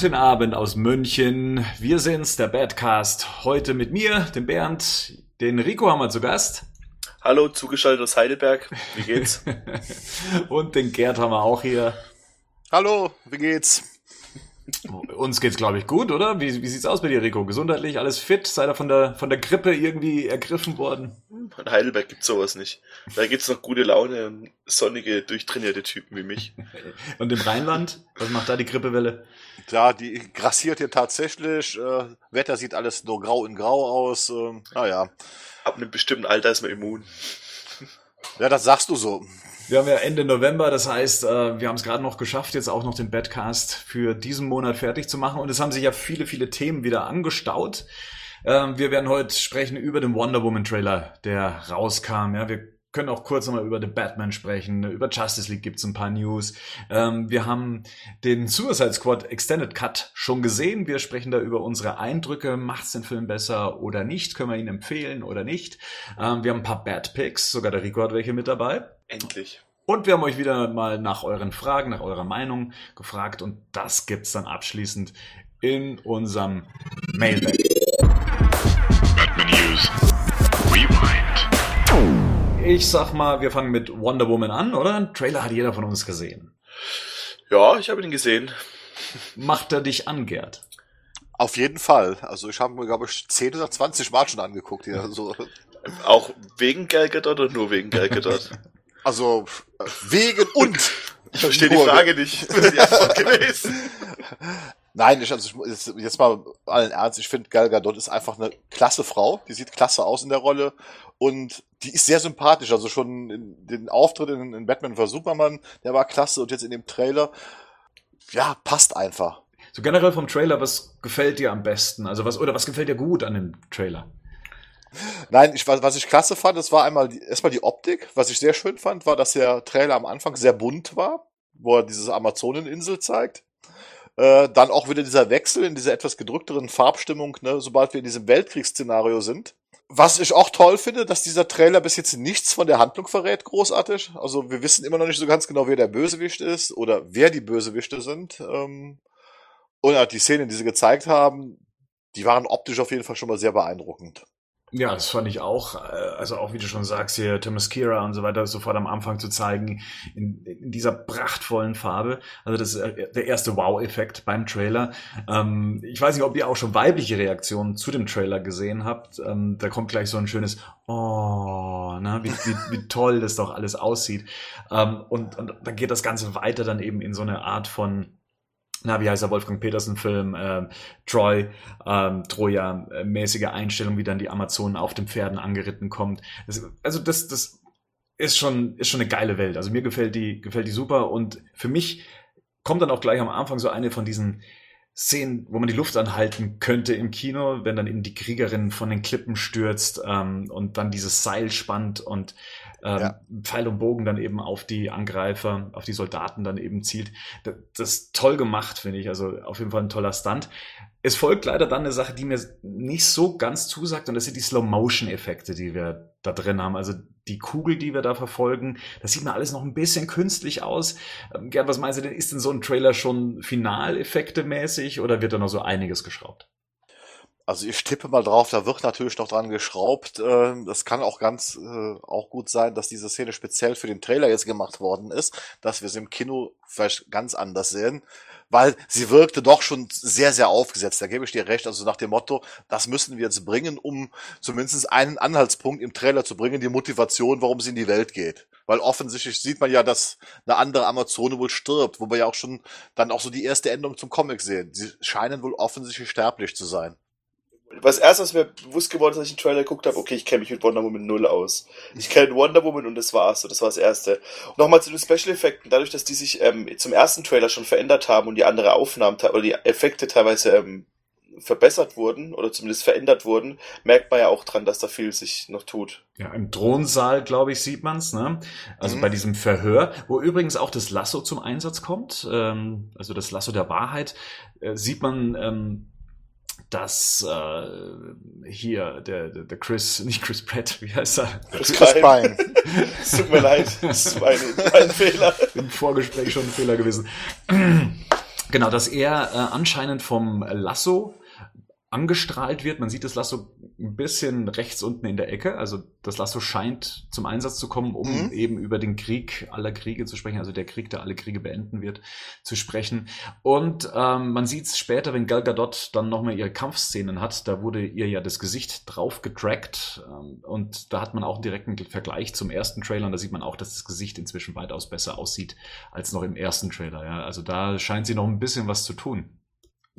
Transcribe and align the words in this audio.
Guten 0.00 0.14
Abend 0.14 0.54
aus 0.54 0.76
München. 0.76 1.62
Wir 1.78 1.98
sind's, 1.98 2.36
der 2.36 2.48
Badcast. 2.48 3.44
Heute 3.44 3.74
mit 3.74 3.92
mir, 3.92 4.20
dem 4.34 4.46
Bernd, 4.46 5.12
den 5.42 5.58
Rico 5.58 5.90
haben 5.90 5.98
wir 5.98 6.08
zu 6.08 6.22
Gast. 6.22 6.62
Hallo, 7.20 7.50
zugeschaltet 7.50 8.00
aus 8.00 8.16
Heidelberg. 8.16 8.70
Wie 8.96 9.02
geht's? 9.02 9.44
Und 10.48 10.74
den 10.74 10.92
Gerd 10.92 11.18
haben 11.18 11.32
wir 11.32 11.42
auch 11.42 11.60
hier. 11.60 11.92
Hallo, 12.72 13.10
wie 13.26 13.36
geht's? 13.36 14.00
Uns 15.14 15.38
geht's, 15.42 15.58
glaube 15.58 15.76
ich, 15.76 15.86
gut, 15.86 16.10
oder? 16.10 16.40
Wie, 16.40 16.62
wie 16.62 16.68
sieht's 16.68 16.86
aus 16.86 17.02
bei 17.02 17.08
dir, 17.08 17.20
Rico? 17.20 17.44
Gesundheitlich, 17.44 17.98
alles 17.98 18.18
fit? 18.18 18.46
Seid 18.46 18.70
ihr 18.70 18.74
von 18.74 18.88
der, 18.88 19.16
von 19.16 19.28
der 19.28 19.38
Grippe 19.38 19.74
irgendwie 19.74 20.28
ergriffen 20.28 20.78
worden? 20.78 21.12
In 21.30 21.70
Heidelberg 21.70 22.08
gibt's 22.08 22.26
sowas 22.26 22.54
nicht. 22.54 22.80
Da 23.16 23.26
gibt's 23.26 23.48
noch 23.48 23.60
gute 23.60 23.82
Laune 23.82 24.28
und 24.28 24.50
sonnige, 24.64 25.20
durchtrainierte 25.20 25.82
Typen 25.82 26.16
wie 26.16 26.22
mich. 26.22 26.54
Und 27.18 27.30
im 27.32 27.40
Rheinland? 27.40 28.00
Was 28.16 28.30
macht 28.30 28.48
da 28.48 28.56
die 28.56 28.64
Grippewelle? 28.64 29.26
Ja, 29.70 29.92
die 29.92 30.32
grassiert 30.32 30.78
hier 30.78 30.90
tatsächlich. 30.90 31.78
Äh, 31.78 32.04
Wetter 32.30 32.56
sieht 32.56 32.74
alles 32.74 33.04
nur 33.04 33.20
grau 33.20 33.46
in 33.46 33.54
grau 33.54 33.88
aus. 33.88 34.30
Äh, 34.30 34.60
naja. 34.74 35.10
Ab 35.64 35.76
einem 35.76 35.90
bestimmten 35.90 36.26
Alter 36.26 36.50
ist 36.50 36.62
man 36.62 36.70
immun. 36.70 37.04
Ja, 38.38 38.48
das 38.48 38.64
sagst 38.64 38.88
du 38.88 38.96
so. 38.96 39.24
Wir 39.68 39.78
haben 39.78 39.88
ja 39.88 39.96
Ende 39.96 40.24
November, 40.24 40.70
das 40.70 40.88
heißt, 40.88 41.24
äh, 41.24 41.60
wir 41.60 41.68
haben 41.68 41.76
es 41.76 41.84
gerade 41.84 42.02
noch 42.02 42.16
geschafft, 42.16 42.54
jetzt 42.54 42.68
auch 42.68 42.82
noch 42.82 42.94
den 42.94 43.10
Badcast 43.10 43.74
für 43.74 44.14
diesen 44.14 44.48
Monat 44.48 44.76
fertig 44.76 45.08
zu 45.08 45.16
machen. 45.16 45.40
Und 45.40 45.48
es 45.48 45.60
haben 45.60 45.70
sich 45.70 45.84
ja 45.84 45.92
viele, 45.92 46.26
viele 46.26 46.50
Themen 46.50 46.82
wieder 46.82 47.06
angestaut. 47.06 47.86
Ähm, 48.44 48.78
wir 48.78 48.90
werden 48.90 49.08
heute 49.08 49.34
sprechen 49.34 49.76
über 49.76 50.00
den 50.00 50.14
Wonder 50.14 50.42
Woman 50.42 50.64
Trailer, 50.64 51.14
der 51.24 51.68
rauskam. 51.70 52.34
Ja, 52.34 52.48
wir 52.48 52.79
können 52.92 53.08
auch 53.08 53.24
kurz 53.24 53.46
nochmal 53.46 53.64
über 53.64 53.80
The 53.80 53.86
Batman 53.86 54.32
sprechen. 54.32 54.84
Über 54.84 55.08
Justice 55.08 55.50
League 55.50 55.62
gibt's 55.62 55.84
ein 55.84 55.94
paar 55.94 56.10
News. 56.10 56.54
Ähm, 56.88 57.30
wir 57.30 57.46
haben 57.46 57.84
den 58.24 58.48
Suicide 58.48 58.92
Squad 58.92 59.24
Extended 59.30 59.74
Cut 59.74 60.10
schon 60.14 60.42
gesehen. 60.42 60.86
Wir 60.86 60.98
sprechen 60.98 61.30
da 61.30 61.38
über 61.38 61.60
unsere 61.60 61.98
Eindrücke. 61.98 62.56
Macht's 62.56 62.92
den 62.92 63.04
Film 63.04 63.26
besser 63.26 63.80
oder 63.80 64.04
nicht? 64.04 64.34
Können 64.34 64.50
wir 64.50 64.56
ihn 64.56 64.68
empfehlen 64.68 65.22
oder 65.22 65.44
nicht? 65.44 65.78
Ähm, 66.18 66.42
wir 66.42 66.50
haben 66.50 66.60
ein 66.60 66.64
paar 66.64 66.84
Bad 66.84 67.14
Picks. 67.14 67.50
Sogar 67.50 67.70
der 67.70 67.82
Rico 67.82 68.02
hat 68.02 68.12
welche 68.12 68.32
mit 68.32 68.48
dabei. 68.48 68.84
Endlich. 69.06 69.62
Und 69.86 70.06
wir 70.06 70.14
haben 70.14 70.22
euch 70.22 70.38
wieder 70.38 70.68
mal 70.68 70.98
nach 70.98 71.24
euren 71.24 71.52
Fragen, 71.52 71.90
nach 71.90 72.00
eurer 72.00 72.24
Meinung 72.24 72.72
gefragt. 72.94 73.42
Und 73.42 73.58
das 73.72 74.06
gibt's 74.06 74.32
dann 74.32 74.46
abschließend 74.46 75.12
in 75.60 75.98
unserem 76.00 76.64
Mailbag. 77.14 77.56
Batman 79.16 79.46
News. 79.48 79.90
Rewind. 80.72 81.19
Ich 82.64 82.88
sag 82.88 83.14
mal, 83.14 83.40
wir 83.40 83.50
fangen 83.50 83.70
mit 83.70 83.90
Wonder 83.90 84.28
Woman 84.28 84.50
an, 84.50 84.74
oder? 84.74 84.94
Ein 84.94 85.14
Trailer 85.14 85.44
hat 85.44 85.50
jeder 85.50 85.72
von 85.72 85.84
uns 85.84 86.04
gesehen. 86.04 86.54
Ja, 87.50 87.78
ich 87.78 87.88
habe 87.88 88.02
ihn 88.02 88.10
gesehen. 88.10 88.50
Macht 89.34 89.72
er 89.72 89.80
dich 89.80 90.06
an, 90.06 90.26
Gerd? 90.26 90.62
Auf 91.32 91.56
jeden 91.56 91.78
Fall. 91.78 92.18
Also 92.20 92.50
ich 92.50 92.60
habe 92.60 92.74
mir, 92.74 92.86
glaube 92.86 93.06
ich, 93.06 93.26
10 93.26 93.54
oder 93.54 93.70
20 93.70 94.10
Mal 94.10 94.28
schon 94.28 94.40
angeguckt. 94.40 94.84
Hier. 94.84 95.00
Also, 95.00 95.34
Auch 96.04 96.30
wegen 96.58 96.86
Gal 96.86 97.08
Gadot 97.08 97.40
oder 97.40 97.50
nur 97.50 97.70
wegen 97.70 97.88
Gal 97.88 98.10
Gadot? 98.10 98.50
also 99.04 99.46
wegen 100.08 100.46
und. 100.54 100.78
Ich 101.32 101.40
verstehe 101.40 101.70
die 101.70 101.76
Frage 101.76 102.14
nicht. 102.14 102.46
Die 102.50 102.78
Antwort 102.78 103.14
gewesen. 103.16 103.74
Nein, 104.92 105.22
ich, 105.22 105.32
also 105.32 105.64
ich, 105.64 105.86
jetzt 106.02 106.18
mal 106.18 106.44
allen 106.66 106.90
Ernst, 106.90 107.18
ich 107.18 107.28
finde 107.28 107.48
Gal 107.48 107.70
Gadot 107.70 107.96
ist 107.96 108.08
einfach 108.08 108.38
eine 108.38 108.50
klasse 108.70 109.04
Frau, 109.04 109.40
die 109.48 109.54
sieht 109.54 109.72
klasse 109.72 110.04
aus 110.04 110.24
in 110.24 110.28
der 110.28 110.38
Rolle 110.38 110.72
und 111.20 111.64
die 111.82 111.92
ist 111.92 112.06
sehr 112.06 112.18
sympathisch, 112.18 112.72
also 112.72 112.88
schon 112.88 113.28
in, 113.28 113.66
den 113.66 113.88
Auftritt 113.90 114.30
in, 114.30 114.54
in 114.54 114.64
Batman 114.64 114.96
vs. 114.96 115.10
Superman, 115.10 115.60
der 115.84 115.92
war 115.92 116.06
klasse 116.06 116.40
und 116.40 116.50
jetzt 116.50 116.62
in 116.62 116.70
dem 116.70 116.86
Trailer, 116.86 117.30
ja, 118.30 118.56
passt 118.64 118.96
einfach. 118.96 119.42
So 119.72 119.82
generell 119.82 120.12
vom 120.12 120.28
Trailer, 120.28 120.62
was 120.62 120.96
gefällt 121.02 121.38
dir 121.38 121.52
am 121.52 121.62
besten? 121.62 122.06
Also 122.06 122.24
was, 122.24 122.38
oder 122.38 122.54
was 122.54 122.64
gefällt 122.64 122.88
dir 122.88 122.94
gut 122.94 123.22
an 123.22 123.34
dem 123.34 123.52
Trailer? 123.70 124.10
Nein, 125.28 125.54
ich, 125.54 125.68
was 125.68 125.94
ich 125.94 126.08
klasse 126.08 126.36
fand, 126.36 126.56
das 126.56 126.72
war 126.72 126.84
einmal 126.84 127.10
die, 127.10 127.20
erstmal 127.20 127.52
die 127.52 127.62
Optik. 127.62 128.08
Was 128.14 128.30
ich 128.30 128.38
sehr 128.38 128.54
schön 128.54 128.78
fand, 128.78 129.04
war, 129.04 129.14
dass 129.14 129.32
der 129.34 129.62
Trailer 129.66 129.96
am 129.96 130.06
Anfang 130.06 130.36
sehr 130.36 130.54
bunt 130.54 130.96
war, 130.96 131.28
wo 131.52 131.76
er 131.76 131.82
diese 131.82 132.14
Amazoneninsel 132.14 132.98
zeigt. 132.98 133.44
Äh, 134.16 134.48
dann 134.48 134.70
auch 134.70 134.88
wieder 134.88 135.02
dieser 135.02 135.28
Wechsel 135.28 135.64
in 135.64 135.74
dieser 135.74 135.92
etwas 135.92 136.16
gedrückteren 136.16 136.70
Farbstimmung, 136.70 137.36
ne, 137.42 137.60
sobald 137.60 137.92
wir 137.92 137.98
in 137.98 138.04
diesem 138.04 138.26
Weltkriegsszenario 138.26 139.20
sind. 139.20 139.54
Was 139.92 140.20
ich 140.20 140.32
auch 140.32 140.50
toll 140.50 140.78
finde, 140.78 141.04
dass 141.04 141.24
dieser 141.24 141.48
Trailer 141.48 141.80
bis 141.80 141.96
jetzt 141.96 142.16
nichts 142.16 142.52
von 142.52 142.68
der 142.68 142.78
Handlung 142.78 143.08
verrät, 143.08 143.42
großartig. 143.42 144.12
Also 144.14 144.48
wir 144.48 144.62
wissen 144.62 144.84
immer 144.84 144.98
noch 144.98 145.06
nicht 145.08 145.18
so 145.18 145.26
ganz 145.26 145.48
genau, 145.48 145.66
wer 145.66 145.74
der 145.74 145.88
Bösewicht 145.88 146.40
ist 146.40 146.76
oder 146.76 147.02
wer 147.12 147.28
die 147.30 147.40
Bösewichte 147.40 148.00
sind. 148.00 148.38
Ähm, 148.38 149.00
und 149.80 150.12
die 150.12 150.18
Szenen, 150.20 150.48
die 150.48 150.54
sie 150.54 150.62
gezeigt 150.62 151.08
haben, 151.08 151.58
die 152.14 152.24
waren 152.24 152.46
optisch 152.46 152.78
auf 152.78 152.92
jeden 152.92 153.02
Fall 153.02 153.16
schon 153.16 153.28
mal 153.28 153.38
sehr 153.38 153.50
beeindruckend. 153.50 154.24
Ja, 154.72 154.94
das 154.94 155.10
fand 155.10 155.26
ich 155.26 155.40
auch. 155.40 155.74
Äh, 155.74 155.96
also 156.18 156.36
auch 156.36 156.52
wie 156.52 156.58
du 156.58 156.66
schon 156.66 156.84
sagst, 156.84 157.16
hier 157.16 157.40
Thomas 157.40 157.70
Kira 157.70 158.04
und 158.04 158.14
so 158.14 158.22
weiter 158.22 158.46
sofort 158.46 158.76
am 158.76 158.86
Anfang 158.86 159.18
zu 159.18 159.28
zeigen, 159.28 159.80
in, 160.14 160.44
in 160.44 160.70
dieser 160.70 160.92
prachtvollen 160.92 161.74
Farbe. 161.74 162.20
Also 162.44 162.56
das 162.56 162.74
ist 162.74 162.80
äh, 162.80 163.10
der 163.12 163.26
erste 163.26 163.56
Wow-Effekt 163.56 164.24
beim 164.24 164.46
Trailer. 164.46 164.92
Ähm, 165.28 165.82
ich 165.84 166.00
weiß 166.00 166.14
nicht, 166.14 166.24
ob 166.24 166.36
ihr 166.36 166.46
auch 166.46 166.56
schon 166.56 166.74
weibliche 166.74 167.18
Reaktionen 167.18 167.76
zu 167.76 167.90
dem 167.90 168.06
Trailer 168.06 168.38
gesehen 168.38 168.84
habt. 168.84 169.18
Ähm, 169.18 169.56
da 169.58 169.68
kommt 169.68 169.90
gleich 169.90 170.08
so 170.08 170.18
ein 170.18 170.28
schönes 170.28 170.58
Oh, 170.86 171.98
ne? 172.00 172.20
wie, 172.24 172.30
wie, 172.30 172.56
wie 172.70 172.88
toll 172.88 173.20
das 173.20 173.36
doch 173.36 173.50
alles 173.50 173.76
aussieht. 173.76 174.24
Ähm, 174.70 175.04
und, 175.08 175.36
und 175.38 175.54
dann 175.62 175.76
geht 175.76 175.90
das 175.90 176.02
Ganze 176.02 176.34
weiter 176.34 176.64
dann 176.64 176.80
eben 176.80 177.00
in 177.00 177.14
so 177.14 177.22
eine 177.22 177.42
Art 177.42 177.68
von 177.68 178.19
na, 178.84 179.00
wie 179.00 179.10
heißt 179.10 179.22
der 179.22 179.30
Wolfgang 179.30 179.60
Petersen-Film, 179.60 180.34
äh, 180.34 180.68
Troy, 181.06 181.48
ähm, 181.86 182.24
Troja, 182.24 182.86
äh, 182.92 183.46
Einstellung, 183.46 183.96
wie 183.98 184.04
dann 184.04 184.18
die 184.18 184.30
Amazonen 184.30 184.76
auf 184.76 184.94
den 184.94 185.06
Pferden 185.06 185.38
angeritten 185.38 185.88
kommt. 185.88 186.22
Das, 186.46 186.62
also 186.82 186.98
das, 186.98 187.28
das 187.28 187.60
ist 188.16 188.38
schon, 188.38 188.76
ist 188.76 188.88
schon 188.88 189.00
eine 189.00 189.08
geile 189.08 189.38
Welt. 189.38 189.56
Also 189.56 189.70
mir 189.70 189.82
gefällt 189.82 190.14
die, 190.14 190.40
gefällt 190.40 190.66
die 190.66 190.72
super 190.72 191.10
und 191.10 191.42
für 191.54 191.68
mich 191.68 192.06
kommt 192.62 192.82
dann 192.82 192.90
auch 192.90 193.00
gleich 193.00 193.20
am 193.20 193.28
Anfang 193.28 193.58
so 193.58 193.70
eine 193.70 193.90
von 193.90 194.04
diesen 194.04 194.42
Szenen, 194.94 195.46
wo 195.48 195.58
man 195.58 195.68
die 195.68 195.74
Luft 195.74 195.96
anhalten 195.96 196.58
könnte 196.58 196.94
im 196.94 197.10
Kino, 197.10 197.64
wenn 197.64 197.76
dann 197.76 197.86
eben 197.86 198.02
die 198.02 198.14
Kriegerin 198.14 198.70
von 198.70 198.90
den 198.90 199.02
Klippen 199.02 199.36
stürzt 199.36 200.02
ähm, 200.04 200.50
und 200.50 200.76
dann 200.76 200.90
dieses 200.90 201.22
Seil 201.22 201.50
spannt 201.50 202.00
und 202.00 202.34
ähm, 202.82 202.98
ja. 202.98 203.20
Pfeil 203.42 203.68
und 203.68 203.78
Bogen 203.78 204.04
dann 204.04 204.18
eben 204.18 204.40
auf 204.40 204.64
die 204.64 204.90
Angreifer, 204.90 205.70
auf 205.72 205.84
die 205.84 205.92
Soldaten 205.92 206.44
dann 206.44 206.56
eben 206.56 206.82
zielt. 206.82 207.12
Das, 207.44 207.54
das 207.76 207.88
ist 207.90 208.16
toll 208.16 208.36
gemacht, 208.36 208.78
finde 208.78 208.98
ich. 208.98 209.08
Also 209.08 209.38
auf 209.42 209.58
jeden 209.58 209.70
Fall 209.70 209.82
ein 209.82 209.88
toller 209.88 210.12
Stunt. 210.12 210.48
Es 211.02 211.16
folgt 211.16 211.46
leider 211.46 211.66
dann 211.66 211.80
eine 211.80 211.92
Sache, 211.92 212.14
die 212.14 212.24
mir 212.24 212.38
nicht 212.62 213.06
so 213.06 213.38
ganz 213.38 213.68
zusagt, 213.68 214.08
und 214.08 214.14
das 214.14 214.24
sind 214.24 214.36
die 214.36 214.42
Slow-Motion-Effekte, 214.42 215.54
die 215.54 215.74
wir 215.74 216.14
da 216.22 216.32
drin 216.32 216.60
haben. 216.60 216.76
Also 216.76 216.92
die 217.26 217.38
Kugel, 217.38 217.76
die 217.76 217.94
wir 217.94 218.02
da 218.02 218.14
verfolgen, 218.14 218.78
das 219.00 219.12
sieht 219.12 219.24
mir 219.24 219.32
alles 219.32 219.52
noch 219.52 219.62
ein 219.62 219.74
bisschen 219.74 220.06
künstlich 220.06 220.62
aus. 220.62 220.96
Ähm, 221.34 221.50
Gerd, 221.50 221.68
was 221.68 221.78
meinst 221.78 221.98
du 221.98 222.02
denn? 222.02 222.12
Ist 222.12 222.32
denn 222.32 222.40
so 222.40 222.50
ein 222.50 222.60
Trailer 222.60 222.92
schon 222.92 223.42
Finaleffekte 223.42 224.44
mäßig 224.44 225.00
oder 225.00 225.22
wird 225.22 225.32
da 225.32 225.38
noch 225.38 225.48
so 225.48 225.62
einiges 225.62 226.04
geschraubt? 226.04 226.50
Also 227.50 227.66
ich 227.66 227.82
tippe 227.82 228.06
mal 228.06 228.22
drauf, 228.22 228.48
da 228.50 228.64
wird 228.64 228.84
natürlich 228.84 229.18
noch 229.18 229.26
dran 229.26 229.48
geschraubt. 229.50 230.20
Ähm, 230.24 230.66
das 230.66 230.84
kann 230.84 231.02
auch 231.02 231.18
ganz 231.18 231.58
äh, 231.60 231.96
auch 232.00 232.30
gut 232.30 232.48
sein, 232.48 232.76
dass 232.76 232.86
diese 232.86 233.08
Szene 233.08 233.32
speziell 233.32 233.74
für 233.74 233.88
den 233.88 234.00
Trailer 234.00 234.28
jetzt 234.28 234.46
gemacht 234.46 234.78
worden 234.78 235.10
ist, 235.10 235.36
dass 235.60 235.82
wir 235.82 235.88
sie 235.88 235.98
im 235.98 236.10
Kino 236.10 236.52
vielleicht 236.64 237.10
ganz 237.10 237.34
anders 237.34 237.70
sehen, 237.70 238.04
weil 238.50 238.76
sie 238.86 239.10
wirkte 239.10 239.42
doch 239.42 239.62
schon 239.62 239.88
sehr, 239.90 240.32
sehr 240.32 240.46
aufgesetzt. 240.46 241.02
Da 241.02 241.08
gebe 241.08 241.24
ich 241.24 241.32
dir 241.32 241.48
recht. 241.48 241.66
Also 241.66 241.84
nach 241.84 241.96
dem 241.96 242.10
Motto, 242.10 242.44
das 242.68 242.86
müssen 242.86 243.16
wir 243.16 243.24
jetzt 243.24 243.44
bringen, 243.44 243.78
um 243.78 244.12
zumindest 244.40 244.92
einen 244.92 245.18
Anhaltspunkt 245.18 245.82
im 245.82 245.92
Trailer 245.92 246.24
zu 246.24 246.36
bringen, 246.36 246.60
die 246.60 246.68
Motivation, 246.68 247.42
warum 247.42 247.58
sie 247.58 247.70
in 247.70 247.74
die 247.74 247.88
Welt 247.88 248.12
geht. 248.12 248.46
Weil 248.66 248.78
offensichtlich 248.78 249.42
sieht 249.42 249.58
man 249.58 249.72
ja, 249.72 249.82
dass 249.82 250.18
eine 250.46 250.54
andere 250.56 250.86
Amazone 250.86 251.36
wohl 251.40 251.50
stirbt, 251.50 251.98
wo 251.98 252.08
wir 252.10 252.18
ja 252.18 252.26
auch 252.26 252.34
schon 252.34 252.60
dann 252.94 253.10
auch 253.10 253.20
so 253.20 253.28
die 253.28 253.42
erste 253.42 253.72
Endung 253.72 253.96
zum 253.96 254.08
Comic 254.08 254.40
sehen. 254.40 254.72
Sie 254.72 254.92
scheinen 255.00 255.42
wohl 255.42 255.54
offensichtlich 255.54 256.08
sterblich 256.08 256.54
zu 256.54 256.64
sein 256.64 256.96
was 257.82 257.98
erstes 257.98 258.32
mir 258.32 258.46
bewusst 258.46 258.90
geworden 258.90 259.12
ist, 259.12 259.18
als 259.18 259.28
ich 259.30 259.36
den 259.36 259.42
Trailer 259.42 259.62
geguckt 259.62 259.86
habe, 259.86 259.96
okay, 259.96 260.14
ich 260.14 260.24
kenne 260.24 260.40
mich 260.40 260.50
mit 260.50 260.62
Wonder 260.62 260.82
Woman 260.82 261.06
null 261.06 261.26
aus. 261.26 261.66
Ich 261.96 262.10
kenne 262.10 262.34
Wonder 262.34 262.64
Woman 262.64 262.86
und 262.86 262.94
das 262.94 263.14
war's. 263.14 263.42
So, 263.42 263.48
das 263.48 263.62
war 263.62 263.68
das 263.68 263.76
Erste. 263.76 264.20
Und 264.48 264.58
nochmal 264.58 264.82
zu 264.82 264.90
den 264.90 264.98
Special 264.98 265.34
Effekten. 265.34 265.70
Dadurch, 265.70 265.90
dass 265.90 266.04
die 266.04 266.14
sich 266.14 266.40
ähm, 266.40 266.66
zum 266.78 266.92
ersten 266.92 267.22
Trailer 267.22 267.48
schon 267.48 267.64
verändert 267.64 268.08
haben 268.08 268.28
und 268.28 268.34
die 268.34 268.44
andere 268.44 268.72
Aufnahmen 268.72 269.16
oder 269.16 269.42
die 269.42 269.52
Effekte 269.52 270.08
teilweise 270.08 270.50
ähm, 270.50 270.86
verbessert 271.38 271.96
wurden 271.96 272.34
oder 272.34 272.52
zumindest 272.52 272.82
verändert 272.82 273.24
wurden, 273.24 273.58
merkt 273.84 274.10
man 274.10 274.20
ja 274.20 274.28
auch 274.28 274.44
dran, 274.44 274.64
dass 274.64 274.78
da 274.78 274.88
viel 274.88 275.12
sich 275.12 275.48
noch 275.48 275.62
tut. 275.62 276.04
Ja, 276.18 276.32
im 276.34 276.50
Thronsaal, 276.50 277.22
glaube 277.22 277.52
ich, 277.52 277.62
sieht 277.62 277.82
man's, 277.82 278.12
ne? 278.12 278.40
Also 278.78 278.96
mhm. 278.96 279.00
bei 279.00 279.08
diesem 279.08 279.34
Verhör, 279.34 279.92
wo 280.08 280.20
übrigens 280.20 280.56
auch 280.56 280.70
das 280.70 280.90
Lasso 280.90 281.20
zum 281.20 281.38
Einsatz 281.38 281.82
kommt, 281.82 282.28
ähm, 282.30 282.90
also 282.96 283.14
das 283.14 283.30
Lasso 283.30 283.52
der 283.52 283.68
Wahrheit, 283.68 284.14
äh, 284.60 284.76
sieht 284.76 285.02
man 285.02 285.36
ähm, 285.40 285.86
dass 286.68 287.26
äh, 287.28 288.48
hier 288.48 289.00
der, 289.00 289.28
der, 289.28 289.44
der 289.44 289.58
Chris, 289.58 290.00
nicht 290.04 290.22
Chris 290.22 290.44
Pratt, 290.44 290.80
wie 290.80 290.94
heißt 290.94 291.18
er? 291.18 291.40
Chris, 291.52 291.72
Chris 291.72 291.94
Pine. 291.94 292.36
es 293.02 293.12
tut 293.12 293.30
mir 293.30 293.40
leid, 293.40 293.70
das 293.82 294.06
ist 294.06 294.20
mein, 294.20 294.38
mein 294.72 294.90
Fehler. 294.90 295.34
Im 295.54 295.70
Vorgespräch 295.70 296.32
schon 296.32 296.44
ein 296.44 296.50
Fehler 296.50 296.76
gewesen. 296.76 297.08
Genau, 298.52 298.68
dass 298.68 298.88
er 298.88 299.30
äh, 299.32 299.36
anscheinend 299.54 300.02
vom 300.02 300.42
Lasso 300.42 301.14
angestrahlt 301.90 302.62
wird. 302.62 302.78
Man 302.78 302.88
sieht 302.88 303.02
das 303.02 303.16
Lasso 303.16 303.50
ein 303.78 303.96
bisschen 303.96 304.48
rechts 304.48 304.80
unten 304.84 305.06
in 305.06 305.16
der 305.16 305.32
Ecke. 305.32 305.58
Also 305.58 305.82
das 306.02 306.18
Lasso 306.18 306.38
scheint 306.38 307.08
zum 307.10 307.26
Einsatz 307.26 307.58
zu 307.58 307.68
kommen, 307.68 307.96
um 307.96 308.26
mhm. 308.26 308.32
eben 308.32 308.58
über 308.58 308.78
den 308.78 308.94
Krieg 308.94 309.48
aller 309.50 309.72
Kriege 309.72 310.04
zu 310.04 310.14
sprechen, 310.14 310.38
also 310.38 310.52
der 310.52 310.66
Krieg, 310.66 310.88
der 310.90 311.02
alle 311.02 311.16
Kriege 311.16 311.40
beenden 311.40 311.82
wird, 311.82 312.00
zu 312.44 312.54
sprechen. 312.54 313.08
Und 313.42 313.90
ähm, 313.92 314.30
man 314.32 314.46
sieht 314.46 314.66
es 314.66 314.78
später, 314.78 315.12
wenn 315.12 315.26
Gal 315.26 315.42
Gadot 315.42 315.90
dann 315.92 316.08
nochmal 316.08 316.38
ihre 316.38 316.52
Kampfszenen 316.52 317.20
hat, 317.20 317.48
da 317.48 317.60
wurde 317.60 317.84
ihr 317.84 318.08
ja 318.08 318.20
das 318.20 318.38
Gesicht 318.38 318.84
drauf 318.86 319.20
getrackt 319.20 320.02
ähm, 320.06 320.44
und 320.44 320.92
da 320.92 321.00
hat 321.00 321.14
man 321.14 321.24
auch 321.24 321.36
einen 321.36 321.42
direkten 321.42 321.76
Vergleich 321.76 322.36
zum 322.36 322.50
ersten 322.50 322.82
Trailer 322.82 323.06
und 323.06 323.12
da 323.12 323.18
sieht 323.18 323.32
man 323.32 323.42
auch, 323.42 323.56
dass 323.56 323.70
das 323.70 323.84
Gesicht 323.84 324.16
inzwischen 324.16 324.54
weitaus 324.54 324.88
besser 324.88 325.18
aussieht 325.18 325.56
als 325.90 326.12
noch 326.12 326.22
im 326.22 326.36
ersten 326.36 326.70
Trailer. 326.70 327.04
Ja? 327.04 327.24
Also 327.24 327.42
da 327.42 327.80
scheint 327.80 328.06
sie 328.06 328.14
noch 328.14 328.28
ein 328.28 328.38
bisschen 328.38 328.68
was 328.68 328.84
zu 328.84 328.92
tun. 328.92 329.39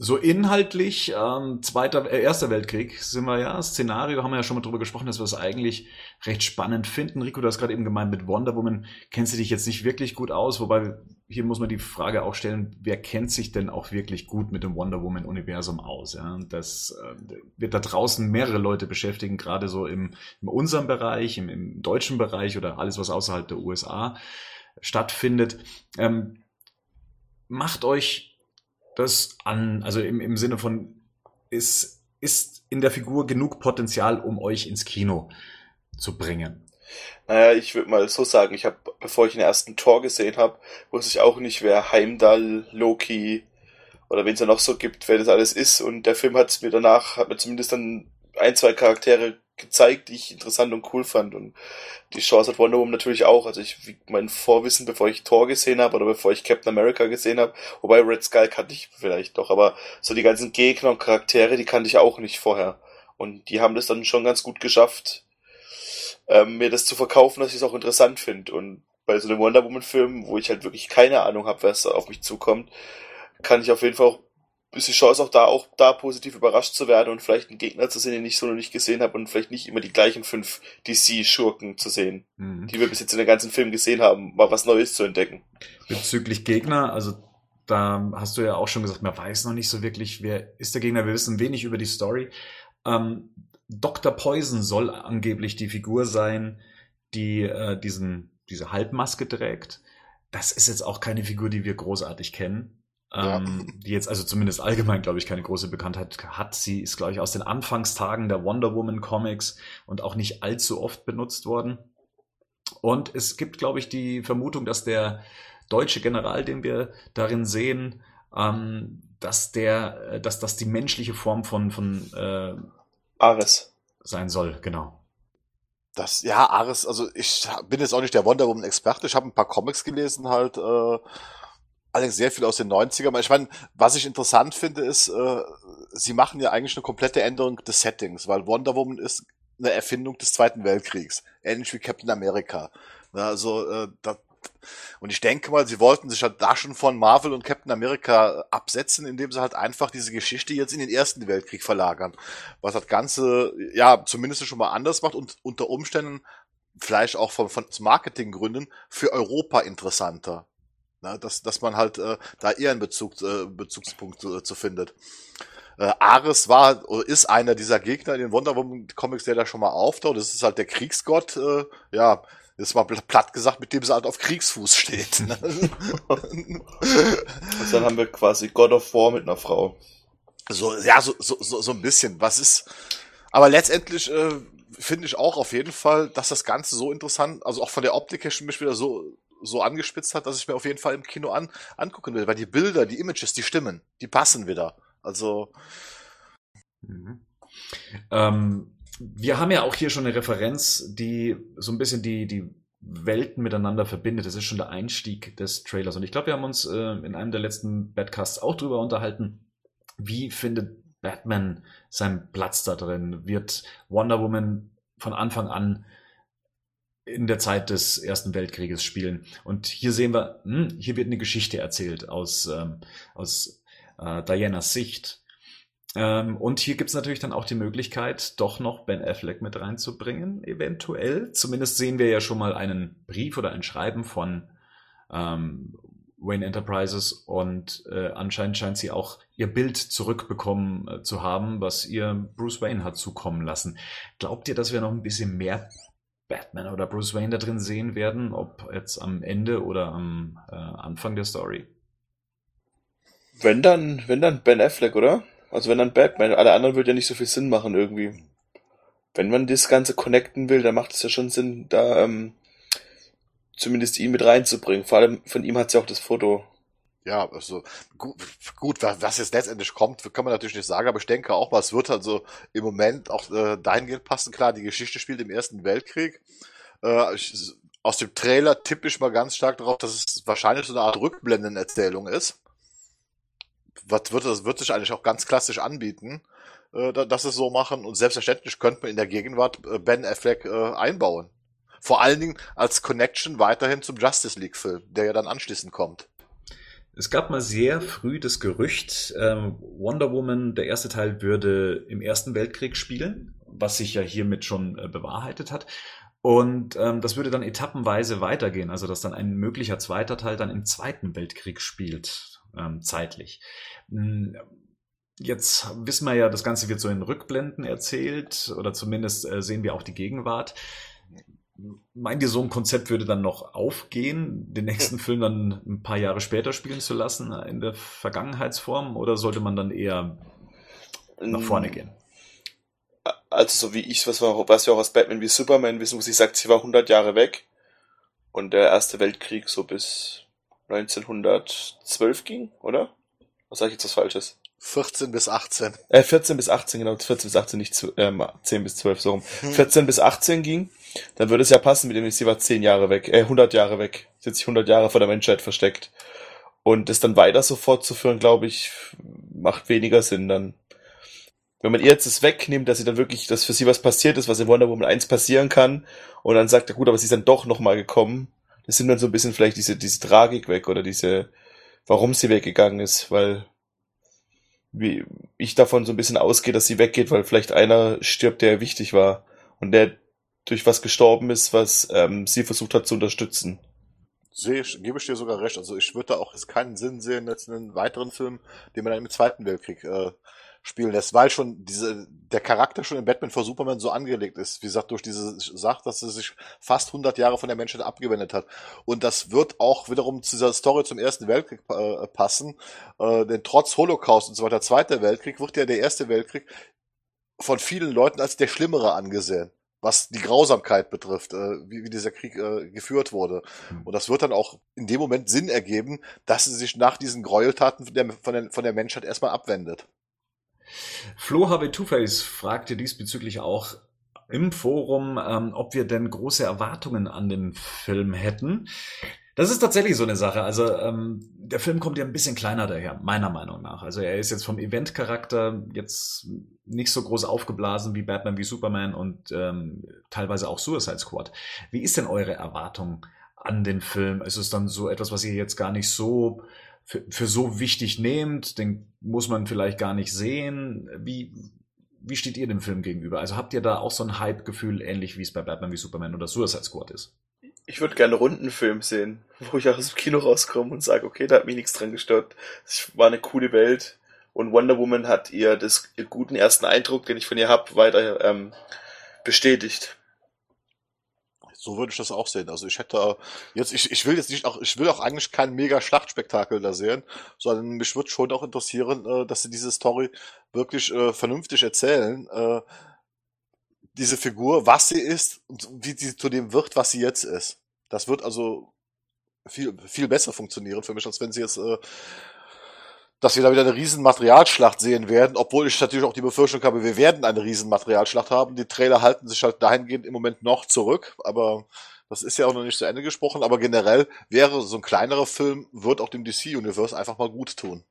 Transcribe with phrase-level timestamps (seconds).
[0.04, 4.56] So inhaltlich, ähm, zweiter, äh, erster Weltkrieg sind wir ja, Szenario haben wir ja schon
[4.56, 5.90] mal drüber gesprochen, dass wir es eigentlich
[6.26, 7.22] recht spannend finden.
[7.22, 10.16] Rico, du hast gerade eben gemeint, mit Wonder Woman kennst du dich jetzt nicht wirklich
[10.16, 10.96] gut aus, wobei
[11.28, 14.64] hier muss man die Frage auch stellen, wer kennt sich denn auch wirklich gut mit
[14.64, 16.16] dem Wonder Woman Universum aus?
[16.16, 16.40] Ja?
[16.50, 21.48] Das äh, wird da draußen mehrere Leute beschäftigen, gerade so im, in unserem Bereich, im,
[21.48, 24.16] im deutschen Bereich oder alles, was außerhalb der USA
[24.82, 25.60] stattfindet.
[26.00, 26.44] Ähm,
[27.48, 28.31] macht euch
[29.02, 30.96] das an, also im, im Sinne von,
[31.50, 35.30] ist, ist in der Figur genug Potenzial, um euch ins Kino
[35.98, 36.64] zu bringen?
[37.28, 40.60] Naja, ich würde mal so sagen, ich habe, bevor ich den ersten Tor gesehen habe,
[40.90, 43.44] wusste ich auch nicht, wer Heimdall, Loki
[44.10, 45.82] oder wen es ja noch so gibt, wer das alles ist.
[45.82, 48.08] Und der Film hat mir danach, hat mir zumindest dann
[48.38, 51.34] ein, zwei Charaktere gezeigt, die ich interessant und cool fand.
[51.34, 51.54] Und
[52.14, 53.46] die Chance hat Wonder Woman natürlich auch.
[53.46, 53.78] Also ich,
[54.10, 58.02] mein Vorwissen, bevor ich Thor gesehen habe oder bevor ich Captain America gesehen habe, wobei
[58.02, 61.88] Red Skull kannte ich vielleicht doch, aber so die ganzen Gegner und Charaktere, die kannte
[61.88, 62.80] ich auch nicht vorher.
[63.18, 65.24] Und die haben das dann schon ganz gut geschafft,
[66.28, 68.54] ähm, mir das zu verkaufen, dass ich es auch interessant finde.
[68.54, 71.86] Und bei so einem Wonder Woman Film, wo ich halt wirklich keine Ahnung habe, was
[71.86, 72.72] auf mich zukommt,
[73.42, 74.20] kann ich auf jeden Fall auch
[74.74, 77.90] ist die Chance auch da, auch da positiv überrascht zu werden und vielleicht einen Gegner
[77.90, 80.24] zu sehen, den ich so noch nicht gesehen habe und vielleicht nicht immer die gleichen
[80.24, 82.68] fünf DC-Schurken zu sehen, mhm.
[82.68, 85.44] die wir bis jetzt in den ganzen Film gesehen haben, mal was Neues zu entdecken.
[85.90, 87.16] Bezüglich Gegner, also
[87.66, 90.74] da hast du ja auch schon gesagt, man weiß noch nicht so wirklich, wer ist
[90.74, 92.30] der Gegner, wir wissen wenig über die Story.
[92.86, 93.30] Ähm,
[93.68, 94.14] Dr.
[94.14, 96.62] Poison soll angeblich die Figur sein,
[97.14, 99.82] die äh, diesen, diese Halbmaske trägt.
[100.32, 102.81] Das ist jetzt auch keine Figur, die wir großartig kennen
[103.14, 103.74] ähm, ja.
[103.86, 106.56] die jetzt also zumindest allgemein, glaube ich, keine große Bekanntheit hat.
[106.56, 110.82] Sie ist, glaube ich, aus den Anfangstagen der Wonder Woman Comics und auch nicht allzu
[110.82, 111.78] oft benutzt worden.
[112.82, 115.22] Und es gibt, glaube ich, die Vermutung, dass der
[115.70, 118.02] deutsche General, den wir darin sehen,
[118.36, 122.56] ähm, dass der, äh, dass das die menschliche Form von von äh,
[123.20, 125.00] Ares sein soll, genau.
[125.94, 129.28] Das, ja, Ares, also ich bin jetzt auch nicht der Wonder Woman Experte, ich habe
[129.28, 130.98] ein paar Comics gelesen halt, äh,
[131.92, 133.20] allerdings sehr viel aus den 90ern.
[133.20, 135.42] Ich meine, was ich interessant finde, ist, äh,
[135.92, 139.26] sie machen ja eigentlich eine komplette Änderung des Settings, weil Wonder Woman ist
[139.60, 142.72] eine Erfindung des Zweiten Weltkriegs, ähnlich wie Captain America.
[143.14, 144.18] Also äh, da,
[145.00, 148.46] und ich denke mal, sie wollten sich halt da schon von Marvel und Captain America
[148.52, 152.16] absetzen, indem sie halt einfach diese Geschichte jetzt in den Ersten Weltkrieg verlagern.
[152.62, 156.22] Was das Ganze, ja, zumindest schon mal anders macht und unter Umständen
[156.80, 160.48] vielleicht auch von, von Marketinggründen für Europa interessanter.
[161.02, 164.94] Na, dass, dass man halt äh, da eher einen Bezug, äh, Bezugspunkt äh, zu findet.
[165.80, 169.46] Äh, Ares war oder ist einer dieser Gegner in den Wonder Woman Comics, der da
[169.46, 170.18] schon mal auftaucht.
[170.18, 172.22] Das ist halt der Kriegsgott, äh, ja,
[172.58, 175.22] ist mal platt gesagt, mit dem sie halt auf Kriegsfuß steht.
[175.22, 175.38] Ne?
[176.08, 179.78] also dann haben wir quasi God of War mit einer Frau.
[180.50, 182.22] So, ja, so, so, so, so ein bisschen.
[182.22, 182.70] Was ist.
[183.32, 184.34] Aber letztendlich äh,
[184.78, 187.96] finde ich auch auf jeden Fall, dass das Ganze so interessant, also auch von der
[187.96, 189.06] Optik her schon wieder so
[189.44, 192.36] so angespitzt hat, dass ich mir auf jeden Fall im Kino an, angucken will, weil
[192.36, 194.78] die Bilder, die Images, die stimmen, die passen wieder.
[195.02, 195.52] Also.
[196.82, 197.22] Mhm.
[198.12, 202.54] Ähm, wir haben ja auch hier schon eine Referenz, die so ein bisschen die, die
[202.82, 204.26] Welten miteinander verbindet.
[204.26, 205.96] Das ist schon der Einstieg des Trailers.
[205.96, 209.46] Und ich glaube, wir haben uns äh, in einem der letzten Badcasts auch drüber unterhalten.
[209.98, 213.26] Wie findet Batman seinen Platz da drin?
[213.26, 215.86] Wird Wonder Woman von Anfang an
[217.06, 219.26] in der Zeit des Ersten Weltkrieges spielen.
[219.44, 222.82] Und hier sehen wir, hm, hier wird eine Geschichte erzählt aus, ähm,
[223.16, 223.62] aus
[223.98, 225.22] äh, Dianas Sicht.
[225.96, 230.44] Ähm, und hier gibt's natürlich dann auch die Möglichkeit, doch noch Ben Affleck mit reinzubringen,
[230.44, 231.32] eventuell.
[231.32, 234.50] Zumindest sehen wir ja schon mal einen Brief oder ein Schreiben von
[235.12, 235.78] ähm,
[236.18, 241.86] Wayne Enterprises und äh, anscheinend scheint sie auch ihr Bild zurückbekommen äh, zu haben, was
[241.86, 243.78] ihr Bruce Wayne hat zukommen lassen.
[244.20, 245.68] Glaubt ihr, dass wir noch ein bisschen mehr
[246.32, 250.56] Batman oder Bruce Wayne da drin sehen werden, ob jetzt am Ende oder am äh,
[250.56, 251.68] Anfang der Story.
[253.42, 255.24] Wenn dann, wenn dann Ben Affleck, oder?
[255.52, 258.24] Also wenn dann Batman, alle anderen würde ja nicht so viel Sinn machen irgendwie.
[259.14, 262.34] Wenn man das Ganze connecten will, dann macht es ja schon Sinn, da ähm,
[263.58, 264.86] zumindest ihn mit reinzubringen.
[264.86, 266.46] Vor allem von ihm hat sie auch das Foto.
[267.04, 267.64] Ja, also
[267.98, 268.16] gut,
[268.58, 271.60] gut, was jetzt letztendlich kommt, kann man natürlich nicht sagen, aber ich denke auch mal,
[271.60, 274.32] es wird also im Moment auch äh, dahingehend passen.
[274.32, 276.22] Klar, die Geschichte spielt im Ersten Weltkrieg.
[276.84, 280.74] Äh, ich, aus dem Trailer tippe ich mal ganz stark darauf, dass es wahrscheinlich so
[280.74, 282.40] eine Art Rückblendenerzählung ist.
[283.86, 286.22] Was wird, das wird sich eigentlich auch ganz klassisch anbieten,
[286.74, 287.84] äh, dass es so machen.
[287.84, 291.32] Und selbstverständlich könnte man in der Gegenwart äh, Ben Affleck äh, einbauen.
[291.80, 296.08] Vor allen Dingen als Connection weiterhin zum Justice League-Film, der ja dann anschließend kommt.
[297.02, 302.00] Es gab mal sehr früh das Gerücht, ähm, Wonder Woman, der erste Teil, würde im
[302.00, 305.66] Ersten Weltkrieg spielen, was sich ja hiermit schon äh, bewahrheitet hat.
[306.22, 310.52] Und ähm, das würde dann etappenweise weitergehen, also dass dann ein möglicher zweiter Teil dann
[310.52, 313.42] im Zweiten Weltkrieg spielt, ähm, zeitlich.
[313.90, 314.38] Hm,
[315.20, 319.64] jetzt wissen wir ja, das Ganze wird so in Rückblenden erzählt, oder zumindest äh, sehen
[319.64, 320.54] wir auch die Gegenwart.
[321.94, 325.98] Meint ihr, so ein Konzept würde dann noch aufgehen, den nächsten Film dann ein paar
[325.98, 330.18] Jahre später spielen zu lassen in der Vergangenheitsform oder sollte man dann eher
[331.20, 331.92] nach vorne gehen?
[333.30, 336.02] Also so wie ich, was wir, was wir auch aus Batman wie Superman wissen, wo
[336.02, 337.48] sie sagt, sie war 100 Jahre weg
[338.32, 340.24] und der Erste Weltkrieg so bis
[340.70, 342.96] 1912 ging, oder?
[343.50, 344.38] Was sage ich jetzt was Falsches?
[344.60, 345.74] 14 bis 18.
[345.90, 349.12] Äh, 14 bis 18, genau, 14 bis 18, nicht zu, ähm, 10 bis 12, so
[349.12, 349.24] rum.
[349.42, 349.54] Hm.
[349.54, 350.70] 14 bis 18 ging,
[351.16, 353.80] dann würde es ja passen, mit dem sie war 10 Jahre weg, äh, 100 Jahre
[353.80, 354.08] weg.
[354.26, 355.92] Hat sich 100 Jahre vor der Menschheit versteckt.
[356.64, 358.72] Und das dann weiter so fortzuführen, glaube ich,
[359.34, 360.54] macht weniger Sinn dann.
[361.62, 364.18] Wenn man ihr jetzt das wegnimmt, dass sie dann wirklich, dass für sie was passiert
[364.18, 365.86] ist, was in Wonder Woman 1 passieren kann,
[366.24, 368.28] und dann sagt er, gut, aber sie ist dann doch nochmal gekommen,
[368.66, 371.30] das sind dann so ein bisschen vielleicht diese, diese Tragik weg oder diese,
[371.88, 373.46] warum sie weggegangen ist, weil
[374.72, 375.04] wie
[375.38, 378.94] ich davon so ein bisschen ausgehe, dass sie weggeht, weil vielleicht einer stirbt, der wichtig
[378.94, 379.26] war
[379.60, 379.98] und der
[380.46, 383.60] durch was gestorben ist, was ähm, sie versucht hat zu unterstützen.
[384.34, 385.58] Sehe ich, gebe ich dir sogar recht.
[385.58, 388.40] Also ich würde da auch jetzt keinen Sinn sehen, jetzt einen weiteren Film,
[388.76, 390.12] den man dann im Zweiten Weltkrieg äh,
[390.64, 394.62] spielen lässt, weil schon diese, der Charakter schon in Batman vor Superman so angelegt ist.
[394.62, 398.34] Wie gesagt, durch diese Sache, dass er sich fast 100 Jahre von der Menschheit abgewendet
[398.34, 398.46] hat.
[398.86, 402.58] Und das wird auch wiederum zu dieser Story zum Ersten Weltkrieg äh, passen.
[403.00, 406.48] Äh, denn trotz Holocaust und so weiter, Zweiter Weltkrieg, wird ja der Erste Weltkrieg
[407.40, 412.12] von vielen Leuten als der Schlimmere angesehen was die Grausamkeit betrifft, äh, wie, wie dieser
[412.12, 413.42] Krieg äh, geführt wurde.
[413.70, 413.82] Hm.
[413.84, 417.24] Und das wird dann auch in dem Moment Sinn ergeben, dass sie sich nach diesen
[417.24, 419.88] Gräueltaten von der, von der, von der Menschheit erstmal abwendet.
[421.18, 423.76] Flo habe Two-Face fragte diesbezüglich auch
[424.30, 428.70] im Forum, ähm, ob wir denn große Erwartungen an den Film hätten.
[429.36, 430.42] Das ist tatsächlich so eine Sache.
[430.42, 433.82] Also ähm, der Film kommt ja ein bisschen kleiner daher, meiner Meinung nach.
[433.82, 436.28] Also er ist jetzt vom Event-Charakter jetzt
[436.66, 441.32] nicht so groß aufgeblasen wie Batman, wie Superman und ähm, teilweise auch Suicide Squad.
[441.72, 444.22] Wie ist denn eure Erwartung an den Film?
[444.22, 446.44] Ist es dann so etwas, was ihr jetzt gar nicht so
[446.84, 450.90] für, für so wichtig nehmt, den muss man vielleicht gar nicht sehen.
[451.00, 451.34] Wie,
[452.02, 453.20] wie steht ihr dem Film gegenüber?
[453.20, 456.16] Also habt ihr da auch so ein Hype-Gefühl, ähnlich wie es bei Batman wie Superman
[456.16, 457.16] oder Suicide Squad ist?
[457.72, 461.06] Ich würde gerne einen runden Film sehen, wo ich aus dem Kino rauskomme und sage,
[461.06, 462.36] okay, da hat mich nichts dran gestört.
[462.66, 463.98] Es war eine coole Welt
[464.34, 468.24] und Wonder Woman hat ihr das guten ersten Eindruck, den ich von ihr habe, weiter
[468.26, 468.54] ähm,
[469.24, 469.98] bestätigt
[471.62, 472.50] so würde ich das auch sehen.
[472.50, 473.18] Also ich hätte
[473.54, 476.74] jetzt, ich, ich will jetzt nicht auch, ich will auch eigentlich kein mega Schlachtspektakel da
[476.74, 477.04] sehen,
[477.38, 480.10] sondern mich würde schon auch interessieren, äh, dass sie diese Story
[480.54, 482.28] wirklich äh, vernünftig erzählen.
[482.32, 482.62] Äh,
[483.94, 487.61] diese Figur, was sie ist und wie sie zu dem wird, was sie jetzt ist.
[487.92, 488.74] Das wird also
[489.48, 491.78] viel, viel besser funktionieren für mich, als wenn sie jetzt äh,
[493.22, 496.62] dass wir da wieder eine riesen Materialschlacht sehen werden, obwohl ich natürlich auch die Befürchtung
[496.64, 498.56] habe, wir werden eine riesen Materialschlacht haben.
[498.56, 501.66] Die Trailer halten sich halt dahingehend im Moment noch zurück, aber
[502.10, 505.28] das ist ja auch noch nicht zu Ende gesprochen, aber generell wäre so ein kleinerer
[505.28, 507.86] Film, wird auch dem DC-Universe einfach mal gut tun.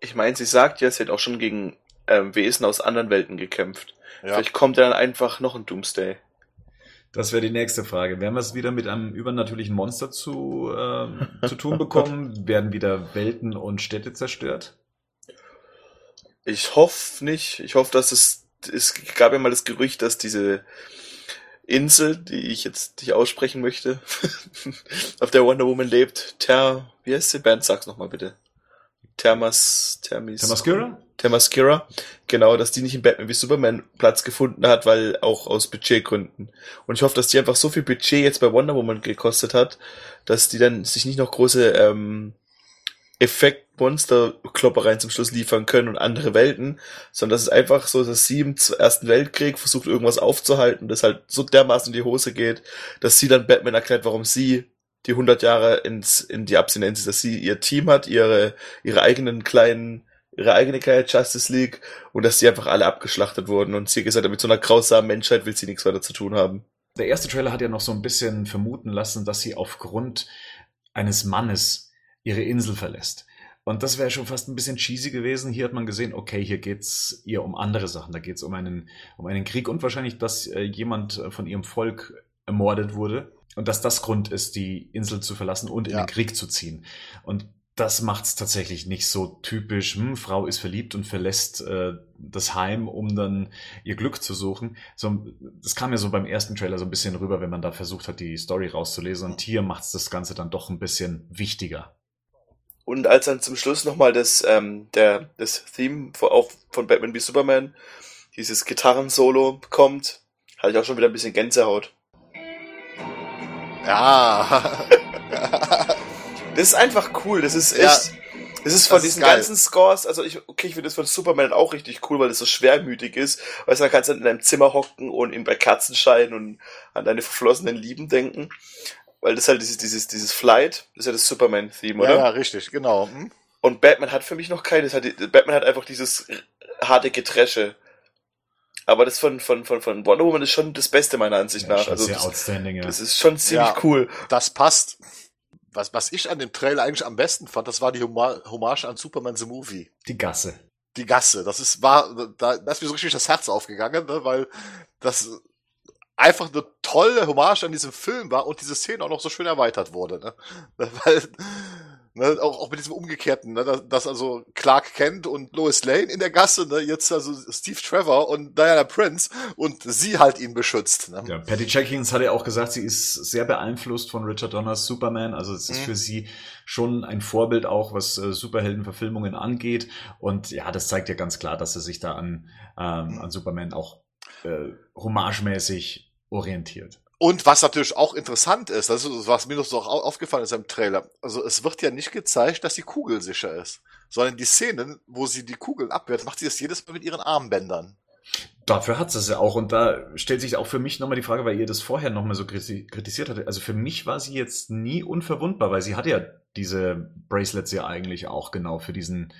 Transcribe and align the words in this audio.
Ich 0.00 0.14
meine, 0.14 0.36
sie 0.36 0.46
sagt 0.46 0.80
ja, 0.80 0.90
sie 0.90 1.02
hat 1.02 1.10
auch 1.10 1.18
schon 1.18 1.40
gegen 1.40 1.76
ähm, 2.06 2.34
Wesen 2.36 2.64
aus 2.64 2.80
anderen 2.80 3.10
Welten 3.10 3.36
gekämpft. 3.36 3.94
Ja. 4.22 4.34
Vielleicht 4.34 4.52
kommt 4.52 4.76
ja 4.76 4.84
dann 4.84 4.92
einfach 4.92 5.40
noch 5.40 5.56
ein 5.56 5.66
Doomsday. 5.66 6.16
Das 7.14 7.30
wäre 7.32 7.42
die 7.42 7.50
nächste 7.50 7.84
Frage. 7.84 8.20
Werden 8.20 8.34
wir 8.34 8.40
es 8.40 8.54
wieder 8.54 8.72
mit 8.72 8.88
einem 8.88 9.14
übernatürlichen 9.14 9.74
Monster 9.74 10.10
zu, 10.10 10.72
äh, 10.76 11.46
zu 11.48 11.54
tun 11.54 11.78
bekommen? 11.78 12.34
Werden 12.48 12.72
wieder 12.72 13.14
Welten 13.14 13.56
und 13.56 13.80
Städte 13.80 14.12
zerstört? 14.12 14.76
Ich 16.44 16.74
hoffe 16.74 17.24
nicht. 17.24 17.60
Ich 17.60 17.76
hoffe, 17.76 17.92
dass 17.92 18.10
es, 18.10 18.48
es 18.70 18.94
gab 19.14 19.32
ja 19.32 19.38
mal 19.38 19.50
das 19.50 19.62
Gerücht, 19.62 20.02
dass 20.02 20.18
diese 20.18 20.64
Insel, 21.62 22.16
die 22.16 22.48
ich 22.48 22.64
jetzt 22.64 23.00
nicht 23.00 23.12
aussprechen 23.12 23.60
möchte, 23.60 24.00
auf 25.20 25.30
der 25.30 25.44
Wonder 25.44 25.66
Woman 25.66 25.88
lebt, 25.88 26.40
Ter, 26.40 26.92
wie 27.04 27.14
heißt 27.14 27.32
die 27.32 27.38
Band? 27.38 27.62
Sag's 27.62 27.86
nochmal 27.86 28.08
bitte. 28.08 28.36
Thermas, 29.16 30.00
Thermis. 30.02 30.40
Themaskira? 30.40 30.98
Themaskira. 31.16 31.88
Genau, 32.26 32.56
dass 32.56 32.72
die 32.72 32.82
nicht 32.82 32.94
in 32.94 33.02
Batman 33.02 33.28
wie 33.28 33.34
Superman 33.34 33.84
Platz 33.98 34.24
gefunden 34.24 34.66
hat, 34.66 34.86
weil 34.86 35.18
auch 35.20 35.46
aus 35.46 35.68
Budgetgründen. 35.68 36.50
Und 36.86 36.94
ich 36.94 37.02
hoffe, 37.02 37.14
dass 37.14 37.28
die 37.28 37.38
einfach 37.38 37.56
so 37.56 37.68
viel 37.68 37.82
Budget 37.82 38.22
jetzt 38.22 38.40
bei 38.40 38.52
Wonder 38.52 38.74
Woman 38.74 39.00
gekostet 39.00 39.54
hat, 39.54 39.78
dass 40.24 40.48
die 40.48 40.58
dann 40.58 40.84
sich 40.84 41.04
nicht 41.04 41.18
noch 41.18 41.30
große 41.30 41.70
ähm, 41.70 42.34
Effekt-Monster-Kloppereien 43.20 45.00
zum 45.00 45.10
Schluss 45.10 45.30
liefern 45.30 45.66
können 45.66 45.88
und 45.88 45.98
andere 45.98 46.34
Welten, 46.34 46.80
sondern 47.12 47.34
dass 47.34 47.42
es 47.42 47.48
einfach 47.48 47.86
so, 47.86 48.04
dass 48.04 48.26
sie 48.26 48.40
im 48.40 48.56
Ersten 48.78 49.06
Weltkrieg 49.06 49.58
versucht, 49.58 49.86
irgendwas 49.86 50.18
aufzuhalten, 50.18 50.88
das 50.88 51.02
halt 51.02 51.22
so 51.28 51.42
dermaßen 51.44 51.92
in 51.92 51.98
die 51.98 52.04
Hose 52.04 52.32
geht, 52.32 52.62
dass 53.00 53.18
sie 53.18 53.28
dann 53.28 53.46
Batman 53.46 53.74
erklärt, 53.74 54.04
warum 54.04 54.24
sie 54.24 54.64
die 55.06 55.12
100 55.12 55.42
Jahre 55.42 55.76
ins, 55.78 56.20
in 56.20 56.46
die 56.46 56.56
Abstinenz, 56.56 57.04
dass 57.04 57.20
sie 57.20 57.38
ihr 57.38 57.60
Team 57.60 57.90
hat, 57.90 58.06
ihre, 58.08 58.54
ihre 58.82 59.02
eigenen 59.02 59.44
kleinen, 59.44 60.02
ihre 60.36 60.52
eigene 60.54 60.78
kleine 60.80 61.04
Justice 61.06 61.52
League 61.52 61.80
und 62.12 62.24
dass 62.24 62.38
die 62.38 62.48
einfach 62.48 62.66
alle 62.66 62.86
abgeschlachtet 62.86 63.48
wurden 63.48 63.74
und 63.74 63.88
sie 63.88 64.04
gesagt 64.04 64.24
hat, 64.24 64.30
mit 64.30 64.40
so 64.40 64.48
einer 64.48 64.58
grausamen 64.58 65.06
Menschheit 65.08 65.46
will 65.46 65.56
sie 65.56 65.66
nichts 65.66 65.84
weiter 65.84 66.02
zu 66.02 66.12
tun 66.12 66.34
haben. 66.34 66.64
Der 66.98 67.06
erste 67.06 67.28
Trailer 67.28 67.52
hat 67.52 67.60
ja 67.60 67.68
noch 67.68 67.80
so 67.80 67.92
ein 67.92 68.02
bisschen 68.02 68.46
vermuten 68.46 68.90
lassen, 68.90 69.24
dass 69.24 69.40
sie 69.40 69.56
aufgrund 69.56 70.26
eines 70.92 71.24
Mannes 71.24 71.90
ihre 72.22 72.42
Insel 72.42 72.76
verlässt. 72.76 73.26
Und 73.64 73.82
das 73.82 73.96
wäre 73.98 74.10
schon 74.10 74.26
fast 74.26 74.48
ein 74.48 74.54
bisschen 74.54 74.76
cheesy 74.76 75.10
gewesen. 75.10 75.50
Hier 75.52 75.64
hat 75.64 75.72
man 75.72 75.86
gesehen, 75.86 76.12
okay, 76.12 76.44
hier 76.44 76.58
geht's 76.58 77.22
ihr 77.24 77.42
um 77.42 77.54
andere 77.54 77.88
Sachen. 77.88 78.12
Da 78.12 78.18
geht's 78.18 78.42
um 78.42 78.52
einen, 78.52 78.88
um 79.16 79.26
einen 79.26 79.44
Krieg 79.44 79.68
und 79.68 79.82
wahrscheinlich, 79.82 80.18
dass 80.18 80.46
äh, 80.46 80.60
jemand 80.60 81.18
äh, 81.18 81.30
von 81.30 81.46
ihrem 81.46 81.64
Volk 81.64 82.12
ermordet 82.46 82.94
wurde. 82.94 83.32
Und 83.56 83.68
dass 83.68 83.80
das 83.80 84.02
Grund 84.02 84.30
ist, 84.32 84.54
die 84.56 84.90
Insel 84.92 85.20
zu 85.20 85.34
verlassen 85.34 85.70
und 85.70 85.88
in 85.88 85.94
Ja. 85.94 86.04
den 86.04 86.08
Krieg 86.08 86.36
zu 86.36 86.46
ziehen. 86.46 86.84
Und 87.22 87.46
das 87.76 88.02
macht's 88.02 88.36
tatsächlich 88.36 88.86
nicht 88.86 89.08
so 89.08 89.40
typisch, 89.42 89.96
hm, 89.96 90.16
Frau 90.16 90.46
ist 90.46 90.58
verliebt 90.58 90.94
und 90.94 91.04
verlässt 91.04 91.60
äh, 91.62 91.94
das 92.18 92.54
Heim, 92.54 92.86
um 92.86 93.16
dann 93.16 93.48
ihr 93.82 93.96
Glück 93.96 94.22
zu 94.22 94.32
suchen. 94.32 94.76
So, 94.94 95.26
das 95.60 95.74
kam 95.74 95.90
ja 95.90 95.96
so 95.96 96.10
beim 96.10 96.24
ersten 96.24 96.54
Trailer 96.54 96.78
so 96.78 96.84
ein 96.84 96.90
bisschen 96.90 97.16
rüber, 97.16 97.40
wenn 97.40 97.50
man 97.50 97.62
da 97.62 97.72
versucht 97.72 98.06
hat, 98.06 98.20
die 98.20 98.36
Story 98.36 98.68
rauszulesen. 98.68 99.32
Und 99.32 99.40
hier 99.40 99.62
macht's 99.62 99.90
das 99.90 100.08
Ganze 100.08 100.34
dann 100.34 100.50
doch 100.50 100.70
ein 100.70 100.78
bisschen 100.78 101.26
wichtiger. 101.30 101.96
Und 102.84 103.08
als 103.08 103.24
dann 103.24 103.40
zum 103.40 103.56
Schluss 103.56 103.84
nochmal 103.84 104.12
das, 104.12 104.44
ähm, 104.46 104.88
der, 104.94 105.30
das 105.36 105.64
Theme 105.64 106.12
von, 106.14 106.28
auch 106.28 106.50
von 106.70 106.86
Batman 106.86 107.14
wie 107.14 107.20
Superman, 107.20 107.74
dieses 108.36 108.64
Gitarrensolo 108.66 109.60
kommt, 109.70 110.20
hatte 110.58 110.72
ich 110.72 110.78
auch 110.78 110.84
schon 110.84 110.96
wieder 110.96 111.08
ein 111.08 111.12
bisschen 111.12 111.32
Gänsehaut. 111.32 111.92
Ja. 113.84 114.86
Das 116.54 116.68
ist 116.68 116.74
einfach 116.74 117.24
cool, 117.24 117.42
das 117.42 117.54
ist 117.54 117.72
echt, 117.72 117.82
Ja, 117.82 118.52
das 118.64 118.72
ist 118.72 118.86
von 118.86 118.96
das 118.96 119.04
ist 119.04 119.12
diesen 119.16 119.22
geil. 119.22 119.36
ganzen 119.36 119.56
Scores, 119.56 120.06
also 120.06 120.22
ich, 120.24 120.40
okay, 120.48 120.68
ich 120.68 120.74
finde 120.74 120.86
das 120.88 120.94
von 120.94 121.04
Superman 121.06 121.52
auch 121.52 121.72
richtig 121.72 122.08
cool, 122.10 122.18
weil 122.18 122.28
das 122.28 122.38
so 122.38 122.46
schwermütig 122.46 123.16
ist, 123.16 123.40
weißt 123.66 123.80
du, 123.80 123.84
da 123.84 123.88
kannst 123.88 124.08
du 124.08 124.14
in 124.14 124.22
deinem 124.22 124.40
Zimmer 124.40 124.72
hocken 124.72 125.10
und 125.10 125.32
ihm 125.32 125.44
bei 125.44 125.54
Kerzenschein 125.54 126.32
und 126.32 126.58
an 126.94 127.04
deine 127.04 127.22
verflossenen 127.22 127.76
Lieben 127.76 128.08
denken, 128.08 128.48
weil 129.20 129.34
das 129.34 129.48
halt 129.48 129.60
dieses, 129.60 129.76
dieses, 129.78 130.06
dieses 130.08 130.32
Flight, 130.32 130.86
das 130.94 131.00
ist 131.02 131.06
ja 131.06 131.12
das 131.12 131.26
Superman-Theme, 131.28 132.04
ja, 132.04 132.10
oder? 132.10 132.18
ja, 132.18 132.28
richtig, 132.30 132.70
genau. 132.70 133.08
Hm? 133.08 133.30
Und 133.60 133.80
Batman 133.80 134.12
hat 134.12 134.24
für 134.24 134.34
mich 134.34 134.50
noch 134.50 134.62
keines. 134.62 134.92
Hat, 134.92 135.04
Batman 135.32 135.54
hat 135.56 135.64
einfach 135.64 135.86
dieses 135.86 136.26
harte 136.82 137.10
Getresche. 137.10 137.74
Aber 138.84 139.06
das 139.06 139.18
von, 139.18 139.40
von, 139.40 139.64
von, 139.64 139.80
von 139.80 140.04
Wonder 140.04 140.26
Woman 140.26 140.42
ist 140.42 140.50
schon 140.50 140.74
das 140.74 140.88
Beste 140.88 141.16
meiner 141.16 141.36
Ansicht 141.38 141.66
Ja, 141.66 141.76
nach. 141.76 141.88
Also 141.88 142.06
das, 142.06 142.26
outstanding, 142.26 142.76
ja. 142.76 142.82
das 142.82 143.00
ist 143.00 143.16
schon 143.18 143.38
ziemlich 143.38 143.68
Ja. 143.68 143.76
cool. 143.82 144.10
Das 144.28 144.50
passt. 144.50 144.98
Was, 145.74 145.92
was 145.92 146.12
ich 146.12 146.30
an 146.30 146.38
dem 146.38 146.52
Trailer 146.52 146.84
eigentlich 146.84 147.04
am 147.04 147.16
besten 147.16 147.46
fand, 147.46 147.68
das 147.68 147.80
war 147.80 147.92
die 147.92 148.02
Hommage 148.02 148.84
an 148.84 148.96
Superman 148.96 149.36
the 149.36 149.46
Movie. 149.46 149.90
Die 150.06 150.16
Gasse. 150.16 150.58
Die 150.96 151.04
Gasse. 151.04 151.44
Das 151.44 151.60
ist, 151.60 151.82
war, 151.82 152.14
da, 152.38 152.56
da 152.56 152.72
ist 152.72 152.80
mir 152.80 152.88
so 152.88 152.92
richtig 152.92 153.12
das 153.12 153.28
Herz 153.28 153.48
aufgegangen, 153.48 154.06
ne, 154.06 154.24
weil 154.24 154.48
das 155.00 155.28
einfach 156.16 156.52
eine 156.52 156.64
tolle 156.82 157.26
Hommage 157.26 157.64
an 157.64 157.72
diesem 157.72 157.92
Film 157.92 158.30
war 158.30 158.46
und 158.46 158.60
diese 158.60 158.74
Szene 158.74 159.02
auch 159.04 159.08
noch 159.08 159.20
so 159.20 159.28
schön 159.28 159.46
erweitert 159.46 159.92
wurde, 159.92 160.18
ne? 160.20 160.34
Weil, 161.04 161.28
ne, 162.14 162.38
auch, 162.40 162.60
auch 162.60 162.70
mit 162.70 162.78
diesem 162.78 162.92
Umgekehrten, 162.92 163.52
ne, 163.52 163.64
dass, 163.64 163.86
dass 163.88 164.06
also 164.06 164.44
Clark 164.54 164.94
Kent 164.94 165.26
und 165.26 165.54
Lois 165.54 165.84
Lane 165.84 166.04
in 166.12 166.18
der 166.20 166.30
Gasse, 166.30 166.66
ne, 166.66 166.78
jetzt 166.80 167.12
also 167.12 167.34
Steve 167.52 167.80
Trevor 167.80 168.28
und 168.28 168.56
Diana 168.58 168.84
Prince 168.84 169.30
und 169.56 169.82
sie 169.82 170.18
halt 170.18 170.38
ihn 170.40 170.54
beschützt, 170.54 171.10
ne? 171.10 171.22
Ja, 171.26 171.38
Patty 171.38 171.64
Jenkins 171.64 172.12
hat 172.12 172.22
ja 172.22 172.30
auch 172.32 172.44
gesagt, 172.44 172.72
sie 172.72 172.84
ist 172.84 173.12
sehr 173.14 173.44
beeinflusst 173.44 174.10
von 174.10 174.24
Richard 174.24 174.52
Donners 174.54 174.86
Superman. 174.86 175.34
Also 175.34 175.54
es 175.54 175.68
ist 175.68 175.80
Mhm. 175.80 175.84
für 175.84 175.96
sie 175.96 176.28
schon 176.64 177.04
ein 177.04 177.20
Vorbild 177.20 177.66
auch, 177.66 177.92
was 177.92 178.16
äh, 178.18 178.32
Superheldenverfilmungen 178.32 179.34
angeht. 179.34 179.88
Und 180.18 180.50
ja, 180.50 180.70
das 180.72 180.88
zeigt 180.88 181.08
ja 181.08 181.14
ganz 181.14 181.38
klar, 181.38 181.56
dass 181.56 181.74
sie 181.74 181.80
sich 181.80 182.00
da 182.00 182.14
an, 182.14 182.48
ähm, 182.78 183.08
Mhm. 183.08 183.20
an 183.20 183.30
Superman 183.30 183.72
auch 183.72 184.00
äh, 184.44 184.72
homagemäßig 184.94 186.12
orientiert. 186.30 187.00
Und 187.18 187.46
was 187.46 187.62
natürlich 187.62 187.96
auch 187.96 188.14
interessant 188.14 188.70
ist, 188.70 188.90
das 188.90 189.04
ist, 189.04 189.26
was 189.26 189.46
mir 189.46 189.56
noch 189.56 189.64
so 189.64 189.80
au- 189.82 190.02
aufgefallen 190.02 190.44
ist 190.44 190.52
im 190.52 190.66
Trailer, 190.66 191.08
also 191.22 191.44
es 191.44 191.62
wird 191.64 191.80
ja 191.82 191.90
nicht 191.90 192.12
gezeigt, 192.12 192.64
dass 192.64 192.74
sie 192.74 192.82
kugelsicher 192.82 193.54
ist, 193.54 193.80
sondern 194.08 194.36
die 194.36 194.44
Szenen, 194.44 195.00
wo 195.06 195.26
sie 195.26 195.44
die 195.46 195.54
Kugeln 195.54 195.90
abwehrt, 195.92 196.24
macht 196.24 196.38
sie 196.40 196.44
das 196.46 196.58
jedes 196.60 196.86
Mal 196.86 196.94
mit 196.94 197.04
ihren 197.04 197.20
Armbändern. 197.20 197.96
Dafür 198.66 198.98
hat 198.98 199.10
sie 199.12 199.18
es 199.18 199.28
ja 199.28 199.38
auch. 199.38 199.54
Und 199.54 199.72
da 199.72 200.10
stellt 200.16 200.40
sich 200.40 200.56
auch 200.56 200.66
für 200.66 200.78
mich 200.78 200.98
nochmal 200.98 201.16
die 201.16 201.22
Frage, 201.22 201.44
weil 201.44 201.60
ihr 201.60 201.66
das 201.66 201.82
vorher 201.82 202.08
nochmal 202.10 202.34
so 202.34 202.44
kriti- 202.44 202.90
kritisiert 202.90 203.28
hatte. 203.28 203.46
Also 203.46 203.60
für 203.60 203.74
mich 203.74 204.06
war 204.06 204.18
sie 204.18 204.32
jetzt 204.32 204.70
nie 204.70 205.02
unverwundbar, 205.02 205.70
weil 205.70 205.82
sie 205.82 205.94
hatte 205.96 206.08
ja 206.10 206.20
diese 206.56 207.10
Bracelets 207.28 207.70
ja 207.72 207.86
eigentlich 207.86 208.26
auch 208.26 208.50
genau 208.50 208.78
für 208.78 208.94
diesen, 208.94 209.32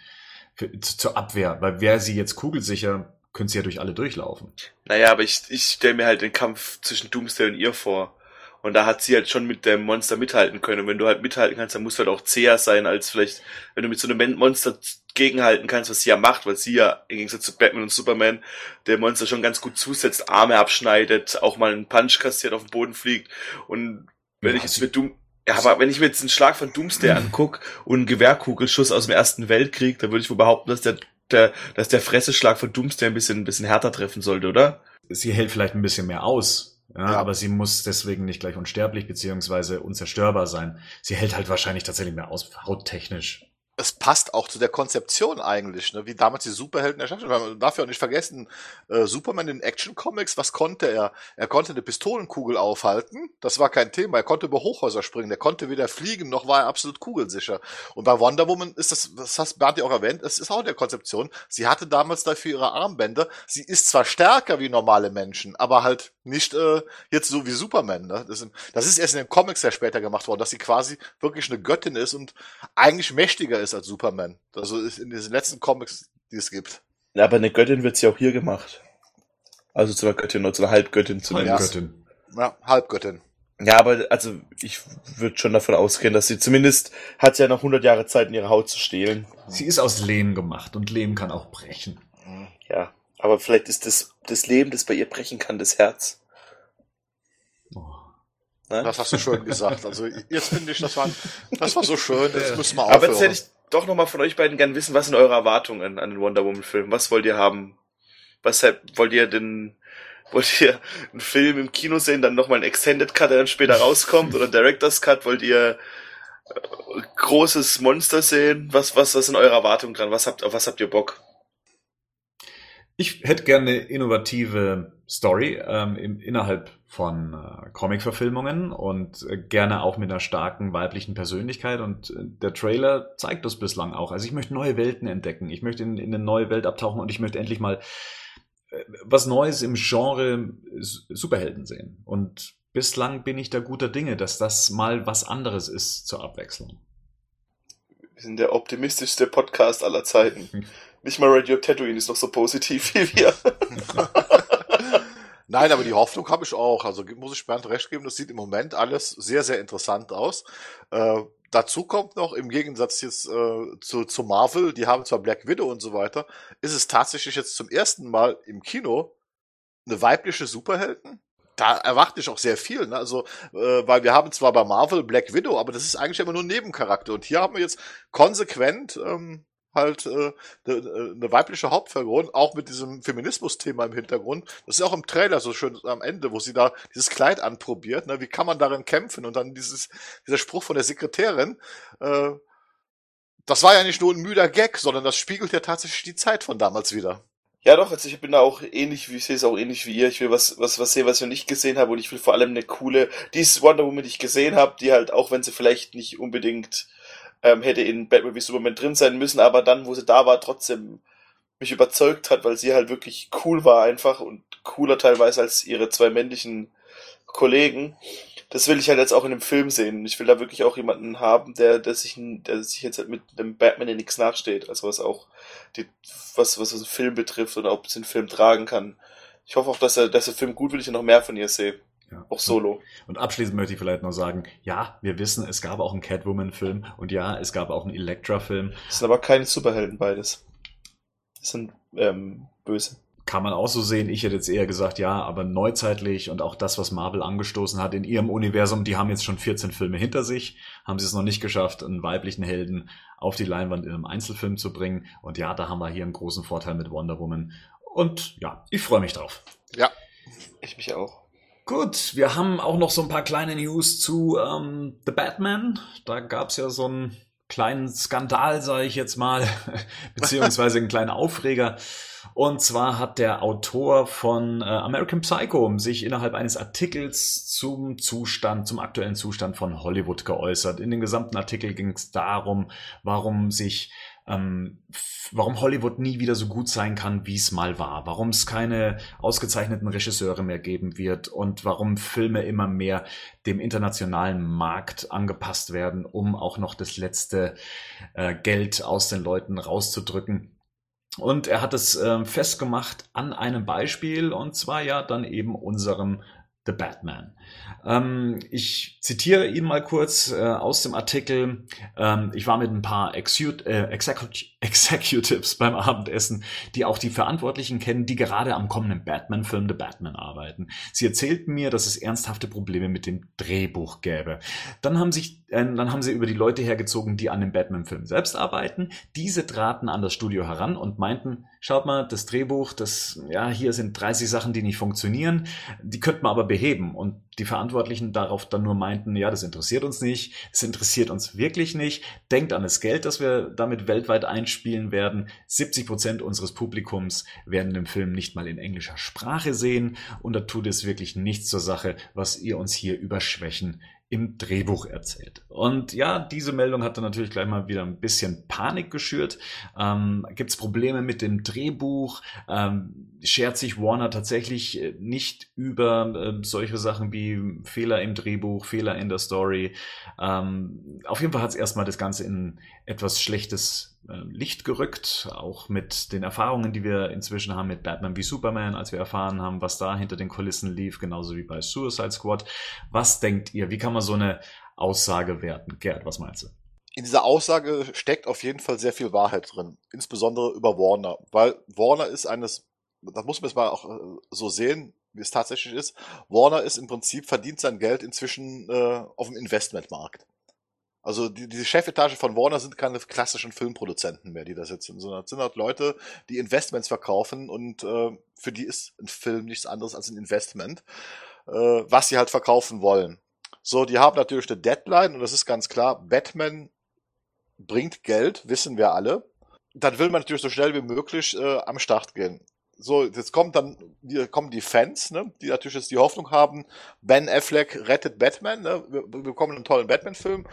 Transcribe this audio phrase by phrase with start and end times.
[0.55, 1.57] für, zu- zur Abwehr.
[1.61, 4.55] Weil wäre sie jetzt kugelsicher, könnte sie ja durch alle durchlaufen.
[4.87, 8.17] Naja, aber ich, ich stelle mir halt den Kampf zwischen Doomsday und ihr vor.
[8.63, 10.83] Und da hat sie halt schon mit dem Monster mithalten können.
[10.83, 13.43] Und wenn du halt mithalten kannst, dann musst du halt auch zäher sein, als vielleicht,
[13.75, 14.79] wenn du mit so einem Monster
[15.15, 18.43] gegenhalten kannst, was sie ja macht, weil sie ja im Gegensatz zu Batman und Superman
[18.87, 22.71] der Monster schon ganz gut zusetzt, Arme abschneidet, auch mal einen Punch kassiert, auf den
[22.71, 23.31] Boden fliegt.
[23.69, 24.09] Und
[24.41, 26.73] wenn Ja, ich jetzt mit Doom, ja, aber wenn ich mir jetzt einen Schlag von
[26.73, 30.81] Doomsday anguck und einen Gewehrkugelschuss aus dem Ersten Weltkrieg, dann würde ich wohl behaupten, dass
[30.81, 30.97] der,
[31.31, 34.81] der, dass der Fresseschlag von Doomsday ein bisschen, ein bisschen härter treffen sollte, oder?
[35.11, 36.83] sie hält vielleicht ein bisschen mehr aus.
[36.97, 37.17] Ja, Ja.
[37.19, 40.79] aber sie muss deswegen nicht gleich unsterblich beziehungsweise unzerstörbar sein.
[41.03, 43.47] Sie hält halt wahrscheinlich tatsächlich mehr aus, hauttechnisch.
[43.77, 47.29] Es passt auch zu der Konzeption eigentlich, ne, wie damals die Superhelden erschaffen.
[47.29, 48.49] Man darf ja auch nicht vergessen,
[48.89, 51.13] äh, Superman in Action Comics, was konnte er?
[51.37, 54.19] Er konnte eine Pistolenkugel aufhalten, das war kein Thema.
[54.19, 57.61] Er konnte über Hochhäuser springen, der konnte weder fliegen, noch war er absolut kugelsicher.
[57.95, 60.61] Und bei Wonder Woman ist das, das hast Bernd ja auch erwähnt, es ist auch
[60.61, 61.31] in der Konzeption.
[61.49, 63.29] Sie hatte damals dafür ihre Armbänder.
[63.47, 68.07] Sie ist zwar stärker wie normale Menschen, aber halt nicht äh, jetzt so wie Superman.
[68.07, 68.25] Ne?
[68.29, 70.99] Das, sind, das ist erst in den Comics ja später gemacht worden, dass sie quasi
[71.21, 72.35] wirklich eine Göttin ist und
[72.75, 74.39] eigentlich mächtiger ist als Superman.
[74.55, 76.83] Also ist in diesen letzten Comics, die es gibt.
[77.15, 78.83] Ja, aber eine Göttin wird sie auch hier gemacht.
[79.73, 81.73] Also zu einer Göttin oder zu einer Halbgöttin zumindest.
[81.73, 82.07] Göttin.
[82.37, 83.21] Ja, Halbgöttin.
[83.61, 84.81] Ja, aber also ich
[85.17, 88.49] würde schon davon ausgehen, dass sie zumindest hat ja noch 100 Jahre Zeit, in ihre
[88.49, 89.27] Haut zu stehlen.
[89.47, 92.01] Sie ist aus Lehm gemacht und Lehm kann auch brechen.
[92.69, 96.21] Ja, aber vielleicht ist das das Leben, das bei ihr brechen kann, das Herz.
[97.75, 97.85] Oh.
[98.71, 98.83] Ne?
[98.83, 99.85] Das hast du schön gesagt.
[99.85, 101.09] Also jetzt finde ich, das war,
[101.53, 102.33] das war so schön.
[102.33, 103.31] Jetzt müssen wir aber jetzt aufhören.
[103.31, 106.11] hätte ich doch noch mal von euch beiden gern wissen, was sind eure Erwartungen an
[106.11, 106.91] den Wonder Woman Film?
[106.91, 107.79] Was wollt ihr haben?
[108.43, 109.77] Was halt- wollt ihr denn
[110.33, 110.81] wollt ihr
[111.13, 114.35] einen Film im Kino sehen, dann noch mal einen Extended Cut, der dann später rauskommt
[114.35, 115.25] oder Director's Cut?
[115.27, 115.79] Wollt ihr
[116.55, 118.69] äh, großes Monster sehen?
[118.73, 120.11] Was was was sind eure Erwartungen dran?
[120.11, 121.21] Was habt auf was habt ihr Bock?
[122.97, 129.83] Ich hätte gerne eine innovative Story ähm, im, innerhalb von äh, Comic-Verfilmungen und äh, gerne
[129.83, 131.81] auch mit einer starken weiblichen Persönlichkeit.
[131.81, 134.13] Und äh, der Trailer zeigt das bislang auch.
[134.13, 135.51] Also ich möchte neue Welten entdecken.
[135.51, 137.81] Ich möchte in, in eine neue Welt abtauchen und ich möchte endlich mal
[138.71, 142.01] äh, was Neues im Genre S- Superhelden sehen.
[142.05, 146.81] Und bislang bin ich da guter Dinge, dass das mal was anderes ist zur Abwechslung.
[148.15, 150.65] Wir sind der optimistischste Podcast aller Zeiten.
[151.05, 153.35] Nicht mal Radio Tatooine ist noch so positiv wie wir.
[155.47, 156.87] Nein, aber die Hoffnung habe ich auch.
[156.87, 160.45] Also muss ich Bernd recht geben, das sieht im Moment alles sehr, sehr interessant aus.
[160.91, 165.47] Äh, dazu kommt noch, im Gegensatz jetzt äh, zu, zu Marvel, die haben zwar Black
[165.47, 166.27] Widow und so weiter,
[166.63, 169.15] ist es tatsächlich jetzt zum ersten Mal im Kino
[169.87, 171.21] eine weibliche Superhelden.
[171.57, 172.97] Da erwarte ich auch sehr viel, ne?
[172.97, 176.33] Also, äh, weil wir haben zwar bei Marvel Black Widow, aber das ist eigentlich immer
[176.33, 177.13] nur ein Nebencharakter.
[177.13, 177.79] Und hier haben wir jetzt
[178.11, 180.33] konsequent ähm, halt äh,
[180.67, 184.49] eine, eine weibliche Hauptfigur, auch mit diesem Feminismus-Thema im Hintergrund.
[184.67, 188.07] Das ist auch im Trailer so schön am Ende, wo sie da dieses Kleid anprobiert.
[188.07, 188.21] Ne?
[188.21, 189.27] Wie kann man darin kämpfen?
[189.27, 189.89] Und dann dieses,
[190.27, 191.59] dieser Spruch von der Sekretärin,
[192.01, 192.31] äh,
[193.47, 196.45] das war ja nicht nur ein müder Gag, sondern das spiegelt ja tatsächlich die Zeit
[196.45, 197.23] von damals wieder.
[197.67, 199.95] Ja, doch, also ich bin da auch ähnlich, wie ich sehe es auch ähnlich wie
[199.95, 200.09] ihr.
[200.09, 202.19] Ich will was, was, was sehen, was ich noch nicht gesehen habe und ich will
[202.19, 205.43] vor allem eine coole, die Wonder Woman, die ich gesehen habe, die halt, auch wenn
[205.43, 206.89] sie vielleicht nicht unbedingt
[207.45, 210.41] ähm, hätte in Batman wie Superman drin sein müssen, aber dann, wo sie da war,
[210.41, 211.01] trotzdem
[211.61, 215.91] mich überzeugt hat, weil sie halt wirklich cool war einfach und cooler teilweise als ihre
[215.91, 216.73] zwei männlichen
[217.27, 217.97] Kollegen.
[218.51, 220.07] Das will ich halt jetzt auch in dem Film sehen.
[220.07, 223.23] Ich will da wirklich auch jemanden haben, der, der sich, der sich jetzt halt mit
[223.39, 224.69] dem Batman in nichts nachsteht.
[224.69, 225.27] Also was auch
[225.77, 225.87] die,
[226.37, 228.97] was, was den Film betrifft oder ob es den Film tragen kann.
[229.47, 231.49] Ich hoffe auch, dass er, dass der Film gut wird, ich noch mehr von ihr
[231.49, 231.81] sehe.
[232.15, 232.27] Ja.
[232.29, 232.81] Auch solo.
[233.07, 236.87] Und abschließend möchte ich vielleicht noch sagen, ja, wir wissen, es gab auch einen Catwoman-Film
[236.97, 238.73] und ja, es gab auch einen Elektra-Film.
[238.87, 240.47] Das sind aber keine Superhelden beides.
[241.41, 242.97] Das sind ähm, böse.
[243.27, 244.11] Kann man auch so sehen.
[244.11, 247.95] Ich hätte jetzt eher gesagt, ja, aber neuzeitlich und auch das, was Marvel angestoßen hat
[247.95, 251.23] in ihrem Universum, die haben jetzt schon 14 Filme hinter sich, haben sie es noch
[251.23, 255.07] nicht geschafft, einen weiblichen Helden auf die Leinwand in einem Einzelfilm zu bringen.
[255.23, 257.53] Und ja, da haben wir hier einen großen Vorteil mit Wonder Woman.
[257.95, 259.43] Und ja, ich freue mich drauf.
[259.75, 259.91] Ja,
[260.61, 261.24] ich mich auch.
[261.67, 265.79] Gut, wir haben auch noch so ein paar kleine News zu ähm, The Batman.
[266.05, 267.17] Da gab's ja so einen
[267.49, 269.49] kleinen Skandal, sage ich jetzt mal,
[270.15, 271.77] beziehungsweise einen kleinen Aufreger.
[272.35, 278.69] Und zwar hat der Autor von äh, American Psycho sich innerhalb eines Artikels zum Zustand,
[278.69, 280.81] zum aktuellen Zustand von Hollywood geäußert.
[280.81, 282.71] In dem gesamten Artikel ging es darum,
[283.03, 283.91] warum sich
[284.27, 284.83] ähm,
[285.33, 288.99] warum Hollywood nie wieder so gut sein kann, wie es mal war, warum es keine
[289.19, 293.05] ausgezeichneten Regisseure mehr geben wird und warum Filme immer mehr
[293.45, 297.55] dem internationalen Markt angepasst werden, um auch noch das letzte
[298.15, 300.57] äh, Geld aus den Leuten rauszudrücken.
[301.19, 306.23] Und er hat es äh, festgemacht an einem Beispiel, und zwar ja dann eben unserem
[306.67, 307.37] The Batman.
[307.85, 311.67] Ähm, ich zitiere ihn mal kurz äh, aus dem Artikel.
[311.97, 316.43] Ähm, ich war mit ein paar äh, Execut Executives beim Abendessen,
[316.75, 320.69] die auch die Verantwortlichen kennen, die gerade am kommenden Batman-Film The Batman arbeiten.
[320.93, 324.39] Sie erzählten mir, dass es ernsthafte Probleme mit dem Drehbuch gäbe.
[324.81, 328.07] Dann haben sich, äh, dann haben sie über die Leute hergezogen, die an dem Batman-Film
[328.07, 328.89] selbst arbeiten.
[329.17, 333.75] Diese traten an das Studio heran und meinten, schaut mal, das Drehbuch, das, ja, hier
[333.75, 335.47] sind 30 Sachen, die nicht funktionieren,
[335.83, 336.95] die könnten wir aber beheben.
[336.95, 341.37] Und die Verantwortlichen darauf dann nur meinten, ja, das interessiert uns nicht, es interessiert uns
[341.37, 345.29] wirklich nicht, denkt an das Geld, das wir damit weltweit einspielen werden.
[345.47, 350.41] 70 Prozent unseres Publikums werden den Film nicht mal in englischer Sprache sehen und da
[350.41, 353.83] tut es wirklich nichts zur Sache, was ihr uns hier über Schwächen
[354.15, 355.43] im Drehbuch erzählt.
[355.49, 359.41] Und ja, diese Meldung hat dann natürlich gleich mal wieder ein bisschen Panik geschürt.
[359.77, 362.23] Ähm, Gibt es Probleme mit dem Drehbuch?
[362.49, 368.67] Ähm, schert sich Warner tatsächlich äh, nicht über äh, solche Sachen wie Fehler im Drehbuch,
[368.67, 369.75] Fehler in der Story?
[370.21, 375.69] Ähm, auf jeden Fall hat es erstmal das Ganze in etwas Schlechtes Licht gerückt, auch
[375.69, 379.63] mit den Erfahrungen, die wir inzwischen haben mit Batman wie Superman, als wir erfahren haben,
[379.63, 382.45] was da hinter den Kulissen lief, genauso wie bei Suicide Squad.
[382.91, 383.71] Was denkt ihr?
[383.71, 384.41] Wie kann man so eine
[384.77, 385.79] Aussage werten?
[385.79, 386.49] Gerd, was meinst du?
[386.95, 391.57] In dieser Aussage steckt auf jeden Fall sehr viel Wahrheit drin, insbesondere über Warner, weil
[391.75, 392.67] Warner ist eines,
[393.03, 395.97] das muss man jetzt mal auch äh, so sehen, wie es tatsächlich ist.
[396.29, 400.27] Warner ist im Prinzip verdient sein Geld inzwischen äh, auf dem Investmentmarkt.
[401.05, 405.21] Also die, diese Chefetage von Warner sind keine klassischen Filmproduzenten mehr, die da sitzen, sondern
[405.21, 405.97] das sind halt Leute,
[406.31, 410.83] die Investments verkaufen und äh, für die ist ein Film nichts anderes als ein Investment,
[411.47, 413.19] äh, was sie halt verkaufen wollen.
[413.61, 416.71] So, die haben natürlich eine Deadline und das ist ganz klar, Batman
[417.59, 419.29] bringt Geld, wissen wir alle.
[419.75, 422.41] Dann will man natürlich so schnell wie möglich äh, am Start gehen.
[422.79, 426.65] So, jetzt kommt dann, hier kommen die Fans, ne, die natürlich jetzt die Hoffnung haben,
[427.03, 430.47] Ben Affleck rettet Batman, ne, wir, wir bekommen einen tollen Batman-Film.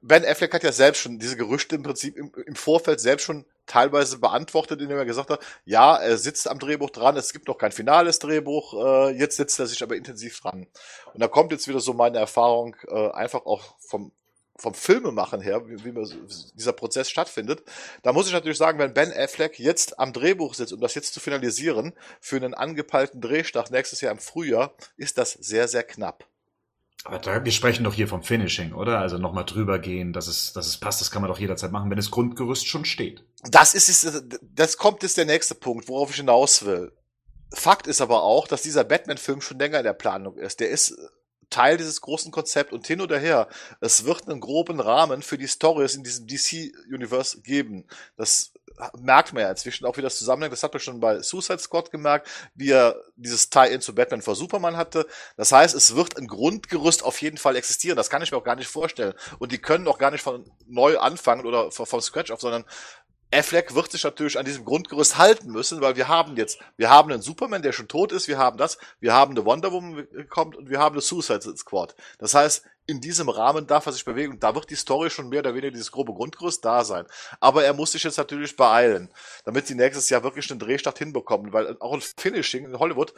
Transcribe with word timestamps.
Ben 0.00 0.24
Affleck 0.24 0.54
hat 0.54 0.62
ja 0.62 0.72
selbst 0.72 1.00
schon 1.00 1.18
diese 1.18 1.36
Gerüchte 1.36 1.76
im 1.76 1.82
Prinzip 1.82 2.16
im, 2.16 2.32
im 2.46 2.54
Vorfeld 2.54 3.00
selbst 3.00 3.24
schon 3.24 3.44
teilweise 3.66 4.18
beantwortet, 4.18 4.80
indem 4.80 4.96
er 4.96 5.04
gesagt 5.04 5.28
hat, 5.28 5.40
ja, 5.66 5.96
er 5.96 6.16
sitzt 6.16 6.48
am 6.48 6.58
Drehbuch 6.58 6.90
dran, 6.90 7.16
es 7.16 7.34
gibt 7.34 7.48
noch 7.48 7.58
kein 7.58 7.72
finales 7.72 8.18
Drehbuch, 8.18 8.72
äh, 8.74 9.10
jetzt 9.10 9.36
sitzt 9.36 9.58
er 9.58 9.66
sich 9.66 9.82
aber 9.82 9.96
intensiv 9.96 10.40
dran. 10.40 10.66
Und 11.12 11.20
da 11.22 11.28
kommt 11.28 11.52
jetzt 11.52 11.68
wieder 11.68 11.80
so 11.80 11.92
meine 11.92 12.18
Erfahrung, 12.18 12.76
äh, 12.88 13.10
einfach 13.10 13.44
auch 13.44 13.76
vom 13.78 14.12
vom 14.60 14.74
Filmemachen 14.74 15.40
her, 15.40 15.68
wie, 15.68 15.84
wie 15.84 16.16
dieser 16.56 16.72
Prozess 16.72 17.08
stattfindet, 17.08 17.62
da 18.02 18.12
muss 18.12 18.26
ich 18.26 18.32
natürlich 18.32 18.58
sagen, 18.58 18.78
wenn 18.80 18.92
Ben 18.92 19.12
Affleck 19.12 19.58
jetzt 19.58 19.98
am 20.00 20.12
Drehbuch 20.12 20.54
sitzt, 20.54 20.72
um 20.72 20.80
das 20.80 20.96
jetzt 20.96 21.14
zu 21.14 21.20
finalisieren, 21.20 21.92
für 22.20 22.36
einen 22.36 22.54
angepeilten 22.54 23.20
Drehstart 23.20 23.70
nächstes 23.70 24.00
Jahr 24.00 24.10
im 24.10 24.18
Frühjahr, 24.18 24.74
ist 24.96 25.16
das 25.16 25.32
sehr, 25.32 25.68
sehr 25.68 25.84
knapp. 25.84 26.26
Aber 27.04 27.18
da, 27.18 27.44
wir 27.44 27.52
sprechen 27.52 27.84
doch 27.84 27.94
hier 27.94 28.08
vom 28.08 28.22
Finishing, 28.22 28.72
oder? 28.72 28.98
Also 28.98 29.18
nochmal 29.18 29.44
drüber 29.44 29.78
gehen, 29.78 30.12
dass 30.12 30.26
es, 30.26 30.52
dass 30.52 30.66
es 30.66 30.78
passt, 30.78 31.00
das 31.00 31.10
kann 31.10 31.22
man 31.22 31.30
doch 31.30 31.38
jederzeit 31.38 31.72
machen, 31.72 31.90
wenn 31.90 31.96
das 31.96 32.10
Grundgerüst 32.10 32.66
schon 32.66 32.84
steht. 32.84 33.24
Das 33.44 33.74
ist, 33.74 34.24
das 34.42 34.76
kommt 34.76 35.02
jetzt 35.02 35.16
der 35.16 35.24
nächste 35.24 35.54
Punkt, 35.54 35.88
worauf 35.88 36.10
ich 36.10 36.16
hinaus 36.16 36.64
will. 36.64 36.92
Fakt 37.54 37.86
ist 37.86 38.00
aber 38.00 38.24
auch, 38.24 38.46
dass 38.46 38.62
dieser 38.62 38.84
Batman-Film 38.84 39.40
schon 39.40 39.58
länger 39.58 39.78
in 39.78 39.84
der 39.84 39.94
Planung 39.94 40.36
ist. 40.36 40.60
Der 40.60 40.68
ist 40.68 40.96
Teil 41.50 41.78
dieses 41.78 42.00
großen 42.00 42.30
Konzepts 42.30 42.72
und 42.72 42.86
hin 42.86 43.00
oder 43.00 43.18
her. 43.18 43.48
Es 43.80 44.04
wird 44.04 44.28
einen 44.28 44.40
groben 44.40 44.80
Rahmen 44.80 45.22
für 45.22 45.38
die 45.38 45.48
Stories 45.48 45.94
in 45.94 46.04
diesem 46.04 46.26
DC-Universe 46.26 47.40
geben. 47.40 47.86
Das 48.16 48.52
merkt 49.00 49.32
man 49.32 49.42
ja 49.42 49.50
inzwischen 49.50 49.86
auch, 49.86 49.96
wie 49.96 50.02
das 50.02 50.18
zusammenhängt. 50.18 50.52
Das 50.52 50.62
hat 50.62 50.72
man 50.72 50.80
schon 50.80 51.00
bei 51.00 51.20
Suicide 51.20 51.58
Squad 51.58 51.90
gemerkt, 51.90 52.28
wie 52.54 52.70
er 52.70 52.96
dieses 53.16 53.50
Tie-In 53.50 53.80
zu 53.80 53.94
Batman 53.94 54.22
vor 54.22 54.34
Superman 54.34 54.76
hatte. 54.76 55.06
Das 55.36 55.52
heißt, 55.52 55.74
es 55.74 55.94
wird 55.94 56.16
ein 56.16 56.26
Grundgerüst 56.26 57.02
auf 57.04 57.20
jeden 57.20 57.38
Fall 57.38 57.56
existieren. 57.56 57.96
Das 57.96 58.10
kann 58.10 58.22
ich 58.22 58.32
mir 58.32 58.38
auch 58.38 58.44
gar 58.44 58.56
nicht 58.56 58.68
vorstellen. 58.68 59.14
Und 59.38 59.52
die 59.52 59.58
können 59.58 59.88
auch 59.88 59.98
gar 59.98 60.10
nicht 60.10 60.22
von 60.22 60.50
neu 60.66 60.98
anfangen 60.98 61.46
oder 61.46 61.70
vom 61.70 62.00
Scratch 62.00 62.30
auf, 62.30 62.40
sondern 62.40 62.64
Affleck 63.32 63.74
wird 63.74 63.92
sich 63.92 64.04
natürlich 64.04 64.38
an 64.38 64.44
diesem 64.44 64.64
Grundgerüst 64.64 65.18
halten 65.18 65.50
müssen, 65.50 65.80
weil 65.80 65.96
wir 65.96 66.08
haben 66.08 66.36
jetzt, 66.36 66.60
wir 66.76 66.88
haben 66.88 67.12
einen 67.12 67.22
Superman, 67.22 67.62
der 67.62 67.72
schon 67.72 67.88
tot 67.88 68.12
ist, 68.12 68.26
wir 68.26 68.38
haben 68.38 68.56
das, 68.56 68.78
wir 69.00 69.12
haben 69.12 69.32
eine 69.32 69.44
Wonder 69.44 69.70
Woman 69.72 70.06
kommt 70.28 70.56
und 70.56 70.70
wir 70.70 70.78
haben 70.78 70.94
eine 70.94 71.02
Suicide 71.02 71.56
Squad. 71.56 71.94
Das 72.18 72.34
heißt, 72.34 72.64
in 72.86 73.02
diesem 73.02 73.28
Rahmen 73.28 73.66
darf 73.66 73.84
er 73.84 73.92
sich 73.92 74.04
bewegen 74.04 74.32
und 74.32 74.42
da 74.42 74.54
wird 74.54 74.70
die 74.70 74.76
Story 74.76 75.10
schon 75.10 75.28
mehr 75.28 75.40
oder 75.40 75.52
weniger 75.52 75.72
dieses 75.72 75.92
grobe 75.92 76.14
Grundgerüst 76.14 76.64
da 76.64 76.84
sein. 76.84 77.04
Aber 77.38 77.64
er 77.64 77.74
muss 77.74 77.92
sich 77.92 78.02
jetzt 78.02 78.16
natürlich 78.16 78.56
beeilen, 78.56 79.10
damit 79.44 79.66
sie 79.66 79.74
nächstes 79.74 80.08
Jahr 80.08 80.22
wirklich 80.22 80.50
einen 80.50 80.58
Drehstart 80.58 80.98
hinbekommen, 80.98 81.52
weil 81.52 81.76
auch 81.80 81.92
ein 81.92 82.00
Finishing 82.00 82.64
in 82.64 82.78
Hollywood 82.78 83.12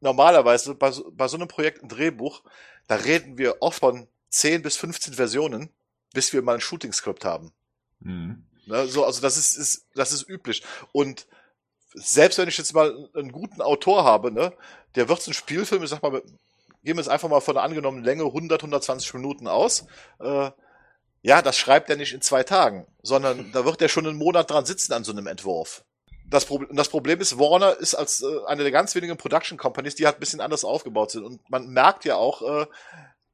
normalerweise 0.00 0.76
bei, 0.76 0.92
bei 1.12 1.26
so 1.26 1.36
einem 1.36 1.48
Projekt 1.48 1.82
ein 1.82 1.88
Drehbuch, 1.88 2.42
da 2.86 2.94
reden 2.94 3.36
wir 3.36 3.56
oft 3.60 3.80
von 3.80 4.06
10 4.30 4.62
bis 4.62 4.76
15 4.76 5.14
Versionen, 5.14 5.70
bis 6.14 6.32
wir 6.32 6.42
mal 6.42 6.54
ein 6.54 6.60
Shooting-Skript 6.60 7.24
haben. 7.24 7.52
Mhm. 7.98 8.44
Ne, 8.66 8.86
so, 8.86 9.04
also 9.04 9.20
das 9.20 9.36
ist, 9.36 9.56
ist, 9.56 9.86
das 9.94 10.12
ist 10.12 10.28
üblich. 10.28 10.62
Und 10.92 11.26
selbst 11.94 12.38
wenn 12.38 12.48
ich 12.48 12.58
jetzt 12.58 12.74
mal 12.74 13.08
einen 13.14 13.32
guten 13.32 13.62
Autor 13.62 14.04
habe, 14.04 14.30
ne, 14.30 14.52
der 14.94 15.08
wird 15.08 15.22
so 15.22 15.30
ein 15.30 15.34
Spielfilm, 15.34 15.82
ich 15.82 15.90
sag 15.90 16.02
mal, 16.02 16.22
gehen 16.82 16.96
wir 16.96 16.96
jetzt 16.96 17.08
einfach 17.08 17.28
mal 17.28 17.40
von 17.40 17.54
der 17.54 17.64
angenommenen 17.64 18.04
Länge 18.04 18.24
100, 18.24 18.62
120 18.62 19.14
Minuten 19.14 19.48
aus. 19.48 19.86
Äh, 20.20 20.50
ja, 21.22 21.42
das 21.42 21.58
schreibt 21.58 21.90
er 21.90 21.96
nicht 21.96 22.14
in 22.14 22.22
zwei 22.22 22.42
Tagen, 22.42 22.86
sondern 23.02 23.50
da 23.52 23.64
wird 23.64 23.82
er 23.82 23.88
schon 23.88 24.06
einen 24.06 24.18
Monat 24.18 24.50
dran 24.50 24.66
sitzen 24.66 24.92
an 24.92 25.04
so 25.04 25.12
einem 25.12 25.26
Entwurf. 25.26 25.84
Das, 26.26 26.44
Pro 26.44 26.58
das 26.58 26.88
Problem 26.88 27.20
ist, 27.20 27.38
Warner 27.38 27.76
ist 27.76 27.94
als 27.94 28.22
äh, 28.22 28.26
eine 28.46 28.62
der 28.62 28.72
ganz 28.72 28.94
wenigen 28.94 29.16
Production 29.16 29.58
Companies, 29.58 29.96
die 29.96 30.06
halt 30.06 30.16
ein 30.16 30.20
bisschen 30.20 30.40
anders 30.40 30.64
aufgebaut 30.64 31.10
sind. 31.10 31.24
Und 31.24 31.50
man 31.50 31.68
merkt 31.68 32.04
ja 32.04 32.16
auch, 32.16 32.42
äh, 32.42 32.66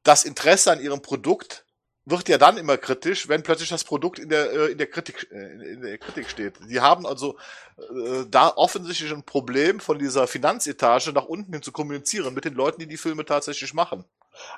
das 0.03 0.23
Interesse 0.23 0.71
an 0.71 0.81
ihrem 0.81 1.01
Produkt 1.01 1.65
wird 2.09 2.29
ja 2.29 2.37
dann 2.37 2.57
immer 2.57 2.77
kritisch, 2.77 3.27
wenn 3.27 3.43
plötzlich 3.43 3.69
das 3.69 3.83
Produkt 3.83 4.17
in 4.17 4.29
der, 4.29 4.51
äh, 4.51 4.71
in 4.71 4.77
der 4.77 4.87
Kritik, 4.87 5.27
äh, 5.31 5.73
in 5.73 5.81
der 5.81 5.97
Kritik 5.97 6.29
steht. 6.29 6.53
Die 6.69 6.79
haben 6.79 7.05
also 7.05 7.35
äh, 7.77 8.23
da 8.29 8.53
offensichtlich 8.55 9.11
ein 9.11 9.23
Problem 9.23 9.81
von 9.81 9.99
dieser 9.99 10.25
Finanzetage 10.25 11.11
nach 11.11 11.25
unten 11.25 11.51
hin 11.51 11.61
zu 11.61 11.73
kommunizieren 11.73 12.33
mit 12.33 12.45
den 12.45 12.53
Leuten, 12.53 12.79
die 12.79 12.87
die 12.87 12.97
Filme 12.97 13.25
tatsächlich 13.25 13.73
machen. 13.73 14.05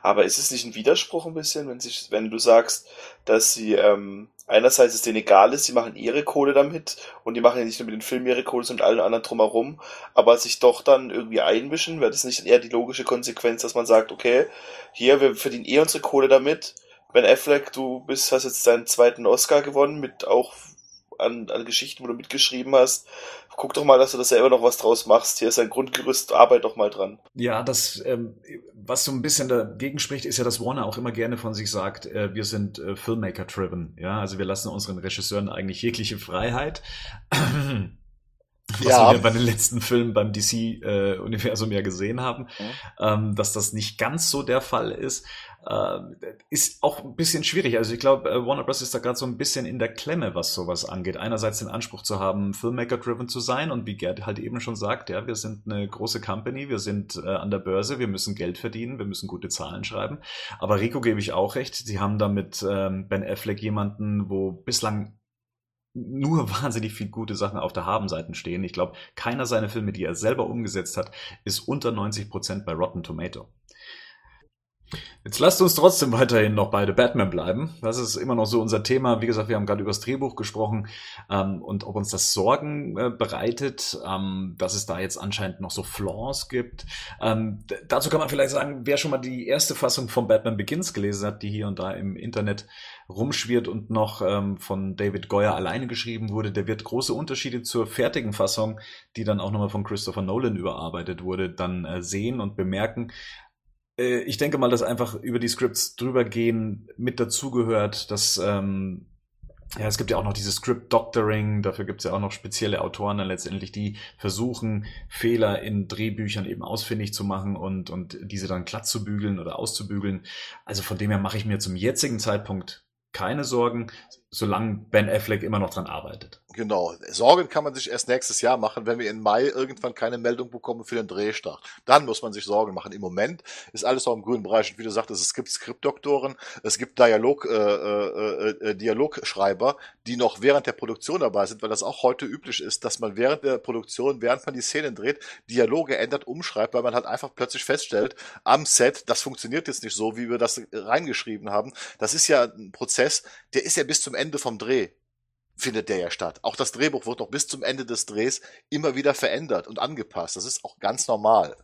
Aber 0.04 0.26
ist 0.26 0.38
es 0.38 0.52
nicht 0.52 0.66
ein 0.66 0.76
Widerspruch 0.76 1.26
ein 1.26 1.34
bisschen, 1.34 1.68
wenn 1.70 1.80
sich, 1.80 2.08
wenn 2.12 2.30
du 2.30 2.38
sagst, 2.38 2.88
dass 3.26 3.54
sie 3.54 3.74
ähm, 3.74 4.30
einerseits 4.46 4.94
es 4.94 5.02
denen 5.02 5.18
egal 5.18 5.54
ist, 5.54 5.66
sie 5.66 5.74
machen 5.74 5.96
ihre 5.96 6.24
Kohle 6.24 6.54
damit 6.54 6.98
und 7.24 7.34
die 7.34 7.42
machen 7.42 7.60
ja 7.60 7.66
nicht 7.66 7.80
nur 7.80 7.86
mit 7.86 7.94
den 7.94 8.02
Filmen 8.02 8.28
ihre 8.28 8.44
Kohle, 8.44 8.64
sondern 8.64 8.86
mit 8.86 8.92
allen 8.92 9.06
anderen 9.06 9.24
drumherum, 9.24 9.80
aber 10.14 10.38
sich 10.38 10.60
doch 10.60 10.82
dann 10.82 11.10
irgendwie 11.10 11.42
einmischen, 11.42 12.00
wäre 12.00 12.12
das 12.12 12.26
nicht 12.26 12.46
eher 12.46 12.60
die 12.60 12.70
logische 12.70 13.06
Konsequenz, 13.06 13.62
dass 13.62 13.74
man 13.74 13.86
sagt, 13.86 14.12
okay, 14.12 14.46
hier, 14.92 15.22
wir 15.22 15.36
verdienen 15.36 15.66
eh 15.66 15.80
unsere 15.80 16.02
Kohle 16.02 16.28
damit, 16.28 16.76
Ben 17.12 17.26
Affleck, 17.26 17.72
du 17.74 18.02
bist, 18.02 18.32
hast 18.32 18.44
jetzt 18.44 18.66
deinen 18.68 18.86
zweiten 18.86 19.26
Oscar 19.26 19.62
gewonnen 19.62 20.00
mit 20.00 20.28
auch 20.28 20.54
an, 21.20 21.50
an 21.50 21.66
Geschichten, 21.66 22.04
wo 22.04 22.08
du 22.08 22.14
mitgeschrieben 22.14 22.74
hast. 22.76 23.08
Guck 23.56 23.74
doch 23.74 23.84
mal, 23.84 23.98
dass 23.98 24.12
du 24.12 24.18
da 24.18 24.24
selber 24.24 24.50
noch 24.50 24.64
was 24.64 24.78
draus 24.78 25.06
machst. 25.06 25.40
Hier 25.40 25.50
ist 25.50 25.60
ein 25.60 25.70
Grundgerüst, 25.70 26.32
arbeit 26.32 26.64
doch 26.64 26.78
mal 26.78 26.90
dran. 26.90 27.20
Ja, 27.36 27.62
das, 27.62 28.02
ähm, 28.06 28.36
was 28.74 29.04
so 29.04 29.12
ein 29.12 29.22
bisschen 29.22 29.50
dagegen 29.50 30.00
spricht, 30.00 30.26
ist 30.26 30.38
ja, 30.38 30.46
dass 30.46 30.64
Warner 30.64 30.86
auch 30.86 30.98
immer 30.98 31.12
gerne 31.12 31.38
von 31.38 31.54
sich 31.54 31.70
sagt, 31.70 32.06
äh, 32.06 32.34
wir 32.34 32.46
sind 32.46 32.80
äh, 32.80 32.96
Filmmaker-driven. 32.96 33.98
Ja, 34.00 34.22
also 34.22 34.38
wir 34.38 34.46
lassen 34.46 34.70
unseren 34.70 34.98
Regisseuren 34.98 35.50
eigentlich 35.50 35.82
jegliche 35.82 36.18
Freiheit. 36.18 36.82
Was 38.78 38.88
ja. 38.88 39.12
wir 39.12 39.20
bei 39.20 39.32
den 39.32 39.42
letzten 39.42 39.82
Filmen 39.82 40.14
beim 40.14 40.32
DC-Universum 40.32 41.72
äh, 41.72 41.76
ja 41.76 41.82
gesehen 41.82 42.22
haben, 42.22 42.44
mhm. 42.44 42.66
ähm, 43.00 43.36
dass 43.36 43.54
das 43.54 43.74
nicht 43.74 43.98
ganz 43.98 44.30
so 44.30 44.44
der 44.44 44.62
Fall 44.62 44.92
ist 44.92 45.26
äh, 45.66 46.00
ist 46.50 46.82
auch 46.84 47.04
ein 47.04 47.16
bisschen 47.16 47.44
schwierig. 47.44 47.78
Also 47.78 47.94
ich 47.94 48.00
glaube, 48.00 48.30
äh, 48.30 48.46
Warner 48.46 48.64
Bros. 48.64 48.82
ist 48.82 48.94
da 48.94 49.00
gerade 49.00 49.18
so 49.18 49.26
ein 49.26 49.38
bisschen 49.38 49.66
in 49.66 49.80
der 49.80 49.94
Klemme, 49.94 50.36
was 50.36 50.54
sowas 50.54 50.86
angeht. 50.86 51.18
Einerseits 51.18 51.60
den 51.60 51.68
Anspruch 51.68 52.04
zu 52.04 52.20
haben, 52.20 52.54
Filmmaker-driven 52.54 53.28
zu 53.28 53.40
sein 53.40 53.72
und 53.72 53.86
wie 53.86 53.98
Gerd 53.98 54.26
halt 54.26 54.40
eben 54.40 54.60
schon 54.62 54.76
sagt, 54.76 55.10
ja, 55.10 55.28
wir 55.28 55.36
sind 55.36 55.64
eine 55.66 55.88
große 55.88 56.22
Company, 56.22 56.70
wir 56.70 56.80
sind 56.80 57.22
äh, 57.24 57.28
an 57.28 57.52
der 57.52 57.60
Börse, 57.60 58.00
wir 58.00 58.08
müssen 58.08 58.36
Geld 58.36 58.58
verdienen, 58.58 59.00
wir 59.00 59.06
müssen 59.06 59.28
gute 59.28 59.50
Zahlen 59.50 59.84
schreiben. 59.84 60.20
Aber 60.60 60.80
Rico 60.80 61.02
gebe 61.02 61.20
ich 61.20 61.34
auch 61.34 61.56
recht, 61.56 61.76
sie 61.76 62.00
haben 62.00 62.18
da 62.18 62.30
mit 62.30 62.66
ähm, 62.68 63.08
Ben 63.08 63.24
Affleck 63.24 63.62
jemanden, 63.62 64.30
wo 64.30 64.52
bislang 64.52 65.20
nur 66.08 66.50
wahnsinnig 66.62 66.94
viel 66.94 67.10
gute 67.10 67.36
Sachen 67.36 67.60
auf 67.60 67.74
der 67.74 67.86
Habenseite 67.86 68.34
stehen. 68.34 68.64
Ich 68.64 68.74
glaube, 68.74 68.94
keiner 69.16 69.46
seiner 69.46 69.70
Filme, 69.70 69.92
die 69.92 70.04
er 70.04 70.16
selber 70.16 70.48
umgesetzt 70.48 70.98
hat, 70.98 71.12
ist 71.44 71.60
unter 71.60 71.92
90 71.92 72.30
Prozent 72.30 72.66
bei 72.66 72.74
Rotten 72.74 73.04
Tomato. 73.04 73.48
Jetzt 75.24 75.40
lasst 75.40 75.62
uns 75.62 75.76
trotzdem 75.76 76.12
weiterhin 76.12 76.56
noch 76.56 76.72
beide 76.72 76.94
Batman 76.94 77.30
bleiben. 77.30 77.76
Das 77.82 77.98
ist 77.98 78.16
immer 78.16 78.36
noch 78.36 78.46
so 78.46 78.62
unser 78.62 78.84
Thema. 78.84 79.22
Wie 79.22 79.28
gesagt, 79.28 79.50
wir 79.50 79.56
haben 79.56 79.66
gerade 79.66 79.82
über 79.82 79.92
das 79.92 80.00
Drehbuch 80.00 80.36
gesprochen 80.36 80.88
ähm, 81.30 81.62
und 81.62 81.84
ob 81.84 81.96
uns 81.96 82.10
das 82.10 82.34
Sorgen 82.34 82.98
äh, 82.98 83.10
bereitet, 83.10 84.00
ähm, 84.06 84.56
dass 84.58 84.74
es 84.74 84.86
da 84.86 85.00
jetzt 85.00 85.18
anscheinend 85.18 85.62
noch 85.62 85.72
so 85.72 85.84
Flaws 85.84 86.50
gibt. 86.50 86.86
Ähm, 87.22 87.66
dazu 87.88 88.10
kann 88.10 88.20
man 88.20 88.30
vielleicht 88.30 88.52
sagen, 88.52 88.82
wer 88.86 88.98
schon 88.98 89.12
mal 89.12 89.18
die 89.18 89.48
erste 89.48 89.76
Fassung 89.76 90.10
von 90.10 90.28
Batman 90.28 90.58
Begins 90.58 90.94
gelesen 90.94 91.28
hat, 91.28 91.44
die 91.44 91.50
hier 91.50 91.68
und 91.68 91.80
da 91.80 91.92
im 91.92 92.16
Internet 92.16 92.66
rumschwirrt 93.10 93.68
und 93.68 93.90
noch 93.90 94.22
ähm, 94.22 94.58
von 94.58 94.96
David 94.96 95.30
Goyer 95.30 95.56
alleine 95.56 95.88
geschrieben 95.88 96.30
wurde, 96.30 96.52
der 96.52 96.68
wird 96.68 96.84
große 96.84 97.14
Unterschiede 97.14 97.64
zur 97.64 97.88
fertigen 97.88 98.34
Fassung, 98.34 98.80
die 99.16 99.24
dann 99.24 99.40
auch 99.40 99.52
nochmal 99.52 99.70
von 99.70 99.84
Christopher 99.84 100.22
Nolan 100.22 100.56
überarbeitet 100.56 101.24
wurde, 101.24 101.50
dann 101.50 101.86
äh, 101.86 102.02
sehen 102.02 102.40
und 102.40 102.56
bemerken. 102.56 103.12
Äh, 104.00 104.22
ich 104.22 104.38
denke 104.38 104.58
mal, 104.58 104.70
dass 104.70 104.82
einfach 104.82 105.16
über 105.16 105.40
die 105.40 105.48
Scripts 105.48 105.96
drüber 105.96 106.24
gehen 106.24 106.90
mit 106.98 107.20
dazugehört, 107.20 108.10
dass 108.10 108.38
ähm, 108.38 109.06
ja, 109.78 109.86
es 109.86 110.00
gibt 110.00 110.10
ja 110.10 110.18
auch 110.18 110.24
noch 110.24 110.34
dieses 110.34 110.56
Script 110.56 110.92
Doctoring, 110.92 111.62
dafür 111.62 111.86
gibt 111.86 112.00
es 112.00 112.06
ja 112.06 112.14
auch 112.14 112.20
noch 112.20 112.32
spezielle 112.32 112.82
Autoren 112.82 113.20
dann 113.20 113.28
letztendlich, 113.28 113.72
die 113.72 113.98
versuchen, 114.18 114.88
Fehler 115.10 115.62
in 115.62 115.88
Drehbüchern 115.88 116.46
eben 116.46 116.64
ausfindig 116.64 117.14
zu 117.14 117.24
machen 117.24 117.56
und, 117.56 117.92
und 117.92 118.18
diese 118.24 118.48
dann 118.48 118.66
glatt 118.66 118.88
zu 118.88 119.04
bügeln 119.04 119.38
oder 119.38 119.60
auszubügeln. 119.60 120.26
Also 120.66 120.82
von 120.82 120.98
dem 120.98 121.12
her 121.12 121.20
mache 121.20 121.38
ich 121.38 121.46
mir 121.46 121.60
zum 121.60 121.76
jetzigen 121.76 122.18
Zeitpunkt 122.18 122.84
keine 123.12 123.44
Sorgen, 123.44 123.92
solange 124.32 124.86
Ben 124.90 125.10
Affleck 125.10 125.44
immer 125.44 125.60
noch 125.60 125.70
dran 125.70 125.86
arbeitet. 125.86 126.42
Genau. 126.60 126.94
Sorgen 127.08 127.48
kann 127.48 127.64
man 127.64 127.74
sich 127.74 127.90
erst 127.90 128.10
nächstes 128.10 128.42
Jahr 128.42 128.58
machen, 128.58 128.86
wenn 128.86 129.00
wir 129.00 129.10
im 129.10 129.22
Mai 129.22 129.46
irgendwann 129.46 129.96
keine 129.96 130.18
Meldung 130.18 130.50
bekommen 130.50 130.84
für 130.84 130.96
den 130.96 131.08
Drehstart. 131.08 131.64
Dann 131.86 132.06
muss 132.06 132.22
man 132.22 132.34
sich 132.34 132.44
Sorgen 132.44 132.74
machen. 132.74 132.92
Im 132.92 133.00
Moment 133.00 133.44
ist 133.72 133.86
alles 133.86 134.06
noch 134.06 134.12
im 134.14 134.22
grünen 134.22 134.44
Bereich. 134.44 134.70
Und 134.70 134.78
wie 134.78 134.84
du 134.84 134.90
sagtest, 134.90 135.22
es 135.22 135.34
gibt 135.34 135.48
Skriptdoktoren, 135.48 136.36
es 136.62 136.78
gibt 136.78 137.00
Dialog, 137.00 137.46
äh, 137.46 137.54
äh, 137.54 138.50
äh, 138.50 138.76
Dialogschreiber, 138.76 139.78
die 140.06 140.18
noch 140.18 140.42
während 140.42 140.68
der 140.68 140.74
Produktion 140.74 141.22
dabei 141.22 141.46
sind, 141.46 141.62
weil 141.62 141.70
das 141.70 141.82
auch 141.82 142.04
heute 142.04 142.26
üblich 142.26 142.62
ist, 142.62 142.84
dass 142.84 143.00
man 143.00 143.16
während 143.16 143.46
der 143.46 143.58
Produktion, 143.58 144.22
während 144.22 144.46
man 144.46 144.54
die 144.54 144.62
Szenen 144.62 144.96
dreht, 144.96 145.22
Dialoge 145.50 145.98
ändert, 145.98 146.28
umschreibt, 146.28 146.74
weil 146.74 146.84
man 146.84 146.94
halt 146.94 147.06
einfach 147.06 147.34
plötzlich 147.34 147.64
feststellt, 147.64 148.18
am 148.44 148.66
Set, 148.66 149.08
das 149.08 149.22
funktioniert 149.22 149.70
jetzt 149.70 149.82
nicht 149.82 149.96
so, 149.96 150.18
wie 150.18 150.30
wir 150.30 150.38
das 150.38 150.62
reingeschrieben 150.74 151.52
haben. 151.52 151.72
Das 152.00 152.14
ist 152.14 152.28
ja 152.28 152.44
ein 152.44 152.74
Prozess, 152.74 153.24
der 153.54 153.64
ist 153.64 153.78
ja 153.78 153.86
bis 153.86 154.02
zum 154.02 154.14
Ende 154.14 154.40
vom 154.40 154.58
Dreh 154.58 154.90
findet 155.60 155.90
der 155.90 155.98
ja 155.98 156.12
statt. 156.12 156.40
Auch 156.42 156.56
das 156.56 156.72
Drehbuch 156.72 157.06
wird 157.06 157.20
noch 157.20 157.30
bis 157.30 157.48
zum 157.48 157.64
Ende 157.64 157.86
des 157.86 158.06
Drehs 158.06 158.42
immer 158.70 158.96
wieder 158.96 159.14
verändert 159.14 159.68
und 159.68 159.80
angepasst. 159.80 160.36
Das 160.36 160.46
ist 160.46 160.64
auch 160.64 160.80
ganz 160.80 161.08
normal. 161.08 161.56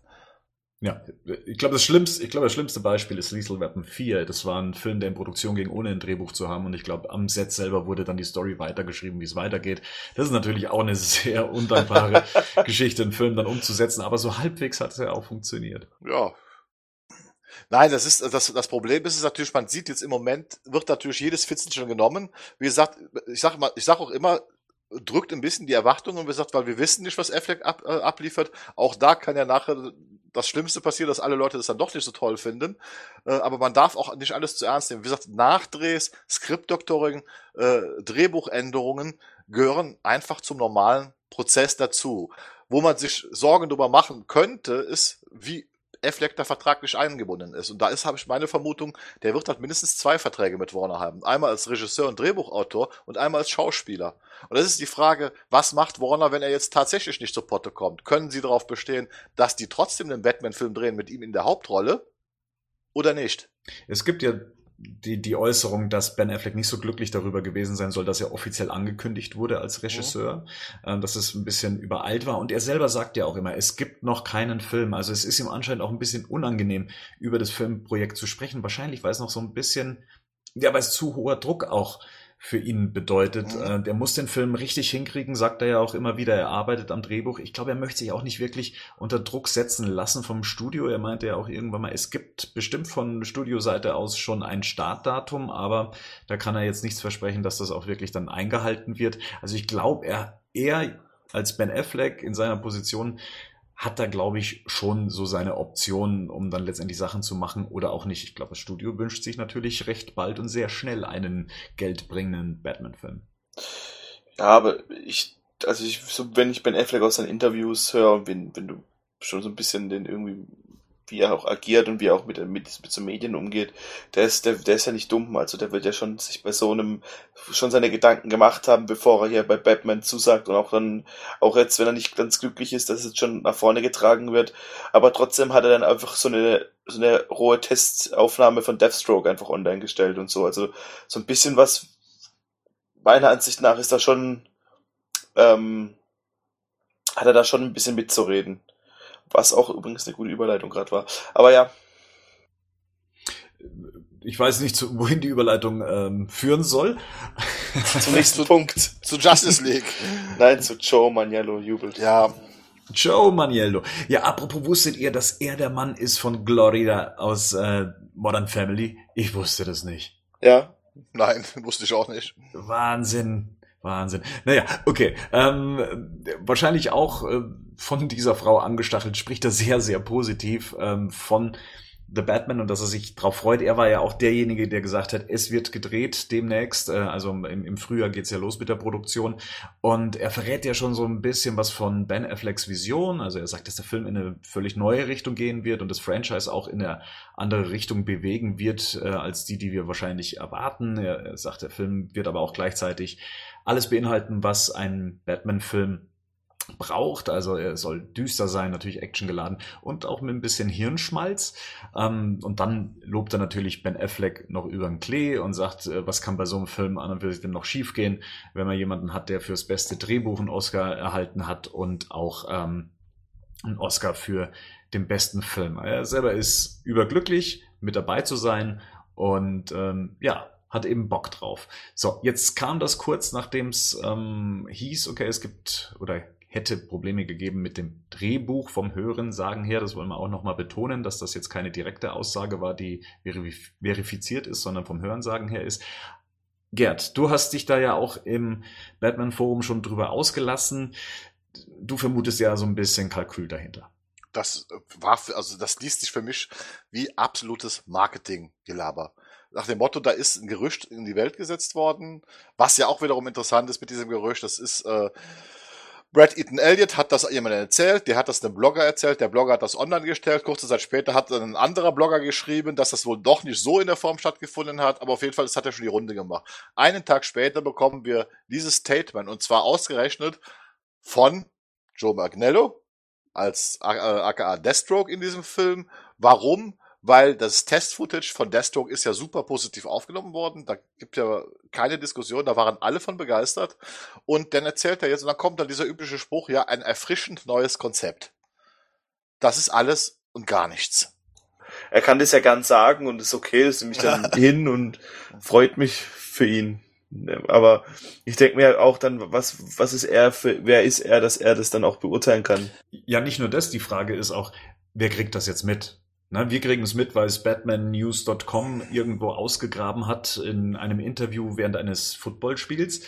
Ja, 0.82 1.02
ich 1.46 1.58
glaube, 1.58 1.74
das 1.74 1.84
schlimmste, 1.84 2.22
ich 2.22 2.30
glaube, 2.30 2.46
das 2.46 2.54
schlimmste 2.54 2.82
Beispiel 2.82 3.18
ist 3.18 3.32
Lethal 3.32 3.60
Weapon 3.60 3.84
4. 3.84 4.26
Das 4.26 4.46
war 4.46 4.62
ein 4.62 4.74
Film, 4.74 5.00
der 5.00 5.10
in 5.10 5.16
Produktion 5.16 5.56
ging, 5.56 5.70
ohne 5.70 5.90
ein 5.90 6.00
Drehbuch 6.00 6.32
zu 6.34 6.50
haben. 6.50 6.66
Und 6.66 6.74
ich 6.74 6.84
glaube, 6.84 7.10
am 7.10 7.30
Set 7.30 7.52
selber 7.52 7.88
wurde 7.88 8.04
dann 8.04 8.18
die 8.18 8.24
Story 8.24 8.60
weitergeschrieben, 8.60 9.20
wie 9.20 9.26
es 9.26 9.36
weitergeht. 9.36 9.82
Das 10.16 10.26
ist 10.26 10.32
natürlich 10.32 10.68
auch 10.68 10.82
eine 10.82 10.96
sehr 10.96 11.50
undankbare 11.50 12.24
Geschichte, 12.66 13.04
einen 13.04 13.14
Film 13.14 13.36
dann 13.36 13.48
umzusetzen. 13.48 14.02
Aber 14.02 14.18
so 14.18 14.38
halbwegs 14.38 14.82
hat 14.82 14.92
es 14.92 14.98
ja 14.98 15.12
auch 15.12 15.24
funktioniert. 15.24 15.88
Ja, 16.06 16.34
Nein, 17.70 17.92
das 17.92 18.06
ist 18.06 18.22
das, 18.22 18.54
das 18.54 18.68
Problem 18.68 19.04
ist 19.06 19.18
es 19.18 19.24
natürlich, 19.24 19.54
man 19.54 19.68
sieht 19.68 19.90
jetzt 19.90 20.02
im 20.02 20.10
Moment, 20.10 20.60
wird 20.66 20.90
natürlich 20.90 21.20
jedes 21.20 21.46
Fitzelchen 21.46 21.88
genommen. 21.88 22.30
Wie 22.60 22.66
gesagt, 22.66 22.98
ich 23.28 23.40
sag 23.40 23.58
mal, 23.58 23.72
ich 23.76 23.86
sag 23.86 24.00
auch 24.00 24.12
immer, 24.12 24.42
drückt 24.90 25.34
ein 25.34 25.42
bisschen 25.42 25.68
die 25.68 25.74
Erwartungen, 25.74 26.24
wie 26.24 26.28
gesagt, 26.28 26.54
weil 26.54 26.68
wir 26.68 26.78
wissen 26.78 27.04
nicht, 27.04 27.18
was 27.18 27.32
Affleck 27.32 27.66
ab, 27.66 27.84
äh, 27.86 27.92
abliefert. 27.92 28.52
Auch 28.76 28.96
da 28.96 29.16
kann 29.16 29.36
ja 29.36 29.46
nachher 29.46 29.92
das 30.34 30.48
Schlimmste 30.48 30.82
passieren, 30.82 31.08
dass 31.08 31.20
alle 31.20 31.36
Leute 31.36 31.58
das 31.58 31.68
dann 31.68 31.78
doch 31.78 31.94
nicht 31.94 32.04
so 32.04 32.12
toll 32.12 32.38
finden. 32.38 32.78
Äh, 33.26 33.34
aber 33.34 33.58
man 33.58 33.74
darf 33.74 33.96
auch 33.96 34.16
nicht 34.16 34.34
alles 34.34 34.58
zu 34.58 34.66
ernst 34.66 34.90
nehmen. 34.90 35.04
Wie 35.04 35.10
gesagt, 35.10 35.28
Nachdrehs, 35.30 36.12
Skriptdoktoring, 36.30 37.24
äh, 37.56 37.82
Drehbuchänderungen 38.04 39.20
gehören 39.48 39.98
einfach 40.04 40.42
zum 40.42 40.58
normalen 40.58 41.14
Prozess 41.30 41.78
dazu. 41.78 42.32
Wo 42.68 42.82
man 42.82 42.98
sich 42.98 43.28
Sorgen 43.32 43.70
darüber 43.70 43.90
machen 43.90 44.26
könnte, 44.28 44.74
ist, 44.74 45.26
wie 45.32 45.68
Affleck 46.06 46.36
da 46.36 46.44
vertraglich 46.44 46.98
eingebunden 46.98 47.54
ist. 47.54 47.70
Und 47.70 47.82
da 47.82 47.90
ist, 47.90 48.06
habe 48.06 48.18
ich 48.18 48.28
meine 48.28 48.48
Vermutung, 48.48 48.98
der 49.24 49.34
wird 49.34 49.48
halt 49.48 49.60
mindestens 49.60 49.98
zwei 49.98 50.20
Verträge 50.20 50.58
mit 50.58 50.74
Warner 50.74 51.00
haben. 51.00 51.24
Einmal 51.24 51.50
als 51.50 51.70
Regisseur 51.70 52.08
und 52.08 52.20
Drehbuchautor 52.20 52.90
und 53.06 53.18
einmal 53.18 53.42
als 53.42 53.50
Schauspieler. 53.50 54.16
Und 54.50 54.58
das 54.58 54.66
ist 54.66 54.80
die 54.80 54.86
Frage, 54.86 55.32
was 55.50 55.74
macht 55.74 56.00
Warner, 56.00 56.32
wenn 56.32 56.42
er 56.42 56.50
jetzt 56.50 56.74
tatsächlich 56.74 57.20
nicht 57.20 57.34
zur 57.34 57.48
Potte 57.48 57.72
kommt? 57.72 58.06
Können 58.06 58.32
sie 58.32 58.42
darauf 58.42 58.68
bestehen, 58.68 59.08
dass 59.36 59.56
die 59.56 59.68
trotzdem 59.68 60.12
einen 60.12 60.22
Batman-Film 60.22 60.74
drehen 60.74 60.96
mit 60.96 61.10
ihm 61.10 61.24
in 61.24 61.34
der 61.34 61.46
Hauptrolle? 61.46 62.06
Oder 62.94 63.14
nicht? 63.14 63.50
Es 63.88 64.06
gibt 64.06 64.22
ja 64.22 64.34
die, 64.78 65.22
die 65.22 65.36
Äußerung, 65.36 65.90
dass 65.90 66.16
Ben 66.16 66.30
Affleck 66.30 66.56
nicht 66.56 66.68
so 66.68 66.80
glücklich 66.80 67.12
darüber 67.12 67.42
gewesen 67.42 67.76
sein 67.76 67.92
soll, 67.92 68.06
dass 68.06 68.22
er 68.22 68.34
offiziell 68.34 68.70
angekündigt 68.70 69.36
wurde 69.36 69.62
als 69.62 69.84
Regisseur, 69.84 70.46
mhm. 70.86 70.90
äh, 70.90 71.00
dass 71.00 71.16
es 71.16 71.34
ein 71.34 71.46
bisschen 71.46 71.80
übereilt 71.80 72.26
war. 72.26 72.38
Und 72.38 72.52
er 72.52 72.60
selber 72.60 72.90
sagt 72.90 73.18
ja 73.18 73.26
auch 73.26 73.38
immer, 73.38 73.56
es 73.56 73.78
gibt 73.78 74.04
noch 74.04 74.24
keinen 74.24 74.60
Film. 74.60 74.94
Also 74.94 75.14
es 75.14 75.24
ist 75.24 75.40
ihm 75.40 75.48
anscheinend 75.48 75.82
auch 75.82 75.92
ein 75.92 76.00
bisschen 76.00 76.26
unangenehm, 76.26 76.90
über 77.20 77.40
das 77.40 77.52
Filmprojekt 77.52 78.18
zu 78.18 78.28
sprechen. 78.28 78.64
Wahrscheinlich, 78.64 79.04
weil 79.04 79.12
es 79.12 79.20
noch 79.20 79.30
so 79.30 79.40
ein 79.40 79.54
bisschen, 79.54 80.04
ja, 80.54 80.74
weil 80.74 80.82
es 80.82 80.92
zu 80.92 81.16
hoher 81.16 81.38
Druck 81.38 81.64
auch 81.66 82.02
für 82.46 82.60
ihn 82.60 82.94
bedeutet. 82.94 83.56
Mhm. 83.56 83.64
Äh, 83.64 83.82
der 83.82 83.96
muss 83.96 84.14
den 84.14 84.28
Film 84.28 84.54
richtig 84.54 84.92
hinkriegen, 84.92 85.34
sagt 85.36 85.64
er 85.64 85.68
ja 85.68 85.80
auch 85.80 85.96
immer 85.96 86.16
wieder. 86.16 86.36
Er 86.36 86.50
arbeitet 86.50 86.92
am 86.92 87.02
Drehbuch. 87.02 87.40
Ich 87.40 87.54
glaube, 87.54 87.72
er 87.72 87.76
möchte 87.76 87.98
sich 87.98 88.12
auch 88.12 88.22
nicht 88.22 88.40
wirklich 88.40 88.78
unter 88.98 89.18
Druck 89.18 89.48
setzen 89.48 89.88
lassen 89.88 90.22
vom 90.22 90.44
Studio. 90.44 90.86
Er 90.86 91.00
meinte 91.00 91.26
ja 91.26 91.38
auch 91.38 91.50
irgendwann 91.50 91.82
mal, 91.82 91.92
es 91.92 92.12
gibt 92.12 92.54
bestimmt 92.54 92.88
von 92.88 93.26
Studioseite 93.26 93.96
aus 93.96 94.16
schon 94.20 94.44
ein 94.44 94.62
Startdatum, 94.62 95.50
aber 95.50 95.94
da 96.28 96.38
kann 96.38 96.56
er 96.56 96.62
jetzt 96.62 96.84
nichts 96.84 97.02
versprechen, 97.02 97.42
dass 97.42 97.58
das 97.58 97.72
auch 97.72 97.88
wirklich 97.88 98.12
dann 98.12 98.30
eingehalten 98.30 99.00
wird. 99.00 99.18
Also 99.42 99.56
ich 99.56 99.66
glaube, 99.66 100.06
er, 100.06 100.40
er 100.54 101.00
als 101.34 101.58
Ben 101.58 101.72
Affleck 101.72 102.22
in 102.22 102.36
seiner 102.36 102.58
Position 102.58 103.20
hat 103.76 104.00
da, 104.00 104.06
glaube 104.06 104.40
ich, 104.40 104.64
schon 104.68 105.10
so 105.10 105.26
seine 105.26 105.58
Optionen, 105.58 106.30
um 106.30 106.50
dann 106.50 106.66
letztendlich 106.66 106.98
Sachen 106.98 107.22
zu 107.22 107.36
machen 107.36 107.66
oder 107.66 107.92
auch 107.92 108.06
nicht. 108.06 108.24
Ich 108.24 108.36
glaube, 108.36 108.50
das 108.50 108.60
Studio 108.60 108.98
wünscht 108.98 109.24
sich 109.24 109.38
natürlich 109.38 109.88
recht 109.88 110.16
bald 110.16 110.40
und 110.40 110.48
sehr 110.48 110.70
schnell 110.70 111.04
einen 111.04 111.52
geldbringenden 111.76 112.62
Batman-Film. 112.62 113.22
Ja, 114.38 114.46
aber 114.46 114.90
ich, 115.06 115.38
also 115.66 115.84
ich, 115.84 116.02
so, 116.02 116.36
wenn 116.36 116.52
ich 116.52 116.64
Ben 116.64 116.76
Affleck 116.76 117.02
aus 117.02 117.16
seinen 117.16 117.30
Interviews 117.30 117.94
höre, 117.94 118.28
wenn, 118.28 118.56
wenn 118.56 118.68
du 118.68 118.84
schon 119.20 119.42
so 119.42 119.50
ein 119.50 119.56
bisschen 119.56 119.90
den 119.90 120.06
irgendwie 120.06 120.46
wie 121.08 121.20
er 121.20 121.34
auch 121.34 121.46
agiert 121.46 121.88
und 121.88 122.00
wie 122.00 122.08
er 122.08 122.16
auch 122.16 122.26
mit, 122.26 122.38
mit, 122.48 122.80
mit 122.82 122.92
so 122.92 123.02
Medien 123.02 123.36
umgeht, 123.36 123.74
der 124.16 124.24
ist, 124.24 124.46
der, 124.46 124.54
der 124.54 124.76
ist 124.76 124.86
ja 124.86 124.92
nicht 124.92 125.12
dumm. 125.12 125.36
Also 125.38 125.58
der 125.58 125.72
wird 125.72 125.86
ja 125.86 125.94
schon 125.94 126.18
sich 126.18 126.44
bei 126.44 126.52
so 126.52 126.72
einem 126.72 127.04
schon 127.52 127.72
seine 127.72 127.92
Gedanken 127.92 128.30
gemacht 128.30 128.68
haben, 128.68 128.86
bevor 128.86 129.24
er 129.24 129.30
hier 129.30 129.44
bei 129.44 129.58
Batman 129.58 130.02
zusagt 130.02 130.50
und 130.50 130.56
auch 130.56 130.72
dann, 130.72 131.06
auch 131.40 131.56
jetzt, 131.56 131.78
wenn 131.80 131.88
er 131.88 131.94
nicht 131.94 132.16
ganz 132.16 132.40
glücklich 132.40 132.74
ist, 132.74 132.90
dass 132.90 133.00
es 133.00 133.06
jetzt 133.06 133.20
schon 133.20 133.44
nach 133.44 133.56
vorne 133.56 133.82
getragen 133.82 134.34
wird. 134.34 134.54
Aber 134.94 135.14
trotzdem 135.14 135.54
hat 135.54 135.64
er 135.64 135.70
dann 135.72 135.84
einfach 135.84 136.16
so 136.16 136.28
eine, 136.28 136.68
so 136.88 136.98
eine 136.98 137.26
rohe 137.28 137.62
Testaufnahme 137.62 138.62
von 138.62 138.78
Deathstroke 138.78 139.30
einfach 139.30 139.50
online 139.50 139.80
gestellt 139.80 140.18
und 140.18 140.30
so. 140.30 140.46
Also 140.46 140.70
so 141.08 141.20
ein 141.20 141.26
bisschen 141.26 141.56
was, 141.56 141.88
meiner 143.04 143.30
Ansicht 143.30 143.62
nach 143.62 143.78
ist 143.78 143.92
da 143.92 144.00
schon, 144.00 144.48
ähm, 145.36 145.96
hat 147.16 147.28
er 147.28 147.34
da 147.34 147.44
schon 147.44 147.64
ein 147.64 147.74
bisschen 147.74 147.96
mitzureden. 147.96 148.62
Was 149.36 149.54
auch 149.54 149.70
übrigens 149.70 150.08
eine 150.08 150.16
gute 150.16 150.32
Überleitung 150.32 150.70
gerade 150.70 150.92
war. 150.92 151.06
Aber 151.34 151.52
ja. 151.52 151.70
Ich 154.22 154.40
weiß 154.40 154.62
nicht, 154.62 154.82
wohin 154.98 155.20
die 155.20 155.28
Überleitung 155.28 155.84
ähm, 155.86 156.30
führen 156.30 156.64
soll. 156.64 156.98
Zum 158.00 158.14
nächsten 158.14 158.46
Punkt. 158.48 158.80
Zu 158.80 159.18
Justice 159.18 159.62
League. 159.62 159.84
Nein, 160.40 160.62
zu 160.62 160.76
Joe 160.76 161.12
Maniello 161.12 161.60
jubelt. 161.60 161.98
Ja. 161.98 162.34
Joe 162.94 163.32
Maniello. 163.34 163.84
Ja, 164.08 164.24
apropos, 164.24 164.66
wusstet 164.66 164.96
ihr, 164.96 165.12
dass 165.12 165.34
er 165.34 165.58
der 165.58 165.70
Mann 165.70 165.96
ist 165.96 166.18
von 166.18 166.46
Gloria 166.46 167.16
aus 167.18 167.52
äh, 167.54 167.88
Modern 168.14 168.48
Family? 168.48 168.98
Ich 169.16 169.34
wusste 169.34 169.66
das 169.66 169.84
nicht. 169.84 170.18
Ja. 170.42 170.74
Nein, 171.12 171.44
wusste 171.64 171.84
ich 171.84 171.94
auch 171.94 172.08
nicht. 172.08 172.36
Wahnsinn. 172.54 173.58
Wahnsinn. 173.82 174.24
Naja, 174.46 174.66
okay. 174.86 175.16
Ähm, 175.34 176.24
wahrscheinlich 176.40 176.92
auch 176.92 177.30
äh, 177.30 177.42
von 177.78 178.08
dieser 178.08 178.36
Frau 178.36 178.58
angestachelt, 178.58 179.18
spricht 179.18 179.46
er 179.46 179.52
sehr, 179.52 179.82
sehr 179.82 180.00
positiv 180.00 180.76
ähm, 180.80 181.10
von 181.10 181.58
The 182.14 182.22
Batman 182.22 182.62
und 182.62 182.70
dass 182.70 182.82
er 182.82 182.88
sich 182.88 183.16
darauf 183.16 183.36
freut. 183.36 183.62
Er 183.62 183.78
war 183.78 183.90
ja 183.90 184.00
auch 184.00 184.14
derjenige, 184.14 184.68
der 184.68 184.82
gesagt 184.82 185.12
hat, 185.12 185.26
es 185.28 185.50
wird 185.50 185.72
gedreht 185.72 186.32
demnächst. 186.32 186.90
Äh, 186.90 186.94
also 186.94 187.32
im, 187.32 187.46
im 187.66 187.78
Frühjahr 187.78 188.10
geht's 188.10 188.30
ja 188.30 188.38
los 188.38 188.60
mit 188.60 188.70
der 188.70 188.76
Produktion. 188.76 189.36
Und 189.82 190.16
er 190.16 190.30
verrät 190.30 190.66
ja 190.66 190.74
schon 190.74 190.94
so 190.94 191.06
ein 191.06 191.22
bisschen 191.22 191.58
was 191.58 191.72
von 191.72 192.06
Ben 192.06 192.26
Afflecks 192.26 192.70
Vision. 192.70 193.22
Also 193.22 193.40
er 193.40 193.48
sagt, 193.48 193.68
dass 193.68 193.76
der 193.76 193.86
Film 193.86 194.06
in 194.06 194.18
eine 194.18 194.36
völlig 194.44 194.76
neue 194.76 195.08
Richtung 195.08 195.34
gehen 195.34 195.64
wird 195.64 195.82
und 195.82 195.90
das 195.90 196.00
Franchise 196.00 196.52
auch 196.52 196.68
in 196.68 196.82
eine 196.82 197.02
andere 197.36 197.72
Richtung 197.72 198.06
bewegen 198.06 198.60
wird, 198.60 199.00
äh, 199.04 199.08
als 199.08 199.46
die, 199.46 199.58
die 199.58 199.72
wir 199.72 199.88
wahrscheinlich 199.88 200.38
erwarten. 200.38 200.98
Er, 200.98 201.26
er 201.26 201.38
sagt, 201.38 201.64
der 201.64 201.72
Film 201.72 202.14
wird 202.14 202.28
aber 202.28 202.40
auch 202.40 202.54
gleichzeitig 202.54 203.20
alles 203.66 203.90
beinhalten, 203.90 204.44
was 204.44 204.70
ein 204.70 205.22
Batman-Film 205.26 206.08
braucht. 206.78 207.30
Also 207.30 207.56
er 207.56 207.78
soll 207.78 208.02
düster 208.02 208.48
sein, 208.48 208.72
natürlich 208.72 209.02
actiongeladen 209.02 209.58
und 209.82 210.06
auch 210.06 210.22
mit 210.22 210.36
ein 210.36 210.42
bisschen 210.42 210.70
Hirnschmalz. 210.70 211.56
Ähm, 211.96 212.40
und 212.44 212.60
dann 212.60 212.96
lobt 213.02 213.34
er 213.34 213.40
natürlich 213.40 213.84
Ben 213.84 213.98
Affleck 213.98 214.50
noch 214.50 214.66
über 214.66 214.88
den 214.88 215.00
Klee 215.00 215.38
und 215.38 215.54
sagt, 215.54 215.88
äh, 215.88 216.06
was 216.06 216.22
kann 216.22 216.38
bei 216.38 216.46
so 216.46 216.58
einem 216.58 216.68
Film 216.68 216.98
an 216.98 217.12
und 217.12 217.22
für 217.22 217.32
sich 217.32 217.42
denn 217.42 217.52
noch 217.52 217.66
schiefgehen, 217.66 218.24
wenn 218.54 218.68
man 218.68 218.78
jemanden 218.78 219.14
hat, 219.14 219.30
der 219.30 219.42
fürs 219.42 219.66
beste 219.66 219.98
Drehbuch 219.98 220.40
einen 220.40 220.50
Oscar 220.50 220.96
erhalten 220.96 221.48
hat 221.48 221.68
und 221.68 222.12
auch 222.12 222.46
ähm, 222.50 222.90
einen 223.64 223.78
Oscar 223.78 224.14
für 224.14 224.52
den 224.94 225.08
besten 225.08 225.42
Film. 225.42 225.78
Er 225.78 226.06
selber 226.06 226.34
ist 226.34 226.82
überglücklich, 226.86 227.64
mit 227.82 227.96
dabei 227.96 228.22
zu 228.22 228.36
sein 228.36 228.82
und 229.14 229.72
ähm, 229.72 230.16
ja, 230.20 230.50
hat 230.70 230.86
eben 230.86 231.10
Bock 231.10 231.32
drauf. 231.32 231.68
So, 231.94 232.20
jetzt 232.24 232.56
kam 232.56 232.80
das 232.80 232.98
kurz, 232.98 233.32
nachdem 233.32 233.70
es 233.70 234.00
ähm, 234.04 234.68
hieß, 234.70 235.08
okay, 235.08 235.26
es 235.26 235.42
gibt 235.42 235.96
oder 236.00 236.24
hätte 236.56 236.78
Probleme 236.78 237.26
gegeben 237.26 237.62
mit 237.62 237.78
dem 237.78 238.06
Drehbuch 238.10 238.70
vom 238.70 238.96
Hören 238.96 239.34
sagen 239.34 239.66
her. 239.66 239.82
Das 239.82 239.94
wollen 239.96 240.08
wir 240.08 240.18
auch 240.18 240.30
nochmal 240.30 240.56
betonen, 240.56 241.04
dass 241.04 241.18
das 241.18 241.34
jetzt 241.34 241.50
keine 241.50 241.70
direkte 241.70 242.14
Aussage 242.14 242.62
war, 242.62 242.74
die 242.74 243.06
verifiziert 243.84 244.48
ist, 244.48 244.62
sondern 244.62 244.86
vom 244.86 245.02
Hörensagen 245.02 245.50
her 245.50 245.66
ist. 245.66 245.84
Gerd, 246.72 247.18
du 247.18 247.30
hast 247.30 247.52
dich 247.52 247.66
da 247.66 247.78
ja 247.78 247.94
auch 247.94 248.26
im 248.26 248.64
Batman 249.02 249.34
Forum 249.34 249.64
schon 249.64 249.82
drüber 249.82 250.12
ausgelassen. 250.12 250.96
Du 251.82 251.98
vermutest 251.98 252.40
ja 252.40 252.56
so 252.56 252.66
ein 252.66 252.76
bisschen 252.76 253.10
Kalkül 253.10 253.50
dahinter. 253.50 253.92
Das 254.32 254.68
war, 255.00 255.18
für, 255.18 255.36
also 255.36 255.58
das 255.58 255.80
liest 255.82 256.02
sich 256.02 256.12
für 256.12 256.22
mich 256.22 256.50
wie 256.90 257.18
absolutes 257.18 257.84
Marketing-Gelaber 257.86 259.14
nach 259.52 259.68
dem 259.68 259.78
Motto, 259.78 260.02
da 260.02 260.12
ist 260.12 260.36
ein 260.36 260.48
Gerücht 260.48 260.84
in 260.86 261.06
die 261.06 261.16
Welt 261.16 261.38
gesetzt 261.38 261.76
worden, 261.76 262.22
was 262.58 262.76
ja 262.76 262.88
auch 262.88 263.02
wiederum 263.02 263.26
interessant 263.26 263.70
ist 263.70 263.80
mit 263.80 263.90
diesem 263.90 264.10
Gerücht, 264.10 264.44
das 264.44 264.60
ist 264.60 264.82
äh, 264.82 265.10
Brad 266.12 266.38
Eaton 266.38 266.60
Elliott 266.60 266.96
hat 266.96 267.12
das 267.12 267.30
jemandem 267.30 267.60
erzählt, 267.60 268.08
der 268.08 268.16
hat 268.16 268.30
das 268.30 268.44
einem 268.44 268.56
Blogger 268.56 268.84
erzählt, 268.84 269.20
der 269.20 269.28
Blogger 269.28 269.54
hat 269.54 269.62
das 269.62 269.78
online 269.78 270.06
gestellt, 270.06 270.46
kurze 270.46 270.68
Zeit 270.68 270.82
später 270.82 271.14
hat 271.14 271.30
dann 271.30 271.44
ein 271.44 271.56
anderer 271.58 271.92
Blogger 271.92 272.22
geschrieben, 272.22 272.76
dass 272.78 272.92
das 272.92 273.06
wohl 273.06 273.22
doch 273.22 273.44
nicht 273.44 273.62
so 273.62 273.82
in 273.82 273.88
der 273.88 273.98
Form 273.98 274.18
stattgefunden 274.18 274.80
hat, 274.80 275.02
aber 275.02 275.14
auf 275.14 275.22
jeden 275.22 275.34
Fall, 275.34 275.44
das 275.44 275.58
hat 275.58 275.66
er 275.66 275.74
schon 275.74 275.84
die 275.84 275.90
Runde 275.90 276.16
gemacht. 276.16 276.46
Einen 276.76 277.04
Tag 277.04 277.26
später 277.26 277.62
bekommen 277.62 278.06
wir 278.06 278.30
dieses 278.48 278.76
Statement 278.76 279.28
und 279.28 279.44
zwar 279.44 279.64
ausgerechnet 279.64 280.40
von 281.02 281.46
Joe 281.96 282.14
Magnello 282.14 282.82
als 283.34 283.78
äh, 283.82 283.88
aka 283.88 284.58
Deathstroke 284.58 285.12
in 285.12 285.20
diesem 285.20 285.44
Film. 285.44 285.90
Warum? 286.18 286.80
Weil 287.08 287.36
das 287.36 287.66
Test-Footage 287.66 288.34
von 288.34 288.50
Deathstroke 288.50 288.92
ist 288.92 289.04
ja 289.04 289.14
super 289.14 289.44
positiv 289.44 289.86
aufgenommen 289.86 290.34
worden. 290.34 290.66
Da 290.66 290.78
gibt 290.98 291.18
ja 291.18 291.44
keine 291.72 292.00
Diskussion, 292.00 292.46
da 292.46 292.56
waren 292.56 292.78
alle 292.82 293.00
von 293.00 293.16
begeistert. 293.16 293.78
Und 294.26 294.56
dann 294.56 294.66
erzählt 294.66 295.04
er 295.04 295.10
jetzt, 295.10 295.22
und 295.22 295.28
dann 295.28 295.38
kommt 295.38 295.60
dann 295.60 295.68
dieser 295.68 295.86
übliche 295.86 296.18
Spruch, 296.18 296.50
ja, 296.50 296.64
ein 296.64 296.82
erfrischend 296.82 297.46
neues 297.46 297.78
Konzept. 297.78 298.32
Das 299.40 299.60
ist 299.60 299.70
alles 299.70 300.20
und 300.32 300.48
gar 300.48 300.68
nichts. 300.68 301.14
Er 301.92 302.02
kann 302.02 302.18
das 302.18 302.32
ja 302.32 302.40
gern 302.40 302.64
sagen 302.64 303.06
und 303.06 303.22
ist 303.22 303.36
okay, 303.36 303.66
das 303.66 303.82
nehme 303.82 303.94
ich 303.94 304.00
dann 304.00 304.32
hin 304.34 304.68
und 304.68 305.00
freut 305.40 305.78
mich 305.78 306.02
für 306.02 306.48
ihn. 306.48 306.82
Aber 307.48 307.86
ich 308.26 308.36
denke 308.36 308.58
mir 308.58 308.82
auch 308.82 308.98
dann, 308.98 309.32
was, 309.32 309.78
was 309.78 309.94
ist 309.94 310.06
er 310.06 310.32
für, 310.32 310.66
wer 310.66 310.84
ist 310.84 311.00
er, 311.00 311.22
dass 311.22 311.38
er 311.38 311.54
das 311.54 311.70
dann 311.70 311.84
auch 311.84 311.98
beurteilen 311.98 312.42
kann? 312.42 312.72
Ja, 312.90 313.22
nicht 313.22 313.38
nur 313.38 313.50
das, 313.50 313.70
die 313.70 313.80
Frage 313.80 314.16
ist 314.16 314.32
auch, 314.32 314.52
wer 314.96 315.10
kriegt 315.10 315.36
das 315.36 315.46
jetzt 315.46 315.64
mit? 315.64 316.00
Na, 316.36 316.52
wir 316.52 316.60
kriegen 316.60 316.84
es 316.84 316.94
mit, 316.94 317.16
weil 317.16 317.28
es 317.28 317.42
batmannews.com 317.44 318.84
irgendwo 318.92 319.30
ausgegraben 319.30 320.06
hat 320.06 320.36
in 320.36 320.76
einem 320.76 321.00
Interview 321.00 321.56
während 321.56 321.78
eines 321.78 322.14
Footballspiels. 322.14 323.04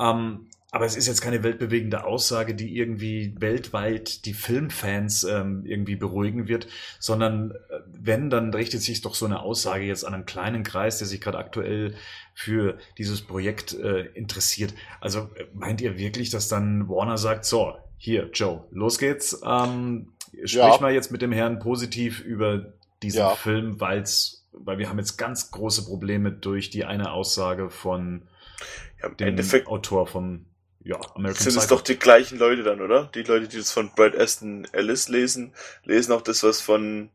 Ähm, 0.00 0.46
aber 0.70 0.86
es 0.86 0.96
ist 0.96 1.06
jetzt 1.06 1.20
keine 1.20 1.42
weltbewegende 1.42 2.04
Aussage, 2.04 2.54
die 2.54 2.78
irgendwie 2.78 3.34
weltweit 3.38 4.24
die 4.24 4.32
Filmfans 4.32 5.22
ähm, 5.24 5.66
irgendwie 5.66 5.96
beruhigen 5.96 6.48
wird, 6.48 6.66
sondern 6.98 7.50
äh, 7.50 7.80
wenn, 7.88 8.30
dann 8.30 8.54
richtet 8.54 8.80
sich 8.80 9.02
doch 9.02 9.14
so 9.14 9.26
eine 9.26 9.42
Aussage 9.42 9.84
jetzt 9.84 10.06
an 10.06 10.14
einen 10.14 10.24
kleinen 10.24 10.62
Kreis, 10.62 10.96
der 10.96 11.06
sich 11.06 11.20
gerade 11.20 11.36
aktuell 11.36 11.94
für 12.32 12.78
dieses 12.96 13.20
Projekt 13.20 13.74
äh, 13.74 14.06
interessiert. 14.14 14.72
Also 14.98 15.28
äh, 15.34 15.44
meint 15.52 15.82
ihr 15.82 15.98
wirklich, 15.98 16.30
dass 16.30 16.48
dann 16.48 16.88
Warner 16.88 17.18
sagt, 17.18 17.44
so, 17.44 17.74
hier, 17.98 18.30
Joe, 18.32 18.64
los 18.70 18.98
geht's. 18.98 19.42
Ähm, 19.46 20.11
sprich 20.32 20.54
ja. 20.54 20.78
mal 20.80 20.92
jetzt 20.92 21.12
mit 21.12 21.22
dem 21.22 21.32
Herrn 21.32 21.58
positiv 21.58 22.20
über 22.20 22.72
diesen 23.02 23.20
ja. 23.20 23.34
Film, 23.34 23.80
weil's, 23.80 24.46
weil 24.52 24.78
wir 24.78 24.88
haben 24.88 24.98
jetzt 24.98 25.16
ganz 25.16 25.50
große 25.50 25.84
Probleme 25.84 26.32
durch 26.32 26.70
die 26.70 26.84
eine 26.84 27.12
Aussage 27.12 27.70
von 27.70 28.28
ja, 29.02 29.08
dem 29.08 29.28
Endeffekt 29.28 29.66
Autor 29.66 30.06
von 30.06 30.46
ja, 30.84 30.98
American 31.14 31.42
Sind 31.42 31.56
es 31.56 31.68
doch 31.68 31.80
die 31.80 31.98
gleichen 31.98 32.38
Leute 32.38 32.62
dann, 32.62 32.80
oder? 32.80 33.04
Die 33.14 33.22
Leute, 33.22 33.48
die 33.48 33.58
das 33.58 33.70
von 33.70 33.90
Brad 33.94 34.16
Aston 34.18 34.66
Ellis 34.72 35.08
lesen, 35.08 35.54
lesen 35.84 36.12
auch 36.12 36.22
das, 36.22 36.42
was 36.42 36.60
von, 36.60 37.10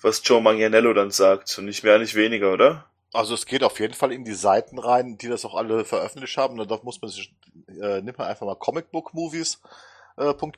was 0.00 0.22
Joe 0.24 0.40
Manganiello 0.40 0.92
dann 0.92 1.10
sagt. 1.10 1.58
Und 1.58 1.64
nicht 1.64 1.82
mehr, 1.82 1.98
nicht 1.98 2.14
weniger, 2.14 2.52
oder? 2.52 2.86
Also 3.12 3.34
es 3.34 3.46
geht 3.46 3.64
auf 3.64 3.80
jeden 3.80 3.94
Fall 3.94 4.12
in 4.12 4.24
die 4.24 4.34
Seiten 4.34 4.78
rein, 4.78 5.18
die 5.18 5.28
das 5.28 5.44
auch 5.44 5.56
alle 5.56 5.84
veröffentlicht 5.84 6.36
haben. 6.36 6.56
Da 6.56 6.78
muss 6.84 7.02
man 7.02 7.10
sich, 7.10 7.34
äh, 7.68 8.00
nimmt 8.00 8.18
man 8.18 8.28
einfach 8.28 8.46
mal 8.46 8.54
Comic 8.54 8.92
Book 8.92 9.12
Movies 9.12 9.60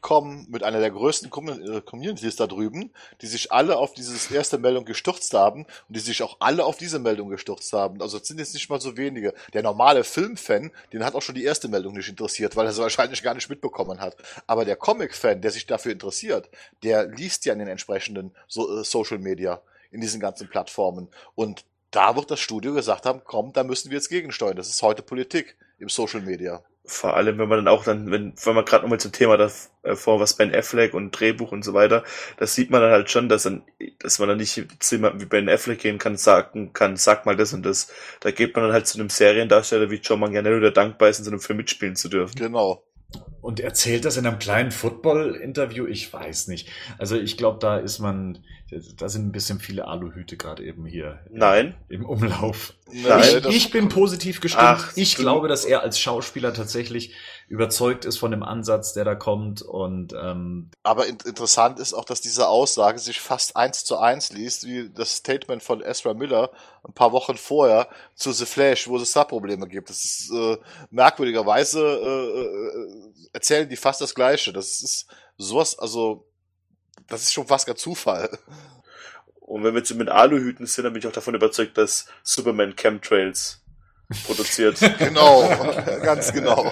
Com 0.01 0.47
mit 0.49 0.65
einer 0.65 0.81
der 0.81 0.91
größten 0.91 1.31
äh, 1.31 1.81
Communities 1.83 2.35
da 2.35 2.49
drüben, 2.49 2.91
die 3.21 3.27
sich 3.27 3.53
alle 3.53 3.77
auf 3.77 3.95
diese 3.95 4.35
erste 4.35 4.59
Meldung 4.59 4.85
gestürzt 4.85 5.35
haben 5.35 5.67
und 5.89 5.97
die 5.97 6.01
sich 6.01 6.23
auch 6.23 6.37
alle 6.41 6.65
auf 6.65 6.79
diese 6.79 6.99
Meldung 6.99 7.29
gestürzt 7.29 7.73
haben. 7.73 8.03
Also 8.03 8.19
es 8.19 8.27
sind 8.27 8.41
jetzt 8.41 8.55
nicht 8.55 8.69
mal 8.69 8.81
so 8.81 8.97
wenige. 8.97 9.35
Der 9.53 9.63
normale 9.63 10.03
Filmfan, 10.03 10.73
den 10.93 11.05
hat 11.05 11.15
auch 11.15 11.23
schon 11.23 11.37
die 11.37 11.45
erste 11.45 11.69
Meldung 11.69 11.95
nicht 11.95 12.09
interessiert, 12.09 12.57
weil 12.57 12.67
er 12.67 12.73
sie 12.73 12.83
wahrscheinlich 12.83 13.23
gar 13.23 13.35
nicht 13.35 13.49
mitbekommen 13.49 14.01
hat. 14.01 14.17
Aber 14.49 14.65
der 14.65 14.75
Comic-Fan, 14.75 15.41
der 15.41 15.53
sich 15.53 15.67
dafür 15.67 15.93
interessiert, 15.93 16.51
der 16.83 17.07
liest 17.07 17.45
ja 17.45 17.53
in 17.53 17.61
den 17.61 17.69
entsprechenden 17.69 18.35
so 18.49 18.81
äh, 18.81 18.85
Social 18.85 19.19
Media, 19.19 19.63
in 19.93 20.01
diesen 20.01 20.21
ganzen 20.21 20.49
Plattformen. 20.49 21.09
Und 21.37 21.65
da 21.93 22.17
wird 22.17 22.31
das 22.33 22.41
Studio 22.41 22.75
gesagt 22.75 23.07
haben, 23.07 23.21
komm, 23.25 23.53
da 23.53 23.63
müssen 23.63 23.91
wir 23.91 23.99
jetzt 23.99 24.09
gegensteuern. 24.09 24.57
Das 24.57 24.69
ist 24.69 24.83
heute 24.83 25.03
Politik 25.03 25.57
im 25.79 25.89
Social 25.89 26.23
Media 26.23 26.65
vor 26.85 27.17
allem, 27.17 27.39
wenn 27.39 27.49
man 27.49 27.59
dann 27.59 27.69
auch 27.69 27.85
dann, 27.85 28.11
wenn, 28.11 28.33
wenn 28.45 28.55
man 28.55 28.65
gerade 28.65 28.83
nochmal 28.83 28.99
zum 28.99 29.13
Thema 29.13 29.37
davor, 29.37 30.19
was 30.21 30.35
Ben 30.35 30.55
Affleck 30.55 30.95
und 30.95 31.13
Drehbuch 31.13 31.53
und 31.53 31.65
so 31.65 31.75
weiter, 31.75 32.03
das 32.39 32.55
sieht 32.55 32.71
man 32.71 32.81
dann 32.81 32.91
halt 32.91 33.11
schon, 33.11 33.29
dass 33.29 33.45
dann, 33.45 33.63
dass 34.01 34.19
man 34.19 34.29
dann 34.29 34.39
nicht 34.39 34.67
zu 34.81 34.97
jemandem 34.97 35.21
wie 35.21 35.27
Ben 35.27 35.49
Affleck 35.49 35.79
gehen 35.79 35.99
kann, 35.99 36.17
sagen 36.17 36.73
kann, 36.73 36.97
sag 36.97 37.25
mal 37.25 37.37
das 37.37 37.53
und 37.53 37.65
das. 37.65 37.93
Da 38.21 38.33
geht 38.33 38.55
man 38.57 38.65
dann 38.65 38.73
halt 38.73 38.87
zu 38.87 38.99
einem 38.99 39.11
Seriendarsteller 39.11 39.91
wie 39.91 40.01
John 40.03 40.21
Manganiello, 40.21 40.61
der 40.61 40.73
dankbar 40.73 41.09
ist, 41.09 41.21
in 41.21 41.25
so 41.25 41.31
einem 41.31 41.41
Film 41.41 41.59
mitspielen 41.59 41.97
zu 41.97 42.09
dürfen. 42.09 42.35
Genau. 42.37 42.83
Und 43.41 43.59
erzählt 43.59 44.05
das 44.05 44.17
in 44.17 44.25
einem 44.25 44.39
kleinen 44.39 44.71
Football-Interview? 44.71 45.87
Ich 45.87 46.13
weiß 46.13 46.47
nicht. 46.47 46.69
Also 46.99 47.17
ich 47.17 47.37
glaube, 47.37 47.59
da 47.59 47.77
ist 47.77 47.99
man, 47.99 48.39
da 48.97 49.09
sind 49.09 49.27
ein 49.27 49.33
bisschen 49.33 49.59
viele 49.59 49.89
Aluhüte 49.89 50.37
gerade 50.37 50.65
eben 50.65 50.87
hier. 50.87 51.19
Nein. 51.29 51.75
Im 51.89 52.07
Umlauf. 52.07 52.75
Nein, 52.93 53.43
ich, 53.49 53.57
ich 53.57 53.71
bin 53.73 53.89
positiv 53.89 54.41
gestimmt. 54.41 54.65
Ach, 54.65 54.93
ich 54.97 55.17
glaube, 55.17 55.49
dass 55.49 55.65
er 55.65 55.83
als 55.83 55.99
Schauspieler 55.99 56.55
tatsächlich 56.55 57.15
überzeugt 57.49 58.05
ist 58.05 58.19
von 58.19 58.31
dem 58.31 58.43
Ansatz, 58.43 58.93
der 58.93 59.05
da 59.05 59.15
kommt. 59.15 59.63
Und 59.63 60.13
ähm, 60.13 60.71
aber 60.83 61.07
in 61.07 61.19
interessant 61.25 61.79
ist 61.79 61.95
auch, 61.95 62.05
dass 62.05 62.21
diese 62.21 62.49
Aussage 62.49 62.99
sich 62.99 63.21
fast 63.21 63.57
eins 63.57 63.85
zu 63.85 63.99
eins 63.99 64.33
liest, 64.33 64.67
wie 64.67 64.91
das 64.91 65.17
Statement 65.17 65.63
von 65.63 65.83
Ezra 65.83 66.15
Miller 66.15 66.51
ein 66.85 66.93
paar 66.93 67.13
Wochen 67.13 67.37
vorher 67.37 67.89
zu 68.15 68.33
The 68.33 68.47
Flash, 68.47 68.89
wo 68.89 68.97
es 68.97 69.13
da 69.13 69.25
Probleme 69.25 69.69
gibt. 69.69 69.91
Das 69.91 70.05
ist 70.05 70.31
äh, 70.33 70.59
merkwürdigerweise 70.91 71.81
äh, 71.81 72.41
äh, 72.41 73.29
erzählen 73.33 73.69
die 73.69 73.77
fast 73.77 74.01
das 74.01 74.15
Gleiche. 74.15 74.53
Das 74.53 74.81
ist 74.81 75.07
sowas, 75.37 75.79
also 75.79 76.27
das 77.09 77.23
ist 77.23 77.33
schon 77.33 77.47
fast 77.47 77.67
gar 77.67 77.77
Zufall. 77.77 78.31
Und 79.41 79.65
wenn 79.65 79.75
wir 79.75 79.81
jetzt 79.81 79.95
mit 79.95 80.09
Aluhüten 80.09 80.67
sind, 80.67 80.85
dann 80.85 80.93
bin 80.93 81.01
ich 81.01 81.07
auch 81.07 81.13
davon 81.13 81.35
überzeugt, 81.35 81.77
dass 81.77 82.07
Superman 82.23 82.75
Chemtrails 82.77 83.62
produziert. 84.27 84.79
genau, 84.99 85.49
ganz 86.03 86.33
genau. 86.33 86.65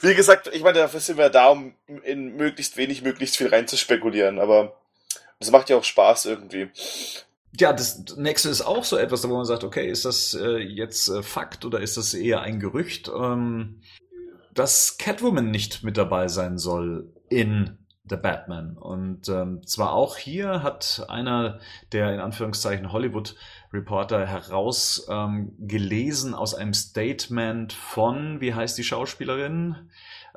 Wie 0.00 0.14
gesagt, 0.14 0.50
ich 0.52 0.62
meine, 0.62 0.78
dafür 0.78 1.00
sind 1.00 1.18
wir 1.18 1.30
da, 1.30 1.48
um 1.48 1.74
in 2.02 2.36
möglichst 2.36 2.76
wenig, 2.76 3.02
möglichst 3.02 3.36
viel 3.36 3.48
reinzuspekulieren, 3.48 4.38
aber 4.38 4.76
das 5.38 5.50
macht 5.50 5.70
ja 5.70 5.76
auch 5.76 5.84
Spaß 5.84 6.26
irgendwie. 6.26 6.70
Ja, 7.58 7.72
das 7.72 8.16
nächste 8.16 8.48
ist 8.48 8.62
auch 8.62 8.84
so 8.84 8.96
etwas, 8.96 9.28
wo 9.28 9.36
man 9.36 9.44
sagt, 9.44 9.62
okay, 9.62 9.88
ist 9.88 10.04
das 10.04 10.34
äh, 10.34 10.58
jetzt 10.58 11.08
äh, 11.08 11.22
Fakt 11.22 11.64
oder 11.64 11.80
ist 11.80 11.96
das 11.96 12.12
eher 12.12 12.40
ein 12.40 12.58
Gerücht, 12.58 13.08
ähm, 13.08 13.80
dass 14.52 14.98
Catwoman 14.98 15.50
nicht 15.50 15.84
mit 15.84 15.96
dabei 15.96 16.28
sein 16.28 16.58
soll 16.58 17.12
in 17.28 17.78
The 18.08 18.16
Batman. 18.16 18.76
Und 18.76 19.28
ähm, 19.30 19.66
zwar 19.66 19.94
auch 19.94 20.18
hier 20.18 20.62
hat 20.62 21.06
einer 21.08 21.58
der 21.92 22.12
in 22.12 22.20
Anführungszeichen 22.20 22.92
Hollywood-Reporter 22.92 24.26
herausgelesen 24.26 26.30
ähm, 26.30 26.34
aus 26.34 26.54
einem 26.54 26.74
Statement 26.74 27.72
von, 27.72 28.42
wie 28.42 28.52
heißt 28.52 28.76
die 28.76 28.84
Schauspielerin? 28.84 29.88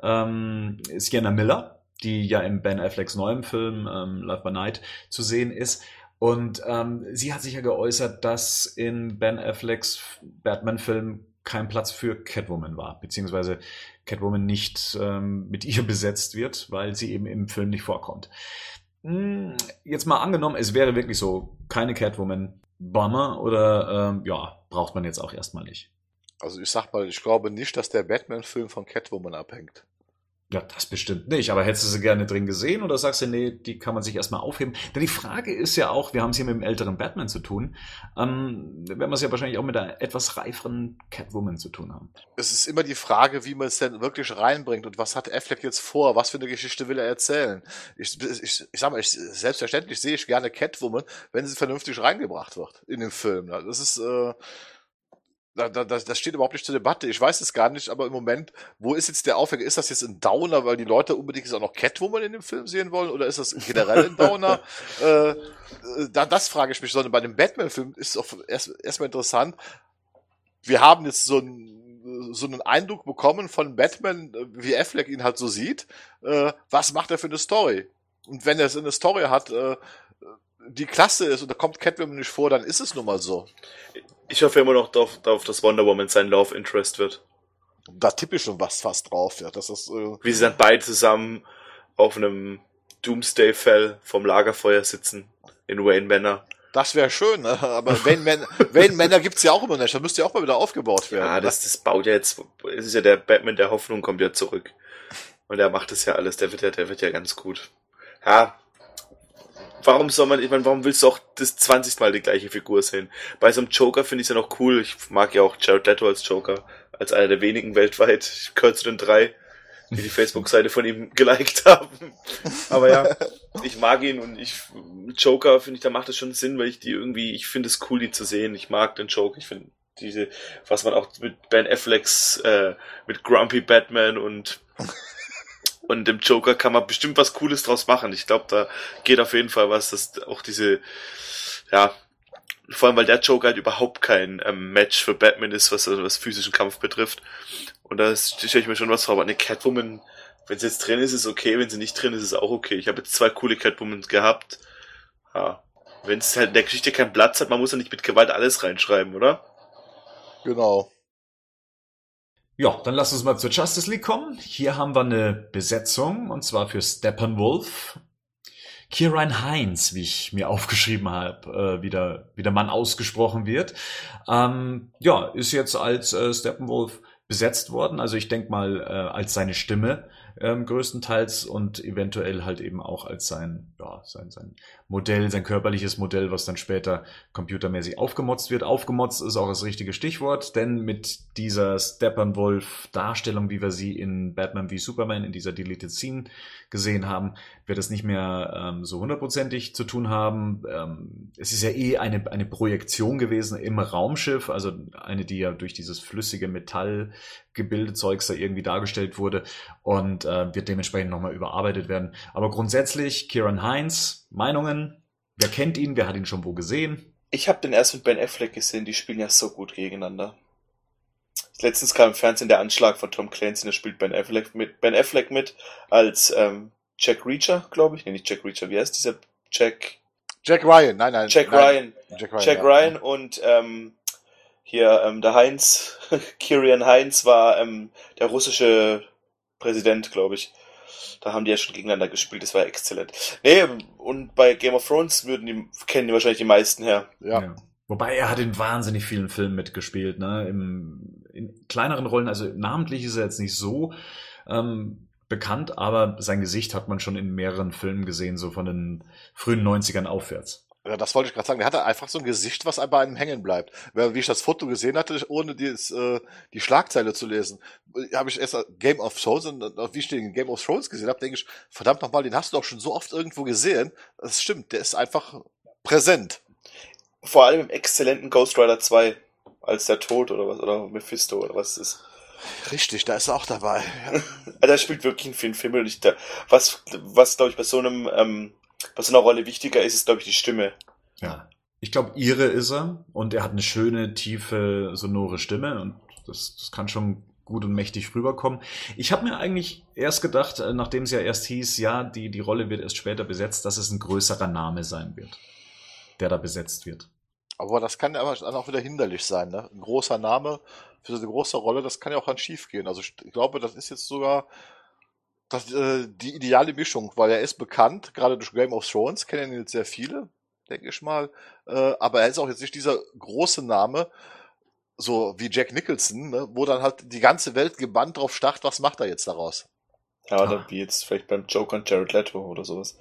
Ähm, 0.02 0.78
Sienna 0.96 1.30
Miller, 1.30 1.82
die 2.02 2.26
ja 2.26 2.40
im 2.40 2.62
Ben 2.62 2.80
Afflecks 2.80 3.16
neuem 3.16 3.42
Film 3.42 3.86
ähm, 3.86 4.22
Love 4.22 4.44
by 4.44 4.50
Night 4.50 4.80
zu 5.10 5.22
sehen 5.22 5.50
ist. 5.50 5.84
Und 6.18 6.62
ähm, 6.66 7.04
sie 7.12 7.34
hat 7.34 7.42
sich 7.42 7.52
ja 7.52 7.60
geäußert, 7.60 8.24
dass 8.24 8.64
in 8.64 9.18
Ben 9.18 9.38
Afflecks 9.38 10.00
Batman-Film 10.42 11.26
kein 11.48 11.68
Platz 11.68 11.90
für 11.90 12.14
Catwoman 12.14 12.76
war, 12.76 13.00
beziehungsweise 13.00 13.58
Catwoman 14.04 14.44
nicht 14.44 14.98
ähm, 15.00 15.48
mit 15.48 15.64
ihr 15.64 15.82
besetzt 15.86 16.34
wird, 16.34 16.70
weil 16.70 16.94
sie 16.94 17.10
eben 17.10 17.24
im 17.24 17.48
Film 17.48 17.70
nicht 17.70 17.82
vorkommt. 17.82 18.28
Hm, 19.02 19.56
jetzt 19.82 20.04
mal 20.04 20.18
angenommen, 20.18 20.56
es 20.56 20.74
wäre 20.74 20.94
wirklich 20.94 21.16
so, 21.16 21.56
keine 21.70 21.94
Catwoman, 21.94 22.60
Bummer 22.78 23.40
oder 23.40 24.10
ähm, 24.10 24.26
ja, 24.26 24.62
braucht 24.68 24.94
man 24.94 25.04
jetzt 25.04 25.18
auch 25.18 25.32
erstmal 25.32 25.64
nicht. 25.64 25.90
Also 26.38 26.60
ich 26.60 26.70
sag 26.70 26.92
mal, 26.92 27.08
ich 27.08 27.22
glaube 27.22 27.50
nicht, 27.50 27.76
dass 27.78 27.88
der 27.88 28.02
Batman-Film 28.02 28.68
von 28.68 28.84
Catwoman 28.84 29.34
abhängt. 29.34 29.86
Ja, 30.50 30.62
das 30.62 30.86
bestimmt 30.86 31.28
nicht. 31.28 31.50
Aber 31.50 31.62
hättest 31.62 31.84
du 31.84 31.88
sie 31.88 32.00
gerne 32.00 32.24
drin 32.24 32.46
gesehen 32.46 32.82
oder 32.82 32.96
sagst 32.96 33.20
du, 33.20 33.26
nee, 33.26 33.50
die 33.50 33.78
kann 33.78 33.92
man 33.92 34.02
sich 34.02 34.16
erstmal 34.16 34.40
aufheben? 34.40 34.74
Denn 34.94 35.02
die 35.02 35.06
Frage 35.06 35.54
ist 35.54 35.76
ja 35.76 35.90
auch, 35.90 36.14
wir 36.14 36.22
haben 36.22 36.30
es 36.30 36.36
hier 36.36 36.46
mit 36.46 36.54
dem 36.54 36.62
älteren 36.62 36.96
Batman 36.96 37.28
zu 37.28 37.40
tun, 37.40 37.76
ähm, 38.16 38.72
werden 38.88 39.10
wir 39.10 39.12
es 39.12 39.20
ja 39.20 39.30
wahrscheinlich 39.30 39.58
auch 39.58 39.62
mit 39.62 39.76
einer 39.76 40.00
etwas 40.00 40.38
reiferen 40.38 40.98
Catwoman 41.10 41.58
zu 41.58 41.68
tun 41.68 41.92
haben. 41.92 42.14
Es 42.36 42.50
ist 42.50 42.66
immer 42.66 42.82
die 42.82 42.94
Frage, 42.94 43.44
wie 43.44 43.54
man 43.54 43.66
es 43.66 43.76
denn 43.76 44.00
wirklich 44.00 44.34
reinbringt 44.34 44.86
und 44.86 44.96
was 44.96 45.16
hat 45.16 45.30
Affleck 45.30 45.62
jetzt 45.62 45.80
vor? 45.80 46.16
Was 46.16 46.30
für 46.30 46.38
eine 46.38 46.48
Geschichte 46.48 46.88
will 46.88 46.98
er 46.98 47.06
erzählen? 47.06 47.62
Ich, 47.98 48.18
ich, 48.18 48.66
ich 48.72 48.80
sag 48.80 48.90
mal, 48.90 49.00
ich, 49.00 49.10
selbstverständlich 49.10 50.00
sehe 50.00 50.14
ich 50.14 50.26
gerne 50.26 50.48
Catwoman, 50.48 51.02
wenn 51.30 51.46
sie 51.46 51.56
vernünftig 51.56 52.00
reingebracht 52.00 52.56
wird 52.56 52.82
in 52.86 53.00
den 53.00 53.10
Film. 53.10 53.48
Das 53.48 53.80
ist, 53.80 53.98
äh, 53.98 54.32
das, 55.58 56.04
das 56.04 56.18
steht 56.18 56.34
überhaupt 56.34 56.52
nicht 56.52 56.64
zur 56.64 56.72
Debatte. 56.72 57.08
Ich 57.08 57.20
weiß 57.20 57.40
es 57.40 57.52
gar 57.52 57.68
nicht, 57.68 57.88
aber 57.88 58.06
im 58.06 58.12
Moment, 58.12 58.52
wo 58.78 58.94
ist 58.94 59.08
jetzt 59.08 59.26
der 59.26 59.36
Aufhänger? 59.36 59.64
Ist 59.64 59.76
das 59.76 59.88
jetzt 59.88 60.02
ein 60.02 60.20
Downer, 60.20 60.64
weil 60.64 60.76
die 60.76 60.84
Leute 60.84 61.16
unbedingt 61.16 61.46
jetzt 61.46 61.54
auch 61.54 61.60
noch 61.60 61.72
Catwoman 61.72 62.22
in 62.22 62.32
dem 62.32 62.42
Film 62.42 62.66
sehen 62.66 62.92
wollen? 62.92 63.10
Oder 63.10 63.26
ist 63.26 63.38
das 63.38 63.54
generell 63.66 64.06
ein 64.06 64.16
Downer? 64.16 64.60
äh, 65.02 65.34
da, 66.12 66.26
das 66.26 66.48
frage 66.48 66.72
ich 66.72 66.80
mich, 66.80 66.92
sondern 66.92 67.12
bei 67.12 67.20
dem 67.20 67.36
Batman-Film 67.36 67.94
ist 67.96 68.10
es 68.10 68.16
auch 68.16 68.26
erst, 68.46 68.72
erstmal 68.82 69.06
interessant. 69.06 69.56
Wir 70.62 70.80
haben 70.80 71.04
jetzt 71.04 71.24
so 71.24 71.38
einen, 71.38 72.34
so 72.34 72.46
einen 72.46 72.62
Eindruck 72.62 73.04
bekommen 73.04 73.48
von 73.48 73.76
Batman, 73.76 74.32
wie 74.52 74.76
Affleck 74.76 75.08
ihn 75.08 75.24
halt 75.24 75.38
so 75.38 75.48
sieht. 75.48 75.86
Äh, 76.22 76.52
was 76.70 76.92
macht 76.92 77.10
er 77.10 77.18
für 77.18 77.26
eine 77.26 77.38
Story? 77.38 77.88
Und 78.26 78.46
wenn 78.46 78.60
er 78.60 78.68
so 78.68 78.78
eine 78.78 78.92
Story 78.92 79.24
hat, 79.24 79.50
äh, 79.50 79.76
die 80.68 80.86
klasse 80.86 81.26
ist 81.26 81.42
und 81.42 81.50
da 81.50 81.54
kommt 81.54 81.80
Catwoman 81.80 82.16
nicht 82.16 82.28
vor, 82.28 82.50
dann 82.50 82.62
ist 82.62 82.80
es 82.80 82.94
nun 82.94 83.06
mal 83.06 83.18
so. 83.18 83.46
Ich 84.28 84.42
hoffe 84.42 84.60
immer 84.60 84.74
noch 84.74 84.90
darauf, 84.90 85.18
darauf 85.22 85.44
dass 85.44 85.62
Wonder 85.62 85.86
Woman 85.86 86.08
sein 86.08 86.28
Love 86.28 86.54
Interest 86.54 86.98
wird. 86.98 87.22
Da 87.90 88.10
tippe 88.10 88.36
ich 88.36 88.42
schon 88.42 88.60
was 88.60 88.82
fast 88.82 89.10
drauf, 89.10 89.40
ja. 89.40 89.50
Das 89.50 89.70
ist, 89.70 89.88
äh 89.88 90.16
Wie 90.22 90.32
sie 90.32 90.42
dann 90.42 90.56
beide 90.56 90.84
zusammen 90.84 91.44
auf 91.96 92.16
einem 92.16 92.60
Doomsday-Fell 93.02 93.98
vom 94.02 94.26
Lagerfeuer 94.26 94.84
sitzen 94.84 95.28
in 95.66 95.84
Wayne 95.84 96.06
Manor. 96.06 96.44
Das 96.72 96.94
wäre 96.94 97.08
schön, 97.08 97.42
ne? 97.42 97.60
aber 97.62 98.04
Wayne, 98.04 98.22
Man 98.22 98.46
Wayne 98.72 98.94
Manor 98.94 99.20
gibt's 99.20 99.42
ja 99.42 99.52
auch 99.52 99.62
immer 99.62 99.78
nicht. 99.78 99.94
Da 99.94 100.00
müsste 100.00 100.20
ja 100.20 100.28
auch 100.28 100.34
mal 100.34 100.42
wieder 100.42 100.56
aufgebaut 100.56 101.10
werden. 101.10 101.24
Ja, 101.24 101.40
das, 101.40 101.62
das 101.62 101.78
baut 101.78 102.06
ja 102.06 102.12
jetzt. 102.12 102.40
Es 102.76 102.86
ist 102.86 102.94
ja 102.94 103.00
der 103.00 103.16
Batman 103.16 103.56
der 103.56 103.70
Hoffnung 103.70 104.02
kommt 104.02 104.20
ja 104.20 104.32
zurück. 104.32 104.70
Und 105.48 105.58
er 105.58 105.70
macht 105.70 105.90
das 105.90 106.04
ja 106.04 106.14
alles, 106.14 106.36
der 106.36 106.52
wird 106.52 106.60
ja, 106.60 106.70
der 106.70 106.90
wird 106.90 107.00
ja 107.00 107.10
ganz 107.10 107.34
gut. 107.34 107.70
Ja. 108.24 108.58
Warum 109.84 110.10
soll 110.10 110.26
man, 110.26 110.42
ich 110.42 110.50
meine, 110.50 110.64
warum 110.64 110.84
willst 110.84 111.02
du 111.02 111.08
auch 111.08 111.18
das 111.36 111.56
20. 111.56 112.00
Mal 112.00 112.12
die 112.12 112.20
gleiche 112.20 112.50
Figur 112.50 112.82
sehen? 112.82 113.10
Bei 113.40 113.52
so 113.52 113.60
einem 113.60 113.70
Joker 113.70 114.04
finde 114.04 114.22
ich 114.22 114.26
es 114.26 114.28
ja 114.30 114.34
noch 114.34 114.60
cool. 114.60 114.80
Ich 114.80 114.96
mag 115.10 115.34
ja 115.34 115.42
auch 115.42 115.56
Jared 115.60 115.86
Leto 115.86 116.06
als 116.06 116.26
Joker, 116.26 116.64
als 116.92 117.12
einer 117.12 117.28
der 117.28 117.40
wenigen 117.40 117.74
weltweit. 117.74 118.24
Ich 118.24 118.54
gehöre 118.54 118.74
zu 118.74 118.84
den 118.84 118.98
drei, 118.98 119.34
die 119.90 120.02
die 120.02 120.08
Facebook-Seite 120.08 120.70
von 120.70 120.84
ihm 120.84 121.10
geliked 121.14 121.64
haben. 121.64 122.12
Aber 122.70 122.88
ja, 122.88 123.16
ich 123.62 123.78
mag 123.78 124.02
ihn 124.02 124.18
und 124.18 124.38
ich, 124.38 124.54
Joker 125.16 125.60
finde 125.60 125.76
ich, 125.76 125.82
da 125.82 125.90
macht 125.90 126.08
es 126.08 126.16
schon 126.16 126.32
Sinn, 126.32 126.58
weil 126.58 126.68
ich 126.68 126.80
die 126.80 126.90
irgendwie, 126.90 127.34
ich 127.34 127.46
finde 127.46 127.68
es 127.68 127.78
cool, 127.90 128.00
die 128.00 128.10
zu 128.10 128.24
sehen. 128.24 128.54
Ich 128.54 128.70
mag 128.70 128.96
den 128.96 129.08
Joker, 129.08 129.38
ich 129.38 129.46
finde 129.46 129.70
diese, 130.00 130.28
was 130.66 130.84
man 130.84 130.94
auch 130.94 131.10
mit 131.20 131.48
Ben 131.50 131.66
Afflecks, 131.66 132.38
äh, 132.38 132.74
mit 133.06 133.22
Grumpy 133.22 133.60
Batman 133.60 134.18
und 134.18 134.60
und 135.88 136.04
dem 136.04 136.18
Joker 136.18 136.54
kann 136.54 136.74
man 136.74 136.86
bestimmt 136.86 137.16
was 137.16 137.32
Cooles 137.32 137.62
draus 137.62 137.86
machen. 137.86 138.12
Ich 138.12 138.26
glaube, 138.26 138.44
da 138.48 138.68
geht 139.04 139.18
auf 139.20 139.32
jeden 139.32 139.48
Fall 139.48 139.70
was, 139.70 139.90
dass 139.90 140.22
auch 140.22 140.42
diese, 140.42 140.80
ja, 141.72 141.94
vor 142.68 142.88
allem 142.88 142.96
weil 142.96 143.06
der 143.06 143.20
Joker 143.20 143.48
halt 143.48 143.56
überhaupt 143.56 144.02
kein 144.02 144.42
ähm, 144.44 144.72
Match 144.72 145.02
für 145.02 145.14
Batman 145.14 145.50
ist, 145.50 145.72
was, 145.72 145.88
was 145.88 146.18
physischen 146.18 146.52
Kampf 146.52 146.78
betrifft. 146.78 147.22
Und 147.82 147.96
da 147.96 148.14
stelle 148.14 148.60
ich 148.60 148.68
mir 148.68 148.76
schon 148.76 148.90
was 148.90 149.06
vor. 149.06 149.14
Aber 149.14 149.22
eine 149.22 149.34
Catwoman, 149.34 150.02
wenn 150.46 150.58
sie 150.58 150.66
jetzt 150.66 150.86
drin 150.86 151.00
ist, 151.00 151.14
ist 151.14 151.26
okay, 151.26 151.58
wenn 151.58 151.70
sie 151.70 151.78
nicht 151.78 151.94
drin 151.94 152.12
ist, 152.12 152.22
ist 152.22 152.34
auch 152.34 152.50
okay. 152.50 152.74
Ich 152.74 152.86
habe 152.86 152.98
jetzt 152.98 153.14
zwei 153.14 153.30
coole 153.30 153.56
Catwoman 153.56 154.02
gehabt. 154.02 154.58
Ja. 155.34 155.62
Wenn 156.04 156.18
es 156.18 156.36
halt 156.36 156.48
in 156.48 156.54
der 156.54 156.64
Geschichte 156.64 156.92
keinen 156.92 157.14
Platz 157.14 157.40
hat, 157.40 157.48
man 157.48 157.60
muss 157.60 157.72
ja 157.72 157.78
nicht 157.78 157.90
mit 157.90 158.02
Gewalt 158.02 158.30
alles 158.30 158.62
reinschreiben, 158.62 159.14
oder? 159.14 159.42
Genau. 160.44 160.92
Ja, 162.60 162.76
dann 162.82 162.94
lass 162.94 163.12
uns 163.12 163.22
mal 163.22 163.38
zur 163.38 163.50
Justice 163.50 163.88
League 163.88 164.02
kommen. 164.02 164.36
Hier 164.36 164.76
haben 164.76 164.92
wir 164.92 165.02
eine 165.02 165.32
Besetzung, 165.32 166.28
und 166.28 166.42
zwar 166.42 166.68
für 166.68 166.82
Steppenwolf. 166.82 168.00
Kieran 168.90 169.44
Heinz, 169.44 169.94
wie 169.94 170.02
ich 170.02 170.32
mir 170.32 170.48
aufgeschrieben 170.48 171.08
habe, 171.08 171.78
äh, 171.78 171.82
wie, 171.82 171.90
der, 171.90 172.32
wie 172.34 172.42
der 172.42 172.50
Mann 172.50 172.68
ausgesprochen 172.68 173.46
wird. 173.46 173.74
Ähm, 174.26 174.90
ja, 174.98 175.26
ist 175.34 175.52
jetzt 175.52 175.76
als 175.76 176.12
äh, 176.14 176.34
Steppenwolf 176.34 177.00
besetzt 177.28 177.70
worden. 177.70 178.00
Also 178.00 178.16
ich 178.16 178.26
denke 178.26 178.50
mal 178.50 178.80
äh, 178.80 178.84
als 178.84 179.34
seine 179.34 179.54
Stimme 179.54 180.08
ähm, 180.40 180.66
größtenteils 180.66 181.44
und 181.44 181.84
eventuell 181.84 182.44
halt 182.44 182.60
eben 182.60 182.82
auch 182.82 183.04
als 183.04 183.28
sein, 183.28 183.72
ja, 183.78 184.02
sein, 184.04 184.32
sein 184.32 184.56
Modell, 184.90 185.30
sein 185.30 185.44
körperliches 185.44 185.98
Modell, 185.98 186.30
was 186.30 186.46
dann 186.46 186.56
später 186.56 187.04
computermäßig 187.34 187.98
aufgemotzt 187.98 188.50
wird. 188.50 188.62
Aufgemotzt 188.62 189.20
ist 189.20 189.36
auch 189.36 189.48
das 189.48 189.62
richtige 189.62 189.92
Stichwort, 189.92 190.56
denn 190.56 190.80
mit 190.80 191.36
dieser 191.36 191.78
Steppenwolf-Darstellung, 191.78 193.50
wie 193.50 193.60
wir 193.60 193.70
sie 193.70 193.98
in 193.98 194.34
Batman 194.34 194.70
v 194.70 194.76
Superman 194.78 195.24
in 195.24 195.32
dieser 195.32 195.52
Deleted 195.52 195.90
Scene 195.90 196.24
gesehen 196.70 197.06
haben, 197.06 197.34
wird 197.66 197.78
es 197.78 197.90
nicht 197.90 198.02
mehr 198.02 198.54
ähm, 198.56 198.86
so 198.86 199.00
hundertprozentig 199.00 199.74
zu 199.74 199.84
tun 199.84 200.08
haben. 200.08 200.62
Ähm, 200.70 201.32
es 201.36 201.52
ist 201.52 201.62
ja 201.62 201.70
eh 201.70 201.98
eine, 201.98 202.32
eine 202.32 202.46
Projektion 202.46 203.18
gewesen 203.18 203.58
im 203.58 203.78
Raumschiff, 203.78 204.48
also 204.48 204.72
eine, 204.94 205.26
die 205.26 205.38
ja 205.38 205.52
durch 205.52 205.74
dieses 205.74 206.00
flüssige 206.00 206.48
Metallgebilde 206.48 207.92
Zeugs 207.92 208.26
da 208.26 208.32
irgendwie 208.32 208.62
dargestellt 208.62 209.18
wurde 209.18 209.42
und 209.82 210.24
äh, 210.24 210.54
wird 210.54 210.68
dementsprechend 210.68 211.10
nochmal 211.10 211.34
überarbeitet 211.34 211.90
werden. 211.90 212.14
Aber 212.32 212.48
grundsätzlich, 212.48 213.28
Kieran 213.28 213.62
Heinz, 213.62 214.27
Meinungen? 214.30 215.02
Wer 215.36 215.48
kennt 215.48 215.78
ihn? 215.78 215.96
Wer 215.96 216.08
hat 216.08 216.16
ihn 216.16 216.26
schon 216.26 216.44
wo 216.44 216.52
gesehen? 216.52 217.14
Ich 217.30 217.48
habe 217.48 217.60
den 217.60 217.72
erst 217.72 217.94
mit 217.94 218.04
Ben 218.04 218.18
Affleck 218.18 218.52
gesehen, 218.54 218.84
die 218.84 218.94
spielen 218.94 219.20
ja 219.20 219.28
so 219.28 219.50
gut 219.50 219.74
gegeneinander. 219.74 220.34
Letztens 221.60 221.94
kam 221.94 222.08
im 222.10 222.14
Fernsehen 222.14 222.48
der 222.48 222.60
Anschlag 222.60 222.98
von 222.98 223.10
Tom 223.10 223.30
Clancy, 223.30 223.66
da 223.66 223.72
spielt 223.72 223.98
Ben 223.98 224.14
Affleck 224.14 224.54
mit, 224.54 224.80
Ben 224.80 224.94
Affleck 224.94 225.30
mit 225.30 225.56
als 225.90 226.32
ähm, 226.36 226.70
Jack 226.98 227.26
Reacher, 227.26 227.66
glaube 227.70 227.96
ich. 227.96 228.04
Nee, 228.04 228.12
nicht 228.12 228.28
Jack 228.28 228.44
Reacher, 228.44 228.70
wie 228.70 228.78
heißt 228.78 228.96
dieser 228.96 229.18
Jack? 229.50 229.96
Jack 230.44 230.64
Ryan, 230.64 230.96
nein, 230.96 231.12
nein. 231.12 231.28
Jack 231.28 231.50
nein. 231.50 231.60
Ryan. 231.60 231.92
Jack 232.18 232.32
Ryan, 232.32 232.42
Jack 232.44 232.58
ja. 232.58 232.64
Ryan 232.64 232.96
und 232.96 233.40
ähm, 233.44 233.92
hier 234.62 235.02
ähm, 235.04 235.20
der 235.20 235.34
Heinz, 235.34 235.98
Kirian 236.38 236.86
Heinz 236.86 237.24
war 237.24 237.58
ähm, 237.58 237.90
der 238.18 238.26
russische 238.28 239.02
Präsident, 239.58 240.12
glaube 240.12 240.34
ich. 240.34 240.52
Da 241.20 241.32
haben 241.32 241.44
die 241.44 241.50
ja 241.50 241.56
schon 241.56 241.74
gegeneinander 241.74 242.08
gespielt, 242.08 242.42
das 242.42 242.54
war 242.54 242.66
exzellent. 242.66 243.12
Nee, 243.44 243.64
und 243.96 244.34
bei 244.34 244.54
Game 244.54 244.74
of 244.74 244.86
Thrones 244.86 245.26
würden 245.26 245.46
die, 245.46 245.68
kennen 245.86 246.08
die 246.08 246.12
wahrscheinlich 246.12 246.38
die 246.38 246.44
meisten 246.44 246.84
her. 246.84 247.08
Ja. 247.20 247.54
Wobei 247.86 248.16
er 248.16 248.30
hat 248.30 248.38
in 248.38 248.58
wahnsinnig 248.58 249.04
vielen 249.04 249.30
Filmen 249.30 249.54
mitgespielt, 249.54 250.18
ne? 250.18 250.46
Im, 250.46 251.24
in 251.32 251.66
kleineren 251.68 252.06
Rollen, 252.06 252.28
also 252.28 252.46
namentlich 252.54 253.04
ist 253.04 253.16
er 253.16 253.24
jetzt 253.24 253.40
nicht 253.40 253.56
so 253.56 253.94
ähm, 254.46 255.08
bekannt, 255.28 255.78
aber 255.78 256.16
sein 256.20 256.40
Gesicht 256.40 256.74
hat 256.74 256.88
man 256.88 257.00
schon 257.00 257.16
in 257.16 257.34
mehreren 257.34 257.72
Filmen 257.72 258.04
gesehen, 258.04 258.36
so 258.36 258.50
von 258.50 258.66
den 258.66 259.04
frühen 259.34 259.66
90ern 259.66 260.04
aufwärts. 260.04 260.67
Ja, 260.86 260.96
das 260.96 261.14
wollte 261.14 261.28
ich 261.28 261.34
gerade 261.34 261.46
sagen. 261.46 261.58
Der 261.58 261.66
hatte 261.66 261.84
einfach 261.84 262.08
so 262.08 262.18
ein 262.18 262.24
Gesicht, 262.24 262.64
was 262.64 262.76
bei 262.76 263.00
einem 263.00 263.16
hängen 263.16 263.42
bleibt. 263.42 263.72
Weil, 263.92 264.14
Wie 264.14 264.20
ich 264.20 264.26
das 264.26 264.40
Foto 264.40 264.66
gesehen 264.66 264.96
hatte, 264.96 265.22
ohne 265.28 265.54
dies, 265.54 265.90
äh, 265.90 266.20
die 266.54 266.60
Schlagzeile 266.60 267.12
zu 267.12 267.26
lesen, 267.26 267.58
habe 268.14 268.30
ich 268.30 268.40
erst 268.40 268.56
Game 268.78 269.00
of 269.00 269.20
Thrones 269.20 269.46
und 269.46 269.62
äh, 269.62 269.94
wie 269.94 269.98
ich 269.98 270.08
den 270.08 270.26
in 270.26 270.32
Game 270.32 270.48
of 270.48 270.64
Thrones 270.64 270.88
gesehen 270.88 271.08
habe, 271.08 271.20
denke 271.20 271.36
ich, 271.36 271.46
verdammt 271.68 272.02
nochmal, 272.02 272.22
den 272.22 272.34
hast 272.34 272.52
du 272.52 272.56
doch 272.56 272.64
schon 272.64 272.80
so 272.80 272.94
oft 272.94 273.12
irgendwo 273.12 273.44
gesehen. 273.44 273.92
Das 274.18 274.40
stimmt, 274.40 274.72
der 274.72 274.80
ist 274.80 274.94
einfach 274.94 275.40
präsent. 275.82 276.40
Vor 277.22 277.44
allem 277.44 277.60
im 277.62 277.70
exzellenten 277.70 278.30
Ghost 278.30 278.56
Rider 278.56 278.78
2, 278.78 279.16
als 279.60 279.86
der 279.86 280.00
Tod 280.00 280.30
oder 280.30 280.46
was, 280.48 280.60
oder 280.60 280.88
Mephisto 280.88 281.38
oder 281.38 281.54
was 281.54 281.76
ist. 281.76 282.00
Richtig, 282.70 283.04
da 283.04 283.16
ist 283.16 283.28
er 283.28 283.34
auch 283.34 283.46
dabei. 283.46 283.82
Ja. 284.12 284.20
Also 284.60 284.72
er 284.72 284.78
spielt 284.78 285.04
wirklich 285.04 285.26
einen 285.26 285.34
Film, 285.34 285.54
Film 285.54 285.74
und 285.74 285.86
ich 285.86 286.00
da, 286.00 286.14
was, 286.48 286.82
was 286.92 287.36
glaube 287.36 287.50
ich 287.50 287.56
bei 287.56 287.62
so 287.62 287.78
einem, 287.78 288.10
ähm, 288.12 288.52
bei 288.94 289.02
so 289.02 289.12
einer 289.12 289.22
Rolle 289.22 289.46
wichtiger 289.46 289.82
ist, 289.82 289.94
ist 289.94 290.06
glaube 290.06 290.20
ich 290.20 290.26
die 290.26 290.32
Stimme. 290.32 290.72
Ja. 291.16 291.48
Ich 291.80 291.92
glaube, 291.92 292.12
ihre 292.16 292.44
ist 292.44 292.72
er 292.72 293.04
und 293.12 293.34
er 293.34 293.44
hat 293.44 293.52
eine 293.52 293.62
schöne, 293.62 294.14
tiefe, 294.14 294.90
sonore 294.94 295.38
Stimme 295.38 295.80
und 295.80 295.94
das, 296.26 296.56
das 296.56 296.72
kann 296.72 296.88
schon 296.88 297.22
gut 297.44 297.64
und 297.64 297.72
mächtig 297.72 298.14
rüberkommen. 298.14 298.60
Ich 298.96 299.10
habe 299.10 299.24
mir 299.24 299.38
eigentlich 299.38 299.84
erst 299.94 300.20
gedacht, 300.20 300.60
äh, 300.60 300.74
nachdem 300.74 301.04
es 301.04 301.12
ja 301.12 301.20
erst 301.20 301.46
hieß, 301.46 301.78
ja, 301.78 302.04
die, 302.04 302.30
die 302.30 302.40
Rolle 302.40 302.68
wird 302.68 302.82
erst 302.82 302.96
später 302.96 303.24
besetzt, 303.24 303.64
dass 303.64 303.78
es 303.78 303.90
ein 303.90 303.98
größerer 303.98 304.48
Name 304.48 304.84
sein 304.84 305.16
wird, 305.16 305.38
der 306.20 306.28
da 306.28 306.36
besetzt 306.36 306.84
wird. 306.84 307.08
Aber 307.56 307.80
das 307.80 307.98
kann 307.98 308.14
ja 308.14 308.22
dann 308.22 308.54
auch 308.54 308.68
wieder 308.68 308.80
hinderlich 308.80 309.24
sein. 309.24 309.48
Ne? 309.48 309.68
Ein 309.72 309.80
großer 309.80 310.18
Name 310.18 310.60
für 311.02 311.12
so 311.12 311.18
eine 311.18 311.26
große 311.26 311.56
Rolle, 311.56 311.82
das 311.82 312.00
kann 312.00 312.12
ja 312.12 312.18
auch 312.18 312.26
dann 312.26 312.38
schief 312.38 312.68
gehen. 312.68 312.86
Also 312.86 313.00
ich 313.00 313.16
glaube, 313.16 313.60
das 313.60 313.74
ist 313.74 313.88
jetzt 313.88 314.06
sogar 314.06 314.46
das, 315.48 315.72
äh, 315.72 316.06
die 316.08 316.34
ideale 316.34 316.74
Mischung, 316.74 317.12
weil 317.16 317.30
er 317.30 317.40
ist 317.40 317.54
bekannt, 317.54 318.14
gerade 318.14 318.36
durch 318.36 318.52
Game 318.52 318.72
of 318.72 318.86
Thrones 318.86 319.26
kennen 319.26 319.52
ihn 319.52 319.60
jetzt 319.60 319.72
sehr 319.72 319.84
viele, 319.84 320.28
denke 320.68 320.88
ich 320.88 321.02
mal. 321.02 321.30
Äh, 321.66 321.94
aber 322.00 322.20
er 322.22 322.28
ist 322.28 322.38
auch 322.38 322.48
jetzt 322.48 322.60
nicht 322.60 322.74
dieser 322.74 322.98
große 323.18 323.64
Name, 323.64 324.10
so 324.96 325.34
wie 325.38 325.48
Jack 325.50 325.72
Nicholson, 325.72 326.30
ne? 326.30 326.48
wo 326.52 326.64
dann 326.64 326.82
halt 326.82 327.12
die 327.12 327.20
ganze 327.20 327.54
Welt 327.54 327.78
gebannt 327.78 328.16
drauf 328.16 328.34
starrt, 328.34 328.64
was 328.64 328.80
macht 328.80 329.00
er 329.00 329.06
jetzt 329.06 329.26
daraus? 329.26 329.68
Ja, 330.30 330.42
oder 330.42 330.66
wie 330.68 330.80
jetzt 330.80 331.06
vielleicht 331.06 331.26
beim 331.26 331.46
Joker 331.48 331.76
und 331.76 331.88
Jared 331.88 332.12
Leto 332.12 332.44
oder 332.44 332.64
sowas. 332.64 332.98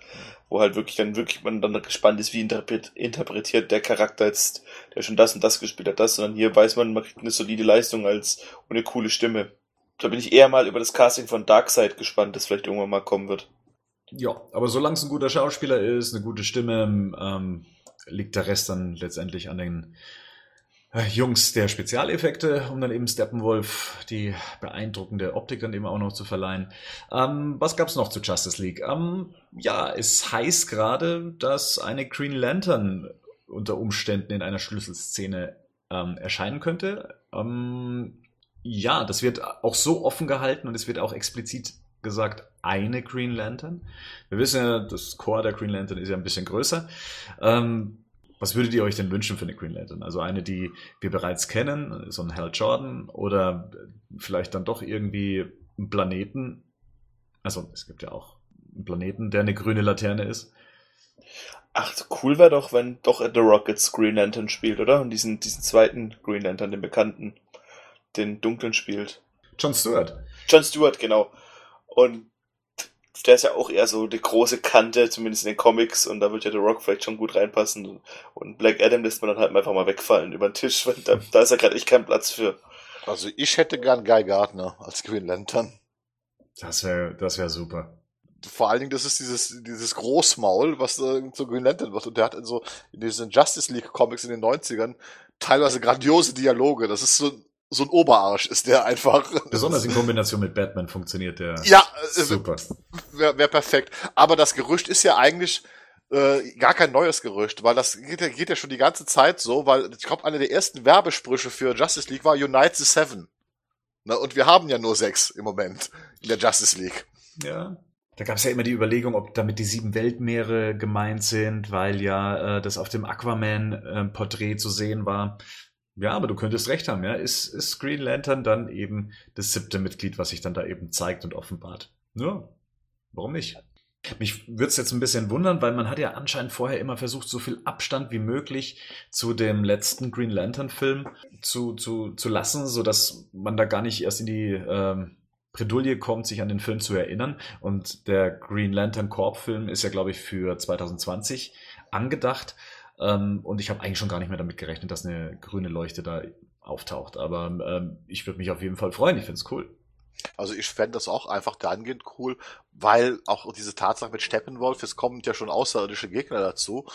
Wo 0.47 0.61
halt 0.61 0.75
wirklich 0.75 0.95
dann 0.95 1.17
wirklich 1.17 1.43
man 1.43 1.61
dann 1.61 1.81
gespannt 1.81 2.21
ist, 2.21 2.31
wie 2.31 2.39
interpret, 2.39 2.93
interpretiert 2.95 3.69
der 3.69 3.81
Charakter 3.81 4.27
jetzt, 4.27 4.63
der 4.95 5.01
schon 5.01 5.17
das 5.17 5.35
und 5.35 5.43
das 5.43 5.59
gespielt 5.59 5.89
hat, 5.89 5.99
das, 5.99 6.15
sondern 6.15 6.37
hier 6.37 6.55
weiß 6.55 6.77
man, 6.77 6.93
man 6.93 7.03
kriegt 7.03 7.19
eine 7.19 7.31
solide 7.31 7.63
Leistung 7.63 8.07
als 8.07 8.37
und 8.69 8.77
eine 8.77 8.83
coole 8.83 9.09
Stimme. 9.09 9.51
Da 9.97 10.09
bin 10.09 10.19
ich 10.19 10.31
eher 10.31 10.47
mal 10.47 10.67
über 10.67 10.79
das 10.79 10.93
Casting 10.93 11.27
von 11.27 11.45
Darkseid 11.45 11.97
gespannt, 11.97 12.35
das 12.35 12.45
vielleicht 12.45 12.67
irgendwann 12.67 12.89
mal 12.89 13.01
kommen 13.01 13.29
wird. 13.29 13.49
Ja, 14.11 14.41
aber 14.53 14.67
solange 14.67 14.93
es 14.93 15.03
ein 15.03 15.09
guter 15.09 15.29
Schauspieler 15.29 15.79
ist, 15.79 16.13
eine 16.13 16.23
gute 16.23 16.43
Stimme, 16.43 17.13
ähm, 17.19 17.65
liegt 18.05 18.35
der 18.35 18.47
Rest 18.47 18.69
dann 18.69 18.95
letztendlich 18.95 19.49
an 19.49 19.57
den 19.57 19.95
äh, 20.93 21.05
Jungs 21.07 21.51
der 21.51 21.67
Spezialeffekte, 21.67 22.69
um 22.71 22.79
dann 22.79 22.91
eben 22.91 23.07
Steppenwolf 23.07 24.05
die 24.09 24.33
beeindruckende 24.61 25.35
Optik 25.35 25.59
dann 25.59 25.73
eben 25.73 25.85
auch 25.85 25.97
noch 25.97 26.13
zu 26.13 26.23
verleihen. 26.23 26.71
Ähm, 27.11 27.55
was 27.59 27.75
gab's 27.75 27.95
noch 27.95 28.09
zu 28.09 28.21
Justice 28.21 28.61
League? 28.61 28.81
Ähm, 28.87 29.33
ja, 29.51 29.93
es 29.93 30.31
heißt 30.31 30.69
gerade, 30.69 31.33
dass 31.37 31.79
eine 31.79 32.07
Green 32.07 32.31
Lantern 32.31 33.09
unter 33.47 33.77
Umständen 33.77 34.31
in 34.33 34.41
einer 34.41 34.59
Schlüsselszene 34.59 35.57
ähm, 35.89 36.17
erscheinen 36.17 36.59
könnte. 36.59 37.19
Ähm, 37.33 38.23
ja, 38.67 39.03
das 39.05 39.23
wird 39.23 39.43
auch 39.63 39.75
so 39.75 40.05
offen 40.05 40.27
gehalten 40.27 40.67
und 40.67 40.75
es 40.75 40.87
wird 40.87 40.99
auch 40.99 41.13
explizit 41.13 41.73
gesagt, 42.01 42.43
eine 42.61 43.01
Green 43.01 43.31
Lantern. 43.31 43.81
Wir 44.29 44.37
wissen 44.37 44.63
ja, 44.63 44.79
das 44.79 45.17
Core 45.17 45.43
der 45.43 45.53
Green 45.53 45.69
Lantern 45.69 45.97
ist 45.97 46.09
ja 46.09 46.15
ein 46.15 46.23
bisschen 46.23 46.45
größer. 46.45 46.87
Ähm, 47.41 48.03
was 48.39 48.55
würdet 48.55 48.73
ihr 48.73 48.83
euch 48.83 48.95
denn 48.95 49.09
wünschen 49.09 49.37
für 49.37 49.45
eine 49.45 49.55
Green 49.55 49.73
Lantern? 49.73 50.03
Also 50.03 50.19
eine, 50.19 50.43
die 50.43 50.71
wir 51.01 51.09
bereits 51.09 51.47
kennen, 51.47 52.11
so 52.11 52.21
ein 52.21 52.35
Hal 52.35 52.51
Jordan 52.53 53.09
oder 53.09 53.71
vielleicht 54.17 54.53
dann 54.53 54.65
doch 54.65 54.81
irgendwie 54.81 55.45
einen 55.77 55.89
Planeten. 55.89 56.63
Also 57.41 57.69
es 57.73 57.87
gibt 57.87 58.03
ja 58.03 58.11
auch 58.11 58.35
einen 58.75 58.85
Planeten, 58.85 59.31
der 59.31 59.41
eine 59.41 59.53
grüne 59.53 59.81
Laterne 59.81 60.23
ist. 60.23 60.53
Ach, 61.73 61.93
cool 62.23 62.37
wäre 62.37 62.49
doch, 62.49 62.73
wenn 62.73 62.99
doch 63.03 63.21
The 63.21 63.39
Rockets 63.39 63.91
Green 63.91 64.15
Lantern 64.15 64.49
spielt, 64.49 64.79
oder? 64.79 65.01
Und 65.01 65.09
diesen, 65.09 65.39
diesen 65.39 65.61
zweiten 65.61 66.15
Green 66.23 66.41
Lantern, 66.41 66.71
den 66.71 66.81
bekannten, 66.81 67.35
den 68.17 68.41
dunklen 68.41 68.73
spielt. 68.73 69.21
John 69.59 69.73
Stewart. 69.73 70.17
John 70.47 70.63
Stewart, 70.63 70.99
genau. 70.99 71.31
Und 71.87 72.29
der 73.25 73.35
ist 73.35 73.43
ja 73.43 73.53
auch 73.55 73.69
eher 73.69 73.87
so 73.87 74.07
die 74.07 74.21
große 74.21 74.59
Kante, 74.59 75.09
zumindest 75.09 75.43
in 75.43 75.51
den 75.51 75.57
Comics, 75.57 76.05
und 76.05 76.19
da 76.19 76.31
wird 76.31 76.45
ja 76.45 76.51
The 76.51 76.57
Rock 76.57 76.81
vielleicht 76.81 77.03
schon 77.03 77.17
gut 77.17 77.35
reinpassen. 77.35 77.99
Und 78.33 78.57
Black 78.57 78.81
Adam 78.81 79.03
lässt 79.03 79.21
man 79.21 79.29
dann 79.29 79.39
halt 79.39 79.55
einfach 79.55 79.73
mal 79.73 79.87
wegfallen 79.87 80.33
über 80.33 80.49
den 80.49 80.53
Tisch, 80.53 80.85
weil 80.85 80.95
da, 81.03 81.19
da 81.31 81.41
ist 81.41 81.51
ja 81.51 81.57
gerade 81.57 81.75
echt 81.75 81.87
kein 81.87 82.05
Platz 82.05 82.31
für. 82.31 82.59
Also 83.05 83.29
ich 83.37 83.57
hätte 83.57 83.79
gern 83.79 84.03
Guy 84.03 84.23
Gardner 84.23 84.75
als 84.79 85.03
Green 85.03 85.25
Lantern. 85.25 85.79
Das 86.59 86.83
wäre 86.83 87.15
das 87.15 87.37
wär 87.37 87.49
super. 87.49 87.97
Vor 88.47 88.69
allen 88.69 88.79
Dingen, 88.79 88.91
das 88.91 89.05
ist 89.05 89.19
dieses, 89.19 89.63
dieses 89.63 89.95
Großmaul, 89.95 90.79
was 90.79 90.99
äh, 90.99 91.31
zu 91.31 91.47
Green 91.47 91.63
Lantern 91.63 91.93
wird. 91.93 92.05
Und 92.05 92.17
der 92.17 92.25
hat 92.25 92.35
in 92.35 92.45
so, 92.45 92.63
in 92.91 92.99
diesen 92.99 93.29
Justice 93.29 93.73
League 93.73 93.91
Comics 93.91 94.23
in 94.23 94.29
den 94.29 94.43
90ern 94.43 94.95
teilweise 95.39 95.79
grandiose 95.79 96.33
Dialoge. 96.33 96.87
Das 96.87 97.01
ist 97.01 97.17
so, 97.17 97.31
so 97.69 97.83
ein 97.83 97.89
Oberarsch 97.89 98.47
ist 98.47 98.67
der 98.67 98.85
einfach. 98.85 99.29
Besonders 99.49 99.83
in 99.83 99.93
Kombination 99.93 100.39
mit 100.39 100.53
Batman 100.53 100.87
funktioniert 100.87 101.39
der 101.39 101.55
Ja, 101.63 101.83
äh, 102.01 102.21
super. 102.21 102.55
wäre 103.11 103.37
wär 103.37 103.47
perfekt. 103.47 103.93
Aber 104.15 104.35
das 104.35 104.55
Gerücht 104.55 104.87
ist 104.87 105.03
ja 105.03 105.17
eigentlich 105.17 105.63
äh, 106.09 106.53
gar 106.57 106.73
kein 106.73 106.91
neues 106.91 107.21
Gerücht, 107.21 107.63
weil 107.63 107.75
das 107.75 107.97
geht 107.97 108.21
ja, 108.21 108.29
geht 108.29 108.49
ja 108.49 108.55
schon 108.55 108.69
die 108.69 108.77
ganze 108.77 109.05
Zeit 109.05 109.39
so, 109.41 109.65
weil 109.65 109.91
ich 109.93 110.03
glaube, 110.03 110.23
eine 110.23 110.39
der 110.39 110.51
ersten 110.51 110.85
Werbesprüche 110.85 111.49
für 111.49 111.75
Justice 111.75 112.09
League 112.09 112.23
war 112.23 112.35
Unite 112.35 112.75
the 112.75 112.85
Seven. 112.85 113.27
Ne, 114.05 114.17
und 114.17 114.37
wir 114.37 114.45
haben 114.45 114.69
ja 114.69 114.77
nur 114.77 114.95
sechs 114.95 115.29
im 115.29 115.43
Moment 115.43 115.89
in 116.21 116.29
der 116.29 116.37
Justice 116.37 116.79
League. 116.79 117.05
Ja. 117.43 117.75
Da 118.15 118.23
gab 118.23 118.37
es 118.37 118.45
ja 118.45 118.49
immer 118.51 118.63
die 118.63 118.71
Überlegung, 118.71 119.13
ob 119.13 119.35
damit 119.35 119.59
die 119.59 119.63
sieben 119.63 119.93
Weltmeere 119.93 120.75
gemeint 120.75 121.23
sind, 121.23 121.69
weil 121.69 122.01
ja 122.01 122.57
äh, 122.57 122.61
das 122.61 122.79
auf 122.79 122.89
dem 122.89 123.05
Aquaman-Porträt 123.05 124.57
zu 124.57 124.71
sehen 124.71 125.05
war. 125.05 125.37
Ja, 125.99 126.11
aber 126.11 126.27
du 126.27 126.35
könntest 126.35 126.69
recht 126.69 126.87
haben, 126.87 127.03
ja. 127.03 127.13
Ist, 127.13 127.47
ist 127.47 127.79
Green 127.79 127.99
Lantern 127.99 128.43
dann 128.43 128.69
eben 128.69 129.11
das 129.33 129.51
siebte 129.51 129.79
Mitglied, 129.79 130.17
was 130.17 130.29
sich 130.29 130.41
dann 130.41 130.53
da 130.53 130.65
eben 130.65 130.91
zeigt 130.91 131.25
und 131.25 131.33
offenbart? 131.33 131.91
Ja, 132.13 132.47
warum 133.13 133.33
nicht? 133.33 133.57
Mich 134.19 134.47
würde 134.47 134.67
es 134.67 134.77
jetzt 134.77 134.91
ein 134.91 134.99
bisschen 134.99 135.31
wundern, 135.31 135.61
weil 135.61 135.73
man 135.73 135.89
hat 135.89 135.99
ja 135.99 136.11
anscheinend 136.11 136.51
vorher 136.51 136.79
immer 136.79 136.97
versucht, 136.97 137.27
so 137.27 137.39
viel 137.39 137.59
Abstand 137.65 138.11
wie 138.11 138.19
möglich 138.19 138.79
zu 139.09 139.33
dem 139.33 139.63
letzten 139.63 140.11
Green 140.11 140.29
Lantern-Film 140.29 141.09
zu, 141.41 141.73
zu, 141.73 142.11
zu 142.11 142.29
lassen, 142.29 142.67
so 142.67 142.83
dass 142.83 143.27
man 143.33 143.57
da 143.57 143.65
gar 143.65 143.81
nicht 143.81 144.03
erst 144.03 144.19
in 144.19 144.27
die 144.27 144.51
ähm, 144.51 145.17
Bredouille 145.51 145.97
kommt, 145.97 146.27
sich 146.27 146.41
an 146.41 146.47
den 146.47 146.59
Film 146.59 146.79
zu 146.79 146.95
erinnern. 146.95 147.39
Und 147.59 148.07
der 148.07 148.29
Green 148.29 148.71
Lantern 148.71 149.09
Corp-Film 149.09 149.67
ist 149.67 149.81
ja, 149.81 149.89
glaube 149.89 150.11
ich, 150.11 150.19
für 150.19 150.57
2020 150.57 151.53
angedacht. 151.91 152.55
Ähm, 152.99 153.41
und 153.43 153.61
ich 153.61 153.69
habe 153.69 153.81
eigentlich 153.81 153.97
schon 153.97 154.09
gar 154.09 154.19
nicht 154.19 154.29
mehr 154.29 154.37
damit 154.37 154.57
gerechnet, 154.57 154.91
dass 154.91 155.05
eine 155.05 155.37
grüne 155.39 155.69
Leuchte 155.69 156.03
da 156.03 156.23
auftaucht. 156.61 157.17
Aber 157.17 157.47
ähm, 157.47 157.97
ich 158.07 158.25
würde 158.25 158.39
mich 158.39 158.51
auf 158.51 158.61
jeden 158.61 158.77
Fall 158.77 158.91
freuen. 158.91 159.17
Ich 159.17 159.25
finde 159.25 159.39
es 159.39 159.51
cool. 159.51 159.69
Also 160.35 160.53
ich 160.53 160.67
fände 160.67 160.91
das 160.91 161.07
auch 161.07 161.27
einfach 161.27 161.55
dahingehend 161.55 162.03
cool, 162.17 162.37
weil 162.71 163.19
auch 163.27 163.51
diese 163.53 163.75
Tatsache 163.75 164.11
mit 164.11 164.21
Steppenwolf, 164.21 164.81
es 164.81 164.95
kommen 164.95 165.21
ja 165.23 165.33
schon 165.33 165.49
außerirdische 165.49 166.09
Gegner 166.09 166.39
dazu. 166.39 166.87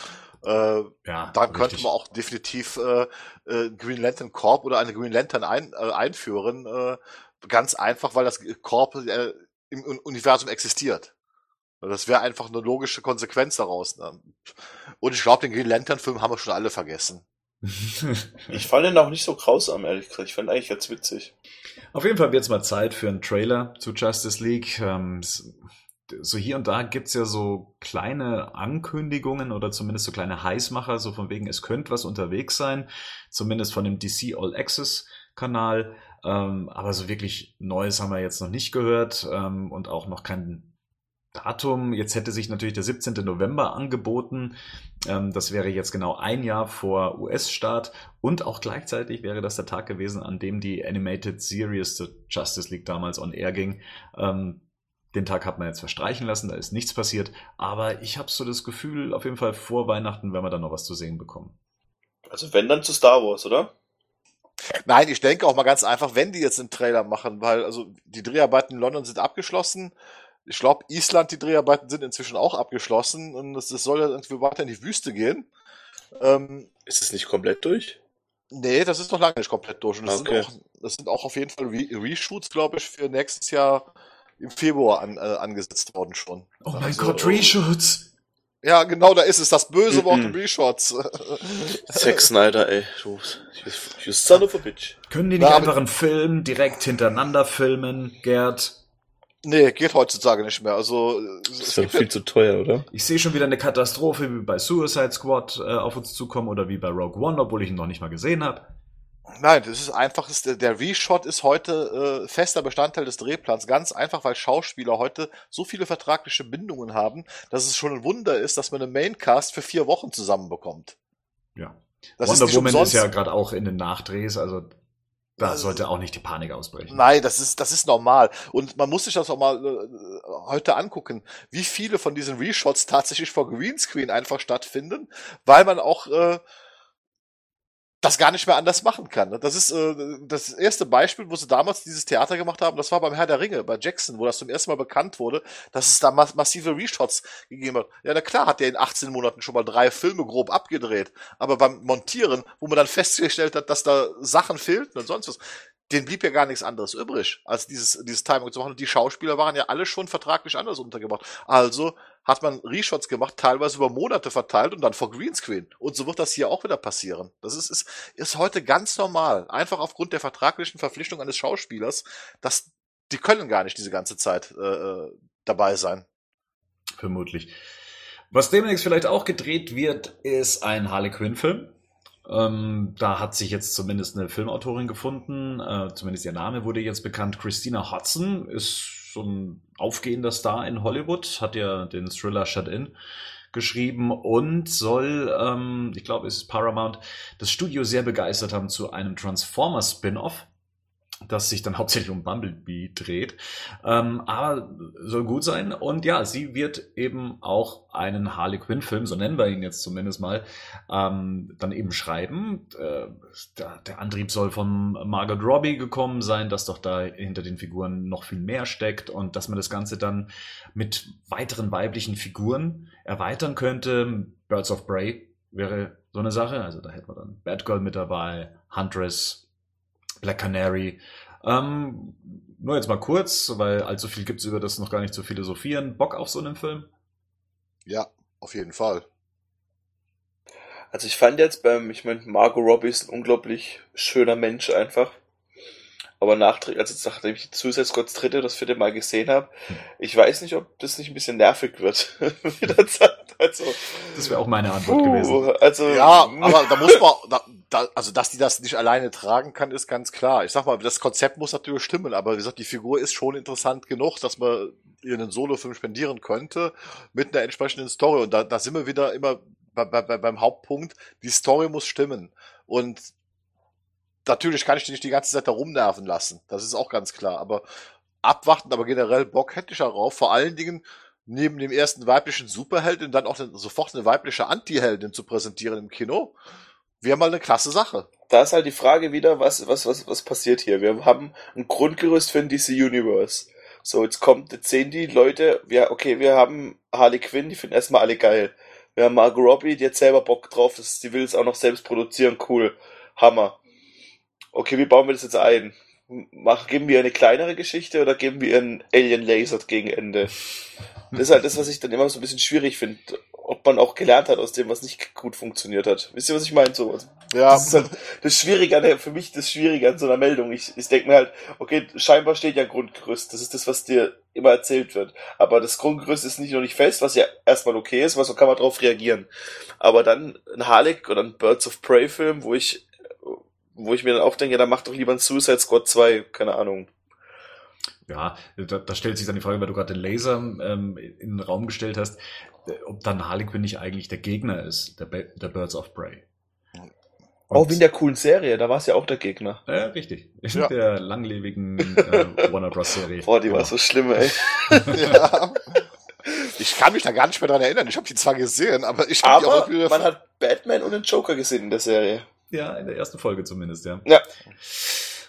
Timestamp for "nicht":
19.10-19.24, 38.50-38.72, 77.12-77.26, 79.36-79.48, 95.38-95.48, 100.44-100.62, 107.88-108.00, 125.98-126.14, 138.32-138.48, 173.64-173.76, 235.00-235.12, 250.42-250.54, 250.98-251.10, 258.60-258.76, 274.92-275.04, 314.80-315.14, 326.38-326.52, 326.62-326.74, 343.62-343.78, 357.26-357.42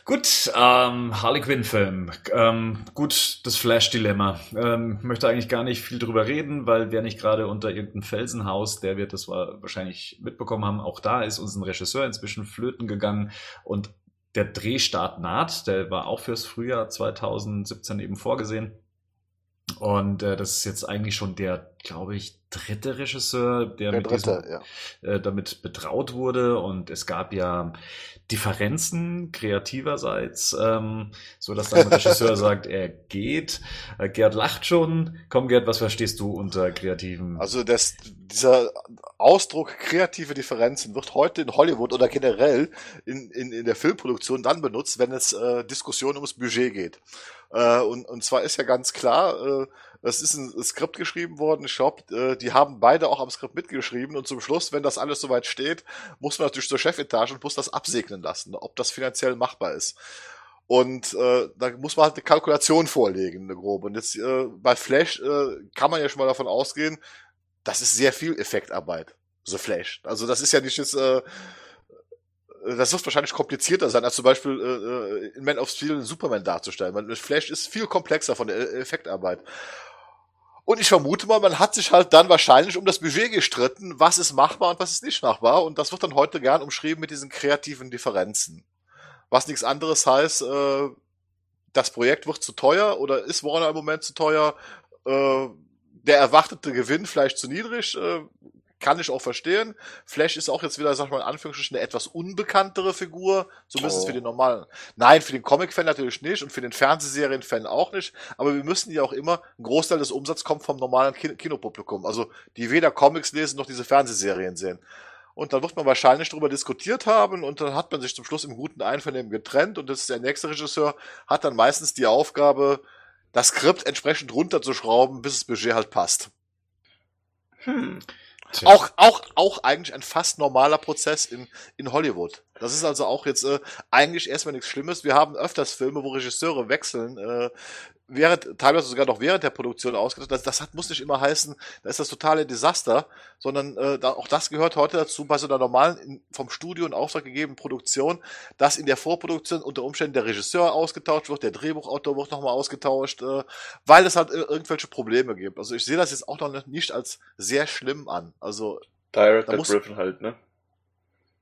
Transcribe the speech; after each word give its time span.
Gut, 0.06 0.51
ähm, 0.54 1.22
Harley 1.22 1.39
Quinn-Film. 1.39 2.12
Ähm, 2.34 2.80
gut, 2.93 3.39
das 3.45 3.56
Flash-Dilemma. 3.56 4.38
Ähm, 4.54 4.99
möchte 5.01 5.30
eigentlich 5.30 5.47
gar 5.47 5.64
nicht 5.64 5.82
viel 5.82 5.97
drüber 5.97 6.28
reden, 6.28 6.68
weil 6.68 6.91
wer 6.91 7.01
nicht 7.01 7.18
gerade 7.18 7.47
unter 7.47 7.70
irgendeinem 7.70 8.04
Felsenhaus, 8.04 8.82
der 8.82 8.97
wird 8.97 9.14
das 9.14 9.30
wahrscheinlich 9.30 10.20
mitbekommen 10.22 10.66
haben, 10.66 10.82
auch 10.82 10.99
da 10.99 11.22
ist 11.22 11.39
uns 11.39 11.56
ein 11.56 11.64
Regisseur 11.64 12.06
inzwischen 12.06 12.43
flöten 12.43 12.86
gegangen 12.86 13.32
und 13.64 13.91
der 14.36 14.45
Drehstart 14.45 15.22
naht, 15.22 15.68
der 15.68 15.89
war 15.89 16.08
auch 16.08 16.20
fürs 16.20 16.45
Frühjahr 16.45 16.89
2017 16.89 17.99
eben 17.99 18.18
vorgesehen. 18.18 18.74
Und 19.80 20.22
äh, 20.22 20.36
das 20.36 20.58
ist 20.58 20.66
jetzt 20.66 20.84
eigentlich 20.84 21.16
schon 21.16 21.36
der, 21.36 21.72
glaube 21.84 22.16
ich, 22.16 22.39
dritte 22.54 22.97
Regisseur, 22.97 23.66
der, 23.66 23.91
der 23.91 23.99
mit 24.01 24.10
dritte, 24.10 24.41
diesem, 24.43 24.62
ja. 25.01 25.10
äh, 25.16 25.22
damit 25.22 25.62
betraut 25.62 26.14
wurde. 26.14 26.60
Und 26.60 26.89
es 26.89 27.06
gab 27.06 27.34
ja 27.34 27.74
Differenzen 28.32 29.32
kreativerseits, 29.32 30.56
ähm, 30.60 31.12
so 31.39 31.54
dass 31.54 31.70
dann 31.70 31.82
ein 31.82 31.88
Regisseur 31.93 32.38
sagt, 32.38 32.66
er 32.66 32.89
geht. 32.89 33.62
Äh, 33.97 34.10
Gerd 34.10 34.36
lacht 34.36 34.66
schon. 34.66 35.18
Komm, 35.30 35.47
Gerd, 35.47 35.68
was 35.68 35.80
verstehst 35.80 36.20
du 36.20 36.32
unter 36.32 36.72
kreativen? 36.72 37.39
Also 37.39 37.64
das, 37.64 37.95
dieser 38.34 38.72
Ausdruck 39.18 39.78
kreative 39.78 40.34
Differenzen 40.34 40.95
wird 40.95 41.14
heute 41.14 41.41
in 41.41 41.51
Hollywood 41.51 41.93
oder 41.93 42.08
generell 42.08 42.70
in, 43.06 43.30
in, 43.32 43.51
in 43.51 43.66
der 43.66 43.76
Filmproduktion 43.76 44.43
dann 44.43 44.62
benutzt, 44.62 44.99
wenn 44.99 45.12
es 45.12 45.34
äh, 45.34 45.64
Diskussionen 45.66 46.18
ums 46.18 46.34
Budget 46.34 46.74
geht. 46.74 46.99
Äh, 47.51 47.80
und, 47.80 48.08
und 48.08 48.24
zwar 48.24 48.41
ist 48.41 48.58
ja 48.58 48.64
ganz 48.64 48.93
klar, 48.93 49.62
äh, 49.64 49.68
es 50.04 50.22
ist 50.22 50.34
ein 50.34 50.64
Skript 50.64 50.97
geschrieben 50.97 51.39
worden. 51.39 51.66
Ich 51.66 51.76
glaube, 51.76 52.04
äh, 52.14 52.36
die 52.36 52.51
haben 52.51 52.80
beide 52.80 53.08
auch 53.08 53.22
am 53.22 53.30
Skript 53.30 53.56
mitgeschrieben. 53.56 54.18
Und 54.18 54.28
zum 54.28 54.41
Schluss, 54.41 54.74
wenn 54.74 54.84
das 54.84 54.97
alles 54.97 55.22
soweit 55.22 55.45
steht, 55.45 55.86
muss 56.20 56.38
man 56.38 56.47
natürlich 56.47 56.68
zur 56.68 56.78
Chefetage 56.78 57.32
und 57.32 57.43
muss 57.43 57.56
das 57.56 57.72
absegnen 57.72 58.22
lassen, 58.22 58.54
ob 58.56 58.76
das 58.76 58.91
finanziell 58.91 59.36
machbar 59.36 59.74
ist. 59.74 59.97
Und 60.68 61.14
äh, 61.14 61.49
da 61.56 61.72
muss 61.78 61.95
man 61.95 62.06
halt 62.06 62.16
eine 62.16 62.24
Kalkulation 62.24 62.88
vorlegen, 62.88 63.43
eine 63.43 63.56
grobe. 63.56 63.88
Und 63.88 63.95
jetzt 63.95 64.18
äh, 64.18 64.45
bei 64.58 64.76
Flash 64.76 65.22
äh, 65.22 65.56
kann 65.76 65.89
man 65.89 66.01
ja 66.01 66.10
schon 66.10 66.20
mal 66.20 66.28
davon 66.28 66.47
ausgehen, 66.47 66.97
das 67.64 67.82
ist 67.82 67.95
sehr 67.95 68.12
viel 68.12 68.38
Effektarbeit. 68.38 69.16
So 69.43 69.58
Flash. 69.58 70.01
Also 70.04 70.28
das 70.28 70.41
ist 70.41 70.51
ja 70.51 70.60
nicht 70.60 70.78
jetzt 70.78 70.95
äh, 70.95 71.22
das 72.66 72.93
wird 72.93 73.06
wahrscheinlich 73.06 73.34
komplizierter 73.34 73.89
sein, 73.89 74.06
als 74.06 74.16
zum 74.16 74.24
Beispiel 74.24 74.60
äh, 74.60 75.26
äh 75.26 75.38
in 75.38 75.43
Man 75.43 75.60
of 75.60 75.70
Steel 75.70 76.01
Superman 76.01 76.43
darzustellen. 76.43 76.93
Weil 76.93 77.14
Flash 77.16 77.49
ist 77.49 77.68
viel 77.68 77.88
komplexer 77.88 78.36
von 78.36 78.47
der 78.47 78.74
Effektarbeit. 78.74 79.43
Und 80.66 80.80
ich 80.80 80.88
vermute 80.88 81.28
mal, 81.28 81.41
man 81.41 81.59
hat 81.59 81.76
sich 81.76 81.91
halt 81.91 82.14
dann 82.14 82.30
wahrscheinlich 82.30 82.78
um 82.78 82.86
das 82.86 82.99
Budget 82.99 83.32
gestritten, 83.32 83.99
was 83.99 84.18
ist 84.18 84.34
machbar 84.34 84.72
und 84.72 84.80
was 84.80 84.91
ist 84.91 85.03
nicht 85.03 85.22
machbar. 85.22 85.64
Und 85.64 85.78
das 85.78 85.91
wird 85.91 86.03
dann 86.03 86.16
heute 86.16 86.39
gern 86.39 86.61
umschrieben 86.61 87.01
mit 87.01 87.11
diesen 87.11 87.30
kreativen 87.30 87.91
Differenzen. 87.91 88.64
Was 89.30 89.47
nichts 89.47 89.64
anderes 89.64 90.05
heißt, 90.05 90.43
äh, 90.43 90.89
das 91.74 91.91
Projekt 91.91 92.28
wird 92.28 92.41
zu 92.43 92.53
teuer 92.53 92.99
oder 92.99 93.26
ist 93.26 93.43
Warner 93.43 93.70
im 93.70 93.76
Moment 93.76 94.03
zu 94.03 94.14
teuer, 94.14 94.55
äh, 95.05 95.47
der 96.03 96.18
erwartete 96.18 96.72
Gewinn 96.72 97.05
vielleicht 97.05 97.38
zu 97.38 97.47
niedrig, 97.47 97.95
äh, 97.95 98.22
kann 98.84 98.99
ich 98.99 99.09
auch 99.09 99.21
verstehen. 99.21 99.75
Flash 100.05 100.38
ist 100.38 100.49
auch 100.49 100.61
jetzt 100.61 100.77
wieder, 100.77 100.93
sag 100.93 101.05
ich 101.05 101.11
mal, 101.11 101.21
in 101.21 101.23
Anführungsstrichen 101.23 101.77
eine 101.77 101.84
etwas 101.84 102.05
unbekanntere 102.05 102.93
Figur, 102.93 103.47
zumindest 103.67 104.01
oh. 104.03 104.05
für 104.05 104.13
den 104.13 104.23
normalen. 104.23 104.65
Nein, 104.97 105.21
für 105.21 105.31
den 105.31 105.41
Comic-Fan 105.41 105.86
natürlich 105.86 106.21
nicht 106.21 106.43
und 106.43 106.51
für 106.51 106.61
den 106.61 106.73
Fernsehserien-Fan 106.73 107.65
auch 107.65 107.93
nicht. 107.93 108.13
Aber 108.38 108.53
wir 108.53 108.63
müssen 108.63 108.91
ja 108.91 109.01
auch 109.01 109.13
immer, 109.13 109.41
ein 109.57 109.63
Großteil 109.63 109.99
des 109.99 110.11
Umsatzes 110.11 110.43
kommt 110.43 110.63
vom 110.63 110.77
normalen 110.77 111.13
Kin 111.13 111.38
Kinopublikum. 111.38 112.05
Also, 112.05 112.29
die 112.57 112.69
weder 112.69 112.91
Comics 112.91 113.31
lesen 113.31 113.57
noch 113.57 113.65
diese 113.65 113.86
Fernsehserien 113.86 114.57
sehen. 114.57 114.79
Und 115.34 115.53
dann 115.53 115.63
wird 115.63 115.75
man 115.75 115.86
wahrscheinlich 115.86 116.29
darüber 116.29 116.49
diskutiert 116.49 117.05
haben 117.05 117.43
und 117.43 117.61
dann 117.61 117.73
hat 117.73 117.91
man 117.91 118.01
sich 118.01 118.13
zum 118.15 118.25
Schluss 118.25 118.43
im 118.43 118.55
guten 118.55 118.81
Einvernehmen 118.81 119.31
getrennt 119.31 119.79
und 119.79 119.89
das 119.89 120.01
ist 120.01 120.09
der 120.09 120.19
nächste 120.19 120.49
Regisseur 120.49 120.95
hat 121.25 121.43
dann 121.43 121.55
meistens 121.55 121.95
die 121.95 122.05
Aufgabe, 122.05 122.81
das 123.31 123.47
Skript 123.47 123.88
entsprechend 123.88 124.31
runterzuschrauben, 124.31 125.23
bis 125.23 125.34
das 125.34 125.45
Budget 125.45 125.73
halt 125.73 125.89
passt. 125.89 126.29
Hm. 127.63 127.99
Tja. 128.54 128.70
Auch, 128.70 128.89
auch, 128.97 129.22
auch 129.36 129.64
eigentlich 129.64 129.93
ein 129.93 130.01
fast 130.01 130.38
normaler 130.39 130.78
Prozess 130.78 131.26
in, 131.26 131.47
in 131.76 131.91
Hollywood. 131.91 132.43
Das 132.60 132.74
ist 132.74 132.84
also 132.84 133.06
auch 133.06 133.26
jetzt 133.26 133.43
äh, 133.43 133.60
eigentlich 133.91 134.30
erstmal 134.30 134.54
nichts 134.54 134.68
Schlimmes. 134.68 135.04
Wir 135.04 135.16
haben 135.16 135.36
öfters 135.36 135.74
Filme, 135.74 136.04
wo 136.04 136.12
Regisseure 136.12 136.70
wechseln, 136.70 137.18
äh, 137.18 137.49
während, 138.08 138.58
teilweise 138.58 138.88
sogar 138.88 139.06
noch 139.06 139.20
während 139.20 139.43
der 139.43 139.49
Produktion 139.49 139.95
ausgedacht. 139.95 140.32
Das, 140.32 140.43
das 140.43 140.62
hat, 140.62 140.74
muss 140.74 140.89
nicht 140.89 141.01
immer 141.01 141.20
heißen, 141.22 141.56
da 141.84 141.89
ist 141.89 141.99
das 141.99 142.10
totale 142.10 142.45
Desaster, 142.45 143.08
sondern 143.39 143.78
äh, 143.78 143.97
da, 143.99 144.12
auch 144.12 144.28
das 144.28 144.49
gehört 144.49 144.76
heute 144.76 144.97
dazu, 144.97 145.26
bei 145.26 145.38
so 145.38 145.47
einer 145.47 145.58
normalen, 145.58 145.97
in, 145.97 146.22
vom 146.32 146.49
Studio 146.49 146.86
in 146.86 146.93
Auftrag 146.93 147.24
gegebenen 147.24 147.56
Produktion, 147.56 148.20
dass 148.58 148.78
in 148.78 148.86
der 148.86 148.97
Vorproduktion 148.97 149.62
unter 149.62 149.84
Umständen 149.84 150.14
der 150.14 150.26
Regisseur 150.26 150.74
ausgetauscht 150.74 151.30
wird, 151.30 151.43
der 151.43 151.51
Drehbuchautor 151.51 152.18
wird 152.18 152.32
nochmal 152.32 152.54
ausgetauscht, 152.54 153.22
äh, 153.22 153.43
weil 153.86 154.06
es 154.06 154.16
halt 154.16 154.32
äh, 154.32 154.41
irgendwelche 154.41 154.88
Probleme 154.88 155.36
gibt. 155.36 155.58
Also 155.58 155.76
ich 155.76 155.86
sehe 155.86 155.97
das 155.97 156.12
jetzt 156.12 156.28
auch 156.28 156.39
noch 156.39 156.66
nicht 156.66 156.91
als 156.91 157.20
sehr 157.38 157.68
schlimm 157.68 158.10
an. 158.10 158.34
Also 158.39 158.80
Director-driven 159.16 159.95
halt, 159.95 160.22
ne? 160.22 160.36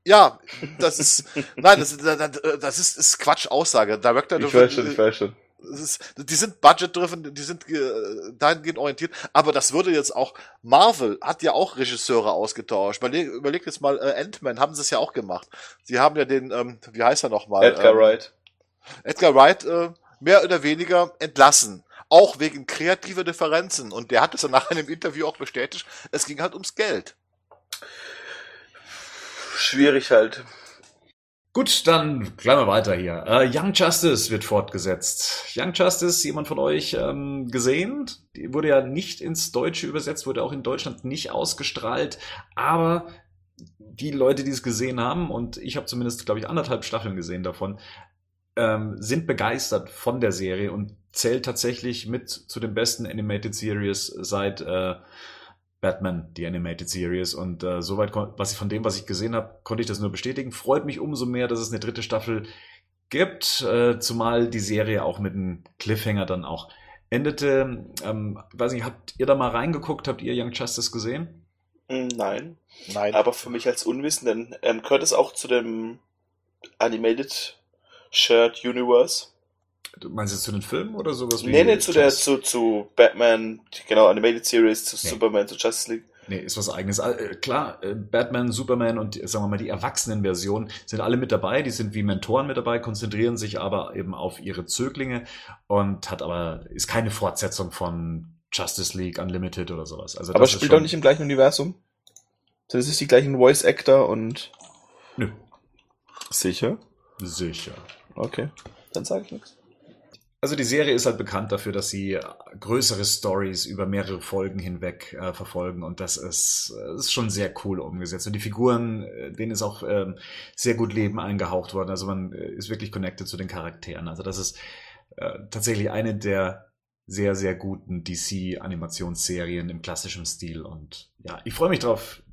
Ja, 0.04 0.40
das 0.80 1.00
ist, 1.00 1.26
nein, 1.56 1.80
das, 1.80 1.96
das, 1.98 2.42
das 2.60 2.80
ist, 2.80 2.98
ist 2.98 3.20
Quatsch 3.20 3.48
Aussage. 3.48 4.00
Director 4.00 4.40
ich 4.40 4.54
weiß 4.54 4.74
schon, 4.74 4.92
ich 4.92 4.98
weiß 4.98 5.16
schon. 5.16 5.36
Ist, 5.62 6.14
die 6.18 6.36
sind 6.36 6.60
budget-driven, 6.62 7.34
die 7.34 7.42
sind 7.42 7.70
äh, 7.70 8.34
dahingehend 8.34 8.78
orientiert, 8.78 9.12
aber 9.32 9.52
das 9.52 9.74
würde 9.74 9.92
jetzt 9.92 10.16
auch, 10.16 10.34
Marvel 10.62 11.18
hat 11.22 11.44
ja 11.44 11.54
auch 11.54 11.78
Regisseure 11.78 12.32
ausgetauscht. 12.32 13.00
Überleg, 13.00 13.28
überleg 13.28 13.66
jetzt 13.66 13.82
mal, 13.82 13.98
äh, 14.00 14.20
Ant-Man 14.20 14.60
haben 14.60 14.74
sie 14.74 14.82
es 14.82 14.90
ja 14.90 14.98
auch 14.98 15.14
gemacht. 15.14 15.48
Sie 15.84 16.00
haben 16.00 16.16
ja 16.16 16.26
den, 16.26 16.52
ähm, 16.52 16.80
wie 16.92 17.04
heißt 17.04 17.24
er 17.24 17.30
nochmal? 17.30 17.64
Edgar 17.64 17.92
ähm, 17.92 17.98
Wright. 17.98 18.34
Edgar 19.04 19.36
Wright 19.36 19.64
äh, 19.64 19.90
mehr 20.20 20.44
oder 20.44 20.64
weniger 20.64 21.14
entlassen. 21.20 21.84
Auch 22.10 22.40
wegen 22.40 22.68
kreativer 22.68 23.24
Differenzen. 23.24 23.92
Und 23.92 24.12
der 24.12 24.22
hat 24.22 24.34
es 24.34 24.42
dann 24.42 24.52
nach 24.52 24.70
einem 24.70 24.90
Interview 24.90 25.28
auch 25.28 25.38
bestätigt, 25.38 25.86
es 26.12 26.26
ging 26.26 26.42
halt 26.42 26.54
ums 26.54 26.76
Geld. 26.76 27.16
Schwierig 29.56 30.12
halt. 30.12 30.44
Gut, 31.54 31.86
dann 31.86 32.38
gleich 32.38 32.56
mal 32.56 32.68
weiter 32.68 32.96
hier. 32.96 33.26
Uh, 33.28 33.42
Young 33.44 33.74
Justice 33.74 34.32
wird 34.32 34.46
fortgesetzt. 34.46 35.54
Young 35.58 35.74
Justice, 35.74 36.26
jemand 36.26 36.48
von 36.48 36.60
euch 36.60 36.94
ähm, 36.94 37.50
gesehen? 37.50 38.06
Die 38.38 38.54
wurde 38.54 38.70
ja 38.70 38.82
nicht 38.82 39.20
ins 39.20 39.52
Deutsche 39.52 39.88
übersetzt, 39.88 40.26
wurde 40.26 40.44
auch 40.44 40.54
in 40.54 40.64
Deutschland 40.64 41.04
nicht 41.04 41.32
ausgestrahlt, 41.32 42.20
aber 42.56 43.08
die 43.78 44.12
Leute, 44.12 44.46
die 44.46 44.52
es 44.52 44.64
gesehen 44.64 45.02
haben, 45.02 45.30
und 45.30 45.58
ich 45.58 45.76
habe 45.76 45.88
zumindest, 45.88 46.26
glaube 46.26 46.40
ich, 46.40 46.48
anderthalb 46.48 46.86
Staffeln 46.86 47.18
gesehen 47.18 47.44
davon, 47.44 47.80
ähm, 48.56 48.96
sind 49.00 49.28
begeistert 49.28 49.90
von 49.90 50.22
der 50.22 50.32
Serie 50.32 50.72
und 50.72 50.96
zählt 51.12 51.44
tatsächlich 51.44 52.08
mit 52.08 52.30
zu 52.30 52.62
den 52.62 52.74
besten 52.74 53.06
Animated 53.06 53.54
Series 53.54 54.08
seit 54.08 54.62
äh, 54.62 54.96
Batman, 55.82 56.32
die 56.38 56.46
Animated 56.46 56.88
Series. 56.88 57.34
Und 57.34 57.64
äh, 57.64 57.82
soweit, 57.82 58.12
was 58.16 58.52
ich 58.54 58.58
von 58.58 58.70
dem, 58.70 58.86
was 58.86 58.98
ich 58.98 59.06
gesehen 59.06 59.36
habe, 59.36 59.60
konnte 59.64 59.82
ich 59.82 59.88
das 59.88 60.00
nur 60.00 60.12
bestätigen. 60.12 60.52
Freut 60.52 60.86
mich 60.86 61.00
umso 61.00 61.26
mehr, 61.26 61.48
dass 61.48 61.60
es 61.60 61.72
eine 61.72 61.80
dritte 61.80 62.04
Staffel 62.04 62.44
gibt, 63.10 63.62
äh, 63.62 64.00
zumal 64.00 64.48
die 64.48 64.60
Serie 64.60 65.04
auch 65.04 65.20
mit 65.20 65.34
einem 65.34 65.64
Cliffhanger 65.80 66.26
dann 66.26 66.46
auch 66.46 66.70
endete. 67.10 67.86
Ähm, 68.04 68.42
weiß 68.54 68.72
nicht, 68.72 68.86
habt 68.86 69.16
ihr 69.18 69.26
da 69.26 69.36
mal 69.36 69.50
reingeguckt? 69.50 70.08
Habt 70.08 70.22
ihr 70.22 70.34
Young 70.36 70.52
Justice 70.52 70.92
gesehen? 70.92 71.46
Hm, 71.90 72.08
nein. 72.08 72.58
Nein. 72.94 73.14
Aber 73.16 73.34
für 73.34 73.50
mich 73.50 73.68
als 73.68 73.84
Unwissenden 73.84 74.56
ähm, 74.62 74.82
gehört 74.82 75.04
es 75.04 75.14
auch 75.14 75.34
zu 75.34 75.48
dem 75.48 76.00
Animated 76.78 77.60
Shirt 78.12 78.64
Universe. 78.64 79.28
Du 80.00 80.10
meinst 80.10 80.34
jetzt 80.34 80.44
zu 80.44 80.52
den 80.52 80.62
Filmen 80.62 80.96
oder 80.96 81.14
sowas? 81.14 81.44
Nee, 81.44 81.64
nee, 81.64 81.78
zu 81.78 81.92
der, 81.92 82.10
zu, 82.10 82.38
zu 82.38 82.90
Batman, 82.96 83.62
genau, 83.88 84.08
Animated 84.08 84.46
Series, 84.46 84.86
zu 84.86 84.96
nee. 84.96 85.10
Superman, 85.10 85.48
zu 85.48 85.56
Justice 85.56 85.92
League. 85.92 86.06
Nee, 86.28 86.40
ist 86.40 86.58
was 86.58 86.70
eigenes. 86.70 87.00
Äh, 87.00 87.36
klar, 87.42 87.84
äh, 87.84 87.94
Batman, 87.94 88.52
Superman 88.52 88.98
und 88.98 89.16
sagen 89.28 89.44
wir 89.44 89.50
mal 89.50 89.58
die 89.58 89.70
Erwachsenen-Version 89.70 90.72
sind 90.86 91.02
alle 91.02 91.18
mit 91.18 91.32
dabei, 91.32 91.62
die 91.62 91.72
sind 91.72 91.94
wie 91.94 92.04
Mentoren 92.04 92.48
mit 92.48 92.58
dabei, 92.58 92.80
konzentrieren 92.80 93.38
sich 93.38 93.60
aber 93.60 93.96
eben 93.96 94.14
auf 94.14 94.40
ihre 94.40 94.66
Zöglinge 94.66 95.26
und 95.68 96.10
hat 96.10 96.22
aber, 96.22 96.66
ist 96.70 96.88
keine 96.88 97.12
Fortsetzung 97.12 97.72
von 97.72 98.36
Justice 98.54 98.98
League 98.98 99.20
Unlimited 99.20 99.72
oder 99.72 99.86
sowas. 99.86 100.16
Also 100.16 100.34
aber 100.34 100.48
spielt 100.48 100.72
doch 100.72 100.80
nicht 100.80 100.94
im 100.94 101.02
gleichen 101.02 101.24
Universum? 101.24 101.76
Das 102.70 102.88
ist 102.88 103.02
die 103.02 103.08
gleichen 103.08 103.36
Voice 103.38 103.66
Actor 103.66 104.08
und. 104.08 104.52
Nö. 105.18 105.30
Sicher? 106.30 106.78
Sicher. 107.18 107.74
Okay, 108.16 108.50
dann 108.94 109.04
sage 109.06 109.26
ich 109.26 109.32
nichts. 109.32 109.58
Also 110.44 110.56
die 110.56 110.64
Serie 110.64 110.96
ist 110.96 111.06
halt 111.06 111.20
bekannt 111.20 111.52
dafür, 111.52 111.72
dass 111.72 111.90
sie 111.90 112.20
größere 112.60 113.06
Stories 113.06 113.68
über 113.68 113.86
mehrere 113.86 114.22
Folgen 114.22 114.58
hinweg 114.58 115.14
äh, 115.14 115.34
verfolgen 115.34 115.84
und 115.84 116.00
das 116.00 116.18
ist, 116.18 116.74
äh, 116.76 116.96
ist 116.96 117.14
schon 117.14 117.30
sehr 117.30 117.54
cool 117.64 117.80
umgesetzt. 117.80 118.26
Und 118.26 118.34
die 118.34 118.40
Figuren, 118.40 119.04
äh, 119.04 119.32
denen 119.32 119.52
ist 119.52 119.62
auch 119.62 119.84
ähm, 119.84 120.18
sehr 120.56 120.74
gut 120.74 120.94
Leben 120.94 121.20
eingehaucht 121.20 121.76
worden. 121.76 121.92
Also 121.92 122.08
man 122.08 122.34
äh, 122.34 122.54
ist 122.54 122.72
wirklich 122.72 122.92
connected 122.92 123.28
zu 123.28 123.38
den 123.38 123.48
Charakteren. 123.48 124.08
Also 124.08 124.24
das 124.24 124.40
ist 124.40 124.58
äh, 125.18 125.38
tatsächlich 125.52 125.92
eine 125.92 126.16
der 126.16 126.72
sehr, 127.06 127.36
sehr 127.36 127.54
guten 127.54 128.04
DC-Animationsserien 128.04 129.70
im 129.70 129.84
klassischen 129.84 130.26
Stil. 130.26 130.64
Und 130.64 131.12
ja, 131.20 131.40
ich 131.46 131.54
freue 131.54 131.70
mich 131.70 131.80
drauf. 131.80 132.24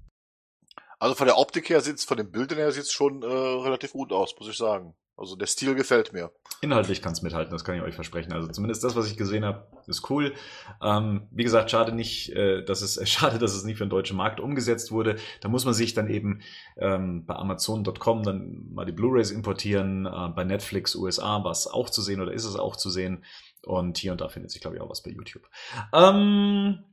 Also 0.98 1.14
von 1.14 1.26
der 1.26 1.36
Optik 1.36 1.68
her 1.68 1.82
sieht 1.82 1.96
es, 1.96 2.04
von 2.04 2.16
den 2.16 2.30
Bildern 2.30 2.59
her 2.59 2.72
sieht 2.72 2.84
es 2.84 2.92
schon 2.92 3.22
äh, 3.22 3.26
relativ 3.26 3.92
gut 3.92 4.12
aus, 4.12 4.34
muss 4.38 4.48
ich 4.48 4.56
sagen. 4.56 4.94
Also 5.18 5.34
der 5.34 5.46
Stil 5.46 5.74
gefällt 5.74 6.12
mir. 6.12 6.30
Inhaltlich 6.60 7.02
kann 7.02 7.12
es 7.12 7.22
mithalten, 7.22 7.52
das 7.52 7.64
kann 7.64 7.74
ich 7.74 7.82
euch 7.82 7.94
versprechen. 7.94 8.32
Also 8.32 8.46
zumindest 8.48 8.84
das, 8.84 8.94
was 8.94 9.10
ich 9.10 9.16
gesehen 9.16 9.44
habe, 9.44 9.66
ist 9.88 10.08
cool. 10.10 10.32
Ähm, 10.80 11.26
wie 11.32 11.42
gesagt, 11.42 11.72
schade 11.72 11.92
nicht, 11.92 12.30
äh, 12.30 12.64
dass 12.64 12.82
es 12.82 12.96
äh, 12.96 13.06
schade, 13.06 13.38
dass 13.38 13.54
es 13.54 13.64
nicht 13.64 13.78
für 13.78 13.84
den 13.84 13.90
deutschen 13.90 14.16
Markt 14.16 14.38
umgesetzt 14.38 14.92
wurde. 14.92 15.16
Da 15.40 15.48
muss 15.48 15.64
man 15.64 15.74
sich 15.74 15.92
dann 15.92 16.08
eben 16.08 16.40
ähm, 16.76 17.26
bei 17.26 17.34
Amazon.com 17.34 18.22
dann 18.22 18.72
mal 18.72 18.84
die 18.84 18.92
Blu-rays 18.92 19.32
importieren. 19.32 20.06
Äh, 20.06 20.28
bei 20.34 20.44
Netflix 20.44 20.94
USA 20.94 21.42
war 21.42 21.50
es 21.50 21.66
auch 21.66 21.90
zu 21.90 22.00
sehen 22.00 22.20
oder 22.20 22.32
ist 22.32 22.44
es 22.44 22.54
auch 22.54 22.76
zu 22.76 22.88
sehen. 22.88 23.24
Und 23.62 23.98
hier 23.98 24.12
und 24.12 24.20
da 24.20 24.28
findet 24.28 24.52
sich, 24.52 24.60
glaube 24.60 24.76
ich, 24.76 24.82
auch 24.82 24.88
was 24.88 25.02
bei 25.02 25.10
YouTube. 25.10 25.48
Ähm, 25.92 26.84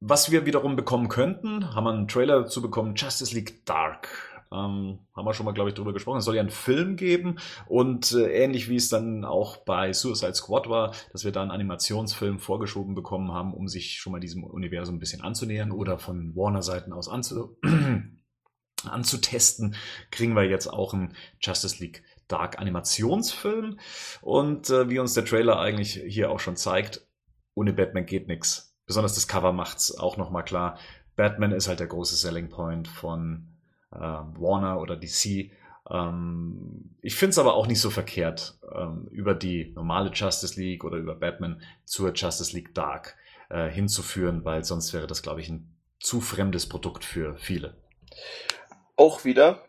was 0.00 0.30
wir 0.30 0.44
wiederum 0.44 0.76
bekommen 0.76 1.08
könnten, 1.08 1.74
haben 1.74 1.84
wir 1.84 1.92
einen 1.92 2.06
Trailer 2.06 2.42
dazu 2.42 2.60
bekommen, 2.60 2.94
Justice 2.96 3.34
League 3.34 3.64
Dark. 3.64 4.35
Ähm, 4.56 5.00
haben 5.14 5.26
wir 5.26 5.34
schon 5.34 5.44
mal, 5.44 5.52
glaube 5.52 5.70
ich, 5.70 5.74
drüber 5.74 5.92
gesprochen. 5.92 6.18
Es 6.18 6.24
soll 6.24 6.34
ja 6.34 6.40
einen 6.40 6.50
Film 6.50 6.96
geben 6.96 7.38
und 7.66 8.12
äh, 8.12 8.44
ähnlich 8.44 8.68
wie 8.68 8.76
es 8.76 8.88
dann 8.88 9.24
auch 9.24 9.58
bei 9.58 9.92
Suicide 9.92 10.34
Squad 10.34 10.68
war, 10.68 10.94
dass 11.12 11.24
wir 11.24 11.32
da 11.32 11.42
einen 11.42 11.50
Animationsfilm 11.50 12.38
vorgeschoben 12.38 12.94
bekommen 12.94 13.32
haben, 13.32 13.52
um 13.52 13.68
sich 13.68 13.98
schon 13.98 14.12
mal 14.12 14.20
diesem 14.20 14.44
Universum 14.44 14.96
ein 14.96 15.00
bisschen 15.00 15.22
anzunähern 15.22 15.72
oder 15.72 15.98
von 15.98 16.34
Warner-Seiten 16.34 16.92
aus 16.92 17.08
anzu 17.08 17.58
anzutesten, 18.84 19.74
kriegen 20.10 20.34
wir 20.34 20.44
jetzt 20.44 20.68
auch 20.68 20.94
einen 20.94 21.14
Justice 21.40 21.82
League 21.82 22.02
Dark 22.28 22.58
Animationsfilm. 22.58 23.78
Und 24.22 24.70
äh, 24.70 24.88
wie 24.90 24.98
uns 24.98 25.14
der 25.14 25.24
Trailer 25.24 25.58
eigentlich 25.58 26.00
hier 26.06 26.30
auch 26.30 26.40
schon 26.40 26.56
zeigt, 26.56 27.06
ohne 27.54 27.72
Batman 27.72 28.06
geht 28.06 28.28
nichts. 28.28 28.76
Besonders 28.86 29.14
das 29.14 29.28
Cover 29.28 29.52
macht's 29.52 29.96
auch 29.96 30.16
nochmal 30.16 30.44
klar. 30.44 30.78
Batman 31.16 31.52
ist 31.52 31.68
halt 31.68 31.80
der 31.80 31.86
große 31.86 32.14
Selling 32.14 32.48
Point 32.48 32.88
von 32.88 33.55
äh, 33.96 34.40
Warner 34.40 34.80
oder 34.80 34.96
DC. 34.96 35.50
Ähm, 35.90 36.96
ich 37.02 37.16
finde 37.16 37.30
es 37.30 37.38
aber 37.38 37.54
auch 37.54 37.66
nicht 37.66 37.80
so 37.80 37.90
verkehrt, 37.90 38.58
ähm, 38.74 39.08
über 39.10 39.34
die 39.34 39.72
normale 39.74 40.10
Justice 40.10 40.60
League 40.60 40.84
oder 40.84 40.96
über 40.96 41.14
Batman 41.14 41.60
zur 41.84 42.12
Justice 42.14 42.54
League 42.54 42.74
Dark 42.74 43.16
äh, 43.48 43.68
hinzuführen, 43.68 44.44
weil 44.44 44.64
sonst 44.64 44.92
wäre 44.92 45.06
das, 45.06 45.22
glaube 45.22 45.40
ich, 45.40 45.48
ein 45.48 45.72
zu 46.00 46.20
fremdes 46.20 46.68
Produkt 46.68 47.04
für 47.04 47.36
viele. 47.36 47.76
Auch 48.96 49.24
wieder. 49.24 49.64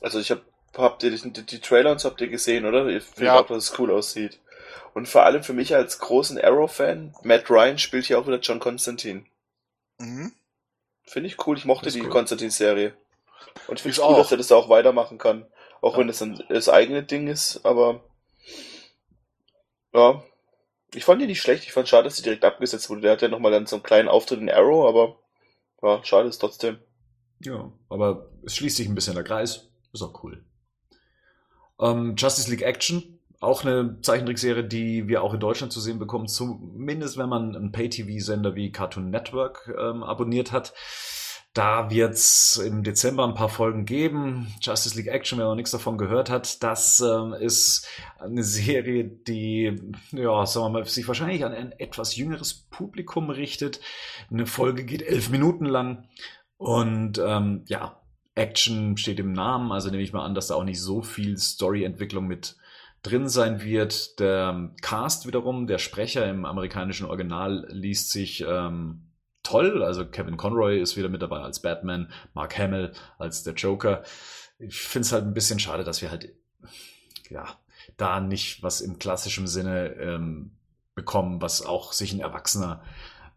Also 0.00 0.18
ich 0.18 0.30
habe 0.30 0.42
habt 0.76 1.02
ihr 1.02 1.10
die, 1.10 1.46
die, 1.46 1.60
Trailer 1.60 1.92
und 1.92 2.00
so 2.00 2.10
habt 2.10 2.20
ihr 2.20 2.28
gesehen, 2.28 2.66
oder? 2.66 2.86
Ich 2.88 3.04
finde 3.04 3.26
ja. 3.26 3.40
auch, 3.40 3.46
dass 3.46 3.70
es 3.70 3.78
cool 3.78 3.90
aussieht. 3.90 4.40
Und 4.94 5.08
vor 5.08 5.24
allem 5.24 5.42
für 5.42 5.52
mich 5.52 5.74
als 5.74 5.98
großen 5.98 6.40
Arrow-Fan, 6.40 7.14
Matt 7.22 7.50
Ryan 7.50 7.78
spielt 7.78 8.06
hier 8.06 8.18
auch 8.18 8.26
wieder 8.26 8.40
John 8.40 8.60
Constantine. 8.60 9.24
Mhm. 9.98 10.32
Finde 11.04 11.28
ich 11.28 11.46
cool, 11.46 11.56
ich 11.56 11.64
mochte 11.64 11.90
die 11.90 12.02
cool. 12.02 12.08
Constantine-Serie. 12.08 12.94
Und 13.68 13.76
ich 13.76 13.82
finde 13.82 13.92
es 13.92 13.98
cool, 13.98 14.14
auch. 14.14 14.18
dass 14.18 14.30
er 14.30 14.38
das 14.38 14.52
auch 14.52 14.68
weitermachen 14.68 15.18
kann. 15.18 15.46
Auch 15.80 15.94
ja. 15.94 16.00
wenn 16.00 16.08
es 16.08 16.18
das, 16.18 16.28
das 16.48 16.68
eigene 16.68 17.02
Ding 17.02 17.28
ist, 17.28 17.64
aber 17.64 18.04
ja. 19.92 20.22
Ich 20.94 21.04
fand 21.04 21.20
die 21.20 21.26
nicht 21.26 21.42
schlecht. 21.42 21.64
Ich 21.64 21.72
fand 21.72 21.88
schade, 21.88 22.04
dass 22.04 22.16
sie 22.16 22.22
direkt 22.22 22.44
abgesetzt 22.44 22.88
wurde. 22.88 23.02
Der 23.02 23.12
hat 23.12 23.22
ja 23.22 23.28
nochmal 23.28 23.52
dann 23.52 23.66
so 23.66 23.76
einen 23.76 23.82
kleinen 23.82 24.08
Auftritt 24.08 24.40
in 24.40 24.50
Arrow, 24.50 24.86
aber 24.86 25.18
ja, 25.82 26.02
schade 26.04 26.28
ist 26.28 26.38
trotzdem. 26.38 26.78
Ja, 27.40 27.70
aber 27.88 28.30
es 28.44 28.56
schließt 28.56 28.76
sich 28.76 28.88
ein 28.88 28.94
bisschen 28.94 29.14
der 29.14 29.24
Kreis. 29.24 29.68
Ist 29.92 30.02
auch 30.02 30.22
cool. 30.22 30.44
Ähm, 31.80 32.14
Justice 32.16 32.50
League 32.50 32.62
Action, 32.62 33.18
auch 33.40 33.64
eine 33.64 34.00
Zeichentrickserie, 34.00 34.64
die 34.64 35.08
wir 35.08 35.22
auch 35.22 35.34
in 35.34 35.40
Deutschland 35.40 35.72
zu 35.72 35.80
sehen 35.80 35.98
bekommen, 35.98 36.28
zumindest 36.28 37.18
wenn 37.18 37.28
man 37.28 37.54
einen 37.54 37.72
Pay-TV-Sender 37.72 38.54
wie 38.54 38.72
Cartoon 38.72 39.10
Network 39.10 39.74
ähm, 39.78 40.02
abonniert 40.02 40.52
hat. 40.52 40.72
Da 41.56 41.88
wird's 41.88 42.58
im 42.58 42.82
Dezember 42.82 43.26
ein 43.26 43.32
paar 43.32 43.48
Folgen 43.48 43.86
geben. 43.86 44.46
Justice 44.60 44.94
League 44.94 45.06
Action, 45.06 45.38
wer 45.38 45.46
noch 45.46 45.54
nichts 45.54 45.70
davon 45.70 45.96
gehört 45.96 46.28
hat, 46.28 46.62
das 46.62 47.00
ähm, 47.00 47.32
ist 47.32 47.88
eine 48.18 48.42
Serie, 48.42 49.04
die, 49.04 49.74
ja, 50.12 50.44
sagen 50.44 50.66
wir 50.66 50.80
mal, 50.80 50.84
sich 50.84 51.08
wahrscheinlich 51.08 51.46
an 51.46 51.54
ein 51.54 51.72
etwas 51.72 52.14
jüngeres 52.14 52.52
Publikum 52.52 53.30
richtet. 53.30 53.80
Eine 54.30 54.44
Folge 54.44 54.84
geht 54.84 55.00
elf 55.00 55.30
Minuten 55.30 55.64
lang 55.64 56.06
Und 56.58 57.18
ähm, 57.24 57.64
ja, 57.68 58.02
Action 58.34 58.98
steht 58.98 59.18
im 59.18 59.32
Namen, 59.32 59.72
also 59.72 59.88
nehme 59.88 60.02
ich 60.02 60.12
mal 60.12 60.26
an, 60.26 60.34
dass 60.34 60.48
da 60.48 60.56
auch 60.56 60.64
nicht 60.64 60.82
so 60.82 61.00
viel 61.00 61.38
Storyentwicklung 61.38 62.26
mit 62.26 62.56
drin 63.02 63.30
sein 63.30 63.62
wird. 63.62 64.20
Der 64.20 64.74
Cast 64.82 65.26
wiederum, 65.26 65.66
der 65.66 65.78
Sprecher 65.78 66.28
im 66.28 66.44
amerikanischen 66.44 67.06
Original 67.06 67.66
liest 67.70 68.10
sich 68.10 68.44
ähm, 68.46 69.06
toll. 69.46 69.82
Also 69.82 70.04
Kevin 70.06 70.36
Conroy 70.36 70.80
ist 70.80 70.96
wieder 70.96 71.08
mit 71.08 71.22
dabei 71.22 71.40
als 71.40 71.60
Batman, 71.60 72.10
Mark 72.34 72.58
Hamill 72.58 72.92
als 73.18 73.42
der 73.42 73.54
Joker. 73.54 74.02
Ich 74.58 74.78
finde 74.78 75.06
es 75.06 75.12
halt 75.12 75.24
ein 75.24 75.34
bisschen 75.34 75.58
schade, 75.58 75.84
dass 75.84 76.02
wir 76.02 76.10
halt 76.10 76.34
ja 77.30 77.46
da 77.96 78.20
nicht 78.20 78.62
was 78.62 78.80
im 78.80 78.98
klassischen 78.98 79.46
Sinne 79.46 79.94
ähm, 79.94 80.52
bekommen, 80.94 81.40
was 81.40 81.64
auch 81.64 81.92
sich 81.92 82.12
ein 82.12 82.20
Erwachsener 82.20 82.82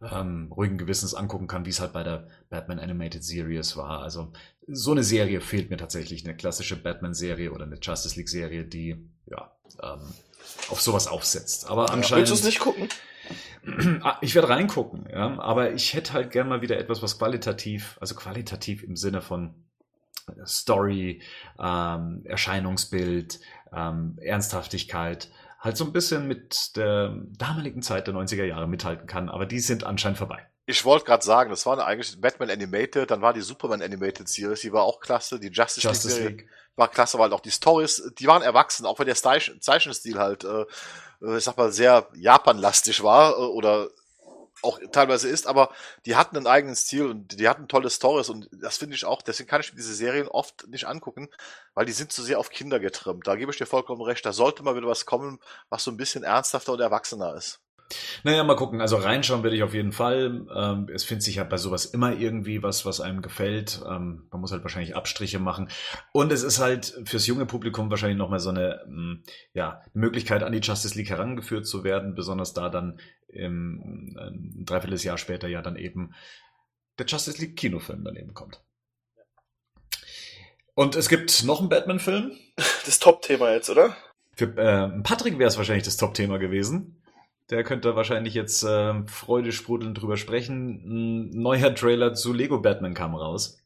ähm, 0.02 0.52
ruhigen 0.52 0.78
Gewissens 0.78 1.14
angucken 1.14 1.48
kann, 1.48 1.66
wie 1.66 1.70
es 1.70 1.82
halt 1.82 1.94
bei 1.94 2.04
der 2.04 2.28
Batman 2.50 2.80
Animated 2.80 3.24
Series 3.24 3.76
war. 3.78 4.02
Also 4.02 4.32
so 4.68 4.92
eine 4.92 5.04
Serie 5.04 5.42
fehlt 5.42 5.70
mir 5.70 5.78
tatsächlich, 5.78 6.26
eine 6.26 6.36
klassische 6.36 6.82
Batman-Serie 6.82 7.52
oder 7.52 7.66
eine 7.66 7.78
Justice 7.80 8.16
League-Serie, 8.16 8.64
die 8.64 8.96
ja 9.26 9.52
ähm, 9.84 10.02
auf 10.70 10.82
sowas 10.82 11.08
aufsetzt. 11.08 11.70
Aber 11.70 11.92
anscheinend. 11.92 12.30
Willst 12.30 12.32
du 12.32 12.36
es 12.36 12.44
nicht 12.44 12.60
gucken? 12.60 12.88
Ah, 14.04 14.18
ich 14.22 14.36
werde 14.36 14.50
reingucken, 14.50 15.08
ja, 15.12 15.40
aber 15.40 15.72
ich 15.74 15.94
hätte 15.94 16.14
halt 16.14 16.32
gern 16.32 16.48
mal 16.48 16.62
wieder 16.62 16.78
etwas, 16.78 17.02
was 17.02 17.18
qualitativ, 17.18 17.98
also 18.02 18.16
qualitativ 18.16 18.84
im 18.84 18.96
Sinne 18.96 19.22
von 19.22 19.54
Story, 20.46 21.22
ähm, 21.60 22.22
Erscheinungsbild, 22.26 23.40
ähm, 23.74 24.18
Ernsthaftigkeit, 24.22 25.30
halt 25.60 25.78
so 25.78 25.86
ein 25.86 25.92
bisschen 25.92 26.28
mit 26.28 26.76
der 26.78 27.16
damaligen 27.38 27.82
Zeit 27.82 28.08
der 28.08 28.14
90er 28.14 28.46
Jahre 28.46 28.68
mithalten 28.68 29.08
kann, 29.08 29.30
aber 29.30 29.46
die 29.46 29.60
sind 29.60 29.84
anscheinend 29.84 30.18
vorbei. 30.18 30.46
Ich 30.66 30.86
wollte 30.86 31.06
gerade 31.06 31.26
sagen, 31.26 31.50
das 31.50 31.66
war 31.66 31.84
eigentlich 31.84 32.22
Batman 32.22 32.52
Animated, 32.52 33.10
dann 33.10 33.22
war 33.22 33.34
die 33.34 33.42
Superman 33.42 33.82
Animated 33.82 34.30
Series, 34.30 34.62
die 34.62 34.72
war 34.72 34.84
auch 34.84 35.00
klasse, 35.00 35.40
die 35.40 35.48
Justice, 35.48 35.86
Justice 35.86 36.22
League, 36.22 36.42
League. 36.42 36.50
war 36.76 36.88
klasse, 36.90 37.18
weil 37.18 37.34
auch 37.34 37.40
die 37.40 37.50
Stories, 37.50 38.12
die 38.20 38.28
waren 38.28 38.44
erwachsen, 38.44 38.86
auch 38.86 39.00
wenn 39.00 39.08
der 39.08 39.16
Zeichen- 39.16 39.60
Zeichenstil 39.62 40.20
halt, 40.20 40.44
äh, 40.44 40.62
äh, 40.62 40.66
ich 41.22 41.44
sag 41.44 41.58
mal, 41.58 41.72
sehr 41.72 42.08
Japan-lastig 42.16 43.04
war 43.04 43.34
äh, 43.34 43.42
oder 43.42 43.90
auch 44.62 44.80
teilweise 44.92 45.30
ist, 45.30 45.48
aber 45.48 45.70
die 46.06 46.16
hatten 46.16 46.38
einen 46.38 46.48
eigenen 46.48 46.76
Stil 46.76 47.08
und 47.08 47.40
die 47.40 47.48
hatten 47.48 47.68
tolle 47.68 47.90
Stories 47.90 48.30
und 48.30 48.50
das 48.52 48.78
finde 48.78 48.96
ich 48.96 49.06
auch, 49.06 49.22
deswegen 49.22 49.50
kann 49.50 49.62
ich 49.62 49.72
mir 49.72 49.78
diese 49.78 49.94
Serien 49.94 50.28
oft 50.28 50.68
nicht 50.68 50.86
angucken, 50.86 51.30
weil 51.74 51.86
die 51.86 51.94
sind 51.94 52.12
zu 52.12 52.24
sehr 52.24 52.40
auf 52.40 52.50
Kinder 52.50 52.80
getrimmt. 52.80 53.28
Da 53.28 53.36
gebe 53.36 53.52
ich 53.52 53.58
dir 53.58 53.66
vollkommen 53.66 54.02
recht, 54.02 54.26
da 54.26 54.34
sollte 54.34 54.64
mal 54.64 54.76
wieder 54.76 54.88
was 54.88 55.06
kommen, 55.06 55.40
was 55.70 55.84
so 55.84 55.92
ein 55.92 55.98
bisschen 55.98 56.24
ernsthafter 56.24 56.74
und 56.74 56.82
erwachsener 56.82 57.36
ist. 57.36 57.62
Naja, 58.24 58.44
mal 58.44 58.56
gucken. 58.56 58.82
Also 58.82 58.98
reinschauen 58.98 59.44
werde 59.44 59.56
ich 59.56 59.64
auf 59.64 59.74
jeden 59.74 59.92
Fall. 59.92 60.46
Ähm, 60.56 60.90
es 60.94 61.04
findet 61.04 61.24
sich 61.24 61.36
ja 61.36 61.44
bei 61.44 61.58
sowas 61.58 61.86
immer 61.86 62.16
irgendwie 62.16 62.62
was, 62.62 62.86
was 62.86 63.02
einem 63.02 63.22
gefällt. 63.22 63.82
Ähm, 63.88 64.28
man 64.32 64.42
muss 64.42 64.52
halt 64.52 64.64
wahrscheinlich 64.64 64.96
Abstriche 64.96 65.40
machen. 65.40 65.70
Und 66.12 66.32
es 66.32 66.44
ist 66.44 66.60
halt 66.60 67.02
fürs 67.06 67.26
junge 67.28 67.46
Publikum 67.46 67.90
wahrscheinlich 67.90 68.18
nochmal 68.18 68.40
so 68.40 68.50
eine 68.50 68.82
ähm, 68.88 69.24
ja, 69.54 69.82
Möglichkeit, 69.94 70.44
an 70.44 70.52
die 70.52 70.60
Justice 70.60 70.96
League 70.96 71.10
herangeführt 71.10 71.66
zu 71.66 71.84
werden, 71.84 72.16
besonders 72.16 72.54
da 72.54 72.70
dann 72.70 73.00
im, 73.28 74.16
ein 74.18 74.66
Dreivierteljahr 74.66 75.18
später 75.18 75.48
ja 75.48 75.62
dann 75.62 75.76
eben 75.76 76.14
der 76.98 77.06
Justice 77.06 77.40
League 77.40 77.58
Kinofilm 77.58 78.04
daneben 78.04 78.34
kommt. 78.34 78.62
Und 80.76 80.96
es 80.96 81.10
gibt 81.10 81.44
noch 81.44 81.60
einen 81.60 81.70
Batman-Film. 81.70 82.32
Das 82.86 83.00
Top-Thema 83.00 83.52
jetzt, 83.54 83.70
oder? 83.70 83.96
Für 84.36 84.46
äh, 84.58 85.02
Patrick 85.04 85.38
wäre 85.38 85.50
es 85.50 85.58
wahrscheinlich 85.58 85.84
das 85.84 85.98
Top-Thema 85.98 86.38
gewesen. 86.40 86.99
Der 87.50 87.64
könnte 87.64 87.96
wahrscheinlich 87.96 88.34
jetzt 88.36 88.64
äh, 88.64 88.94
freudesprudelnd 89.08 90.00
drüber 90.00 90.18
sprechen. 90.18 90.84
Ein 90.86 91.42
neuer 91.42 91.74
Trailer 91.74 92.14
zu 92.14 92.32
Lego 92.34 92.60
Batman 92.60 92.94
kam 92.94 93.16
raus. 93.16 93.60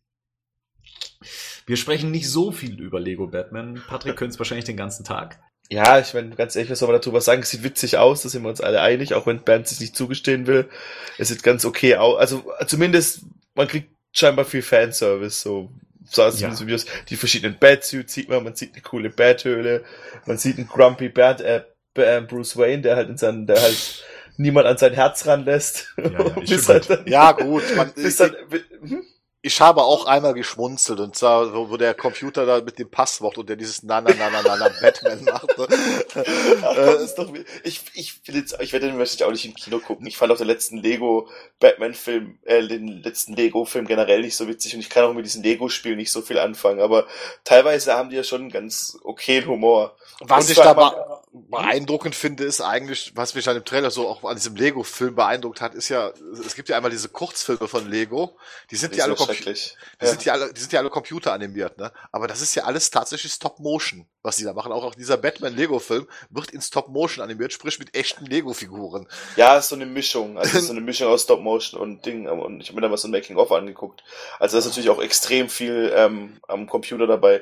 Wir 1.65 1.77
sprechen 1.77 2.11
nicht 2.11 2.29
so 2.29 2.51
viel 2.51 2.79
über 2.79 2.99
Lego 2.99 3.27
Batman. 3.27 3.81
Patrick 3.87 4.15
könnte 4.15 4.33
es 4.33 4.39
wahrscheinlich 4.39 4.65
den 4.65 4.77
ganzen 4.77 5.03
Tag. 5.03 5.39
Ja, 5.69 5.97
ich 5.99 6.13
meine, 6.13 6.35
ganz 6.35 6.55
ehrlich, 6.55 6.71
was 6.71 6.79
soll 6.79 6.91
man 6.91 6.99
darüber 6.99 7.21
sagen? 7.21 7.41
Es 7.41 7.49
sieht 7.49 7.63
witzig 7.63 7.97
aus, 7.97 8.21
da 8.21 8.29
sind 8.29 8.43
wir 8.43 8.49
uns 8.49 8.61
alle 8.61 8.81
einig, 8.81 9.13
auch 9.13 9.25
wenn 9.25 9.43
Bernd 9.43 9.67
sich 9.67 9.79
nicht 9.79 9.95
zugestehen 9.95 10.45
will. 10.45 10.69
Es 11.17 11.29
sieht 11.29 11.41
ganz 11.41 11.65
okay 11.65 11.95
aus. 11.95 12.19
Also 12.19 12.43
zumindest, 12.67 13.21
man 13.55 13.67
kriegt 13.67 13.89
scheinbar 14.11 14.45
viel 14.45 14.61
Fanservice, 14.61 15.41
so 15.41 15.71
sah 16.03 16.27
es 16.27 16.41
Ja. 16.41 16.57
Videos. 16.59 16.85
Die 17.09 17.15
verschiedenen 17.15 17.57
Batsuits 17.57 18.13
sieht 18.13 18.27
man, 18.29 18.43
man 18.43 18.55
sieht 18.55 18.73
eine 18.73 18.81
coole 18.81 19.09
Bathöhle, 19.09 19.83
man 20.25 20.37
sieht 20.37 20.57
einen 20.57 20.67
grumpy 20.67 21.07
Bat, 21.09 21.39
äh, 21.41 21.43
B- 21.45 21.63
äh, 21.63 21.72
Bruce 22.21 22.57
Wayne, 22.57 22.81
der 22.81 22.95
halt 22.95 23.09
in 23.09 23.17
seinen, 23.17 23.47
der 23.47 23.61
halt 23.61 24.03
niemand 24.37 24.67
an 24.67 24.77
sein 24.77 24.93
Herz 24.93 25.25
ranlässt. 25.27 25.93
Ja, 25.97 26.25
ja, 26.25 26.37
ist 26.41 26.49
bis 26.49 26.67
halt 26.69 26.87
gut. 26.87 26.89
dann, 26.89 27.07
Ja, 27.07 27.31
gut, 27.33 27.75
man, 27.75 27.93
bis 28.01 28.17
dann, 28.17 28.35
hm? 28.81 29.03
Ich 29.45 29.59
habe 29.59 29.83
auch 29.83 30.05
einmal 30.05 30.33
geschmunzelt 30.33 31.01
und 31.01 31.17
zwar, 31.17 31.53
wo, 31.53 31.69
wo 31.69 31.75
der 31.75 31.93
Computer 31.93 32.45
da 32.45 32.61
mit 32.61 32.79
dem 32.79 32.89
Passwort 32.89 33.37
und 33.37 33.49
der 33.49 33.57
dieses 33.57 33.83
na 33.83 33.99
na 33.99 34.13
na 34.17 34.29
na 34.29 34.41
na 34.41 34.55
na 34.55 34.69
Batman 34.69 35.21
machte. 35.25 35.67
Ach, 36.61 36.75
das 36.75 37.01
ist 37.01 37.15
doch, 37.15 37.29
ich, 37.65 37.81
ich 37.93 38.25
will 38.25 38.37
jetzt, 38.37 38.55
ich 38.61 38.71
werde 38.71 38.87
den 38.87 38.97
wahrscheinlich 38.97 39.25
auch 39.25 39.31
nicht 39.31 39.43
im 39.43 39.53
Kino 39.53 39.79
gucken. 39.79 40.07
Ich 40.07 40.15
fand 40.15 40.31
auch 40.31 40.37
den 40.37 40.47
letzten 40.47 40.77
Lego 40.77 41.27
Batman 41.59 41.93
Film, 41.93 42.39
äh, 42.45 42.65
den 42.65 43.03
letzten 43.03 43.33
Lego 43.33 43.65
Film 43.65 43.85
generell 43.85 44.21
nicht 44.21 44.37
so 44.37 44.47
witzig 44.47 44.75
und 44.75 44.79
ich 44.79 44.89
kann 44.89 45.03
auch 45.03 45.13
mit 45.13 45.25
diesen 45.25 45.43
Lego 45.43 45.67
Spielen 45.67 45.97
nicht 45.97 46.13
so 46.13 46.21
viel 46.21 46.39
anfangen, 46.39 46.79
aber 46.79 47.05
teilweise 47.43 47.95
haben 47.95 48.11
die 48.11 48.15
ja 48.15 48.23
schon 48.23 48.43
einen 48.43 48.49
ganz 48.49 48.97
okayen 49.03 49.45
Humor. 49.47 49.97
Was 50.21 50.45
Und 50.45 50.51
ich 50.51 50.57
da 50.57 50.73
be 50.73 51.21
beeindruckend 51.33 52.13
finde, 52.13 52.43
ist 52.43 52.61
eigentlich, 52.61 53.13
was 53.15 53.33
mich 53.33 53.49
an 53.49 53.55
dem 53.55 53.65
Trailer 53.65 53.89
so 53.89 54.07
auch 54.07 54.23
an 54.23 54.35
diesem 54.35 54.55
Lego-Film 54.55 55.15
beeindruckt 55.15 55.61
hat, 55.61 55.73
ist 55.73 55.89
ja, 55.89 56.11
es 56.45 56.53
gibt 56.53 56.69
ja 56.69 56.75
einmal 56.75 56.91
diese 56.91 57.09
Kurzfilme 57.09 57.67
von 57.67 57.89
Lego, 57.89 58.37
die 58.69 58.75
sind 58.75 58.95
ja 58.95 59.05
alle, 59.05 59.17
sind 59.17 59.32
Schrecklich. 59.33 59.77
die, 60.01 60.05
Ja. 60.05 60.11
sind 60.11 60.25
ja 60.25 60.33
alle, 60.33 60.53
die 60.53 60.59
sind 60.61 60.73
ja 60.73 60.79
alle 60.79 60.89
computeranimiert, 60.89 61.77
ne? 61.77 61.91
Aber 62.11 62.27
das 62.27 62.41
ist 62.41 62.55
ja 62.55 62.63
alles 62.63 62.89
tatsächlich 62.89 63.31
Stop-Motion, 63.31 64.05
was 64.21 64.37
die 64.37 64.43
da 64.43 64.53
machen. 64.53 64.71
Auch, 64.71 64.83
auch 64.83 64.95
dieser 64.95 65.17
Batman-Lego-Film 65.17 66.07
wird 66.29 66.51
in 66.51 66.61
Stop-Motion 66.61 67.23
animiert, 67.23 67.53
sprich 67.53 67.79
mit 67.79 67.95
echten 67.95 68.25
Lego-Figuren. 68.25 69.07
Ja, 69.35 69.57
ist 69.57 69.69
so 69.69 69.75
eine 69.75 69.85
Mischung. 69.85 70.37
Also 70.37 70.57
ist 70.57 70.67
so 70.67 70.71
eine 70.73 70.81
Mischung 70.81 71.07
aus 71.07 71.23
Stop 71.23 71.41
Motion 71.41 71.79
und 71.79 72.05
Ding. 72.05 72.27
Und 72.27 72.61
ich 72.61 72.67
habe 72.69 72.75
mir 72.75 72.81
da 72.81 72.89
mal 72.89 72.97
so 72.97 73.07
ein 73.07 73.11
Making-of 73.11 73.51
angeguckt. 73.51 74.03
Also 74.39 74.55
da 74.55 74.59
ist 74.59 74.65
natürlich 74.65 74.89
auch 74.89 75.01
extrem 75.01 75.49
viel 75.49 75.91
ähm, 75.95 76.37
am 76.47 76.67
Computer 76.67 77.07
dabei. 77.07 77.41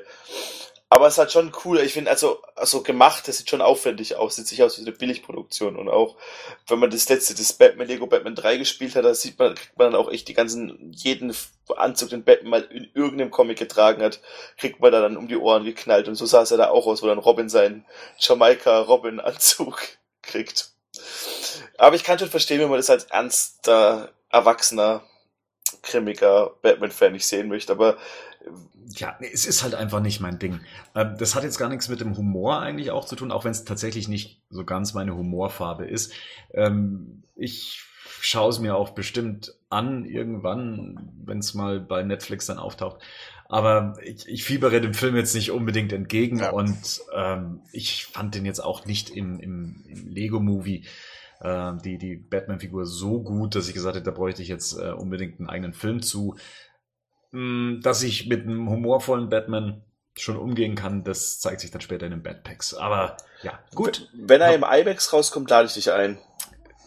Aber 0.94 1.08
es 1.08 1.14
ist 1.14 1.20
halt 1.20 1.32
schon 1.32 1.54
cool. 1.64 1.80
Ich 1.80 1.94
finde, 1.94 2.12
also, 2.12 2.42
also 2.54 2.84
gemacht, 2.84 3.26
das 3.26 3.38
sieht 3.38 3.50
schon 3.50 3.62
aufwendig 3.62 4.18
aus. 4.18 4.36
Sieht 4.36 4.48
sich 4.48 4.62
aus 4.62 4.78
wie 4.78 4.82
eine 4.82 4.92
Billigproduktion. 4.92 5.78
Und 5.78 5.88
auch, 5.88 6.18
wenn 6.68 6.80
man 6.80 6.90
das 6.90 7.08
letzte, 7.08 7.34
das 7.34 7.54
Batman, 7.54 7.88
Lego 7.88 8.08
Batman 8.08 8.36
3 8.36 8.58
gespielt 8.58 8.98
hat, 8.98 9.06
da 9.06 9.14
sieht 9.14 9.40
man, 9.40 9.56
kriegt 9.56 9.78
man 9.78 9.94
dann 9.94 10.02
auch 10.02 10.12
echt 10.12 10.28
die 10.28 10.34
ganzen, 10.34 10.92
jeden 10.92 11.34
Anzug, 11.78 12.10
den 12.10 12.26
Batman 12.26 12.50
mal 12.50 12.64
in 12.64 12.92
irgendeinem 12.94 13.32
Comic 13.32 13.58
getragen 13.58 14.04
hat, 14.04 14.20
kriegt 14.58 14.82
man 14.82 14.92
da 14.92 15.00
dann 15.00 15.16
um 15.16 15.30
die 15.30 15.38
Ohren 15.38 15.64
geknallt. 15.64 16.10
Und 16.10 16.16
so 16.16 16.26
sah 16.26 16.42
es 16.42 16.50
ja 16.50 16.58
da 16.58 16.72
auch 16.72 16.86
aus, 16.88 17.02
wo 17.02 17.08
dann 17.08 17.20
Robin 17.20 17.48
seinen 17.48 17.86
Jamaika-Robin-Anzug 18.20 19.82
kriegt. 20.22 20.72
Aber 21.78 21.96
ich 21.96 22.04
kann 22.04 22.20
schon 22.20 22.28
verstehen, 22.28 22.60
wenn 22.60 22.70
man 22.70 22.80
das 22.80 22.90
als 22.90 23.06
ernster, 23.06 24.12
erwachsener, 24.30 25.06
grimmiger 25.84 26.52
Batman-Fan 26.62 27.14
nicht 27.14 27.28
sehen 27.28 27.48
möchte. 27.48 27.72
Aber 27.72 27.98
Ja, 28.96 29.18
es 29.34 29.46
ist 29.46 29.64
halt 29.64 29.76
einfach 29.76 30.02
nicht 30.02 30.20
mein 30.20 30.40
Ding. 30.40 30.60
Ähm, 30.96 31.16
das 31.18 31.36
hat 31.36 31.44
jetzt 31.44 31.58
gar 31.58 31.70
nichts 31.70 31.90
mit 31.90 32.02
dem 32.02 32.18
Humor 32.18 32.60
eigentlich 32.60 32.92
auch 32.92 33.06
zu 33.06 33.16
tun, 33.16 33.32
auch 33.32 33.46
wenn 33.46 33.52
es 33.52 33.64
tatsächlich 33.64 34.08
nicht 34.08 34.42
so 34.50 34.66
ganz 34.66 34.94
meine 34.94 35.16
Humorfarbe 35.16 35.86
ist. 35.86 36.14
Ähm, 36.54 37.24
ich 37.36 37.84
schaue 38.20 38.50
es 38.50 38.60
mir 38.60 38.76
auch 38.76 38.92
bestimmt 38.92 39.56
an 39.70 40.06
irgendwann, 40.06 41.12
wenn 41.26 41.40
es 41.40 41.54
mal 41.54 41.80
bei 41.80 42.04
Netflix 42.04 42.48
dann 42.48 42.58
auftaucht. 42.58 43.02
Aber 43.48 43.96
ich, 44.04 44.28
ich 44.28 44.44
fiebere 44.44 44.80
dem 44.80 44.94
Film 44.94 45.16
jetzt 45.16 45.36
nicht 45.36 45.52
unbedingt 45.52 45.92
entgegen 45.92 46.40
Ja. 46.40 46.52
und 46.52 47.02
ähm, 47.14 47.62
ich 47.72 48.06
fand 48.06 48.34
den 48.36 48.46
jetzt 48.46 48.64
auch 48.64 48.86
nicht 48.86 49.10
im, 49.10 49.40
im, 49.40 49.84
im 49.88 50.08
Lego-Movie 50.08 50.86
äh, 51.42 51.74
die, 51.84 51.98
die 51.98 52.16
Batman-Figur 52.16 52.86
so 52.86 53.22
gut, 53.22 53.56
dass 53.56 53.68
ich 53.68 53.74
gesagt 53.74 53.96
hätte, 53.96 54.06
da 54.06 54.12
bräuchte 54.12 54.42
ich 54.42 54.48
jetzt 54.48 54.78
äh, 54.78 54.92
unbedingt 54.92 55.40
einen 55.40 55.50
eigenen 55.50 55.74
Film 55.74 56.02
zu. 56.02 56.36
Mm, 57.32 57.82
Dass 57.82 58.04
ich 58.04 58.28
mit 58.28 58.44
einem 58.44 58.70
humorvollen 58.70 59.30
Batman 59.30 59.82
schon 60.18 60.38
umgehen 60.38 60.76
kann, 60.76 61.04
das 61.04 61.40
zeigt 61.40 61.62
sich 61.62 61.72
dann 61.72 61.82
später 61.82 62.06
in 62.06 62.12
den 62.12 62.24
Batpacks. 62.24 62.74
Aber 62.74 63.16
ja, 63.44 63.58
gut, 63.74 64.10
wenn 64.14 64.42
er 64.42 64.54
im 64.54 64.64
IMAX 64.64 65.14
rauskommt, 65.14 65.50
lade 65.50 65.68
ich 65.68 65.74
dich 65.74 65.92
ein. 65.92 66.18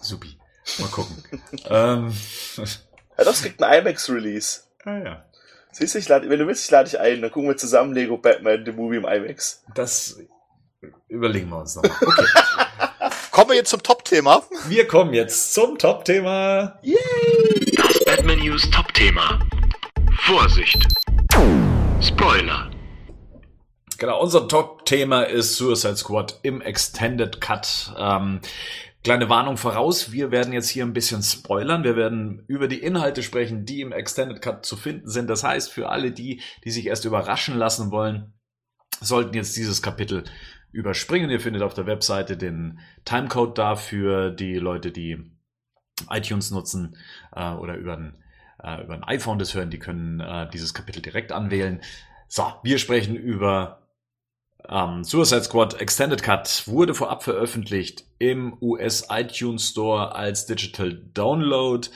supi. 0.01 0.37
Mal 0.79 0.89
gucken. 0.89 1.23
ähm, 1.71 2.13
Ja, 2.57 3.25
das 3.25 3.43
kriegt 3.43 3.63
ein 3.63 3.81
IMAX-Release. 3.81 4.63
ah, 4.85 4.99
ja. 4.99 5.25
Siehst 5.73 5.95
du, 5.95 5.99
ich 5.99 6.09
lade, 6.09 6.29
wenn 6.31 6.39
du 6.39 6.47
willst, 6.47 6.65
ich 6.65 6.71
lade 6.71 6.89
dich 6.91 7.01
ein. 7.01 7.21
Dann 7.23 7.31
gucken 7.31 7.49
wir 7.49 7.57
zusammen 7.57 7.95
Lego 7.95 8.17
Batman, 8.19 8.65
The 8.65 8.73
Movie 8.73 8.97
im 8.99 9.05
IMAX. 9.07 9.65
Das 9.75 10.19
überlegen 11.09 11.49
wir 11.49 11.59
uns 11.59 11.75
nochmal. 11.77 11.97
Okay. 12.01 12.27
Kommen 13.31 13.51
wir 13.51 13.57
jetzt 13.57 13.71
zum 13.71 13.83
Top-Thema. 13.83 14.45
Wir 14.69 14.87
kommen 14.87 15.13
jetzt 15.15 15.53
zum 15.55 15.77
Top-Thema. 15.79 16.79
Das 17.77 18.05
Batman 18.05 18.39
News 18.39 18.71
Top-Thema. 18.71 19.41
Vorsicht! 20.27 20.89
Spoiler! 22.01 22.71
Genau, 23.99 24.23
unser 24.23 24.49
Top-Thema 24.49 25.25
ist 25.25 25.57
Suicide 25.57 25.99
Squad 25.99 26.41
im 26.43 26.63
Extended 26.63 27.43
Cut. 27.43 27.95
Ähm, 27.99 28.41
Kleine 29.03 29.29
Warnung 29.29 29.59
voraus, 29.59 30.13
wir 30.13 30.31
werden 30.31 30.55
jetzt 30.55 30.71
hier 30.71 30.83
ein 30.83 30.95
bisschen 30.95 31.23
spoilern. 31.23 31.85
Wir 31.85 31.95
werden 31.95 32.43
über 32.47 32.69
die 32.69 32.83
Inhalte 32.83 33.23
sprechen, 33.23 33.67
die 33.67 33.83
im 33.83 33.93
Extended 33.93 34.41
Cut 34.41 34.65
zu 34.65 34.77
finden 34.79 35.11
sind. 35.11 35.29
Das 35.29 35.45
heißt, 35.45 35.71
für 35.71 35.91
alle 35.91 36.11
die, 36.11 36.41
die 36.65 36.71
sich 36.71 36.87
erst 36.87 37.05
überraschen 37.05 37.59
lassen 37.59 37.91
wollen, 37.91 38.33
sollten 39.03 39.35
jetzt 39.35 39.59
dieses 39.59 39.83
Kapitel 39.83 40.25
überspringen. 40.73 41.29
Ihr 41.29 41.41
findet 41.41 41.63
auf 41.63 41.75
der 41.75 41.85
Webseite 41.85 42.39
den 42.39 42.79
Timecode 43.05 43.59
da 43.59 43.77
für 43.77 44.31
die 44.31 44.55
Leute, 44.55 44.91
die 44.91 45.23
iTunes 46.09 46.51
nutzen 46.51 46.97
äh, 47.37 47.53
oder 47.53 47.77
über 47.77 47.99
ein, 47.99 48.24
äh, 48.65 48.83
über 48.83 48.95
ein 48.95 49.05
iPhone 49.05 49.39
das 49.39 49.55
hören, 49.55 49.71
die 49.71 49.79
können 49.79 50.21
äh, 50.21 50.49
dieses 50.51 50.75
Kapitel 50.75 51.03
direkt 51.03 51.33
anwählen. 51.33 51.83
So, 52.29 52.53
wir 52.63 52.79
sprechen 52.79 53.17
über 53.17 53.85
ähm, 54.69 55.05
Suicide 55.05 55.45
Squad 55.45 55.81
Extended 55.81 56.23
Cut 56.23 56.67
wurde 56.67 56.95
vorab 56.95 57.23
veröffentlicht 57.23 58.07
im 58.19 58.57
US 58.63 59.07
iTunes 59.11 59.71
Store 59.71 60.15
als 60.15 60.47
Digital 60.47 60.93
Download 61.13 61.87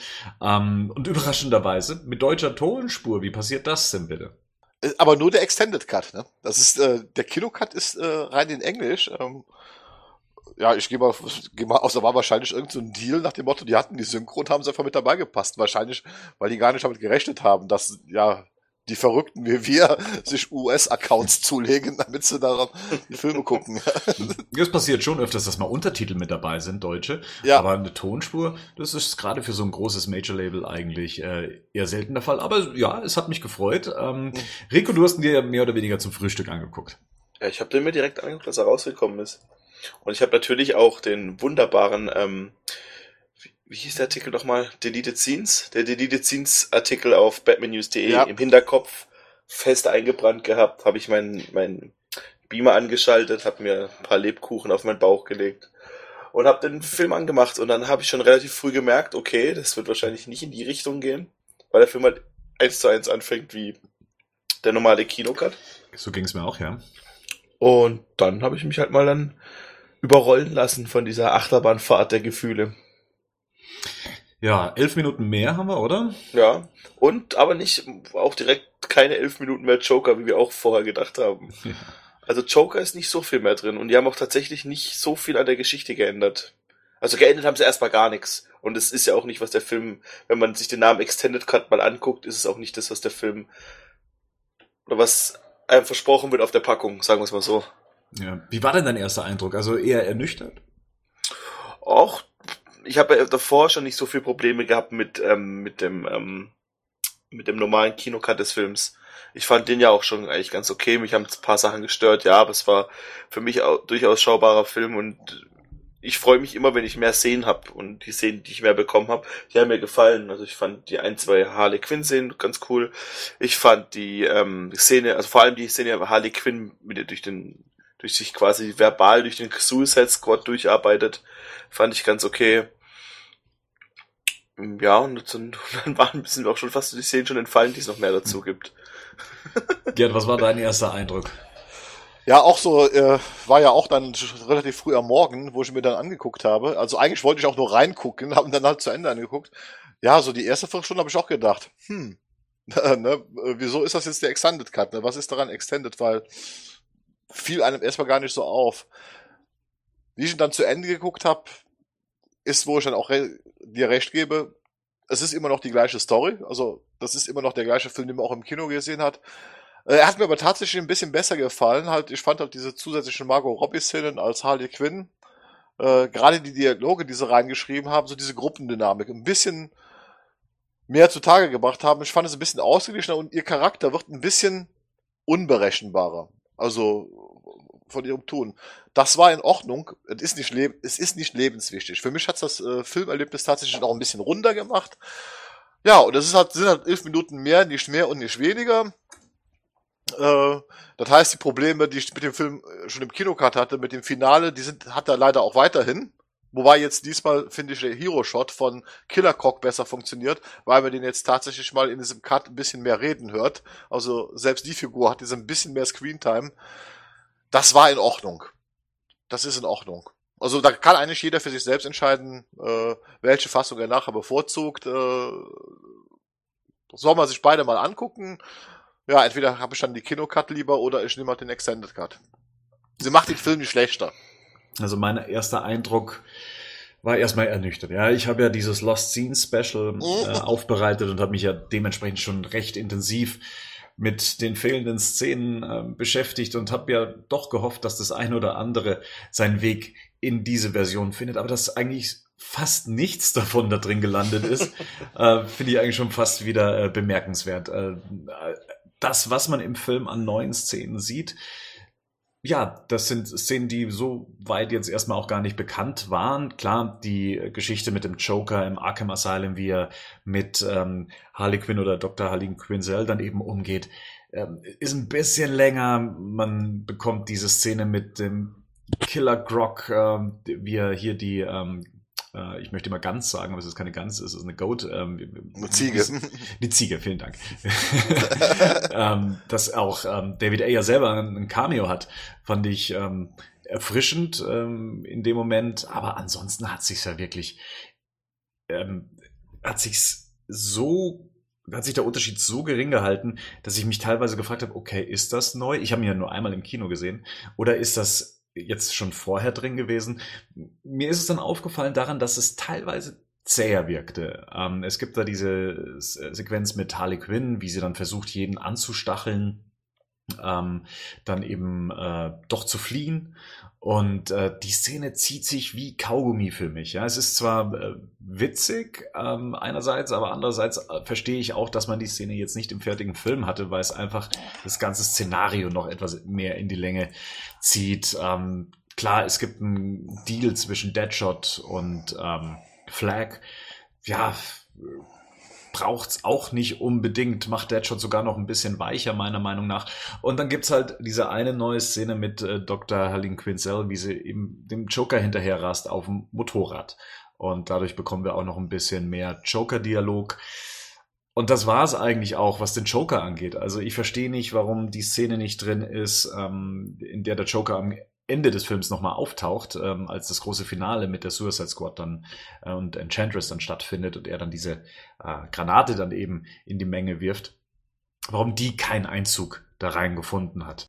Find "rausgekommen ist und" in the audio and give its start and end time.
38.65-40.13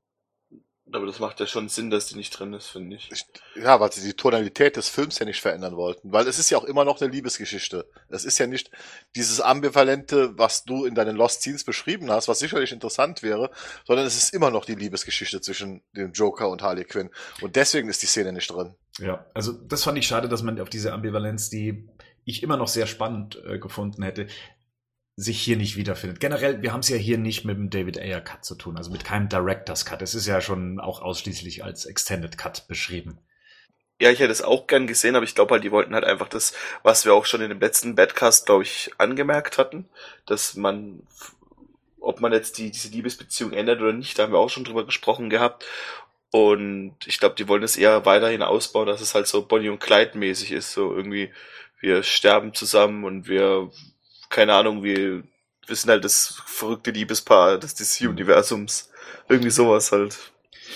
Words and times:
Aber 0.93 1.07
das 1.07 1.19
macht 1.21 1.41
ja 1.41 1.47
schon 1.47 1.69
Sinn, 1.69 1.91
dass 1.91 2.07
die 2.07 2.17
nicht 2.17 2.31
drin 2.31 2.53
ist, 2.53 2.69
finde 2.69 2.97
ich. 2.97 3.11
Ja, 3.55 3.79
weil 3.81 3.93
sie 3.93 4.07
die 4.07 4.15
Tonalität 4.15 4.77
des 4.77 4.89
Films 4.89 5.19
ja 5.19 5.27
nicht 5.27 5.41
verändern 5.41 5.77
wollten. 5.77 6.13
Weil 6.13 6.27
es 6.27 6.39
ist 6.39 6.51
ja 6.51 6.59
auch 6.59 6.65
immer 6.65 6.85
noch 6.85 7.01
eine 7.01 7.11
Liebesgeschichte. 7.11 7.89
Es 8.09 8.25
ist 8.25 8.39
ja 8.39 8.47
nicht 8.47 8.71
dieses 9.15 9.41
Ambivalente, 9.41 10.37
was 10.39 10.65
du 10.65 10.85
in 10.85 10.95
deinen 10.95 11.17
Lost 11.17 11.43
Scenes 11.43 11.65
beschrieben 11.65 12.11
hast, 12.11 12.29
was 12.29 12.39
sicherlich 12.39 12.73
interessant 12.73 13.23
wäre, 13.23 13.51
sondern 13.87 14.07
es 14.07 14.17
ist 14.17 14.35
immer 14.35 14.51
noch 14.51 14.65
die 14.65 14.75
Liebesgeschichte 14.75 15.41
zwischen 15.41 15.83
dem 15.93 16.13
Joker 16.13 16.49
und 16.49 16.63
Harley 16.63 16.85
Quinn. 16.85 17.11
Und 17.41 17.57
deswegen 17.57 17.89
ist 17.89 18.03
die 18.03 18.07
Szene 18.07 18.33
nicht 18.33 18.51
drin. 18.51 18.75
Ja, 18.99 19.27
also 19.35 19.53
das 19.53 19.85
fand 19.85 19.99
ich 19.99 20.07
schade, 20.07 20.29
dass 20.29 20.43
man 20.43 20.61
auf 20.61 20.71
diese 20.71 20.93
Ambivalenz, 20.93 21.51
die 21.51 21.89
ich 22.25 22.43
immer 22.43 22.57
noch 22.57 22.69
sehr 22.69 22.87
spannend 22.87 23.41
äh, 23.47 23.59
gefunden 23.59 24.03
hätte, 24.03 24.27
sich 25.21 25.41
hier 25.41 25.57
nicht 25.57 25.77
wiederfindet. 25.77 26.19
Generell, 26.19 26.63
wir 26.63 26.73
haben 26.73 26.81
es 26.81 26.89
ja 26.89 26.97
hier 26.97 27.19
nicht 27.19 27.45
mit 27.45 27.57
dem 27.57 27.69
David 27.69 27.99
Ayer 27.99 28.23
Cut 28.23 28.45
zu 28.45 28.55
tun, 28.55 28.79
also 28.79 28.91
mit 28.91 29.05
keinem 29.05 29.29
Director's 29.29 29.85
Cut. 29.85 30.01
Es 30.01 30.15
ist 30.15 30.27
ja 30.27 30.41
schon 30.41 30.81
auch 30.81 31.03
ausschließlich 31.03 31.63
als 31.63 31.85
Extended 31.85 32.39
Cut 32.39 32.67
beschrieben. 32.69 33.19
Ja, 34.01 34.11
ich 34.11 34.21
hätte 34.21 34.33
es 34.33 34.41
auch 34.41 34.67
gern 34.67 34.87
gesehen, 34.87 35.17
aber 35.17 35.25
ich 35.25 35.35
glaube 35.35 35.53
halt, 35.53 35.63
die 35.63 35.73
wollten 35.73 35.95
halt 35.95 36.05
einfach 36.05 36.29
das, 36.29 36.55
was 36.83 37.05
wir 37.05 37.13
auch 37.13 37.27
schon 37.27 37.43
in 37.43 37.51
dem 37.51 37.61
letzten 37.61 37.95
Badcast, 37.95 38.47
glaube 38.47 38.63
ich, 38.63 38.91
angemerkt 38.97 39.59
hatten, 39.59 39.91
dass 40.25 40.57
man, 40.57 41.03
ob 42.01 42.23
man 42.23 42.33
jetzt 42.33 42.57
die, 42.57 42.71
diese 42.71 42.89
Liebesbeziehung 42.89 43.53
ändert 43.53 43.83
oder 43.83 43.93
nicht, 43.93 44.19
da 44.19 44.23
haben 44.23 44.33
wir 44.33 44.39
auch 44.39 44.49
schon 44.49 44.65
drüber 44.65 44.87
gesprochen 44.87 45.29
gehabt. 45.29 45.67
Und 46.31 46.97
ich 47.05 47.19
glaube, 47.19 47.35
die 47.35 47.47
wollen 47.47 47.63
es 47.63 47.77
eher 47.77 48.07
weiterhin 48.07 48.43
ausbauen, 48.43 48.87
dass 48.87 49.03
es 49.03 49.15
halt 49.15 49.27
so 49.27 49.47
Bonnie 49.47 49.69
und 49.69 49.81
Clyde 49.81 50.17
mäßig 50.17 50.53
ist, 50.53 50.73
so 50.73 50.95
irgendwie, 50.95 51.31
wir 51.81 52.03
sterben 52.03 52.55
zusammen 52.55 53.05
und 53.05 53.29
wir 53.29 53.71
keine 54.31 54.55
Ahnung, 54.55 54.83
wir, 54.83 55.23
wir 55.67 55.77
sind 55.77 55.91
halt 55.91 56.05
das 56.05 56.43
verrückte 56.47 56.93
Liebespaar 56.93 57.59
des, 57.59 57.75
des 57.75 58.01
mhm. 58.01 58.11
Universums. 58.11 58.91
Irgendwie 59.29 59.51
sowas 59.51 59.93
halt. 59.93 60.33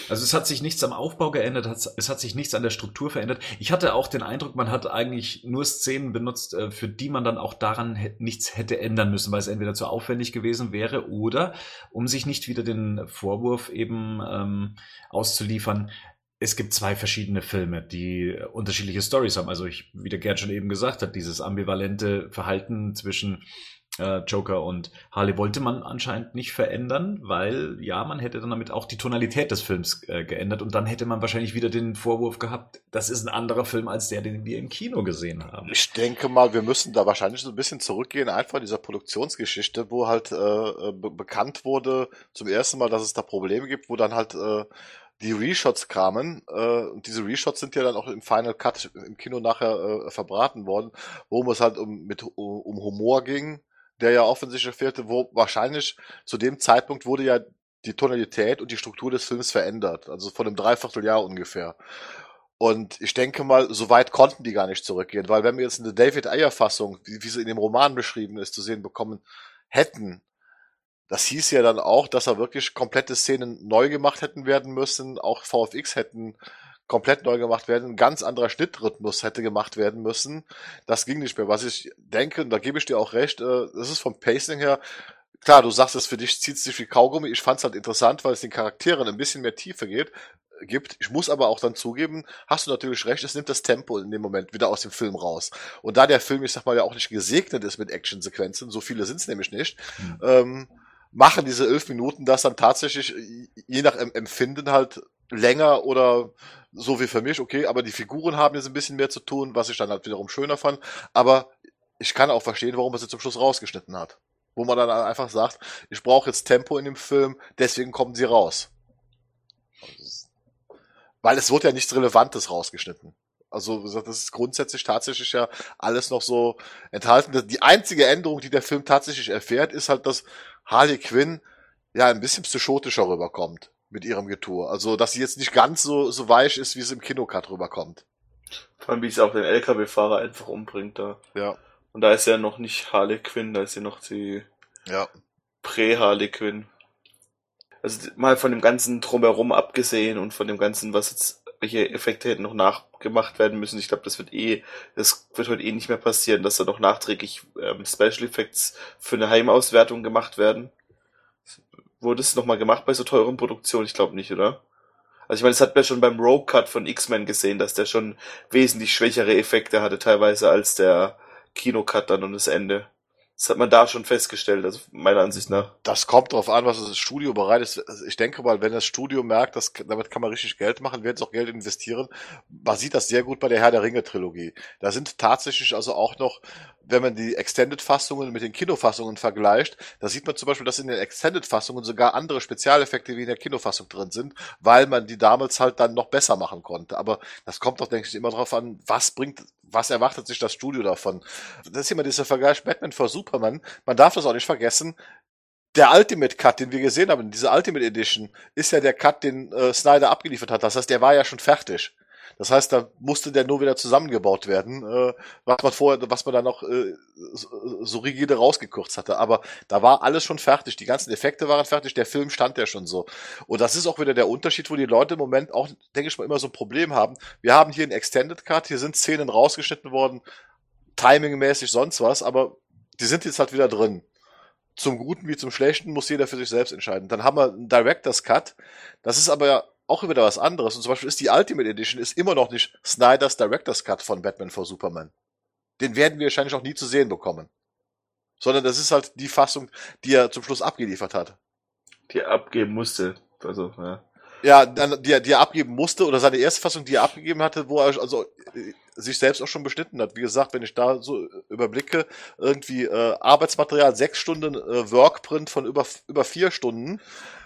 Also 0.09 0.25
es 0.25 0.35
hat 0.35 0.47
sich 0.47 0.61
nichts 0.61 0.83
am 0.83 0.93
Aufbau 0.93 1.31
geändert, 1.31 1.67
es 1.97 2.09
hat 2.09 2.19
sich 2.19 2.35
nichts 2.35 2.55
an 2.55 2.65
der 2.65 2.71
Struktur 2.71 3.11
verändert. 3.11 3.43
Ich 3.61 3.71
hatte 3.71 3.95
auch 3.95 4.09
den 4.09 4.23
Eindruck, 4.23 4.57
man 4.57 4.71
hat 4.71 4.91
eigentlich 4.91 5.45
nur 5.45 5.65
Szenen 5.65 6.13
benutzt, 6.13 6.53
äh, 6.53 6.73
für 6.73 6.89
die 6.89 7.09
man 7.09 7.23
dann 7.23 7.39
auch 7.39 7.55
daran 7.55 7.99
nichts 8.19 8.57
hätte 8.57 8.81
ändern 8.81 9.11
müssen, 9.11 9.33
weil 9.33 9.39
es 9.39 9.47
entweder 9.47 9.73
zu 9.73 9.87
aufwendig 9.87 10.33
gewesen 10.33 10.73
wäre 10.73 11.09
oder 11.09 11.55
um 11.91 12.09
sich 12.09 12.27
nicht 12.27 12.49
wieder 12.49 12.65
den 12.65 13.07
Vorwurf 13.07 13.69
eben 13.69 14.21
ähm, 14.29 14.75
auszuliefern, 15.11 15.91
es 16.45 16.57
gibt 16.57 16.75
zwei 16.75 16.95
verschiedene 16.95 17.43
Filme, 17.43 17.83
die 17.83 18.37
unterschiedliche 18.53 19.01
Stories 19.03 19.37
haben. 19.37 19.49
Also 19.49 19.65
ich, 19.65 19.91
wie 19.95 20.11
der 20.11 20.19
Gerd 20.19 20.39
schon 20.39 20.51
eben 20.51 20.69
gesagt 20.69 21.03
hat, 21.03 21.17
dieses 21.17 21.41
ambivalente 21.41 22.29
Verhalten 22.31 22.95
zwischen 22.95 23.43
äh, 23.99 24.19
Joker 24.27 24.63
und 24.65 24.91
Harley 25.13 25.39
wollte 25.39 25.61
man 25.61 25.83
anscheinend 25.83 26.35
nicht 26.35 26.53
verändern, 26.53 27.21
weil 27.23 27.79
ja, 27.81 28.05
man 28.05 28.19
hätte 28.19 28.41
dann 28.41 28.51
damit 28.51 28.71
auch 28.71 28.87
die 28.87 28.97
Tonalität 28.97 29.51
des 29.53 29.63
Films 29.63 30.03
äh, 30.09 30.25
geändert 30.25 30.63
und 30.63 30.75
dann 30.75 30.87
hätte 30.87 31.07
man 31.07 31.21
wahrscheinlich 31.21 31.55
wieder 31.55 31.71
den 31.71 31.95
Vorwurf 31.95 32.39
gehabt, 32.39 32.83
das 32.91 33.09
ist 33.09 33.25
ein 33.25 33.33
anderer 33.33 33.65
Film 33.65 33.87
als 33.87 34.09
der, 34.09 34.21
den 34.21 34.45
wir 34.45 34.59
im 34.59 34.69
Kino 34.69 35.05
gesehen 35.05 35.45
haben. 35.45 35.69
Ich 35.71 35.93
denke 35.93 36.29
mal, 36.29 36.53
wir 36.53 36.63
müssen 36.63 36.93
da 36.93 37.07
wahrscheinlich 37.07 37.41
so 37.41 37.51
ein 37.51 37.57
bisschen 37.57 37.81
zurückgehen, 37.81 38.29
einfach 38.29 38.59
dieser 38.59 38.79
Produktionsgeschichte, 38.79 39.91
wo 39.91 40.09
halt 40.09 40.33
äh, 40.33 40.35
äh 40.35 40.93
be 40.93 41.11
bekannt 41.11 41.65
wurde 41.65 42.09
zum 42.33 42.49
ersten 42.49 42.79
Mal, 42.79 42.91
dass 42.91 43.03
es 43.03 43.13
da 43.13 43.23
Probleme 43.23 43.69
gibt, 43.69 43.89
wo 43.89 43.97
dann 43.97 44.15
halt 44.15 44.35
äh, 44.35 44.65
die 45.23 45.33
Reshots 45.33 45.89
kamen. 45.89 46.43
Äh, 46.49 46.87
und 46.87 47.07
diese 47.07 47.25
Reshots 47.25 47.61
sind 47.61 47.75
ja 47.75 47.83
dann 47.83 47.97
auch 47.97 48.09
im 48.09 48.23
Final 48.23 48.55
Cut 48.55 48.91
im 48.95 49.17
Kino 49.17 49.41
nachher 49.41 50.07
äh, 50.07 50.11
verbraten 50.11 50.67
worden, 50.67 50.91
worum 51.31 51.51
es 51.51 51.61
halt 51.61 51.79
um, 51.79 52.05
mit, 52.05 52.23
um, 52.23 52.33
um 52.37 52.77
Humor 52.77 53.25
ging, 53.25 53.61
der 54.01 54.11
ja 54.11 54.23
offensichtlich 54.23 54.75
fehlte, 54.75 55.09
wo 55.09 55.31
wahrscheinlich 55.33 55.97
zu 56.25 56.37
dem 56.37 56.59
Zeitpunkt 56.59 57.07
wurde 57.07 57.25
ja 57.25 57.41
die 57.85 57.95
Tonalität 57.95 58.61
und 58.61 58.71
die 58.71 58.77
Struktur 58.77 59.11
des 59.11 59.25
Films 59.25 59.51
verändert. 59.51 60.09
Also 60.09 60.31
von 60.31 60.47
einem 60.47 60.57
Dreivierteljahr 60.57 61.23
ungefähr. 61.23 61.77
Und 62.57 63.01
ich 63.01 63.15
denke 63.15 63.45
mal, 63.45 63.73
so 63.75 63.91
weit 63.91 64.11
konnten 64.11 64.43
die 64.43 64.53
gar 64.53 64.67
nicht 64.67 64.85
zurückgehen, 64.85 65.29
weil 65.29 65.43
wenn 65.43 65.57
wir 65.57 65.65
jetzt 65.65 65.81
eine 65.81 65.93
David 65.93 66.27
Ayer 66.27 66.51
Fassung, 66.51 66.99
wie, 67.05 67.23
wie 67.23 67.29
sie 67.29 67.41
in 67.41 67.49
dem 67.49 67.59
Roman 67.59 67.95
beschrieben 67.95 68.39
ist, 68.39 68.55
zu 68.55 68.63
sehen 68.63 68.83
bekommen 68.83 69.23
hätten, 69.69 70.23
das 71.09 71.25
hieß 71.25 71.51
ja 71.51 71.63
dann 71.63 71.79
auch, 71.79 72.09
dass 72.09 72.27
er 72.27 72.39
wirklich 72.39 72.75
komplette 72.75 73.15
Szenen 73.15 73.67
neu 73.67 73.89
gemacht 73.89 74.23
hätten 74.23 74.47
werden 74.47 74.73
müssen, 74.73 75.19
auch 75.19 75.45
VFX 75.45 75.97
hätten 75.97 76.37
komplett 76.87 77.25
neu 77.25 77.39
gemacht 77.39 77.69
werden, 77.69 77.91
ein 77.91 77.97
ganz 77.97 78.23
anderer 78.23 78.51
Schnittrhythmus 78.51 79.23
hätte 79.23 79.43
gemacht 79.43 79.77
werden 79.77 80.03
müssen. 80.03 80.45
Das 80.87 81.07
ging 81.07 81.19
nicht 81.19 81.37
mehr. 81.39 81.49
Was 81.49 81.65
ich 81.65 81.91
denke, 81.97 82.43
und 82.43 82.51
da 82.51 82.59
gebe 82.59 82.79
ich 82.79 82.85
dir 82.85 82.99
auch 82.99 83.15
recht, 83.15 83.41
äh, 83.41 83.67
das 83.75 83.91
ist 83.91 84.01
vom 84.01 84.21
Pacing 84.21 84.59
her, 84.59 84.81
klar, 85.41 85.63
du 85.63 85.71
sagst 85.71 85.95
es 85.95 86.07
für 86.07 86.17
dich 86.17 86.41
zieht 86.41 86.59
sich 86.59 86.79
wie 86.79 86.87
Kaugummi. 86.87 87.29
Ich 87.29 87.43
fand 87.43 87.59
es 87.59 87.65
halt 87.65 87.75
interessant, 87.75 88.25
weil 88.25 88.33
es 88.33 88.41
den 88.41 88.51
Charakteren 88.51 89.09
ein 89.09 89.17
bisschen 89.17 89.43
mehr 89.43 89.55
Tiefe 89.55 89.87
geht, 89.87 90.13
gibt. 90.61 90.97
Ich 91.01 91.11
muss 91.11 91.31
aber 91.31 91.49
auch 91.49 91.61
dann 91.61 91.75
zugeben, 91.75 92.25
hast 92.47 92.67
du 92.67 92.71
natürlich 92.71 93.07
recht, 93.07 93.25
es 93.25 93.35
nimmt 93.35 93.49
das 93.49 93.63
Tempo 93.63 93.99
in 93.99 94.11
dem 94.11 94.23
Moment 94.23 94.53
wieder 94.53 94.69
aus 94.69 94.83
dem 94.83 94.91
Film 94.91 95.15
raus. 95.15 95.51
Und 95.83 95.97
da 95.97 96.07
der 96.07 96.21
Film, 96.21 96.45
ich 96.45 96.53
sag 96.53 96.67
mal, 96.67 96.77
ja 96.77 96.83
auch 96.83 96.95
nicht 96.95 97.09
gesegnet 97.09 97.65
ist 97.65 97.79
mit 97.79 97.91
Actionsequenzen, 97.91 98.71
so 98.71 98.81
viele 98.81 99.05
sind 99.05 99.21
es 99.21 99.29
nämlich 99.29 99.53
nicht, 99.53 99.79
mhm. 99.99 100.19
ähm, 100.23 100.69
machen 101.15 101.45
diese 101.45 101.67
elf 101.67 101.89
Minuten 101.89 102.25
das 102.25 102.43
dann 102.43 102.57
tatsächlich 102.57 103.15
je 103.67 103.83
nach 103.83 103.95
Empfinden 103.97 104.71
halt 104.71 105.01
länger 105.31 105.85
oder 105.85 106.31
so 106.73 107.01
wie 107.01 107.07
für 107.07 107.23
mich, 107.23 107.41
okay, 107.41 107.67
aber 107.67 107.83
die 107.83 107.93
Figuren 107.93 108.37
haben 108.37 108.57
jetzt 108.57 108.67
ein 108.67 108.73
bisschen 108.73 108.97
mehr 108.97 109.09
zu 109.09 109.21
tun, 109.21 109.55
was 109.55 109.69
ich 109.69 109.77
dann 109.77 109.91
halt 109.91 110.05
wiederum 110.05 110.29
schöner 110.29 110.57
fand. 110.57 110.81
Aber 111.13 111.51
ich 111.99 112.15
kann 112.15 112.31
auch 112.31 112.43
verstehen, 112.43 112.77
warum 112.77 112.93
er 112.93 112.99
sie 112.99 113.09
zum 113.09 113.21
Schluss 113.21 113.39
rausgeschnitten 113.39 113.97
hat. 113.97 114.19
Wo 114.57 114.65
man 114.65 114.77
dann 114.77 114.91
einfach 114.91 115.31
sagt, 115.31 115.59
ich 115.89 116.03
brauche 116.03 116.31
jetzt 116.31 116.45
Tempo 116.45 116.79
in 116.79 116.85
dem 116.85 116.97
Film, 116.97 117.41
deswegen 117.59 117.93
kommen 117.93 118.15
sie 118.15 118.25
raus. 118.25 118.71
Weil 121.23 121.39
es 121.39 121.51
wurde 121.51 121.69
ja 121.69 121.75
nichts 121.75 121.95
Relevantes 121.95 122.51
rausgeschnitten. 122.51 123.15
Also 123.55 123.81
wie 123.81 123.85
gesagt, 123.85 124.09
das 124.09 124.19
ist 124.19 124.33
grundsätzlich 124.33 124.83
tatsächlich 124.83 125.33
ja 125.33 125.49
alles 125.79 126.11
noch 126.11 126.23
so 126.23 126.57
enthalten. 126.91 127.47
Die 127.47 127.63
einzige 127.63 128.07
Änderung, 128.07 128.41
die 128.41 128.51
der 128.51 128.63
Film 128.63 128.85
tatsächlich 128.85 129.29
erfährt, 129.31 129.73
ist 129.73 129.89
halt, 129.89 130.07
dass 130.07 130.25
Harley 130.67 130.99
Quinn 130.99 131.41
ja 131.95 132.09
ein 132.09 132.21
bisschen 132.21 132.43
psychotischer 132.43 133.09
rüberkommt 133.09 133.71
mit 133.91 134.05
ihrem 134.05 134.27
Getue. 134.27 134.69
Also, 134.69 134.97
dass 134.97 135.13
sie 135.13 135.21
jetzt 135.21 135.39
nicht 135.39 135.53
ganz 135.53 135.83
so, 135.83 136.11
so 136.11 136.29
weich 136.29 136.59
ist, 136.59 136.77
wie 136.77 136.81
es 136.81 136.91
im 136.91 137.01
Kinocut 137.01 137.49
rüberkommt. 137.49 138.05
Vor 138.79 138.93
allem, 138.93 139.03
wie 139.03 139.11
sie 139.11 139.23
auch 139.25 139.33
den 139.33 139.45
LKW-Fahrer 139.45 140.19
einfach 140.19 140.49
umbringt 140.49 140.99
da. 140.99 141.21
Ja. 141.35 141.57
Und 141.93 142.01
da 142.01 142.13
ist 142.13 142.27
ja 142.27 142.37
noch 142.37 142.59
nicht 142.59 142.93
Harley 142.93 143.21
Quinn, 143.21 143.55
da 143.55 143.63
ist 143.63 143.77
ja 143.77 143.83
noch 143.83 144.01
die 144.01 144.43
Ja. 144.87 145.09
Prä-Harley 145.63 146.31
Quinn. 146.31 146.67
Also 147.83 148.11
mal 148.17 148.37
von 148.37 148.51
dem 148.51 148.61
ganzen 148.61 149.01
Drumherum 149.01 149.53
abgesehen 149.53 150.19
und 150.19 150.35
von 150.35 150.49
dem 150.49 150.59
ganzen, 150.59 150.93
was 150.93 151.11
jetzt, 151.11 151.44
welche 151.65 151.91
Effekte 151.91 152.29
hätten 152.29 152.43
noch 152.43 152.53
nachgemacht 152.53 153.39
werden 153.39 153.59
müssen. 153.59 153.79
Ich 153.79 153.89
glaube, 153.89 154.05
das 154.05 154.19
wird 154.19 154.35
eh, 154.35 154.63
das 154.97 155.29
wird 155.35 155.49
heute 155.49 155.63
eh 155.63 155.73
nicht 155.73 155.89
mehr 155.89 155.99
passieren, 155.99 156.43
dass 156.43 156.59
da 156.59 156.65
noch 156.65 156.79
nachträglich 156.79 157.43
ähm, 157.61 157.87
Special 157.87 158.29
Effects 158.29 158.77
für 158.99 159.17
eine 159.17 159.31
Heimauswertung 159.31 160.03
gemacht 160.03 160.37
werden. 160.37 160.71
Wurde 162.01 162.21
es 162.21 162.37
nochmal 162.37 162.59
gemacht 162.59 162.85
bei 162.85 162.93
so 162.93 163.03
teuren 163.03 163.39
Produktionen? 163.39 163.87
Ich 163.87 163.95
glaube 163.95 164.15
nicht, 164.15 164.31
oder? 164.31 164.61
Also 165.27 165.41
ich 165.41 165.43
meine, 165.43 165.53
das 165.53 165.63
hat 165.63 165.75
man 165.75 165.85
schon 165.85 166.03
beim 166.03 166.21
Rogue 166.21 166.45
Cut 166.45 166.69
von 166.69 166.87
X-Men 166.87 167.25
gesehen, 167.25 167.59
dass 167.59 167.73
der 167.73 167.87
schon 167.87 168.19
wesentlich 168.51 168.93
schwächere 168.93 169.35
Effekte 169.35 169.81
hatte 169.81 169.99
teilweise 169.99 170.51
als 170.51 170.75
der 170.75 171.19
Kinocut 171.55 172.11
dann 172.11 172.25
und 172.25 172.35
das 172.35 172.47
Ende. 172.47 172.87
Das 173.37 173.51
hat 173.51 173.59
man 173.59 173.69
da 173.69 173.89
schon 173.89 174.05
festgestellt, 174.05 174.65
also 174.65 174.79
meiner 174.93 175.21
Ansicht 175.21 175.51
nach. 175.51 175.73
Das 175.83 176.07
kommt 176.07 176.33
drauf 176.33 176.49
an, 176.49 176.67
was 176.67 176.79
das 176.79 176.97
Studio 176.97 177.35
bereit 177.35 177.63
ist. 177.63 177.83
Ich 178.07 178.15
denke 178.15 178.43
mal, 178.43 178.61
wenn 178.61 178.73
das 178.73 178.85
Studio 178.85 179.25
merkt, 179.25 179.57
dass 179.57 179.73
damit 179.73 180.11
kann 180.11 180.23
man 180.23 180.31
richtig 180.31 180.57
Geld 180.57 180.81
machen, 180.81 181.03
werden 181.03 181.17
sie 181.17 181.25
auch 181.25 181.33
Geld 181.33 181.49
investieren. 181.49 182.09
Man 182.49 182.77
sieht 182.77 182.95
das 182.95 183.09
sehr 183.09 183.25
gut 183.25 183.41
bei 183.41 183.49
der 183.49 183.59
Herr 183.59 183.73
der 183.73 183.83
Ringe 183.83 184.05
Trilogie. 184.05 184.55
Da 184.79 184.93
sind 184.93 185.19
tatsächlich 185.19 185.75
also 185.75 185.95
auch 185.95 186.17
noch, 186.19 186.43
wenn 186.87 187.03
man 187.03 187.15
die 187.15 187.35
Extended-Fassungen 187.35 188.33
mit 188.33 188.43
den 188.43 188.53
Kinofassungen 188.53 189.17
vergleicht, 189.17 189.77
da 190.01 190.09
sieht 190.09 190.27
man 190.27 190.37
zum 190.37 190.47
Beispiel, 190.47 190.65
dass 190.65 190.79
in 190.79 190.87
den 190.87 190.99
Extended-Fassungen 190.99 191.85
sogar 191.85 192.15
andere 192.15 192.41
Spezialeffekte 192.41 193.17
wie 193.17 193.23
in 193.23 193.27
der 193.27 193.37
Kinofassung 193.37 193.89
drin 193.89 194.11
sind, 194.11 194.35
weil 194.61 194.87
man 194.87 195.07
die 195.07 195.19
damals 195.19 195.61
halt 195.61 195.81
dann 195.81 195.95
noch 195.95 196.07
besser 196.07 196.37
machen 196.37 196.63
konnte. 196.63 196.99
Aber 196.99 197.19
das 197.45 197.61
kommt 197.61 197.81
doch, 197.81 197.87
denke 197.87 198.09
ich, 198.09 198.15
immer 198.15 198.31
drauf 198.31 198.53
an, 198.55 198.81
was 198.87 199.11
bringt, 199.11 199.43
was 199.63 199.91
erwartet 199.91 200.27
sich 200.27 200.39
das 200.39 200.53
Studio 200.53 200.83
davon. 200.83 201.23
Das 201.71 201.83
ist 201.83 201.91
immer 201.91 202.03
dieser 202.03 202.25
Vergleich 202.25 202.65
Batman 202.65 202.93
vor 202.93 203.09
Superman. 203.09 203.61
Man 203.87 203.97
darf 203.97 204.15
das 204.15 204.27
auch 204.27 204.35
nicht 204.35 204.47
vergessen. 204.47 204.95
Der 205.77 205.93
Ultimate 205.93 206.37
Cut, 206.37 206.61
den 206.61 206.71
wir 206.71 206.81
gesehen 206.81 207.11
haben, 207.11 207.31
diese 207.31 207.51
Ultimate 207.51 207.85
Edition, 207.85 208.31
ist 208.55 208.71
ja 208.71 208.81
der 208.81 208.93
Cut, 208.93 209.25
den 209.25 209.53
äh, 209.53 209.75
Snyder 209.75 210.11
abgeliefert 210.11 210.51
hat. 210.51 210.63
Das 210.63 210.77
heißt, 210.77 210.89
der 210.89 211.01
war 211.01 211.15
ja 211.15 211.25
schon 211.25 211.41
fertig. 211.41 211.95
Das 212.39 212.51
heißt, 212.51 212.73
da 212.73 212.89
musste 212.99 213.33
der 213.33 213.47
nur 213.47 213.61
wieder 213.61 213.77
zusammengebaut 213.77 214.47
werden, 214.47 214.83
äh, 214.83 215.13
was 215.45 215.63
man 215.63 215.73
vorher, 215.73 216.11
was 216.11 216.25
man 216.25 216.35
da 216.35 216.43
noch 216.43 216.63
äh, 216.63 216.95
so, 217.33 217.85
so 217.85 217.99
rigide 217.99 218.37
rausgekürzt 218.37 218.99
hatte. 218.99 219.19
Aber 219.19 219.41
da 219.69 219.83
war 219.83 220.03
alles 220.03 220.25
schon 220.25 220.39
fertig. 220.39 220.77
Die 220.77 220.85
ganzen 220.85 221.13
Effekte 221.13 221.49
waren 221.49 221.65
fertig. 221.65 221.95
Der 221.95 222.07
Film 222.07 222.31
stand 222.31 222.59
ja 222.59 222.67
schon 222.67 222.87
so. 222.87 223.07
Und 223.47 223.61
das 223.61 223.77
ist 223.77 223.87
auch 223.87 223.99
wieder 223.99 224.15
der 224.15 224.29
Unterschied, 224.29 224.71
wo 224.71 224.77
die 224.77 224.87
Leute 224.87 225.15
im 225.15 225.21
Moment 225.21 225.53
auch, 225.53 225.69
denke 225.95 226.09
ich 226.09 226.19
mal, 226.19 226.25
immer 226.25 226.39
so 226.39 226.49
ein 226.49 226.53
Problem 226.53 226.95
haben. 226.95 227.17
Wir 227.41 227.55
haben 227.55 227.73
hier 227.73 227.85
einen 227.85 227.93
Extended 227.93 228.45
Cut. 228.45 228.69
Hier 228.69 228.79
sind 228.79 228.97
Szenen 228.97 229.29
rausgeschnitten 229.29 229.93
worden, 229.93 230.21
timingmäßig 230.97 231.71
sonst 231.71 232.01
was. 232.01 232.23
Aber 232.23 232.57
die 233.01 233.07
sind 233.07 233.25
jetzt 233.25 233.39
halt 233.39 233.53
wieder 233.53 233.69
drin. 233.69 234.03
Zum 234.77 234.99
Guten 234.99 235.29
wie 235.29 235.37
zum 235.37 235.53
Schlechten 235.53 235.93
muss 235.93 236.09
jeder 236.09 236.27
für 236.27 236.37
sich 236.37 236.49
selbst 236.49 236.73
entscheiden. 236.73 237.09
Dann 237.09 237.23
haben 237.23 237.37
wir 237.37 237.53
einen 237.53 237.69
Director's 237.69 238.25
Cut. 238.25 238.57
Das 239.03 239.19
ist 239.19 239.29
aber 239.29 239.69
auch 239.87 240.09
wieder 240.09 240.23
was 240.23 240.39
anderes. 240.39 240.77
Und 240.77 240.83
zum 240.83 240.91
Beispiel 240.91 241.09
ist 241.09 241.21
die 241.21 241.29
Ultimate 241.29 241.69
Edition 241.69 242.01
ist 242.01 242.17
immer 242.17 242.35
noch 242.35 242.51
nicht 242.51 242.79
Snyders 242.85 243.37
Director's 243.37 243.85
Cut 243.85 244.03
von 244.03 244.23
Batman 244.23 244.51
vor 244.51 244.65
Superman. 244.65 245.13
Den 245.81 245.97
werden 245.97 246.19
wir 246.19 246.27
wahrscheinlich 246.27 246.55
auch 246.55 246.63
nie 246.63 246.75
zu 246.75 246.87
sehen 246.87 247.09
bekommen. 247.09 247.49
Sondern 248.39 248.65
das 248.65 248.79
ist 248.79 248.91
halt 248.91 249.13
die 249.15 249.29
Fassung, 249.29 249.71
die 250.05 250.15
er 250.15 250.31
zum 250.31 250.43
Schluss 250.43 250.63
abgeliefert 250.63 251.15
hat. 251.15 251.37
Die 252.11 252.19
er 252.19 252.31
abgeben 252.31 252.73
musste. 252.73 253.15
Also, 253.43 253.73
ja. 253.79 254.05
Ja, 254.43 254.67
dann, 254.67 255.03
die 255.03 255.13
er, 255.13 255.21
die 255.21 255.33
er 255.33 255.41
abgeben 255.41 255.75
musste, 255.75 256.07
oder 256.07 256.21
seine 256.21 256.37
erste 256.37 256.61
Fassung, 256.61 256.85
die 256.85 256.97
er 256.97 257.03
abgegeben 257.03 257.41
hatte, 257.41 257.71
wo 257.71 257.81
er 257.81 257.99
also 257.99 258.25
äh, 258.53 258.75
sich 258.95 259.19
selbst 259.19 259.41
auch 259.41 259.49
schon 259.49 259.63
beschnitten 259.63 260.03
hat. 260.03 260.17
Wie 260.17 260.21
gesagt, 260.21 260.53
wenn 260.53 260.63
ich 260.63 260.75
da 260.75 261.01
so 261.01 261.27
überblicke, 261.49 262.07
irgendwie 262.37 262.85
äh, 262.85 263.17
Arbeitsmaterial, 263.21 263.97
sechs 263.97 264.19
Stunden 264.19 264.55
äh, 264.55 264.91
Workprint 264.91 265.49
von 265.49 265.65
über, 265.65 265.87
über 266.09 266.25
vier 266.25 266.51
Stunden 266.51 267.01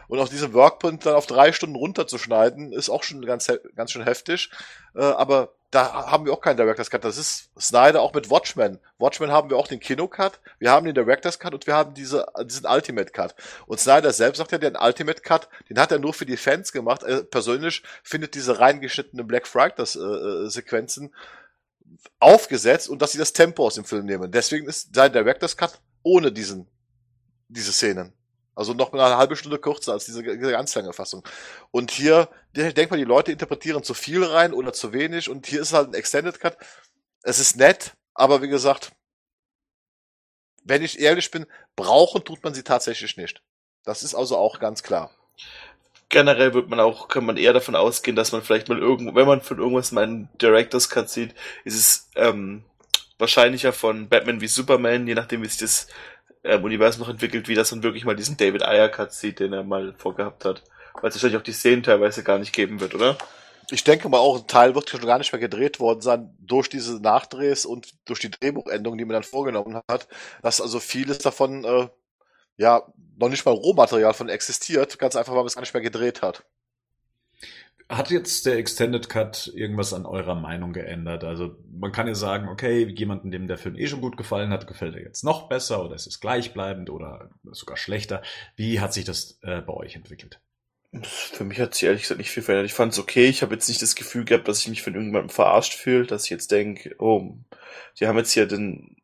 und 0.09 0.19
auf 0.19 0.29
diesem 0.31 0.53
Workprint 0.55 1.07
dann 1.07 1.15
auf 1.15 1.27
drei 1.27 1.53
Stunden 1.53 1.77
runterzuschneiden, 1.77 2.73
ist 2.73 2.89
auch 2.89 3.03
schon 3.03 3.25
ganz, 3.25 3.51
ganz 3.77 3.93
schön 3.93 4.03
heftig. 4.03 4.51
Äh, 4.95 5.01
aber 5.03 5.53
da 5.71 6.11
haben 6.11 6.25
wir 6.25 6.33
auch 6.33 6.41
keinen 6.41 6.57
Director's 6.57 6.89
Cut. 6.89 7.05
Das 7.05 7.19
ist 7.19 7.51
Snyder 7.59 8.01
auch 8.01 8.15
mit 8.15 8.31
Watchmen. 8.31 8.79
Watchmen 8.99 9.31
haben 9.31 9.51
wir 9.51 9.59
auch 9.59 9.69
den 9.69 9.81
Kino-Cut, 9.81 10.41
wir 10.59 10.71
haben 10.71 10.87
den 10.87 10.95
Director's 10.95 11.39
Cut 11.39 11.53
und 11.53 11.67
wir 11.67 11.75
haben 11.75 11.93
diese, 11.93 12.27
diesen 12.45 12.67
Ultimate 12.67 13.13
Cut. 13.13 13.35
Und 13.67 13.79
Snyder 13.79 14.13
selbst 14.13 14.39
sagt 14.39 14.53
ja, 14.53 14.59
den 14.59 14.77
Ultimate 14.77 15.21
Cut, 15.21 15.49
den 15.69 15.79
hat 15.79 15.93
er 15.93 15.99
nur 15.99 16.15
für 16.15 16.25
die 16.25 16.39
Fans 16.39 16.73
gemacht. 16.73 17.03
Er 17.03 17.23
persönlich 17.23 17.83
findet 18.03 18.35
diese 18.35 18.59
reingeschnittenen 18.59 19.27
Black 19.27 19.47
Friday-Sequenzen 19.47 21.15
aufgesetzt 22.19 22.89
und 22.89 23.03
dass 23.03 23.13
sie 23.13 23.19
das 23.19 23.35
Tempo 23.35 23.67
aus 23.67 23.75
dem 23.75 23.85
Film 23.85 24.07
nehmen. 24.07 24.31
Deswegen 24.31 24.67
ist 24.69 24.95
sein 24.95 25.13
Director's 25.13 25.57
Cut 25.57 25.79
ohne 26.03 26.33
diesen, 26.33 26.67
diese 27.49 27.73
Szenen. 27.73 28.15
Also 28.59 28.75
noch 28.75 28.93
eine 28.93 29.17
halbe 29.17 29.37
Stunde 29.37 29.57
kürzer 29.61 29.93
als 29.93 30.07
diese, 30.07 30.21
diese 30.21 30.51
ganz 30.51 30.75
lange 30.75 30.93
Fassung. 30.93 31.23
Und 31.71 31.93
hier, 31.93 32.29
ich 32.57 32.75
denke 32.75 32.91
mal, 32.91 32.97
die 32.97 33.05
Leute 33.05 33.31
interpretieren 33.31 33.85
zu 33.85 33.95
viel 33.95 34.25
rein 34.25 34.53
oder 34.53 34.73
zu 34.73 34.93
wenig. 34.93 35.31
Und 35.31 35.47
hier 35.47 35.61
ist 35.61 35.73
halt 35.73 35.91
ein 35.91 35.95
Extended 35.95 36.41
Cut. 36.41 36.57
Es 37.23 37.39
ist 37.39 37.57
nett, 37.57 37.93
aber 38.15 38.43
wie 38.43 38.49
gesagt, 38.49 38.91
wenn 40.65 40.83
ich 40.83 40.99
ehrlich 40.99 41.31
bin, 41.31 41.47
brauchen 41.77 42.25
tut 42.25 42.43
man 42.43 42.53
sie 42.53 42.65
tatsächlich 42.65 43.17
nicht. 43.17 43.43
Das 43.85 44.03
ist 44.03 44.17
also 44.17 44.37
auch 44.37 44.59
ganz 44.59 44.83
klar. 44.83 45.13
Generell 46.09 46.53
wird 46.53 46.69
man 46.69 46.81
auch, 46.81 47.07
kann 47.07 47.25
man 47.25 47.37
eher 47.37 47.53
davon 47.53 47.77
ausgehen, 47.77 48.17
dass 48.17 48.33
man 48.33 48.43
vielleicht 48.43 48.69
mal 48.69 48.81
irgendwo, 48.81 49.15
wenn 49.15 49.29
man 49.29 49.41
von 49.41 49.59
irgendwas 49.59 49.93
mal 49.93 50.03
einen 50.03 50.31
Director's 50.43 50.89
Cut 50.89 51.09
sieht, 51.09 51.33
ist 51.65 51.77
es 51.77 52.11
ähm, 52.17 52.65
wahrscheinlicher 53.19 53.73
von 53.73 54.09
Batman 54.09 54.41
wie 54.41 54.49
Superman, 54.49 55.07
je 55.07 55.15
nachdem 55.15 55.43
wie 55.43 55.47
sich 55.47 55.59
das 55.59 55.87
ähm, 56.45 56.65
Universum 56.65 57.03
noch 57.03 57.09
entwickelt, 57.09 57.49
wie 57.49 57.55
dass 57.55 57.71
man 57.71 57.83
wirklich 57.83 58.05
mal 58.05 58.17
diesen 58.17 58.37
David 58.37 58.63
Ayer 58.63 58.89
Cut 58.89 59.13
sieht, 59.13 59.41
den 59.41 59.53
er 59.53 59.65
mal 59.65 59.95
vorgehabt 59.97 60.45
hat. 60.45 60.63
Weil 60.95 61.11
es 61.11 61.17
wahrscheinlich 61.17 61.39
auch 61.39 61.45
die 61.45 61.53
Szenen 61.53 61.83
teilweise 61.83 62.23
gar 62.23 62.39
nicht 62.39 62.53
geben 62.53 62.81
wird, 62.81 62.95
oder? 62.95 63.17
Ich 63.71 63.85
denke 63.85 64.09
mal 64.09 64.19
auch, 64.19 64.39
ein 64.41 64.47
Teil 64.47 64.75
wird 64.75 64.89
schon 64.89 65.05
gar 65.05 65.19
nicht 65.19 65.33
mehr 65.33 65.41
gedreht 65.41 65.79
worden 65.79 66.01
sein 66.01 66.35
durch 66.39 66.69
diese 66.69 67.01
Nachdrehs 67.01 67.67
und 67.67 67.93
durch 68.07 68.19
die 68.19 68.31
Drehbuchänderungen, 68.31 68.99
die 68.99 69.05
man 69.05 69.15
dann 69.15 69.23
vorgenommen 69.23 69.81
hat, 69.91 70.09
dass 70.43 70.61
also 70.61 70.81
vieles 70.81 71.19
davon 71.19 71.65
äh, 71.65 71.89
ja 72.57 72.83
noch 73.19 73.29
nicht 73.29 73.45
mal 73.45 73.53
Rohmaterial 73.53 74.15
von 74.15 74.29
existiert, 74.29 74.99
ganz 74.99 75.17
einfach, 75.17 75.33
weil 75.33 75.41
man 75.41 75.47
es 75.47 75.55
gar 75.55 75.63
nicht 75.63 75.75
mehr 75.75 75.83
gedreht 75.83 76.23
hat. 76.23 76.45
Hat 77.89 78.11
jetzt 78.11 78.45
der 78.45 78.59
Extended 78.59 79.09
Cut 79.09 79.51
irgendwas 79.55 79.95
an 79.95 80.05
eurer 80.05 80.35
Meinung 80.35 80.75
geändert? 80.75 81.25
Also 81.25 81.57
man 81.73 81.91
kann 81.91 82.07
ja 82.07 82.15
sagen, 82.15 82.49
okay, 82.49 82.87
jemanden, 82.87 83.31
dem 83.31 83.47
der 83.47 83.57
Film 83.57 83.77
eh 83.77 83.87
schon 83.87 84.03
gut 84.03 84.19
gefallen 84.19 84.51
hat, 84.51 84.67
gefällt 84.67 84.95
er 84.95 85.03
jetzt 85.03 85.25
noch 85.25 85.49
besser 85.49 85.83
oder 85.83 85.95
es 85.95 86.07
ist 86.07 86.21
gleichbleibend 86.21 86.91
oder 86.91 87.31
sogar 87.45 87.79
schlechter. 87.79 88.21
Wie 88.57 88.81
hat 88.81 88.93
sich 88.93 89.07
das 89.07 89.39
äh, 89.43 89.63
bei 89.63 89.73
euch 89.73 89.97
entwickelt? 89.97 90.39
Für 91.03 91.45
mich 91.45 91.61
hat 91.61 91.75
sich 91.75 91.85
ehrlich 91.85 92.03
gesagt 92.03 92.19
nicht 92.19 92.31
viel 92.31 92.43
verändert. 92.43 92.67
Ich 92.67 92.75
fand 92.75 92.93
es 92.93 92.99
okay. 92.99 93.27
Ich 93.27 93.41
habe 93.41 93.55
jetzt 93.55 93.69
nicht 93.69 93.81
das 93.81 93.95
Gefühl 93.95 94.27
gehabt, 94.27 94.49
dass 94.49 94.61
ich 94.61 94.69
mich 94.69 94.83
von 94.83 94.93
irgendjemandem 94.93 95.31
verarscht 95.31 95.75
fühle, 95.75 96.07
dass 96.07 96.25
ich 96.25 96.31
jetzt 96.31 96.51
denke, 96.51 96.95
oh, 96.99 97.39
die 97.99 98.07
haben 98.07 98.19
jetzt 98.19 98.33
hier 98.33 98.47
den, 98.47 98.98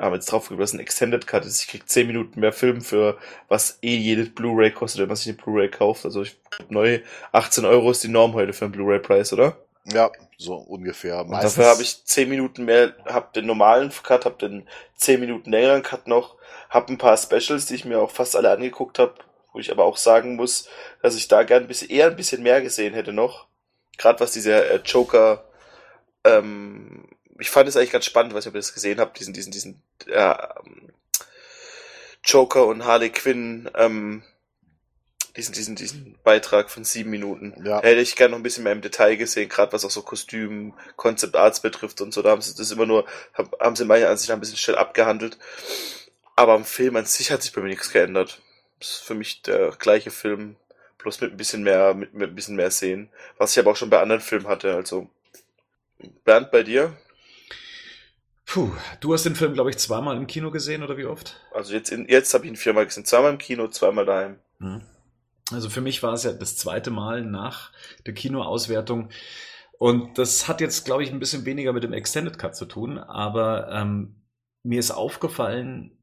haben 0.00 0.14
jetzt 0.14 0.32
drauf 0.32 0.48
dass 0.48 0.72
ein 0.72 0.80
Extended 0.80 1.26
Cut 1.26 1.44
ist. 1.44 1.62
Ich 1.62 1.68
krieg 1.68 1.88
10 1.88 2.06
Minuten 2.06 2.40
mehr 2.40 2.52
Film 2.52 2.80
für 2.80 3.18
was 3.48 3.78
eh 3.82 3.96
jede 3.96 4.24
Blu-ray 4.24 4.72
kostet, 4.72 5.02
wenn 5.02 5.08
man 5.08 5.16
sich 5.16 5.28
eine 5.28 5.36
Blu-ray 5.36 5.68
kauft. 5.68 6.04
Also 6.04 6.22
ich 6.22 6.36
glaub, 6.50 6.70
neu 6.70 7.00
18 7.32 7.64
Euro 7.64 7.90
ist 7.90 8.02
die 8.02 8.08
Norm 8.08 8.32
heute 8.34 8.52
für 8.52 8.64
einen 8.64 8.72
Blu-ray-Preis, 8.72 9.32
oder? 9.32 9.56
Ja, 9.84 10.10
so 10.38 10.54
ungefähr. 10.56 11.20
Und 11.20 11.32
dafür 11.32 11.66
habe 11.66 11.82
ich 11.82 12.04
10 12.04 12.28
Minuten 12.28 12.64
mehr, 12.64 12.94
hab 13.06 13.32
den 13.34 13.46
normalen 13.46 13.90
Cut, 14.02 14.24
hab 14.24 14.38
den 14.38 14.66
10 14.96 15.20
Minuten 15.20 15.50
längeren 15.50 15.82
Cut 15.82 16.06
noch, 16.06 16.36
hab 16.68 16.88
ein 16.88 16.98
paar 16.98 17.16
Specials, 17.16 17.66
die 17.66 17.74
ich 17.74 17.84
mir 17.84 17.98
auch 17.98 18.10
fast 18.10 18.36
alle 18.36 18.50
angeguckt 18.50 18.98
habe, 18.98 19.14
wo 19.52 19.58
ich 19.58 19.70
aber 19.70 19.84
auch 19.84 19.96
sagen 19.96 20.36
muss, 20.36 20.68
dass 21.02 21.16
ich 21.16 21.28
da 21.28 21.42
gern 21.42 21.64
ein 21.64 21.68
bisschen, 21.68 21.90
eher 21.90 22.06
ein 22.06 22.16
bisschen 22.16 22.42
mehr 22.42 22.62
gesehen 22.62 22.94
hätte 22.94 23.12
noch. 23.12 23.48
Gerade 23.98 24.20
was 24.20 24.32
dieser 24.32 24.70
äh, 24.70 24.80
Joker, 24.84 25.44
ähm, 26.24 27.04
ich 27.40 27.50
fand 27.50 27.68
es 27.68 27.76
eigentlich 27.76 27.92
ganz 27.92 28.04
spannend, 28.04 28.34
was 28.34 28.44
ich 28.44 28.48
ob 28.48 28.54
ihr 28.54 28.60
das 28.60 28.74
gesehen 28.74 29.00
habt, 29.00 29.18
diesen, 29.18 29.32
diesen, 29.32 29.52
diesen 29.52 29.82
äh, 30.06 30.18
ähm, 30.20 30.92
Joker 32.24 32.66
und 32.66 32.84
Harley 32.84 33.10
Quinn, 33.10 33.70
ähm, 33.74 34.22
diesen, 35.36 35.54
diesen, 35.54 35.76
diesen 35.76 36.18
Beitrag 36.22 36.70
von 36.70 36.84
sieben 36.84 37.10
Minuten. 37.10 37.54
Ja. 37.64 37.80
Hätte 37.80 38.00
ich 38.00 38.16
gerne 38.16 38.32
noch 38.32 38.38
ein 38.38 38.42
bisschen 38.42 38.64
mehr 38.64 38.72
im 38.72 38.82
Detail 38.82 39.16
gesehen, 39.16 39.48
gerade 39.48 39.72
was 39.72 39.84
auch 39.84 39.90
so 39.90 40.02
Kostüm, 40.02 40.74
Concept 40.96 41.36
Arts 41.36 41.60
betrifft 41.60 42.00
und 42.00 42.12
so. 42.12 42.20
Da 42.22 42.30
haben 42.30 42.42
sie 42.42 42.54
das 42.54 42.70
immer 42.70 42.86
nur, 42.86 43.06
haben, 43.32 43.50
haben 43.58 43.76
sie 43.76 43.84
meiner 43.84 44.08
Ansicht 44.08 44.28
nach 44.28 44.36
ein 44.36 44.40
bisschen 44.40 44.56
schnell 44.56 44.76
abgehandelt. 44.76 45.38
Aber 46.36 46.54
am 46.54 46.64
Film 46.64 46.96
an 46.96 47.06
sich 47.06 47.30
hat 47.30 47.42
sich 47.42 47.52
bei 47.52 47.60
mir 47.60 47.68
nichts 47.68 47.92
geändert. 47.92 48.40
Das 48.78 48.90
ist 48.90 49.02
für 49.02 49.14
mich 49.14 49.42
der 49.42 49.70
gleiche 49.78 50.10
Film 50.10 50.56
bloß 50.98 51.20
mit 51.20 51.32
ein 51.32 51.36
bisschen 51.36 51.62
mehr, 51.62 51.94
mit, 51.94 52.12
mit 52.12 52.30
ein 52.30 52.34
bisschen 52.34 52.56
mehr 52.56 52.70
sehen. 52.70 53.10
Was 53.38 53.52
ich 53.52 53.58
aber 53.58 53.70
auch 53.70 53.76
schon 53.76 53.90
bei 53.90 54.00
anderen 54.00 54.22
Filmen 54.22 54.48
hatte, 54.48 54.74
also. 54.74 55.08
Bernd, 56.24 56.50
bei 56.50 56.62
dir? 56.62 56.96
Puh, 58.50 58.72
du 58.98 59.12
hast 59.12 59.24
den 59.24 59.36
Film, 59.36 59.54
glaube 59.54 59.70
ich, 59.70 59.78
zweimal 59.78 60.16
im 60.16 60.26
Kino 60.26 60.50
gesehen 60.50 60.82
oder 60.82 60.96
wie 60.96 61.04
oft? 61.04 61.36
Also 61.54 61.72
jetzt, 61.72 61.92
in, 61.92 62.08
jetzt 62.08 62.34
habe 62.34 62.46
ich 62.46 62.50
ihn 62.50 62.56
viermal 62.56 62.84
gesehen. 62.84 63.04
Zweimal 63.04 63.30
im 63.30 63.38
Kino, 63.38 63.68
zweimal 63.68 64.04
daheim. 64.04 64.40
Mhm. 64.58 64.82
Also 65.52 65.70
für 65.70 65.80
mich 65.80 66.02
war 66.02 66.14
es 66.14 66.24
ja 66.24 66.32
das 66.32 66.56
zweite 66.56 66.90
Mal 66.90 67.24
nach 67.24 67.70
der 68.06 68.14
Kinoauswertung. 68.14 69.10
Und 69.78 70.18
das 70.18 70.48
hat 70.48 70.60
jetzt, 70.60 70.84
glaube 70.84 71.04
ich, 71.04 71.12
ein 71.12 71.20
bisschen 71.20 71.44
weniger 71.44 71.72
mit 71.72 71.84
dem 71.84 71.92
Extended 71.92 72.40
Cut 72.40 72.56
zu 72.56 72.64
tun, 72.64 72.98
aber 72.98 73.70
ähm, 73.70 74.16
mir 74.64 74.80
ist 74.80 74.90
aufgefallen, 74.90 75.96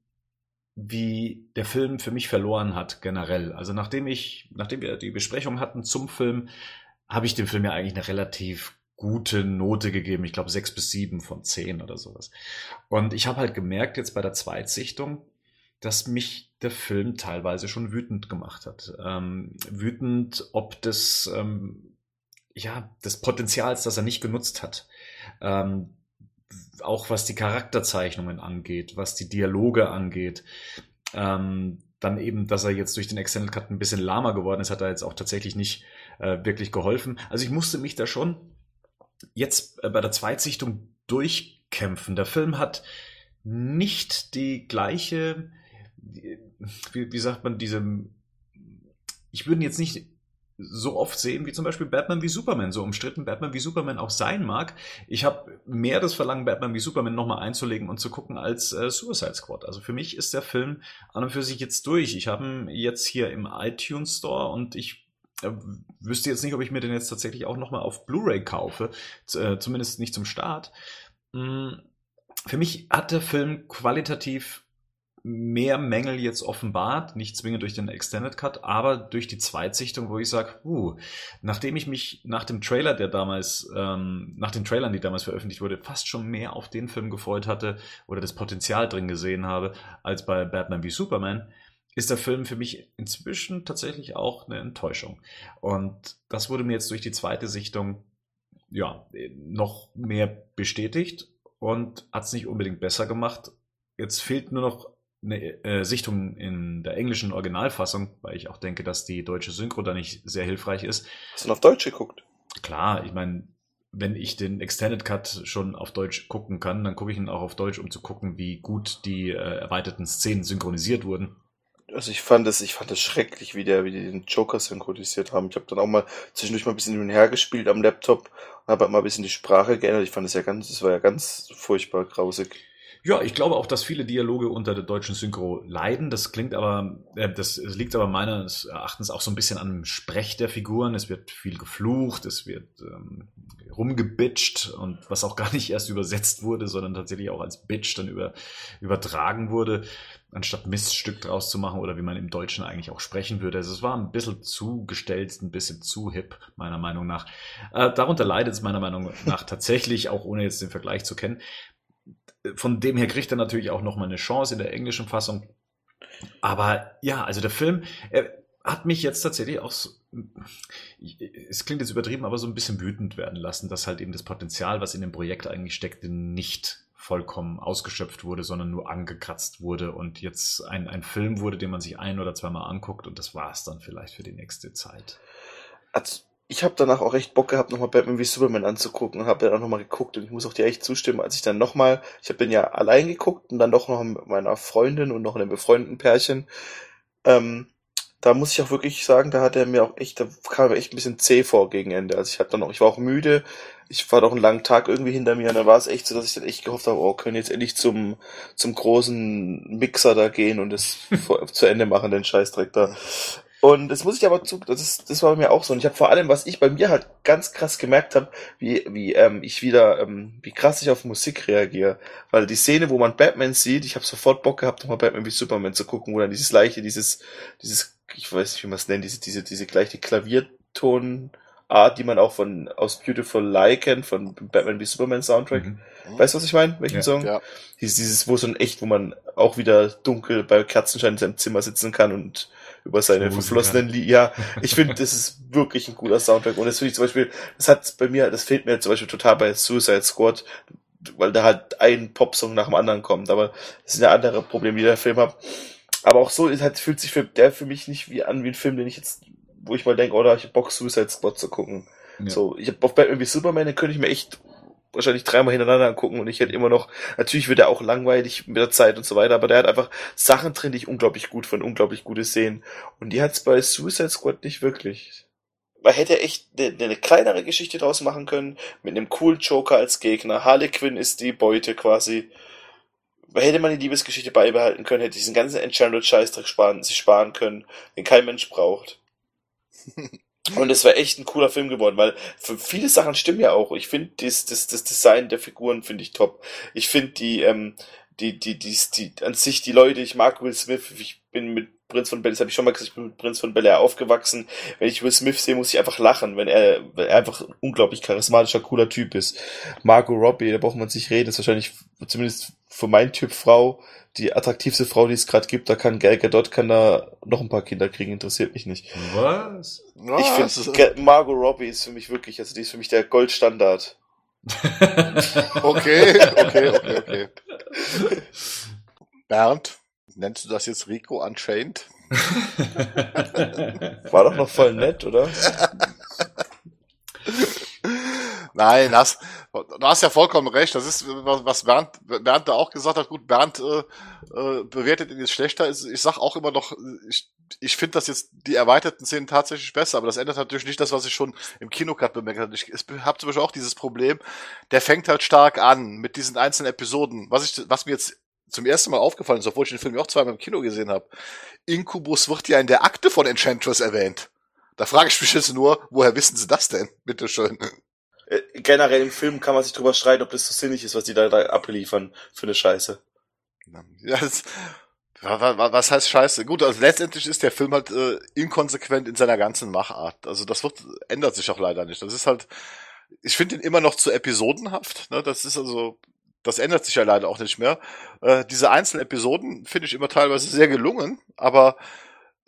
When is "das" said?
23.83-23.97, 55.99-56.15, 88.21-88.35, 96.29-96.47, 136.09-136.33, 137.31-137.55, 174.11-174.23, 183.17-183.33, 210.71-210.97, 213.89-214.03, 214.59-214.81, 215.09-215.23, 244.95-245.11, 246.67-246.79, 247.57-247.67, 248.31-248.45, 253.83-253.93, 294.17-294.45, 294.45-294.67, 294.67-294.85, 302.31-302.39, 330.49-330.65, 338.91-339.19, 340.73-340.87, 347.91-348.07, 350.07-350.17, 350.79-350.91, 366.47-366.69, 370.29-370.47, 374.17-374.43, 380.45-380.63, 382.01-382.13, 385.23-385.45, 386.43-386.59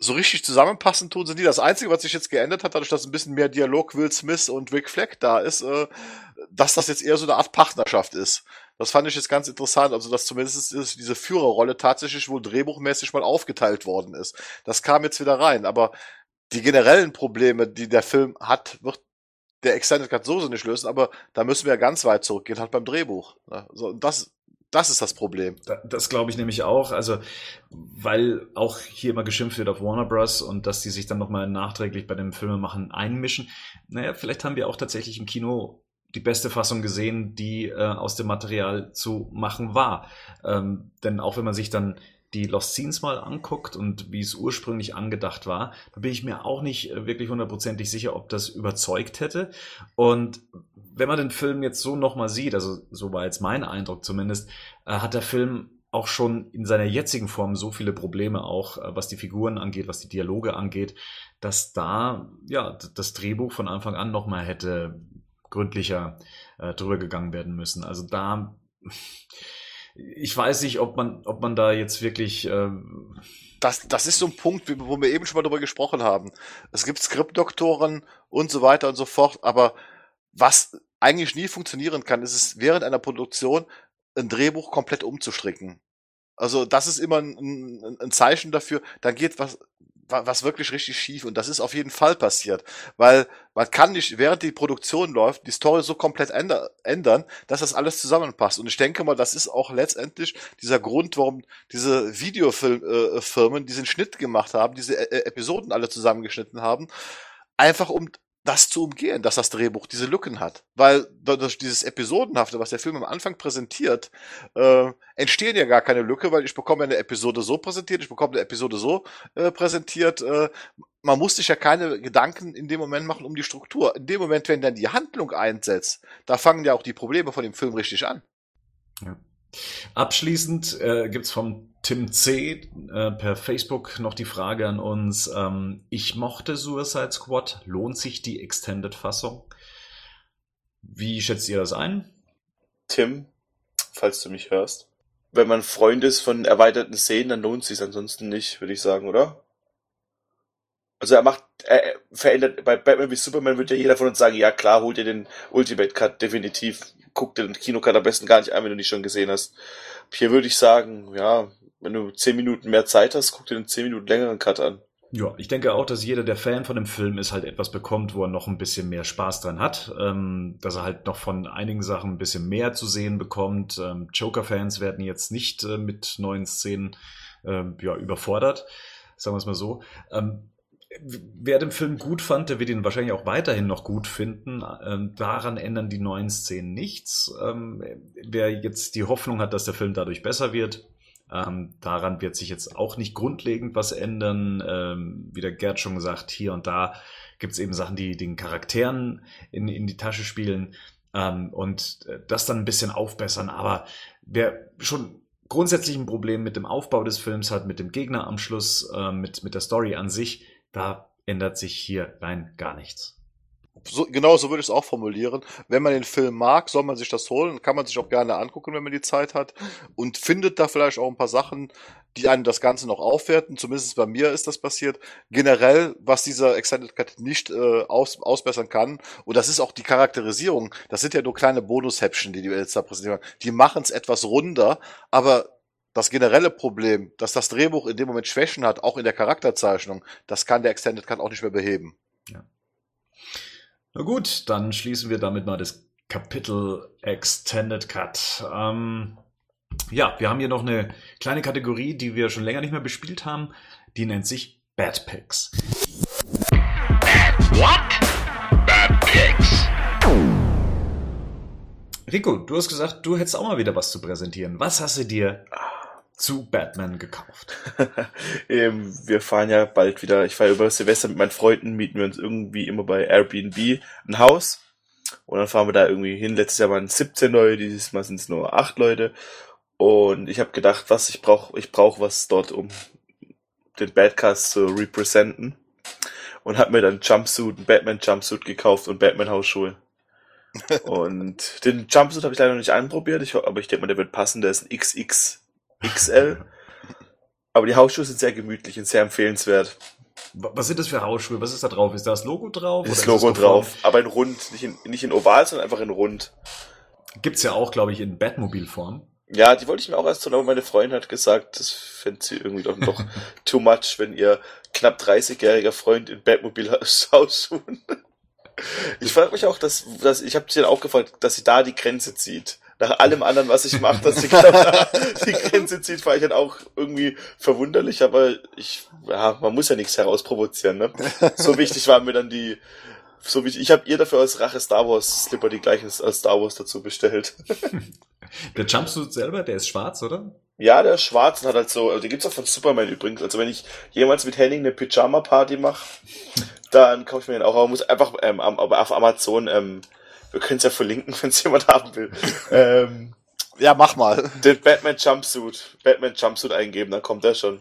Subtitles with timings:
[0.02, 1.42] so richtig zusammenpassen tun sie nie.
[1.42, 4.48] Das Einzige, was sich jetzt geändert hat, dadurch, dass ein bisschen mehr Dialog Will Smith
[4.48, 5.86] und Rick Fleck da ist, äh,
[6.50, 8.44] dass das jetzt eher so eine Art Partnerschaft ist.
[8.78, 13.22] Das fand ich jetzt ganz interessant, also dass zumindest diese Führerrolle tatsächlich wohl drehbuchmäßig mal
[13.22, 14.34] aufgeteilt worden ist.
[14.64, 15.92] Das kam jetzt wieder rein, aber
[16.54, 19.02] die generellen Probleme, die der Film hat, wird
[19.64, 22.86] der Extended Cut so nicht lösen, aber da müssen wir ganz weit zurückgehen, halt beim
[22.86, 23.36] Drehbuch.
[23.74, 24.32] So, das
[24.70, 25.56] das ist das Problem.
[25.84, 26.92] Das glaube ich nämlich auch.
[26.92, 27.18] Also,
[27.70, 30.42] weil auch hier immer geschimpft wird auf Warner Bros.
[30.42, 33.48] und dass die sich dann nochmal nachträglich bei dem Filmemachen einmischen.
[33.88, 35.82] Naja, vielleicht haben wir auch tatsächlich im Kino
[36.14, 40.08] die beste Fassung gesehen, die äh, aus dem Material zu machen war.
[40.44, 41.96] Ähm, denn auch wenn man sich dann
[42.34, 46.44] die Lost Scenes mal anguckt und wie es ursprünglich angedacht war, da bin ich mir
[46.44, 49.50] auch nicht äh, wirklich hundertprozentig sicher, ob das überzeugt hätte.
[49.96, 50.40] Und
[50.92, 54.50] wenn man den Film jetzt so nochmal sieht, also so war jetzt mein Eindruck zumindest,
[54.86, 58.94] äh, hat der Film auch schon in seiner jetzigen Form so viele Probleme auch, äh,
[58.94, 60.94] was die Figuren angeht, was die Dialoge angeht,
[61.40, 65.00] dass da ja das Drehbuch von Anfang an nochmal hätte
[65.50, 66.18] gründlicher
[66.58, 67.82] äh, drüber gegangen werden müssen.
[67.82, 68.54] Also da
[69.94, 72.46] ich weiß nicht, ob man, ob man da jetzt wirklich.
[72.46, 73.14] Ähm
[73.60, 76.32] das, das ist so ein Punkt, wo wir eben schon mal drüber gesprochen haben.
[76.72, 79.74] Es gibt Skriptdoktoren und so weiter und so fort, aber
[80.32, 83.66] was eigentlich nie funktionieren kann, ist es während einer Produktion
[84.16, 85.80] ein Drehbuch komplett umzustricken.
[86.36, 89.58] Also das ist immer ein, ein Zeichen dafür, da geht was,
[90.10, 92.64] was wirklich richtig schief und das ist auf jeden Fall passiert,
[92.96, 97.74] weil man kann nicht während die Produktion läuft die Story so komplett ändern, dass das
[97.74, 98.58] alles zusammenpasst.
[98.58, 101.42] Und ich denke mal, das ist auch letztendlich dieser Grund, warum
[101.72, 106.88] diese Videofilmfirmen äh, diesen Schnitt gemacht haben, diese e Episoden alle zusammengeschnitten haben,
[107.56, 108.08] einfach um
[108.44, 110.64] das zu umgehen, dass das Drehbuch diese Lücken hat.
[110.74, 114.10] Weil durch dieses Episodenhafte, was der Film am Anfang präsentiert,
[114.54, 118.32] äh, entstehen ja gar keine Lücke, weil ich bekomme eine Episode so präsentiert, ich bekomme
[118.32, 119.04] eine Episode so
[119.34, 120.22] äh, präsentiert.
[120.22, 120.48] Äh,
[121.02, 123.94] man muss sich ja keine Gedanken in dem Moment machen um die Struktur.
[123.96, 127.42] In dem Moment, wenn dann die Handlung einsetzt, da fangen ja auch die Probleme von
[127.42, 128.22] dem Film richtig an.
[129.02, 129.16] Ja.
[129.94, 132.68] Abschließend äh, gibt's vom Tim C.
[132.92, 135.28] Äh, per Facebook noch die Frage an uns.
[135.34, 137.60] Ähm, ich mochte Suicide Squad.
[137.64, 139.44] Lohnt sich die Extended-Fassung?
[140.82, 142.10] Wie schätzt ihr das ein?
[142.88, 143.26] Tim,
[143.92, 144.88] falls du mich hörst.
[145.32, 149.08] Wenn man Freund ist von erweiterten Szenen, dann lohnt sich ansonsten nicht, würde ich sagen,
[149.08, 149.44] oder?
[150.98, 154.36] Also er macht, er verändert, bei Batman wie Superman wird ja jeder von uns sagen,
[154.36, 158.40] ja klar, holt ihr den Ultimate Cut definitiv guck dir den Kinocut am besten gar
[158.40, 159.54] nicht an, wenn du nicht schon gesehen hast.
[160.12, 161.50] Hier würde ich sagen, ja,
[161.80, 164.80] wenn du zehn Minuten mehr Zeit hast, guck dir den zehn Minuten längeren Cut an.
[165.12, 168.14] Ja, ich denke auch, dass jeder, der Fan von dem Film ist, halt etwas bekommt,
[168.14, 169.92] wo er noch ein bisschen mehr Spaß dran hat.
[169.98, 173.78] Ähm, dass er halt noch von einigen Sachen ein bisschen mehr zu sehen bekommt.
[173.78, 176.96] Ähm, Joker-Fans werden jetzt nicht äh, mit neuen Szenen
[177.42, 178.66] äh, ja, überfordert,
[179.16, 179.82] sagen wir es mal so.
[180.12, 180.50] Ähm,
[181.00, 184.62] wer den Film gut fand, der wird ihn wahrscheinlich auch weiterhin noch gut finden.
[184.84, 187.32] Ähm, daran ändern die neuen Szenen nichts.
[187.42, 187.82] Ähm,
[188.28, 190.88] wer jetzt die Hoffnung hat, dass der Film dadurch besser wird,
[191.32, 194.62] ähm, daran wird sich jetzt auch nicht grundlegend was ändern.
[194.66, 196.94] Ähm, wie der Gerd schon gesagt, hier und da
[197.38, 200.74] gibt es eben Sachen, die den Charakteren in, in die Tasche spielen
[201.14, 203.48] ähm, und äh, das dann ein bisschen aufbessern.
[203.48, 203.84] Aber
[204.22, 208.38] wer schon grundsätzlich ein Problem mit dem Aufbau des Films hat, mit dem Gegner am
[208.38, 213.19] Schluss, äh, mit, mit der Story an sich, da ändert sich hier rein gar nichts.
[213.84, 215.44] So, genau so würde ich es auch formulieren.
[215.68, 218.36] Wenn man den Film mag, soll man sich das holen, kann man sich auch gerne
[218.36, 219.54] angucken, wenn man die Zeit hat
[219.94, 221.72] und findet da vielleicht auch ein paar Sachen,
[222.16, 223.56] die einem das Ganze noch aufwerten.
[223.56, 224.98] Zumindest bei mir ist das passiert.
[225.30, 229.82] Generell, was dieser Extended Cut nicht äh, aus, ausbessern kann, und das ist auch die
[229.82, 233.20] Charakterisierung, das sind ja nur kleine Bonus-Häppchen, die die jetzt da präsentieren.
[233.42, 234.80] Die machen es etwas runder,
[235.10, 235.60] aber
[235.94, 240.04] das generelle Problem, dass das Drehbuch in dem Moment Schwächen hat, auch in der Charakterzeichnung,
[240.26, 241.96] das kann der Extended Cut auch nicht mehr beheben.
[242.28, 242.44] Ja.
[243.92, 248.44] Na gut, dann schließen wir damit mal das Kapitel Extended Cut.
[248.54, 249.18] Ähm,
[249.90, 253.24] ja, wir haben hier noch eine kleine Kategorie, die wir schon länger nicht mehr bespielt
[253.24, 253.52] haben.
[253.96, 255.50] Die nennt sich Bad Picks.
[257.50, 257.80] What?
[258.64, 259.66] Bad Picks.
[262.12, 264.60] Rico, du hast gesagt, du hättest auch mal wieder was zu präsentieren.
[264.60, 265.44] Was hast du dir
[266.20, 267.56] zu Batman gekauft?
[268.48, 272.04] ähm, wir fahren ja bald wieder, ich fahre über Silvester mit meinen Freunden, mieten wir
[272.04, 274.60] uns irgendwie immer bei Airbnb ein Haus.
[275.26, 276.36] Und dann fahren wir da irgendwie hin.
[276.36, 279.12] Letztes Jahr waren es 17 Leute, dieses Mal sind es nur 8 Leute.
[279.76, 282.68] Und ich habe gedacht, was ich brauche, ich brauche was dort, um
[283.80, 285.56] den Badcast zu representen.
[286.44, 289.76] Und habe mir dann Jumpsuit, einen Batman Jumpsuit gekauft und Batman Hausschuhe.
[290.84, 293.96] und den Jumpsuit habe ich leider noch nicht anprobiert, ich, aber ich denke mal, der
[293.96, 295.39] wird passen, der ist ein XX
[295.82, 296.44] XL.
[297.52, 299.76] Aber die Hausschuhe sind sehr gemütlich und sehr empfehlenswert.
[300.34, 301.40] Was sind das für Hausschuhe?
[301.40, 301.94] Was ist da drauf?
[301.94, 302.86] Ist da das Logo drauf?
[302.86, 305.64] Das oder ist Logo das drauf, aber in rund, nicht in, nicht in oval, sondern
[305.64, 306.32] einfach in rund.
[307.22, 309.06] Gibt's ja auch, glaube ich, in Batmobil-Form.
[309.32, 312.20] Ja, die wollte ich mir auch erst tun, aber meine Freundin hat gesagt, das fände
[312.22, 313.02] sie irgendwie doch noch
[313.44, 314.40] too much, wenn ihr
[314.72, 316.70] knapp 30-jähriger Freund in Batmobil
[317.12, 317.84] Hausschuhen.
[319.00, 321.62] Ich frage mich auch, dass, dass ich habe sie dann auch gefragt, dass sie da
[321.62, 322.58] die Grenze zieht.
[322.80, 324.88] Nach allem anderen, was ich mache, dass sie genau da
[325.26, 329.76] die Grenze zieht, war ich dann auch irgendwie verwunderlich, aber ich, ja, man muss ja
[329.76, 330.92] nichts herausprovozieren, ne?
[331.36, 332.56] So wichtig waren mir dann die,
[333.20, 333.62] so wichtig.
[333.62, 336.82] Ich habe ihr dafür als Rache Star Wars Slipper die gleichen als Star Wars dazu
[336.82, 337.34] bestellt.
[338.56, 340.30] Der Jumpsuit selber, der ist schwarz, oder?
[340.56, 343.22] Ja, der ist schwarz und hat halt so, also die gibt's auch von Superman übrigens.
[343.22, 345.84] Also wenn ich jemals mit Henning eine Pyjama-Party mache,
[346.70, 347.56] dann kaufe ich mir den auch.
[347.56, 349.80] Aber muss einfach ähm, auf Amazon, ähm,
[350.30, 352.10] wir können es ja verlinken, wenn es jemand haben will.
[352.50, 353.14] ähm,
[353.58, 354.30] Ja, mach mal.
[354.44, 357.60] den Batman Jumpsuit, Batman Jumpsuit eingeben, dann kommt der schon.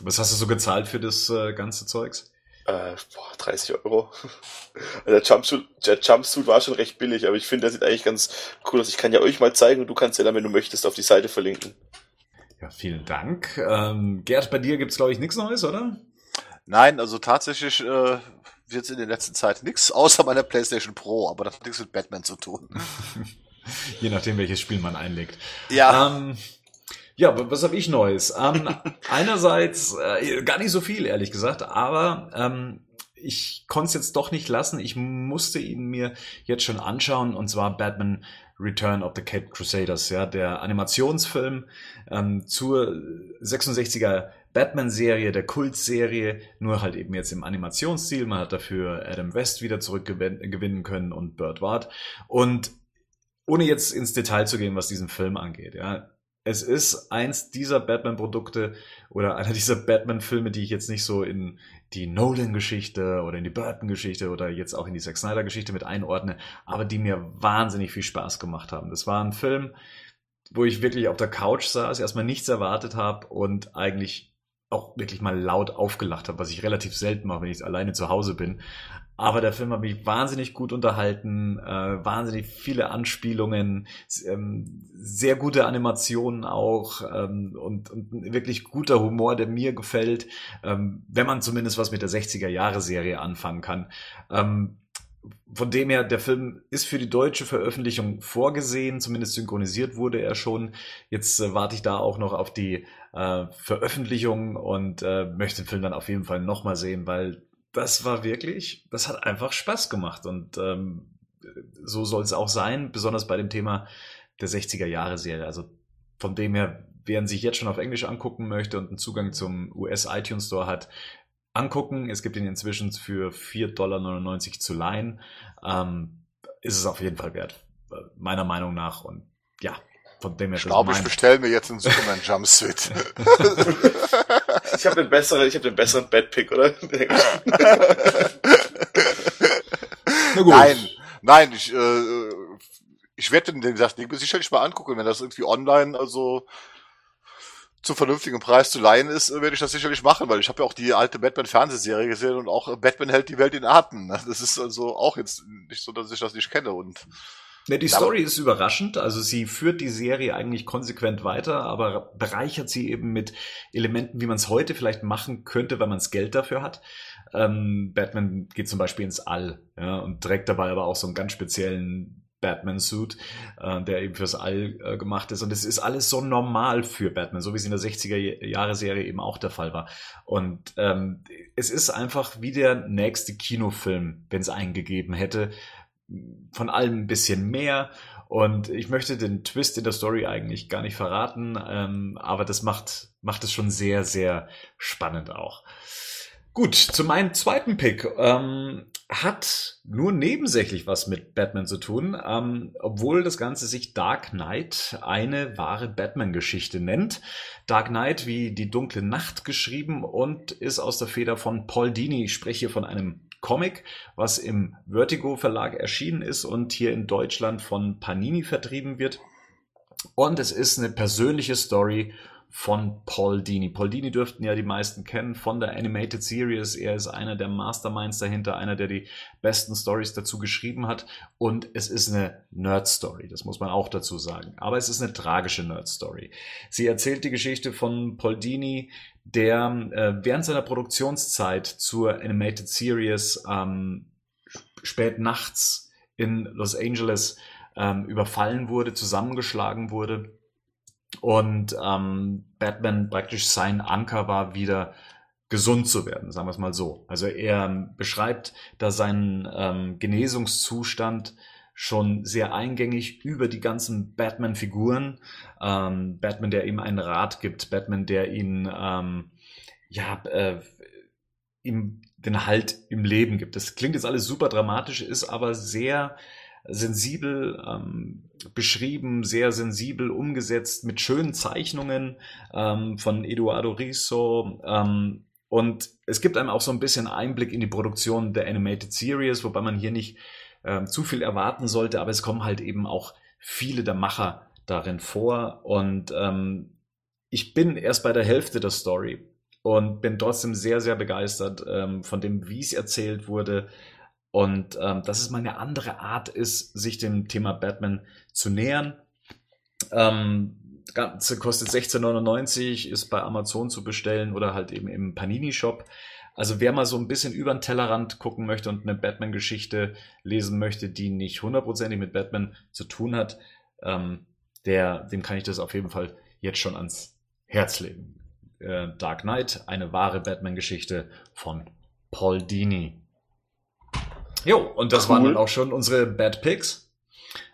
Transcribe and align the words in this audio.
Was 0.00 0.18
hast 0.18 0.32
du 0.32 0.36
so 0.36 0.46
gezahlt 0.46 0.88
für 0.88 0.98
das 1.00 1.28
äh, 1.30 1.52
ganze 1.52 1.86
Zeugs? 1.86 2.30
Äh, 2.64 2.94
boah, 3.14 3.32
30 3.38 3.74
Euro. 3.84 4.10
Also 5.04 5.10
der 5.10 5.22
Jumpsuit, 5.22 5.66
der 5.86 5.98
Jumpsuit 6.00 6.46
war 6.46 6.60
schon 6.62 6.72
recht 6.74 6.96
billig, 6.96 7.26
aber 7.26 7.36
ich 7.36 7.46
finde, 7.46 7.62
der 7.62 7.72
sieht 7.72 7.82
eigentlich 7.82 8.04
ganz 8.04 8.30
cool 8.72 8.80
aus. 8.80 8.88
Ich 8.88 8.96
kann 8.96 9.12
ja 9.12 9.20
euch 9.20 9.38
mal 9.38 9.52
zeigen 9.52 9.82
und 9.82 9.86
du 9.88 9.92
kannst 9.94 10.18
ja 10.18 10.24
dann, 10.24 10.34
wenn 10.34 10.44
du 10.44 10.48
möchtest, 10.48 10.86
auf 10.86 10.94
die 10.94 11.02
Seite 11.02 11.28
verlinken. 11.28 11.74
Ja, 12.62 12.70
vielen 12.70 13.04
Dank. 13.04 13.58
Ähm, 13.58 14.22
Gerd, 14.24 14.50
bei 14.50 14.58
dir 14.58 14.78
gibt's 14.78 14.96
glaube 14.96 15.12
ich, 15.12 15.18
nichts 15.18 15.36
Neues, 15.36 15.62
oder? 15.64 15.96
Nein, 16.64 17.00
also 17.00 17.18
tatsächlich 17.18 17.80
äh, 17.84 18.18
wird 18.72 18.88
in 18.90 18.96
der 18.98 19.06
letzten 19.06 19.34
Zeit 19.34 19.62
nichts 19.62 19.90
außer 19.90 20.24
meiner 20.24 20.42
PlayStation 20.42 20.94
Pro, 20.94 21.28
aber 21.30 21.44
das 21.44 21.54
hat 21.56 21.64
nichts 21.64 21.80
mit 21.80 21.92
Batman 21.92 22.24
zu 22.24 22.36
tun. 22.36 22.68
Je 24.00 24.10
nachdem, 24.10 24.38
welches 24.38 24.60
Spiel 24.60 24.78
man 24.80 24.96
einlegt. 24.96 25.38
Ja, 25.70 26.08
Ähm, 26.16 26.36
ja, 27.14 27.38
wa- 27.38 27.46
was 27.50 27.62
habe 27.62 27.76
ich 27.76 27.88
Neues? 27.88 28.34
Ähm, 28.36 28.68
einerseits 29.10 29.94
äh, 29.96 30.42
gar 30.42 30.58
nicht 30.58 30.70
so 30.72 30.80
viel, 30.80 31.06
ehrlich 31.06 31.30
gesagt, 31.30 31.62
aber 31.62 32.30
ähm, 32.34 32.80
ich 33.14 33.66
konnte 33.68 33.86
es 33.88 33.94
jetzt 33.94 34.16
doch 34.16 34.32
nicht 34.32 34.48
lassen. 34.48 34.80
Ich 34.80 34.96
musste 34.96 35.60
ihn 35.60 35.84
mir 35.84 36.14
jetzt 36.44 36.64
schon 36.64 36.80
anschauen, 36.80 37.34
und 37.36 37.46
zwar 37.48 37.76
Batman 37.76 38.24
Return 38.58 39.02
of 39.04 39.12
the 39.14 39.22
Cape 39.22 39.46
Crusaders, 39.48 40.08
ja, 40.08 40.26
der 40.26 40.62
Animationsfilm 40.62 41.66
ähm, 42.10 42.46
zur 42.48 42.88
66er 43.40 44.30
Batman-Serie, 44.52 45.32
der 45.32 45.46
Kultserie, 45.46 46.40
nur 46.58 46.82
halt 46.82 46.96
eben 46.96 47.14
jetzt 47.14 47.32
im 47.32 47.44
Animationsstil. 47.44 48.26
Man 48.26 48.40
hat 48.40 48.52
dafür 48.52 49.06
Adam 49.08 49.34
West 49.34 49.62
wieder 49.62 49.80
zurückgewinnen 49.80 50.82
können 50.82 51.12
und 51.12 51.36
Burt 51.36 51.62
Ward. 51.62 51.88
Und 52.28 52.70
ohne 53.46 53.64
jetzt 53.64 53.92
ins 53.92 54.12
Detail 54.12 54.46
zu 54.46 54.58
gehen, 54.58 54.76
was 54.76 54.88
diesen 54.88 55.08
Film 55.08 55.36
angeht, 55.36 55.74
ja, 55.74 56.10
es 56.44 56.62
ist 56.62 57.12
eins 57.12 57.50
dieser 57.50 57.78
Batman-Produkte 57.78 58.74
oder 59.10 59.36
einer 59.36 59.52
dieser 59.52 59.76
Batman-Filme, 59.76 60.50
die 60.50 60.62
ich 60.64 60.70
jetzt 60.70 60.90
nicht 60.90 61.04
so 61.04 61.22
in 61.22 61.58
die 61.92 62.06
Nolan-Geschichte 62.06 63.22
oder 63.22 63.38
in 63.38 63.44
die 63.44 63.50
Burton-Geschichte 63.50 64.30
oder 64.30 64.48
jetzt 64.48 64.74
auch 64.74 64.88
in 64.88 64.94
die 64.94 65.00
Zack 65.00 65.18
Snyder-Geschichte 65.18 65.72
mit 65.72 65.84
einordne, 65.84 66.36
aber 66.64 66.84
die 66.84 66.98
mir 66.98 67.30
wahnsinnig 67.34 67.92
viel 67.92 68.02
Spaß 68.02 68.40
gemacht 68.40 68.72
haben. 68.72 68.90
Das 68.90 69.06
war 69.06 69.24
ein 69.24 69.32
Film, 69.32 69.72
wo 70.50 70.64
ich 70.64 70.82
wirklich 70.82 71.08
auf 71.08 71.16
der 71.16 71.28
Couch 71.28 71.66
saß, 71.66 72.00
erstmal 72.00 72.24
nichts 72.24 72.48
erwartet 72.48 72.96
habe 72.96 73.28
und 73.28 73.76
eigentlich 73.76 74.31
auch 74.72 74.96
wirklich 74.96 75.20
mal 75.20 75.38
laut 75.38 75.70
aufgelacht 75.70 76.28
habe, 76.28 76.38
was 76.38 76.50
ich 76.50 76.62
relativ 76.62 76.94
selten 76.94 77.28
mache, 77.28 77.42
wenn 77.42 77.50
ich 77.50 77.64
alleine 77.64 77.92
zu 77.92 78.08
Hause 78.08 78.34
bin. 78.34 78.60
Aber 79.16 79.40
der 79.40 79.52
Film 79.52 79.72
hat 79.72 79.82
mich 79.82 80.04
wahnsinnig 80.06 80.54
gut 80.54 80.72
unterhalten, 80.72 81.58
äh, 81.58 82.04
wahnsinnig 82.04 82.46
viele 82.46 82.90
Anspielungen, 82.90 83.86
ähm, 84.26 84.88
sehr 84.94 85.36
gute 85.36 85.66
Animationen 85.66 86.44
auch 86.44 87.02
ähm, 87.02 87.54
und, 87.56 87.90
und 87.90 88.10
wirklich 88.10 88.64
guter 88.64 89.00
Humor, 89.00 89.36
der 89.36 89.46
mir 89.46 89.74
gefällt, 89.74 90.26
ähm, 90.64 91.04
wenn 91.08 91.26
man 91.26 91.42
zumindest 91.42 91.78
was 91.78 91.92
mit 91.92 92.02
der 92.02 92.08
60er 92.08 92.48
Jahre 92.48 92.80
Serie 92.80 93.20
anfangen 93.20 93.60
kann. 93.60 93.86
Ähm, 94.30 94.78
von 95.54 95.70
dem 95.70 95.90
her, 95.90 96.04
der 96.04 96.18
Film 96.18 96.62
ist 96.70 96.86
für 96.86 96.98
die 96.98 97.10
deutsche 97.10 97.44
Veröffentlichung 97.44 98.20
vorgesehen, 98.20 99.00
zumindest 99.00 99.34
synchronisiert 99.34 99.96
wurde 99.96 100.20
er 100.20 100.34
schon. 100.34 100.74
Jetzt 101.10 101.38
äh, 101.40 101.54
warte 101.54 101.74
ich 101.74 101.82
da 101.82 101.96
auch 101.98 102.18
noch 102.18 102.32
auf 102.32 102.52
die 102.52 102.86
äh, 103.12 103.46
Veröffentlichung 103.50 104.56
und 104.56 105.02
äh, 105.02 105.26
möchte 105.26 105.62
den 105.62 105.68
Film 105.68 105.82
dann 105.82 105.92
auf 105.92 106.08
jeden 106.08 106.24
Fall 106.24 106.40
nochmal 106.40 106.76
sehen, 106.76 107.06
weil 107.06 107.42
das 107.72 108.04
war 108.04 108.24
wirklich, 108.24 108.86
das 108.90 109.08
hat 109.08 109.24
einfach 109.24 109.52
Spaß 109.52 109.90
gemacht 109.90 110.26
und 110.26 110.58
ähm, 110.58 111.06
so 111.82 112.04
soll 112.04 112.22
es 112.22 112.32
auch 112.32 112.48
sein, 112.48 112.92
besonders 112.92 113.26
bei 113.26 113.36
dem 113.36 113.50
Thema 113.50 113.86
der 114.40 114.48
60er 114.48 114.86
Jahre 114.86 115.18
Serie. 115.18 115.46
Also 115.46 115.70
von 116.18 116.34
dem 116.34 116.54
her, 116.54 116.86
wer 117.04 117.26
sich 117.26 117.42
jetzt 117.42 117.58
schon 117.58 117.68
auf 117.68 117.78
Englisch 117.78 118.04
angucken 118.04 118.48
möchte 118.48 118.78
und 118.78 118.88
einen 118.88 118.98
Zugang 118.98 119.32
zum 119.32 119.72
US 119.74 120.06
iTunes 120.10 120.46
Store 120.46 120.66
hat, 120.66 120.88
angucken. 121.54 122.10
Es 122.10 122.22
gibt 122.22 122.36
ihn 122.36 122.46
inzwischen 122.46 122.92
für 122.92 123.30
4,99 123.30 123.74
Dollar 123.74 124.40
zu 124.58 124.74
leihen. 124.74 125.20
Ähm, 125.64 126.24
ist 126.60 126.78
es 126.78 126.86
auf 126.86 127.00
jeden 127.00 127.16
Fall 127.16 127.34
wert, 127.34 127.64
meiner 128.16 128.44
Meinung 128.44 128.74
nach. 128.74 129.04
Und 129.04 129.26
ja, 129.60 129.74
von 130.20 130.36
dem 130.36 130.50
her. 130.50 130.58
Ich 130.58 130.64
glaube, 130.64 130.92
ich 130.92 131.02
bestelle 131.02 131.38
mir 131.38 131.48
jetzt 131.48 131.70
einen 131.70 131.80
Superman 131.80 132.20
Jumpsuit. 132.22 132.92
ich 134.76 134.86
habe 134.86 135.02
den 135.02 135.10
besseren, 135.10 135.46
ich 135.46 135.54
habe 135.54 135.64
den 135.64 135.76
besseren 135.76 136.08
Bedpick, 136.08 136.52
oder? 136.52 136.74
Nein, 140.34 140.88
nein, 141.20 141.52
ich, 141.52 141.72
äh, 141.74 142.30
ich 143.16 143.30
werde 143.30 143.52
den, 143.52 143.60
den 143.60 143.76
Ding 143.76 144.12
sicherlich 144.14 144.50
mal 144.50 144.64
angucken, 144.64 144.96
wenn 144.96 145.04
das 145.04 145.20
irgendwie 145.20 145.44
online, 145.44 145.98
also 145.98 146.46
zum 147.82 147.96
vernünftigen 147.96 148.38
Preis 148.40 148.70
zu 148.70 148.80
leihen 148.80 149.08
ist, 149.08 149.30
äh, 149.30 149.40
werde 149.42 149.54
ich 149.54 149.60
das 149.60 149.72
sicherlich 149.72 150.02
machen, 150.02 150.28
weil 150.28 150.40
ich 150.40 150.48
habe 150.48 150.62
ja 150.62 150.66
auch 150.66 150.72
die 150.72 150.94
alte 150.94 151.18
Batman-Fernsehserie 151.18 152.08
gesehen 152.08 152.36
und 152.36 152.48
auch 152.48 152.76
Batman 152.76 153.08
hält 153.10 153.28
die 153.28 153.38
Welt 153.38 153.54
in 153.54 153.64
Atem. 153.64 154.08
Das 154.32 154.40
ist 154.40 154.58
also 154.58 154.96
auch 154.96 155.16
jetzt 155.16 155.44
nicht 155.68 155.82
so, 155.82 155.92
dass 155.92 156.12
ich 156.12 156.20
das 156.20 156.34
nicht 156.34 156.50
kenne 156.50 156.72
und 156.72 157.06
Ne, 157.68 157.78
die 157.78 157.88
Story 157.88 158.20
ist 158.22 158.38
überraschend. 158.38 158.98
Also 158.98 159.20
sie 159.20 159.46
führt 159.46 159.80
die 159.80 159.88
Serie 159.88 160.34
eigentlich 160.34 160.66
konsequent 160.66 161.22
weiter, 161.22 161.62
aber 161.62 162.12
bereichert 162.18 162.68
sie 162.68 162.90
eben 162.90 163.12
mit 163.12 163.32
Elementen, 163.72 164.20
wie 164.20 164.26
man 164.26 164.34
es 164.34 164.48
heute 164.48 164.74
vielleicht 164.74 165.04
machen 165.04 165.44
könnte, 165.44 165.78
wenn 165.78 165.88
man 165.88 165.98
das 165.98 166.10
Geld 166.10 166.34
dafür 166.34 166.60
hat. 166.60 166.82
Ähm, 167.32 167.92
Batman 167.94 168.48
geht 168.48 168.68
zum 168.68 168.80
Beispiel 168.80 169.04
ins 169.04 169.20
All 169.20 169.62
ja, 169.78 170.00
und 170.00 170.22
trägt 170.22 170.48
dabei 170.48 170.70
aber 170.70 170.86
auch 170.86 170.96
so 170.96 171.06
einen 171.06 171.14
ganz 171.14 171.32
speziellen 171.32 172.21
Batman-Suit, 172.42 173.16
äh, 173.58 173.82
der 173.82 174.02
eben 174.02 174.14
fürs 174.14 174.34
All 174.34 174.78
äh, 174.84 174.98
gemacht 174.98 175.32
ist. 175.32 175.40
Und 175.40 175.50
es 175.50 175.64
ist 175.64 175.78
alles 175.78 176.10
so 176.10 176.20
normal 176.20 176.84
für 176.84 177.10
Batman, 177.10 177.40
so 177.40 177.54
wie 177.54 177.56
es 177.56 177.64
in 177.64 177.70
der 177.70 177.80
60er-Jahre-Serie 177.80 179.04
eben 179.04 179.20
auch 179.20 179.38
der 179.38 179.48
Fall 179.48 179.72
war. 179.72 179.88
Und 180.26 180.74
ähm, 180.76 181.24
es 181.56 181.70
ist 181.70 181.88
einfach 181.88 182.42
wie 182.42 182.52
der 182.52 182.86
nächste 182.88 183.34
Kinofilm, 183.34 184.26
wenn 184.28 184.42
es 184.42 184.50
einen 184.50 184.74
gegeben 184.74 185.14
hätte. 185.14 185.50
Von 186.52 186.68
allem 186.68 187.00
ein 187.00 187.06
bisschen 187.06 187.50
mehr. 187.50 187.88
Und 188.28 188.68
ich 188.68 188.88
möchte 188.88 189.16
den 189.16 189.44
Twist 189.44 189.78
in 189.78 189.84
der 189.84 189.92
Story 189.92 190.26
eigentlich 190.26 190.68
gar 190.68 190.82
nicht 190.82 190.96
verraten, 190.96 191.58
ähm, 191.68 192.18
aber 192.18 192.44
das 192.44 192.62
macht, 192.62 193.08
macht 193.20 193.44
es 193.44 193.52
schon 193.52 193.70
sehr, 193.70 194.04
sehr 194.04 194.48
spannend 194.78 195.30
auch. 195.30 195.64
Gut, 196.54 196.74
zu 196.74 197.04
meinem 197.04 197.32
zweiten 197.32 197.78
Pick. 197.78 198.06
Ähm, 198.18 198.84
hat 199.08 199.78
nur 199.84 200.12
nebensächlich 200.12 200.86
was 200.86 201.06
mit 201.06 201.34
Batman 201.34 201.66
zu 201.66 201.78
tun, 201.78 202.14
ähm, 202.22 202.74
obwohl 202.78 203.22
das 203.22 203.38
Ganze 203.38 203.66
sich 203.66 203.94
Dark 203.94 204.30
Knight 204.30 204.98
eine 205.00 205.56
wahre 205.56 205.88
Batman-Geschichte 205.88 206.78
nennt. 206.78 207.22
Dark 207.66 207.88
Knight 207.88 208.26
wie 208.26 208.50
die 208.52 208.70
dunkle 208.70 209.00
Nacht 209.00 209.46
geschrieben 209.46 210.04
und 210.04 210.52
ist 210.52 210.78
aus 210.78 210.98
der 210.98 211.08
Feder 211.08 211.38
von 211.38 211.66
Paul 211.66 211.90
Dini. 211.90 212.24
Ich 212.24 212.34
spreche 212.34 212.60
hier 212.60 212.70
von 212.70 212.84
einem 212.84 213.20
Comic, 213.40 213.84
was 214.14 214.36
im 214.36 214.76
Vertigo 214.86 215.36
Verlag 215.36 215.74
erschienen 215.74 216.20
ist 216.20 216.44
und 216.44 216.74
hier 216.74 216.92
in 216.92 217.06
Deutschland 217.06 217.62
von 217.62 217.98
Panini 217.98 218.42
vertrieben 218.42 218.98
wird. 218.98 219.20
Und 220.14 220.38
es 220.38 220.52
ist 220.52 220.78
eine 220.78 220.90
persönliche 220.90 221.56
Story 221.56 222.12
von 222.54 223.00
Paul 223.06 223.42
Dini. 223.42 223.70
Paul 223.70 223.88
Dini 223.88 224.10
dürften 224.10 224.44
ja 224.44 224.54
die 224.54 224.62
meisten 224.62 225.04
kennen 225.04 225.34
von 225.34 225.58
der 225.58 225.74
Animated 225.74 226.22
Series. 226.22 226.76
Er 226.76 226.94
ist 226.94 227.08
einer 227.08 227.34
der 227.34 227.48
Masterminds 227.48 228.18
dahinter, 228.18 228.58
einer, 228.58 228.76
der 228.76 228.88
die 228.88 229.08
besten 229.40 229.74
Stories 229.74 230.12
dazu 230.12 230.38
geschrieben 230.38 230.86
hat. 230.86 231.06
Und 231.38 231.70
es 231.72 231.88
ist 231.88 232.12
eine 232.12 232.44
Nerd-Story, 232.50 233.26
das 233.26 233.46
muss 233.46 233.58
man 233.58 233.70
auch 233.70 233.88
dazu 233.88 234.18
sagen. 234.18 234.52
Aber 234.58 234.76
es 234.76 234.90
ist 234.90 235.00
eine 235.00 235.14
tragische 235.14 235.64
Nerd-Story. 235.64 236.30
Sie 236.68 236.86
erzählt 236.86 237.24
die 237.24 237.30
Geschichte 237.30 237.72
von 237.72 238.18
Paul 238.18 238.38
Dini, 238.38 238.90
der 239.24 239.88
äh, 239.90 240.14
während 240.22 240.44
seiner 240.44 240.62
Produktionszeit 240.62 241.66
zur 241.66 242.20
Animated 242.20 242.68
Series 242.68 243.42
ähm, 243.50 244.10
spät 244.82 245.18
nachts 245.18 245.90
in 246.18 246.44
Los 246.52 246.76
Angeles 246.76 247.38
ähm, 247.76 248.04
überfallen 248.04 248.68
wurde, 248.68 248.92
zusammengeschlagen 248.92 249.90
wurde 249.90 250.38
und 251.22 251.76
ähm, 251.80 252.44
Batman 252.58 253.08
praktisch 253.08 253.46
sein 253.46 253.80
Anker 253.80 254.26
war, 254.26 254.56
wieder 254.56 254.92
gesund 255.48 255.86
zu 255.86 256.04
werden, 256.04 256.32
sagen 256.32 256.48
wir 256.48 256.50
es 256.50 256.58
mal 256.58 256.74
so. 256.74 257.04
Also 257.06 257.28
er 257.28 257.94
beschreibt 257.96 258.52
da 258.78 258.90
seinen 258.90 259.48
ähm, 259.54 260.00
Genesungszustand 260.00 261.36
schon 261.74 262.24
sehr 262.24 262.52
eingängig 262.52 263.24
über 263.24 263.46
die 263.46 263.60
ganzen 263.60 264.16
Batman-Figuren. 264.16 265.20
Ähm, 265.60 266.18
Batman, 266.18 266.50
der 266.50 266.64
ihm 266.66 266.80
einen 266.80 266.98
Rat 266.98 267.40
gibt, 267.40 267.70
Batman, 267.70 268.04
der 268.04 268.32
ihn 268.32 268.68
ähm, 268.76 269.30
ja 269.88 270.24
äh, 270.24 270.58
ihm 271.62 272.02
den 272.16 272.46
Halt 272.46 272.76
im 272.88 273.04
Leben 273.04 273.38
gibt. 273.38 273.54
Das 273.54 273.76
klingt 273.76 273.94
jetzt 273.94 274.06
alles 274.06 274.24
super 274.24 274.48
dramatisch, 274.48 275.02
ist 275.02 275.22
aber 275.24 275.54
sehr 275.54 276.16
sensibel 276.64 277.62
ähm, 277.66 278.24
beschrieben, 278.54 279.24
sehr 279.24 279.52
sensibel 279.52 280.10
umgesetzt 280.10 280.84
mit 280.84 281.00
schönen 281.00 281.34
Zeichnungen 281.34 282.16
ähm, 282.52 282.98
von 282.98 283.24
Eduardo 283.24 283.72
Riso. 283.72 284.60
Ähm, 284.64 285.24
und 285.48 285.90
es 286.06 286.20
gibt 286.20 286.36
einem 286.36 286.50
auch 286.50 286.60
so 286.60 286.70
ein 286.70 286.80
bisschen 286.80 287.06
Einblick 287.06 287.52
in 287.52 287.60
die 287.60 287.66
Produktion 287.66 288.32
der 288.32 288.46
Animated 288.46 288.92
Series, 288.92 289.44
wobei 289.44 289.60
man 289.60 289.78
hier 289.78 289.90
nicht 289.90 290.16
ähm, 290.64 290.86
zu 290.86 291.02
viel 291.02 291.22
erwarten 291.22 291.68
sollte, 291.68 292.00
aber 292.00 292.10
es 292.10 292.22
kommen 292.22 292.44
halt 292.44 292.60
eben 292.60 292.86
auch 292.86 293.14
viele 293.38 293.84
der 293.84 293.94
Macher 293.94 294.46
darin 294.66 295.00
vor. 295.00 295.60
Und 295.64 296.12
ähm, 296.16 296.70
ich 297.28 297.54
bin 297.54 297.76
erst 297.76 298.02
bei 298.02 298.12
der 298.12 298.24
Hälfte 298.24 298.60
der 298.60 298.70
Story 298.70 299.26
und 299.62 300.00
bin 300.00 300.18
trotzdem 300.18 300.54
sehr, 300.54 300.80
sehr 300.80 300.96
begeistert 300.96 301.64
ähm, 301.68 302.02
von 302.02 302.20
dem, 302.20 302.48
wie 302.48 302.60
es 302.60 302.72
erzählt 302.72 303.28
wurde, 303.28 303.68
und 304.32 304.78
ähm, 304.80 305.02
dass 305.02 305.20
es 305.20 305.30
mal 305.30 305.38
eine 305.38 305.58
andere 305.58 306.00
Art 306.00 306.28
ist, 306.28 306.76
sich 306.76 306.98
dem 306.98 307.28
Thema 307.28 307.52
Batman 307.52 308.00
zu 308.32 308.50
nähern. 308.50 308.94
Ähm, 309.92 310.56
Ganze 310.94 311.38
kostet 311.38 311.68
16,99, 311.68 312.88
ist 312.88 313.06
bei 313.06 313.22
Amazon 313.22 313.70
zu 313.70 313.84
bestellen 313.84 314.34
oder 314.34 314.52
halt 314.52 314.72
eben 314.72 314.88
im 314.88 315.14
Panini-Shop. 315.14 315.84
Also 316.34 316.60
wer 316.60 316.72
mal 316.72 316.86
so 316.86 316.96
ein 316.96 317.08
bisschen 317.08 317.32
über 317.34 317.52
den 317.52 317.60
Tellerrand 317.60 318.18
gucken 318.18 318.46
möchte 318.46 318.70
und 318.70 318.82
eine 318.82 318.94
Batman-Geschichte 318.94 319.94
lesen 320.22 320.58
möchte, 320.58 320.88
die 320.88 321.10
nicht 321.10 321.42
hundertprozentig 321.42 321.98
mit 321.98 322.12
Batman 322.12 322.56
zu 322.70 322.84
tun 322.84 323.14
hat, 323.14 323.38
ähm, 323.82 324.26
der, 324.64 325.04
dem 325.04 325.22
kann 325.22 325.36
ich 325.36 325.44
das 325.44 325.58
auf 325.58 325.74
jeden 325.74 325.90
Fall 325.90 326.16
jetzt 326.40 326.58
schon 326.58 326.76
ans 326.76 327.18
Herz 327.44 327.80
legen. 327.80 328.18
Äh, 328.60 328.88
Dark 328.96 329.22
Knight, 329.22 329.64
eine 329.66 329.92
wahre 329.92 330.20
Batman-Geschichte 330.20 331.10
von 331.34 331.68
Paul 332.10 332.40
Dini. 332.40 333.01
Jo, 334.44 334.58
und 334.58 334.92
das 334.92 335.04
cool. 335.04 335.14
waren 335.14 335.24
dann 335.24 335.36
auch 335.36 335.48
schon 335.48 335.72
unsere 335.72 336.06
Bad 336.06 336.42
Picks 336.42 336.90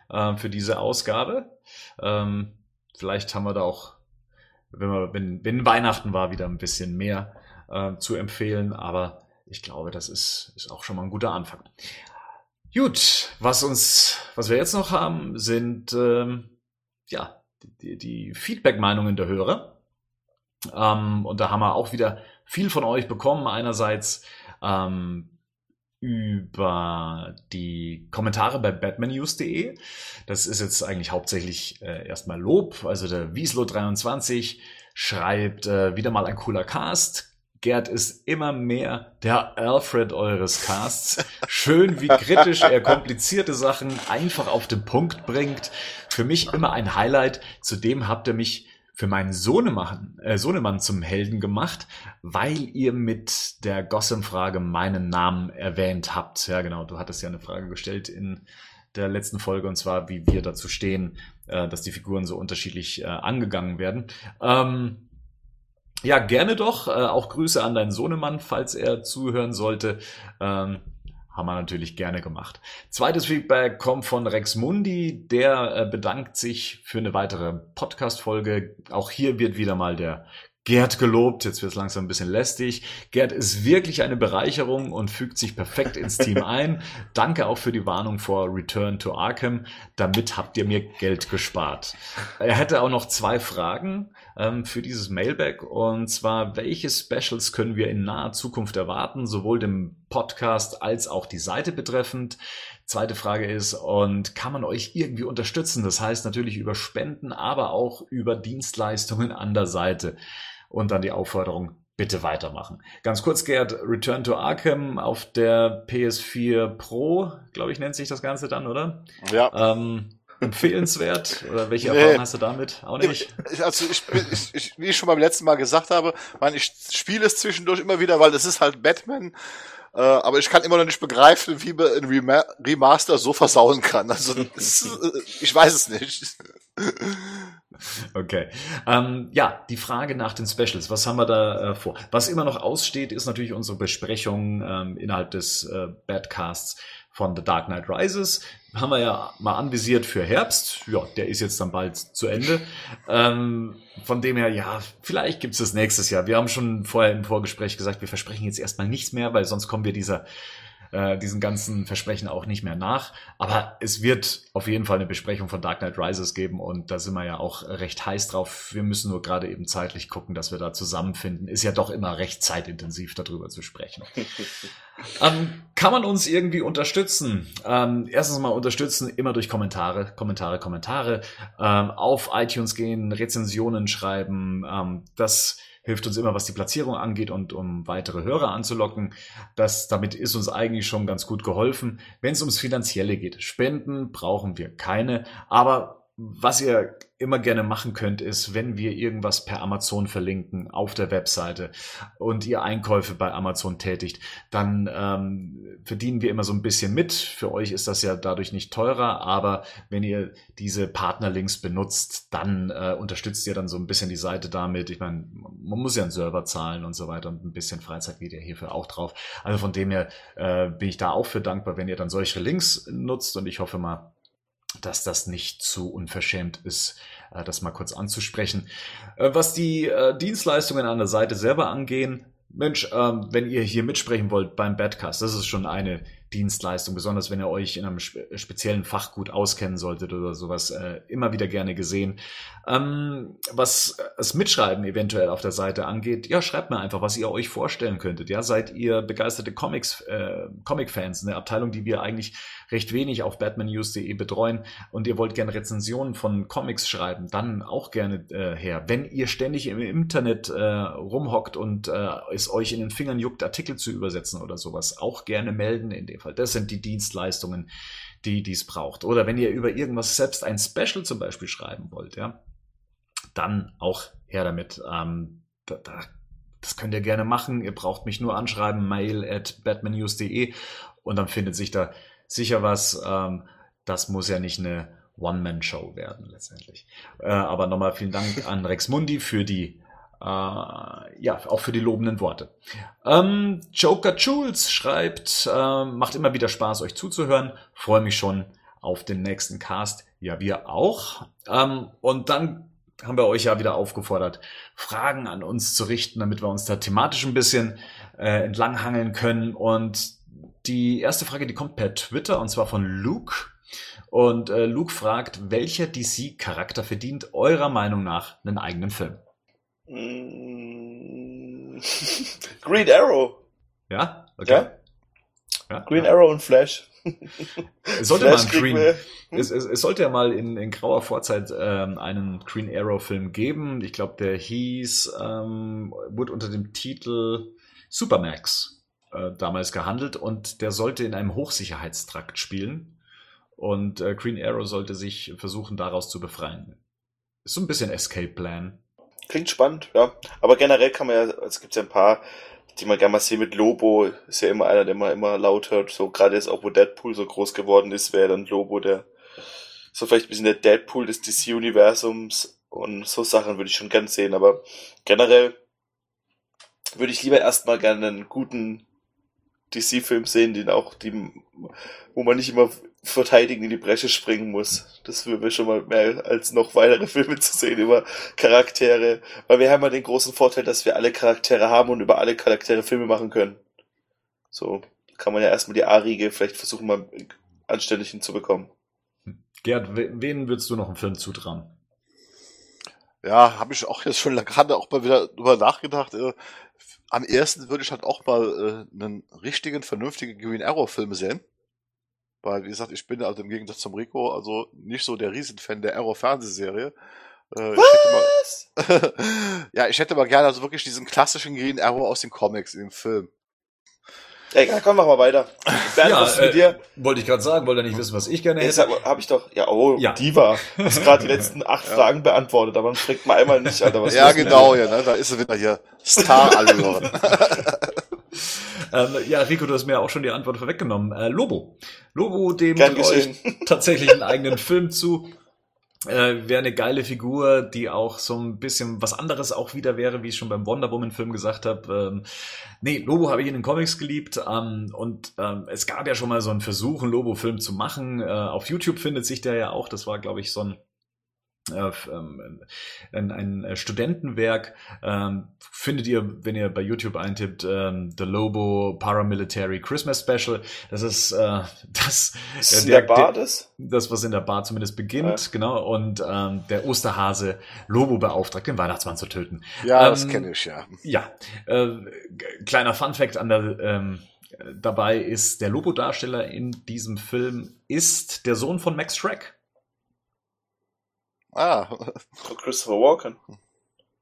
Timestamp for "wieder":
6.31-6.47, 21.93-22.23, 35.97-36.11, 79.57-79.75, 128.01-128.21, 241.33-241.47, 296.35-296.49, 303.61-303.77, 395.05-395.27, 425.39-425.55, 439.75-439.97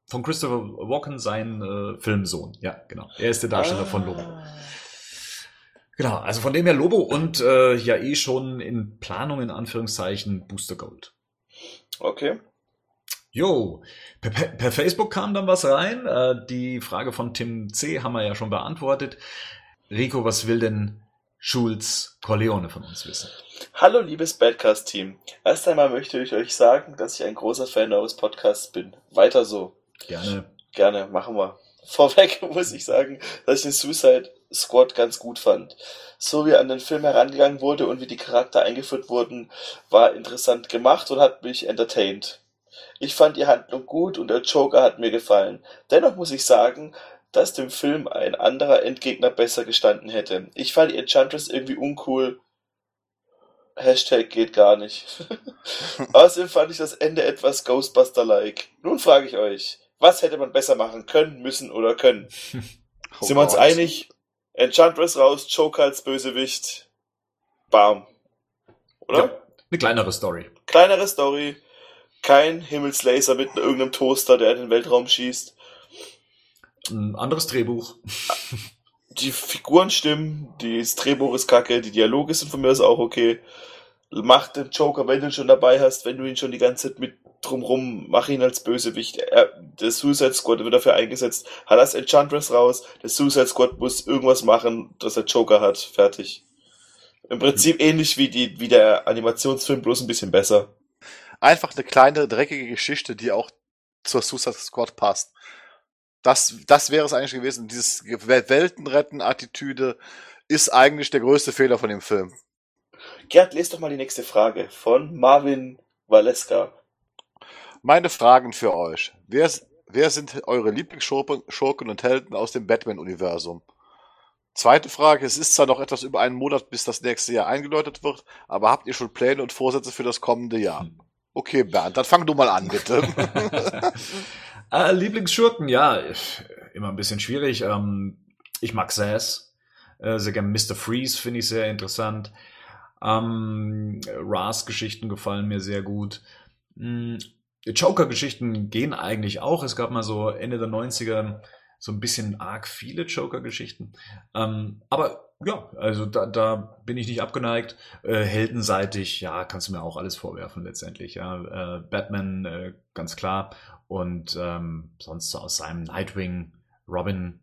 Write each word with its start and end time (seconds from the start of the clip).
Von 0.07 0.23
Christopher 0.23 0.63
Walken, 0.89 1.19
sein 1.19 1.61
äh, 1.61 2.01
Filmsohn. 2.01 2.57
Ja, 2.61 2.81
genau. 2.89 3.11
Er 3.19 3.29
ist 3.29 3.43
der 3.43 3.51
Darsteller 3.51 3.83
ah. 3.83 3.85
von 3.85 4.07
Lobo. 4.07 4.23
Genau, 5.99 6.17
also 6.17 6.41
von 6.41 6.55
dem 6.55 6.65
her 6.65 6.75
Lobo 6.75 6.97
und 6.97 7.41
äh, 7.41 7.75
ja 7.75 7.97
eh 7.97 8.15
schon 8.15 8.61
in 8.61 8.99
Planung 9.01 9.43
in 9.43 9.51
Anführungszeichen 9.51 10.47
Booster 10.47 10.77
Gold. 10.77 11.15
Okay. 11.99 12.41
Jo, 13.31 13.83
per, 14.23 14.31
per, 14.31 14.73
Facebook 14.73 15.13
kam 15.13 15.35
dann 15.35 15.47
was 15.47 15.67
rein. 15.67 16.07
Äh, 16.07 16.47
die 16.49 16.81
Frage 16.81 17.13
von 17.13 17.35
Tim 17.35 17.71
C. 17.73 18.01
haben 18.01 18.13
wir 18.13 18.23
ja 18.25 18.35
schon 18.35 18.49
beantwortet. 18.49 19.19
Rico, 19.91 20.25
was 20.25 20.47
will 20.47 20.59
denn 20.59 21.03
Schulz 21.49 22.19
Corleone 22.23 22.69
von 22.69 22.83
uns 22.83 23.07
wissen? 23.07 23.31
Hallo 23.75 24.01
liebes 24.01 24.35
Badcast-Team. 24.35 25.21
Erst 25.45 25.69
einmal 25.69 25.91
möchte 25.91 26.21
ich 26.21 26.33
euch 26.33 26.57
sagen, 26.57 26.97
dass 26.97 27.21
ich 27.21 27.25
ein 27.25 27.37
großer 27.37 27.69
Fan 27.69 27.93
eures 27.93 28.17
Podcasts 28.17 28.73
bin. 28.73 28.97
Weiter 29.13 29.45
so. 29.45 29.77
Gerne. 30.09 30.45
Gerne, 30.73 31.07
machen 31.07 31.37
wir. 31.37 31.57
Vorweg 31.87 32.43
muss 32.43 32.73
ich 32.73 32.85
sagen, 32.85 33.21
dass 33.47 33.61
ich 33.61 33.63
den 33.63 33.71
Suicide 33.71 34.29
Squad 34.53 34.97
ganz 34.97 35.21
gut 35.21 35.39
fand. 35.39 35.77
So 36.19 36.47
wie 36.47 36.57
an 36.57 36.67
den 36.67 36.81
Film 36.81 37.03
herangegangen 37.03 37.61
wurde 37.61 37.87
und 37.87 38.01
wie 38.01 38.09
die 38.09 38.17
Charakter 38.17 38.63
eingeführt 38.63 39.09
wurden, 39.09 39.49
war 39.89 40.15
interessant 40.15 40.69
gemacht 40.69 41.13
und 41.13 41.21
hat 41.21 41.45
mich 41.45 41.69
entertained. 41.69 42.41
Ich 42.99 43.15
fand 43.15 43.37
die 43.37 43.47
Handlung 43.47 43.87
gut 43.87 44.19
und 44.19 44.29
der 44.29 44.43
Joker 44.43 44.83
hat 44.83 44.99
mir 44.99 45.13
gefallen. 45.13 45.65
Dennoch 45.93 46.17
muss 46.17 46.33
ich 46.33 46.45
sagen, 46.45 46.93
dass 47.33 47.53
dem 47.53 47.71
Film 47.71 48.09
ein 48.09 48.35
anderer 48.35 48.83
Endgegner 48.83 49.31
besser 49.31 49.65
gestanden 49.65 50.09
hätte. 50.09 50.51
Ich 50.55 50.73
fand 50.73 50.93
die 50.93 50.99
Enchantress 50.99 51.49
irgendwie 51.49 51.77
uncool 51.77 52.41
Hashtag 53.77 54.31
geht 54.31 54.55
gar 54.55 54.77
nicht. 54.77 55.27
Außerdem 56.15 56.49
fand 56.49 56.71
ich 56.71 56.79
das 56.79 56.95
Ende 56.95 57.23
etwas 57.23 57.65
Ghostbuster-like. 57.65 58.69
Nun 58.83 58.99
frage 58.99 59.27
ich 59.27 59.37
euch, 59.37 59.79
was 59.99 60.23
hätte 60.23 60.39
man 60.39 60.53
besser 60.53 60.75
machen 60.75 61.07
können, 61.07 61.43
müssen 61.43 61.71
oder 61.71 61.95
können? 61.95 62.29
Oh 63.21 63.27
Sind 63.27 63.37
wir 63.37 63.43
uns 63.43 63.55
einig? 63.55 64.09
Enchantress 64.55 65.19
raus, 65.19 65.47
Joker 65.51 65.85
als 65.85 66.03
Bösewicht. 66.03 66.91
Bam. 67.71 68.07
Oder? 69.01 69.19
Ja, 69.19 69.43
eine 69.71 69.79
kleinere 69.79 70.13
Story. 70.13 70.51
Kleinere 70.65 71.07
Story. 71.07 71.57
Kein 72.23 72.63
Himmelslaser 72.63 73.35
mit 73.35 73.55
irgendeinem 73.57 73.93
Toaster, 73.93 74.39
der 74.39 74.53
in 74.53 74.59
den 74.59 74.71
Weltraum 74.71 75.07
schießt. 75.07 75.55
Ein 76.91 77.17
anderes 77.17 77.47
Drehbuch. 77.47 77.97
die 79.09 79.33
Figuren 79.33 79.91
stimmen, 79.91 80.49
das 80.61 80.95
Drehbuch 80.95 81.35
ist 81.35 81.47
kacke, 81.47 81.81
die 81.81 81.91
Dialoge 81.91 82.35
sind 82.35 82.51
von 82.51 82.61
mir 82.61 82.71
aus 82.71 82.81
auch 82.81 82.99
okay. 82.99 83.41
Mach 84.11 84.49
den 84.49 84.71
Joker, 84.71 85.07
wenn 85.09 85.21
du 85.21 85.27
ihn 85.27 85.33
schon 85.33 85.49
dabei 85.49 85.81
hast, 85.81 86.05
wenn 86.05 86.17
du 86.17 86.25
ihn 86.25 86.37
schon 86.37 86.53
die 86.53 86.59
ganze 86.59 86.89
Zeit 86.89 86.99
mit 87.01 87.19
drumrum, 87.43 88.07
mach 88.09 88.29
ihn 88.29 88.43
als 88.43 88.63
Bösewicht. 88.63 89.19
Er, 89.19 89.51
der 89.81 89.91
Suicide 89.91 90.35
Squad 90.35 90.61
wird 90.61 90.75
dafür 90.75 90.95
eingesetzt. 90.95 91.49
Hat 91.67 91.79
das 91.79 91.95
Enchantress 91.95 92.53
raus, 92.53 92.85
der 93.03 93.11
Suicide 93.11 93.47
Squad 93.47 93.79
muss 93.79 94.07
irgendwas 94.07 94.43
machen, 94.43 94.95
dass 94.99 95.17
er 95.17 95.25
Joker 95.25 95.61
hat. 95.61 95.79
Fertig. 95.79 96.45
Im 97.29 97.41
Prinzip 97.41 97.81
ähnlich 97.81 98.17
wie, 98.19 98.29
die, 98.29 98.61
wie 98.61 98.69
der 98.69 99.09
Animationsfilm, 99.09 99.83
bloß 99.83 100.03
ein 100.03 100.07
bisschen 100.07 100.31
besser. 100.31 100.75
Einfach 101.41 101.75
eine 101.75 101.85
kleine, 101.85 102.29
dreckige 102.29 102.69
Geschichte, 102.69 103.17
die 103.17 103.33
auch 103.33 103.51
zur 104.05 104.23
Suicide 104.23 104.55
Squad 104.55 104.95
passt. 104.97 105.33
Das, 106.27 106.57
das 106.67 106.91
wäre 106.91 107.07
es 107.07 107.13
eigentlich 107.13 107.35
gewesen. 107.35 107.69
Dieses 107.69 108.03
Weltenretten-Attitüde 108.05 109.97
ist 110.49 110.71
eigentlich 110.71 111.11
der 111.11 111.21
größte 111.21 111.53
Fehler 111.53 111.79
von 111.79 111.89
dem 111.89 112.01
Film. 112.01 112.35
Gerd, 113.29 113.55
lest 113.55 113.73
doch 113.73 113.79
mal 113.79 113.91
die 113.91 113.97
nächste 113.97 114.25
Frage 114.25 114.69
von 114.69 115.15
Marvin 115.15 115.79
Valeska. 116.09 116.73
Meine 117.81 118.09
Fragen 118.09 118.53
für 118.53 118.75
euch. 118.75 119.15
Wer, 119.29 119.49
wer 119.87 120.11
sind 120.11 120.43
eure 120.49 120.73
Lieblingsschurken 120.73 121.89
und 121.89 122.03
Helden 122.03 122.35
aus 122.35 122.51
dem 122.51 122.67
Batman-Universum? 122.67 123.63
Zweite 124.53 124.89
Frage, 124.89 125.25
es 125.25 125.39
ist 125.39 125.55
zwar 125.55 125.67
noch 125.67 125.79
etwas 125.79 126.03
über 126.03 126.19
einen 126.19 126.35
Monat, 126.35 126.71
bis 126.71 126.83
das 126.83 127.03
nächste 127.03 127.35
Jahr 127.35 127.47
eingeläutet 127.47 128.03
wird, 128.03 128.25
aber 128.49 128.71
habt 128.73 128.89
ihr 128.89 128.95
schon 128.95 129.13
Pläne 129.13 129.43
und 129.43 129.53
Vorsätze 129.53 129.93
für 129.93 130.03
das 130.03 130.21
kommende 130.21 130.59
Jahr? 130.59 130.89
Okay, 131.35 131.63
Bernd, 131.63 131.97
dann 131.97 132.05
fang 132.05 132.27
du 132.27 132.35
mal 132.35 132.49
an, 132.49 132.67
bitte. 132.67 133.03
Äh, 134.71 134.93
Lieblingsschurken, 134.93 135.69
ja, 135.69 136.01
immer 136.75 136.89
ein 136.89 136.97
bisschen 136.97 137.21
schwierig. 137.21 137.63
Ähm, 137.63 138.19
ich 138.61 138.75
mag 138.75 138.93
Sass. 138.93 139.55
Äh, 139.99 140.19
sehr 140.19 140.33
gerne 140.33 140.49
Mr. 140.49 140.75
Freeze 140.75 141.19
finde 141.19 141.39
ich 141.41 141.49
sehr 141.49 141.71
interessant. 141.71 142.33
Ähm, 143.03 144.01
Ras-Geschichten 144.09 145.09
gefallen 145.09 145.49
mir 145.49 145.61
sehr 145.61 145.83
gut. 145.83 146.23
Mhm. 146.75 147.19
Joker-Geschichten 147.65 148.71
gehen 148.71 148.95
eigentlich 148.95 149.41
auch. 149.41 149.65
Es 149.65 149.75
gab 149.75 149.91
mal 149.91 150.03
so 150.03 150.29
Ende 150.29 150.59
der 150.59 150.69
90er 150.69 151.41
so 151.79 151.93
ein 151.93 152.01
bisschen 152.01 152.41
arg 152.41 152.69
viele 152.69 153.03
Joker-Geschichten. 153.03 153.93
Ähm, 154.35 154.83
aber 154.89 155.26
ja, 155.45 155.71
also 155.77 156.07
da, 156.07 156.27
da 156.27 156.79
bin 156.85 156.97
ich 156.97 157.07
nicht 157.09 157.21
abgeneigt. 157.21 157.77
Äh, 158.03 158.23
heldenseitig, 158.23 159.21
ja, 159.21 159.45
kannst 159.45 159.69
du 159.69 159.73
mir 159.73 159.83
auch 159.83 159.97
alles 159.97 160.17
vorwerfen 160.17 160.65
letztendlich. 160.65 161.15
Ja, 161.15 161.77
äh, 161.77 161.81
Batman, 161.81 162.45
äh, 162.45 162.73
ganz 162.95 163.17
klar. 163.17 163.55
Und 163.87 164.37
ähm, 164.41 164.93
sonst 164.99 165.31
so 165.31 165.39
aus 165.39 165.59
seinem 165.59 165.85
Nightwing, 165.85 166.53
Robin 166.89 167.41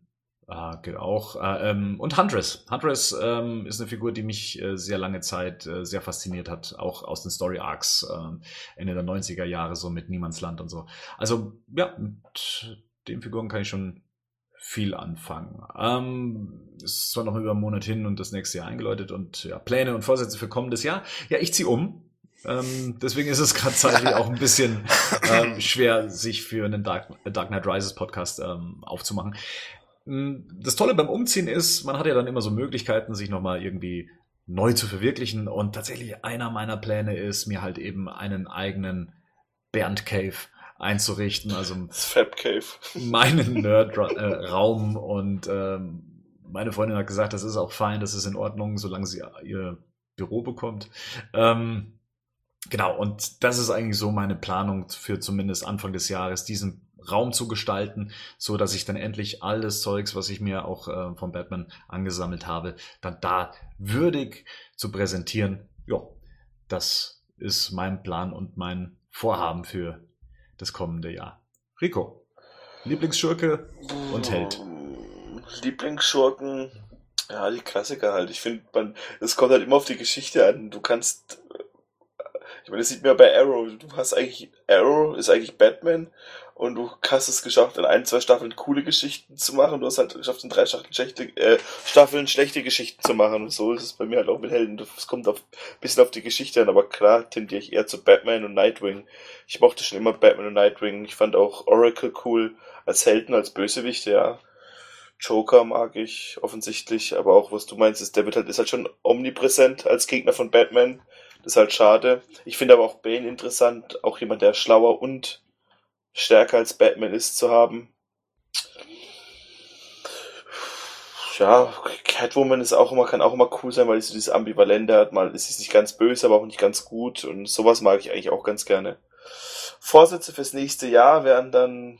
äh, 0.48 0.76
geht 0.82 0.96
auch. 0.96 1.36
Äh, 1.36 1.70
ähm, 1.70 2.00
und 2.00 2.18
Huntress. 2.18 2.66
Huntress 2.70 3.16
ähm, 3.20 3.66
ist 3.66 3.80
eine 3.80 3.88
Figur, 3.88 4.12
die 4.12 4.22
mich 4.22 4.60
äh, 4.60 4.76
sehr 4.76 4.98
lange 4.98 5.20
Zeit 5.20 5.66
äh, 5.66 5.84
sehr 5.84 6.00
fasziniert 6.00 6.48
hat, 6.48 6.74
auch 6.78 7.04
aus 7.04 7.22
den 7.22 7.30
Story 7.30 7.58
Arcs 7.58 8.06
äh, 8.10 8.80
Ende 8.80 8.94
der 8.94 9.04
90er 9.04 9.44
Jahre, 9.44 9.76
so 9.76 9.90
mit 9.90 10.10
Niemandsland 10.10 10.60
und 10.60 10.68
so. 10.68 10.86
Also 11.16 11.52
ja, 11.74 11.94
mit 11.98 12.78
den 13.08 13.22
Figuren 13.22 13.48
kann 13.48 13.62
ich 13.62 13.68
schon 13.68 14.02
viel 14.66 14.94
anfangen. 14.94 15.62
Ähm, 15.78 16.60
ist 16.82 17.12
zwar 17.12 17.24
noch 17.24 17.36
über 17.36 17.50
einen 17.50 17.60
Monat 17.60 17.84
hin 17.84 18.06
und 18.06 18.18
das 18.18 18.32
nächste 18.32 18.58
Jahr 18.58 18.66
eingeläutet 18.66 19.12
und 19.12 19.44
ja, 19.44 19.58
Pläne 19.58 19.94
und 19.94 20.00
Vorsätze 20.00 20.38
für 20.38 20.48
kommendes 20.48 20.82
Jahr. 20.82 21.02
Ja, 21.28 21.36
ich 21.38 21.52
ziehe 21.52 21.68
um. 21.68 22.02
Ähm, 22.46 22.98
deswegen 23.00 23.28
ist 23.28 23.40
es 23.40 23.54
gerade 23.54 23.74
zeitlich 23.74 24.14
auch 24.14 24.30
ein 24.30 24.38
bisschen 24.38 24.84
ähm, 25.30 25.60
schwer, 25.60 26.08
sich 26.08 26.42
für 26.44 26.64
einen 26.64 26.82
Dark, 26.82 27.08
Dark 27.30 27.48
Knight 27.48 27.66
Rises 27.66 27.94
Podcast 27.94 28.40
ähm, 28.40 28.82
aufzumachen. 28.82 29.34
Mm, 30.06 30.36
Das 30.62 30.76
Tolle 30.76 30.94
beim 30.94 31.10
Umziehen 31.10 31.46
ist, 31.46 31.84
man 31.84 31.98
hat 31.98 32.06
ja 32.06 32.14
dann 32.14 32.26
immer 32.26 32.40
so 32.40 32.50
Möglichkeiten, 32.50 33.14
sich 33.14 33.28
nochmal 33.28 33.62
irgendwie 33.62 34.08
neu 34.46 34.72
zu 34.72 34.86
verwirklichen. 34.86 35.46
Und 35.46 35.74
tatsächlich 35.74 36.24
einer 36.24 36.50
meiner 36.50 36.78
Pläne 36.78 37.18
ist, 37.18 37.46
mir 37.46 37.60
halt 37.60 37.76
eben 37.76 38.08
einen 38.08 38.46
eigenen 38.46 39.12
Bernd 39.72 40.06
Cave 40.06 40.36
einzurichten. 40.76 41.52
Also 41.52 41.74
Fab 41.90 42.36
Cave. 42.36 42.64
meinen 42.94 43.54
Nerd-Raum 43.54 44.96
und 44.96 45.48
ähm, 45.48 46.10
meine 46.46 46.72
Freundin 46.72 46.96
hat 46.96 47.06
gesagt, 47.06 47.32
das 47.32 47.42
ist 47.42 47.56
auch 47.56 47.72
fein, 47.72 48.00
das 48.00 48.14
ist 48.14 48.26
in 48.26 48.36
Ordnung, 48.36 48.78
solange 48.78 49.06
sie 49.06 49.22
ihr 49.42 49.78
Büro 50.16 50.42
bekommt. 50.42 50.88
Ähm, 51.32 51.98
genau, 52.70 52.96
und 52.96 53.42
das 53.42 53.58
ist 53.58 53.70
eigentlich 53.70 53.98
so 53.98 54.12
meine 54.12 54.36
Planung 54.36 54.88
für 54.88 55.18
zumindest 55.18 55.66
Anfang 55.66 55.92
des 55.92 56.08
Jahres, 56.08 56.44
diesen 56.44 56.84
Raum 57.10 57.32
zu 57.32 57.48
gestalten, 57.48 58.12
so 58.38 58.56
dass 58.56 58.74
ich 58.74 58.84
dann 58.84 58.96
endlich 58.96 59.42
alles 59.42 59.82
Zeugs, 59.82 60.14
was 60.14 60.30
ich 60.30 60.40
mir 60.40 60.64
auch 60.64 60.88
äh, 60.88 61.14
von 61.16 61.32
Batman 61.32 61.70
angesammelt 61.88 62.46
habe, 62.46 62.76
dann 63.00 63.18
da 63.20 63.52
würdig 63.78 64.46
zu 64.76 64.90
präsentieren. 64.90 65.68
Ja, 65.86 66.00
das 66.68 67.24
ist 67.36 67.72
mein 67.72 68.02
Plan 68.02 68.32
und 68.32 68.56
mein 68.56 68.96
Vorhaben 69.10 69.64
für 69.64 70.02
das 70.58 70.72
kommende 70.72 71.10
Jahr. 71.10 71.40
Rico, 71.80 72.26
Lieblingsschurke 72.84 73.68
und 74.12 74.30
Held. 74.30 74.60
Lieblingsschurken, 75.62 76.70
ja, 77.30 77.50
die 77.50 77.60
Klassiker 77.60 78.12
halt. 78.12 78.30
Ich 78.30 78.40
finde, 78.40 78.64
man, 78.72 78.96
es 79.20 79.36
kommt 79.36 79.52
halt 79.52 79.62
immer 79.62 79.76
auf 79.76 79.84
die 79.84 79.96
Geschichte 79.96 80.46
an. 80.46 80.70
Du 80.70 80.80
kannst, 80.80 81.42
ich 82.64 82.70
meine, 82.70 82.80
das 82.80 82.88
sieht 82.90 83.02
man 83.02 83.12
ja 83.12 83.14
bei 83.14 83.36
Arrow. 83.38 83.68
Du 83.78 83.96
hast 83.96 84.14
eigentlich, 84.14 84.50
Arrow 84.68 85.16
ist 85.16 85.30
eigentlich 85.30 85.56
Batman 85.56 86.10
und 86.54 86.76
du 86.76 86.90
hast 87.08 87.28
es 87.28 87.42
geschafft, 87.42 87.78
in 87.78 87.84
ein, 87.84 88.06
zwei 88.06 88.20
Staffeln 88.20 88.54
coole 88.54 88.84
Geschichten 88.84 89.36
zu 89.36 89.54
machen. 89.54 89.80
Du 89.80 89.86
hast 89.86 89.98
halt 89.98 90.14
geschafft, 90.14 90.44
in 90.44 90.50
drei 90.50 90.66
Staffeln 90.66 90.94
schlechte, 90.94 91.24
äh, 91.36 91.58
Staffeln 91.84 92.28
schlechte 92.28 92.62
Geschichten 92.62 93.02
zu 93.02 93.12
machen. 93.12 93.42
Und 93.42 93.50
so 93.50 93.72
ist 93.72 93.82
es 93.82 93.92
bei 93.94 94.04
mir 94.04 94.18
halt 94.18 94.28
auch 94.28 94.38
mit 94.38 94.52
Helden. 94.52 94.80
Es 94.96 95.08
kommt 95.08 95.26
auf, 95.26 95.42
bisschen 95.80 96.04
auf 96.04 96.12
die 96.12 96.22
Geschichte 96.22 96.62
an, 96.62 96.68
aber 96.68 96.88
klar 96.88 97.28
tendiere 97.28 97.60
ich 97.60 97.72
eher 97.72 97.88
zu 97.88 98.04
Batman 98.04 98.44
und 98.44 98.54
Nightwing. 98.54 99.04
Ich 99.48 99.60
mochte 99.60 99.82
schon 99.82 99.98
immer 99.98 100.12
Batman 100.12 100.46
und 100.46 100.54
Nightwing. 100.54 101.04
Ich 101.04 101.16
fand 101.16 101.34
auch 101.34 101.66
Oracle 101.66 102.12
cool 102.24 102.54
als 102.86 103.04
Helden, 103.04 103.34
als 103.34 103.50
Bösewicht, 103.50 104.06
ja. 104.06 104.38
Joker 105.18 105.64
mag 105.64 105.96
ich 105.96 106.38
offensichtlich, 106.42 107.16
aber 107.16 107.34
auch 107.34 107.50
was 107.50 107.66
du 107.66 107.76
meinst, 107.76 108.00
ist, 108.00 108.14
der 108.14 108.26
wird 108.26 108.36
halt, 108.36 108.48
ist 108.48 108.58
halt 108.58 108.68
schon 108.68 108.88
omnipräsent 109.02 109.86
als 109.86 110.06
Gegner 110.06 110.32
von 110.32 110.50
Batman. 110.50 111.02
Das 111.42 111.54
ist 111.54 111.56
halt 111.56 111.72
schade. 111.72 112.22
Ich 112.44 112.56
finde 112.56 112.74
aber 112.74 112.84
auch 112.84 112.96
Bane 112.96 113.26
interessant, 113.26 114.04
auch 114.04 114.18
jemand, 114.18 114.42
der 114.42 114.54
schlauer 114.54 115.02
und 115.02 115.42
stärker 116.14 116.56
als 116.56 116.72
Batman 116.72 117.12
ist 117.12 117.36
zu 117.36 117.50
haben. 117.50 117.90
Ja, 121.38 121.74
Catwoman 122.04 122.60
ist 122.60 122.72
auch 122.72 122.92
immer, 122.92 123.06
kann 123.06 123.20
auch 123.20 123.34
immer 123.34 123.50
cool 123.62 123.72
sein, 123.72 123.88
weil 123.88 124.00
sie 124.00 124.08
so 124.08 124.14
dieses 124.14 124.30
Ambivalente 124.30 124.94
hat. 124.94 125.12
Mal 125.12 125.34
ist 125.34 125.48
sie 125.48 125.60
nicht 125.60 125.72
ganz 125.72 125.94
böse, 125.94 126.26
aber 126.26 126.36
auch 126.36 126.46
nicht 126.46 126.60
ganz 126.60 126.84
gut. 126.84 127.24
Und 127.24 127.46
sowas 127.46 127.80
mag 127.80 127.98
ich 127.98 128.12
eigentlich 128.12 128.30
auch 128.30 128.44
ganz 128.44 128.64
gerne. 128.64 128.98
Vorsätze 129.80 130.32
fürs 130.32 130.52
nächste 130.52 130.86
Jahr 130.86 131.24
wären 131.24 131.50
dann 131.50 131.98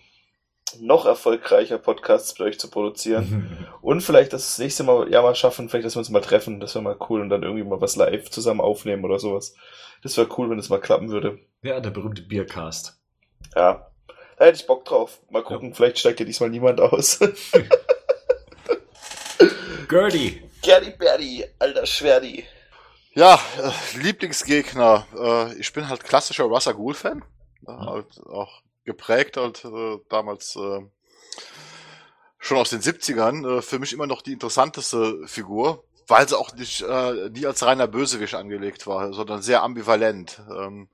noch 0.79 1.05
erfolgreicher 1.05 1.79
Podcasts 1.79 2.39
mit 2.39 2.49
euch 2.49 2.61
zu 2.61 2.71
produzieren. 2.71 3.67
Und 3.83 4.03
vielleicht 4.03 4.33
das 4.33 4.57
nächste 4.59 4.85
Mal 4.85 5.11
ja 5.11 5.21
mal 5.21 5.35
schaffen, 5.35 5.69
vielleicht, 5.69 5.85
dass 5.85 5.97
wir 5.97 6.01
uns 6.01 6.11
mal 6.11 6.21
treffen. 6.21 6.61
Das 6.61 6.77
wäre 6.77 6.85
mal 6.85 6.97
cool 7.11 7.21
und 7.21 7.29
dann 7.29 7.43
irgendwie 7.43 7.65
mal 7.65 7.83
was 7.83 7.97
live 7.97 8.31
zusammen 8.31 8.63
aufnehmen 8.63 9.05
oder 9.05 9.19
sowas. 9.19 9.55
Das 10.03 10.17
wäre 10.17 10.29
cool, 10.39 10.49
wenn 10.49 10.57
das 10.57 10.71
mal 10.71 10.81
klappen 10.81 11.11
würde. 11.11 11.39
Ja, 11.63 11.81
der 11.81 11.91
berühmte 11.91 12.23
Biercast. 12.23 12.99
Ja. 13.55 13.91
Da 14.37 14.45
hätte 14.47 14.59
ich 14.59 14.67
Bock 14.67 14.85
drauf. 14.85 15.21
Mal 15.31 15.43
gucken, 15.43 15.75
vielleicht 15.75 15.99
steigt 15.99 16.21
ja 16.21 16.27
diesmal 16.27 16.51
niemand 16.51 16.81
aus. 16.81 17.19
Gertie. 19.89 20.43
Gerdi 20.63 20.91
Berdi, 20.91 21.45
alter 21.59 21.87
Schwerdi. 21.87 22.45
Ja, 23.13 23.39
äh, 23.63 23.71
Lieblingsgegner. 23.99 25.07
Äh, 25.17 25.55
ich 25.59 25.73
bin 25.73 25.89
halt 25.89 26.03
klassischer 26.05 26.45
Russell 26.45 26.75
Ghoul-Fan. 26.75 27.25
Ja, 27.67 27.87
halt 27.87 28.07
auch 28.27 28.63
geprägt 28.85 29.37
halt 29.37 29.65
äh, 29.65 29.99
damals 30.09 30.57
äh, 30.57 30.81
schon 32.39 32.57
aus 32.57 32.71
den 32.71 32.81
70ern. 32.81 33.59
Äh, 33.59 33.63
für 33.63 33.79
mich 33.79 33.93
immer 33.93 34.07
noch 34.07 34.23
die 34.23 34.33
interessanteste 34.33 35.27
Figur, 35.27 35.85
weil 36.07 36.29
sie 36.29 36.39
auch 36.39 36.53
nicht, 36.55 36.83
äh, 36.83 37.31
nie 37.31 37.47
als 37.47 37.63
reiner 37.65 37.87
Bösewicht 37.87 38.35
angelegt 38.35 38.87
war, 38.87 39.13
sondern 39.13 39.43
sehr 39.43 39.63
ambivalent. 39.63 40.41
Ähm, 40.51 40.89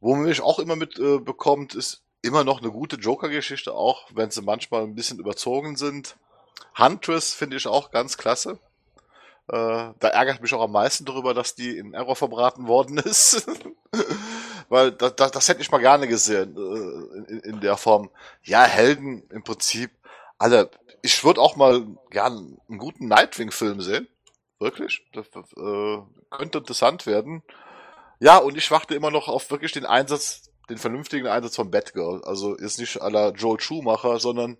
wo 0.00 0.14
man 0.14 0.26
mich 0.26 0.40
auch 0.40 0.58
immer 0.58 0.76
mit 0.76 0.98
äh, 0.98 1.18
bekommt, 1.18 1.74
ist 1.74 2.02
immer 2.22 2.44
noch 2.44 2.60
eine 2.60 2.70
gute 2.70 2.96
Joker-Geschichte, 2.96 3.72
auch 3.72 4.08
wenn 4.12 4.30
sie 4.30 4.42
manchmal 4.42 4.82
ein 4.82 4.94
bisschen 4.94 5.18
überzogen 5.18 5.76
sind. 5.76 6.16
Huntress 6.76 7.34
finde 7.34 7.56
ich 7.56 7.66
auch 7.66 7.90
ganz 7.90 8.16
klasse. 8.16 8.58
Äh, 9.48 9.94
da 9.98 10.08
ärgert 10.08 10.42
mich 10.42 10.52
auch 10.52 10.62
am 10.62 10.72
meisten 10.72 11.06
darüber, 11.06 11.32
dass 11.32 11.54
die 11.54 11.78
in 11.78 11.94
Error 11.94 12.16
verbraten 12.16 12.66
worden 12.66 12.98
ist. 13.04 13.46
Weil 14.68 14.92
das, 14.92 15.16
das, 15.16 15.30
das 15.30 15.48
hätte 15.48 15.62
ich 15.62 15.70
mal 15.70 15.78
gerne 15.78 16.06
gesehen 16.06 16.54
äh, 16.56 17.32
in, 17.32 17.40
in 17.40 17.60
der 17.60 17.76
Form. 17.76 18.10
Ja, 18.42 18.64
Helden 18.64 19.22
im 19.30 19.42
Prinzip 19.42 19.90
alle. 20.36 20.70
Ich 21.00 21.24
würde 21.24 21.40
auch 21.40 21.56
mal 21.56 21.86
gern 22.10 22.58
einen 22.68 22.78
guten 22.78 23.08
Nightwing-Film 23.08 23.80
sehen. 23.80 24.08
Wirklich. 24.58 25.06
Das 25.12 25.26
äh, 25.28 25.98
könnte 26.30 26.58
interessant 26.58 27.06
werden. 27.06 27.42
Ja, 28.20 28.38
und 28.38 28.56
ich 28.56 28.70
warte 28.70 28.94
immer 28.94 29.10
noch 29.10 29.28
auf 29.28 29.50
wirklich 29.50 29.72
den 29.72 29.86
Einsatz, 29.86 30.47
den 30.68 30.78
vernünftigen 30.78 31.26
Einsatz 31.26 31.56
von 31.56 31.70
Batgirl. 31.70 32.22
Also 32.24 32.54
ist 32.54 32.78
nicht 32.78 32.96
la 32.96 33.30
Joel 33.30 33.60
Schumacher, 33.60 34.18
sondern 34.18 34.58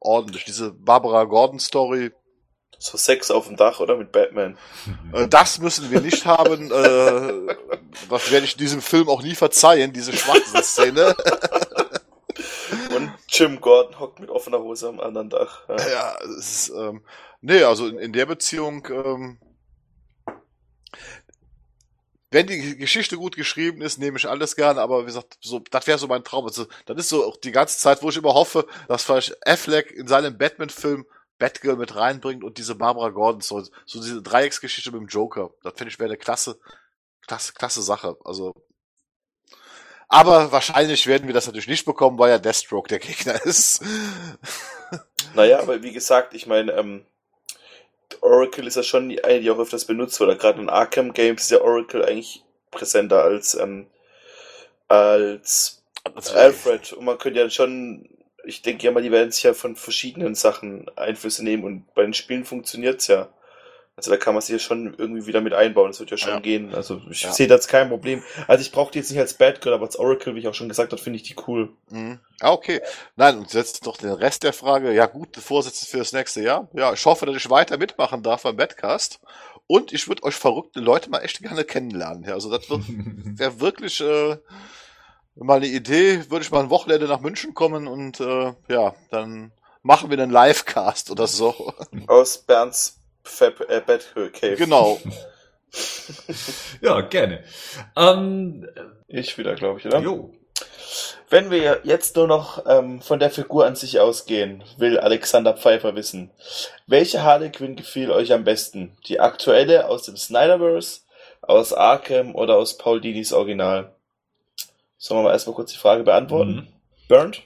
ordentlich. 0.00 0.44
Diese 0.44 0.72
Barbara 0.72 1.24
Gordon-Story, 1.24 2.12
So 2.78 2.96
Sex 2.96 3.30
auf 3.30 3.46
dem 3.46 3.56
Dach 3.56 3.80
oder 3.80 3.96
mit 3.96 4.10
Batman. 4.12 4.58
äh, 5.12 5.28
das 5.28 5.58
müssen 5.58 5.90
wir 5.90 6.00
nicht 6.00 6.24
haben. 6.24 6.70
Äh, 6.70 7.54
das 8.08 8.30
werde 8.30 8.46
ich 8.46 8.56
diesem 8.56 8.80
Film 8.80 9.08
auch 9.08 9.22
nie 9.22 9.34
verzeihen, 9.34 9.92
diese 9.92 10.12
Schwachsinn-Szene. 10.12 11.14
Und 12.96 13.12
Jim 13.28 13.60
Gordon 13.60 14.00
hockt 14.00 14.20
mit 14.20 14.30
offener 14.30 14.60
Hose 14.60 14.88
am 14.88 15.00
anderen 15.00 15.30
Dach. 15.30 15.68
Ja. 15.68 15.76
ja, 15.76 16.18
es 16.38 16.68
ist, 16.68 16.68
ähm, 16.70 17.04
nee, 17.40 17.62
also 17.62 17.86
in, 17.86 17.98
in 17.98 18.12
der 18.12 18.26
Beziehung, 18.26 18.86
ähm, 18.90 19.38
wenn 22.30 22.46
die 22.46 22.76
Geschichte 22.76 23.16
gut 23.16 23.36
geschrieben 23.36 23.82
ist, 23.82 23.98
nehme 23.98 24.16
ich 24.16 24.28
alles 24.28 24.54
gerne, 24.54 24.80
aber 24.80 25.02
wie 25.02 25.06
gesagt, 25.06 25.36
so, 25.40 25.60
das 25.70 25.86
wäre 25.86 25.98
so 25.98 26.06
mein 26.06 26.22
Traum. 26.22 26.44
Also, 26.46 26.66
das 26.86 26.96
ist 26.96 27.08
so 27.08 27.24
auch 27.24 27.36
die 27.36 27.50
ganze 27.50 27.78
Zeit, 27.78 28.02
wo 28.02 28.08
ich 28.08 28.16
immer 28.16 28.34
hoffe, 28.34 28.66
dass 28.88 29.02
vielleicht 29.02 29.46
Affleck 29.46 29.90
in 29.90 30.06
seinem 30.06 30.38
Batman-Film 30.38 31.06
Batgirl 31.38 31.76
mit 31.76 31.96
reinbringt 31.96 32.44
und 32.44 32.58
diese 32.58 32.76
Barbara 32.76 33.08
Gordon, 33.08 33.40
so, 33.40 33.60
so 33.86 34.00
diese 34.00 34.22
Dreiecksgeschichte 34.22 34.92
mit 34.92 35.00
dem 35.00 35.08
Joker. 35.08 35.50
Das 35.62 35.72
finde 35.74 35.90
ich 35.90 35.98
wäre 35.98 36.10
eine 36.10 36.18
klasse, 36.18 36.58
klasse, 37.26 37.52
klasse 37.54 37.82
Sache. 37.82 38.16
Also, 38.24 38.54
aber 40.06 40.52
wahrscheinlich 40.52 41.06
werden 41.06 41.26
wir 41.26 41.34
das 41.34 41.46
natürlich 41.46 41.68
nicht 41.68 41.84
bekommen, 41.84 42.18
weil 42.18 42.30
ja 42.30 42.38
Deathstroke 42.38 42.88
der 42.88 42.98
Gegner 42.98 43.42
ist. 43.44 43.82
Naja, 45.34 45.60
aber 45.60 45.82
wie 45.82 45.92
gesagt, 45.92 46.34
ich 46.34 46.46
meine, 46.46 46.72
ähm, 46.72 47.06
Oracle 48.20 48.66
ist 48.66 48.76
ja 48.76 48.82
schon 48.82 49.08
die 49.08 49.24
eine, 49.24 49.40
die 49.40 49.50
auch 49.50 49.58
öfters 49.58 49.84
benutzt 49.84 50.20
wurde. 50.20 50.36
Gerade 50.36 50.60
in 50.60 50.68
Arkham 50.68 51.12
Games 51.12 51.42
ist 51.42 51.50
ja 51.50 51.60
Oracle 51.60 52.04
eigentlich 52.04 52.42
präsenter 52.70 53.22
als, 53.22 53.54
ähm, 53.54 53.86
als 54.88 55.82
Alfred. 56.34 56.92
Und 56.92 57.04
man 57.04 57.18
könnte 57.18 57.40
ja 57.40 57.50
schon, 57.50 58.08
ich 58.44 58.62
denke 58.62 58.84
ja 58.84 58.92
mal, 58.92 59.02
die 59.02 59.12
werden 59.12 59.30
sich 59.30 59.42
ja 59.42 59.54
von 59.54 59.76
verschiedenen 59.76 60.34
Sachen 60.34 60.88
Einflüsse 60.96 61.44
nehmen 61.44 61.64
und 61.64 61.94
bei 61.94 62.02
den 62.02 62.14
Spielen 62.14 62.44
funktioniert's 62.44 63.06
ja. 63.06 63.28
Also 64.00 64.10
da 64.12 64.16
kann 64.16 64.34
man 64.34 64.40
sie 64.40 64.54
ja 64.54 64.58
schon 64.58 64.94
irgendwie 64.96 65.26
wieder 65.26 65.40
mit 65.42 65.52
einbauen. 65.52 65.90
Das 65.90 66.00
wird 66.00 66.10
ja 66.10 66.16
schon 66.16 66.30
Ja. 66.34 66.40
gehen. 66.40 66.74
Also 66.74 67.02
ich 67.10 67.22
Ja. 67.22 67.32
sehe 67.32 67.46
da 67.48 67.56
jetzt 67.56 67.68
kein 67.68 67.88
Problem. 67.90 68.22
Also 68.48 68.62
ich 68.62 68.72
brauche 68.72 68.90
die 68.92 68.98
jetzt 68.98 69.10
nicht 69.10 69.20
als 69.20 69.34
Bad 69.34 69.60
Girl, 69.60 69.74
aber 69.74 69.84
als 69.84 69.98
Oracle, 69.98 70.34
wie 70.34 70.38
ich 70.40 70.48
auch 70.48 70.54
schon 70.54 70.68
gesagt 70.70 70.92
habe, 70.92 71.02
finde 71.02 71.18
ich 71.18 71.22
die 71.22 71.36
cool. 71.46 71.70
Mhm. 71.90 72.18
Ah, 72.40 72.52
okay. 72.52 72.80
Nein, 73.16 73.36
und 73.38 73.52
jetzt 73.52 73.84
noch 73.84 73.98
den 73.98 74.10
Rest 74.12 74.42
der 74.42 74.54
Frage. 74.54 74.92
Ja, 74.94 75.04
gute 75.06 75.40
Vorsätze 75.42 75.84
für 75.84 75.98
das 75.98 76.12
nächste 76.12 76.40
Jahr. 76.42 76.68
Ja, 76.72 76.92
ich 76.94 77.04
hoffe, 77.04 77.26
dass 77.26 77.36
ich 77.36 77.50
weiter 77.50 77.76
mitmachen 77.76 78.22
darf 78.22 78.42
beim 78.44 78.56
Badcast. 78.56 79.20
Und 79.66 79.92
ich 79.92 80.08
würde 80.08 80.22
euch 80.22 80.34
verrückte 80.34 80.80
Leute 80.80 81.10
mal 81.10 81.18
echt 81.20 81.42
gerne 81.42 81.64
kennenlernen. 81.64 82.24
Ja, 82.24 82.32
also 82.32 82.50
das 82.50 82.68
wird 82.70 82.80
wäre 83.38 83.60
wirklich 83.60 84.00
äh, 84.00 84.38
mal 85.36 85.58
eine 85.58 85.66
Idee. 85.66 86.24
Würde 86.30 86.44
ich 86.44 86.50
mal 86.50 86.60
ein 86.60 86.70
Wochenende 86.70 87.06
nach 87.06 87.20
München 87.20 87.54
kommen 87.54 87.86
und 87.86 88.18
äh, 88.20 88.52
ja, 88.68 88.94
dann 89.10 89.52
machen 89.82 90.10
wir 90.10 90.18
einen 90.18 90.30
Livecast 90.32 91.10
oder 91.10 91.26
so. 91.26 91.72
Aus 92.06 92.38
Bernds 92.38 92.99
Fab 93.22 93.60
äh, 93.68 93.82
Girl 94.14 94.30
Cave. 94.30 94.56
genau. 94.56 95.00
ja, 96.80 97.00
gerne. 97.02 97.44
Ähm, 97.96 98.68
Ich 99.06 99.36
wieder, 99.38 99.54
glaube 99.54 99.78
ich, 99.80 99.86
oder? 99.86 100.00
jo. 100.00 100.32
Wenn 101.28 101.50
wir 101.52 101.82
jetzt 101.84 102.16
nur 102.16 102.26
noch 102.26 102.64
ähm, 102.66 103.00
von 103.00 103.20
der 103.20 103.30
Figur 103.30 103.64
an 103.64 103.76
sich 103.76 104.00
ausgehen, 104.00 104.64
will 104.78 104.98
Alexander 104.98 105.56
Pfeiffer 105.56 105.94
wissen, 105.94 106.30
welche 106.88 107.22
Harley 107.22 107.50
Quinn 107.50 107.76
gefiel 107.76 108.10
euch 108.10 108.32
am 108.32 108.42
besten? 108.42 108.96
Die 109.06 109.20
aktuelle 109.20 109.86
aus 109.86 110.02
dem 110.02 110.16
Snyderverse, 110.16 111.02
aus 111.40 111.72
Arkham 111.72 112.34
oder 112.34 112.56
aus 112.56 112.78
Paul 112.78 113.00
Dinis 113.00 113.32
Original? 113.32 113.94
Sollen 114.98 115.20
wir 115.20 115.24
mal 115.24 115.32
erstmal 115.32 115.54
kurz 115.54 115.70
die 115.72 115.78
Frage 115.78 116.02
beantworten? 116.02 116.66
Burnt? 117.08 117.42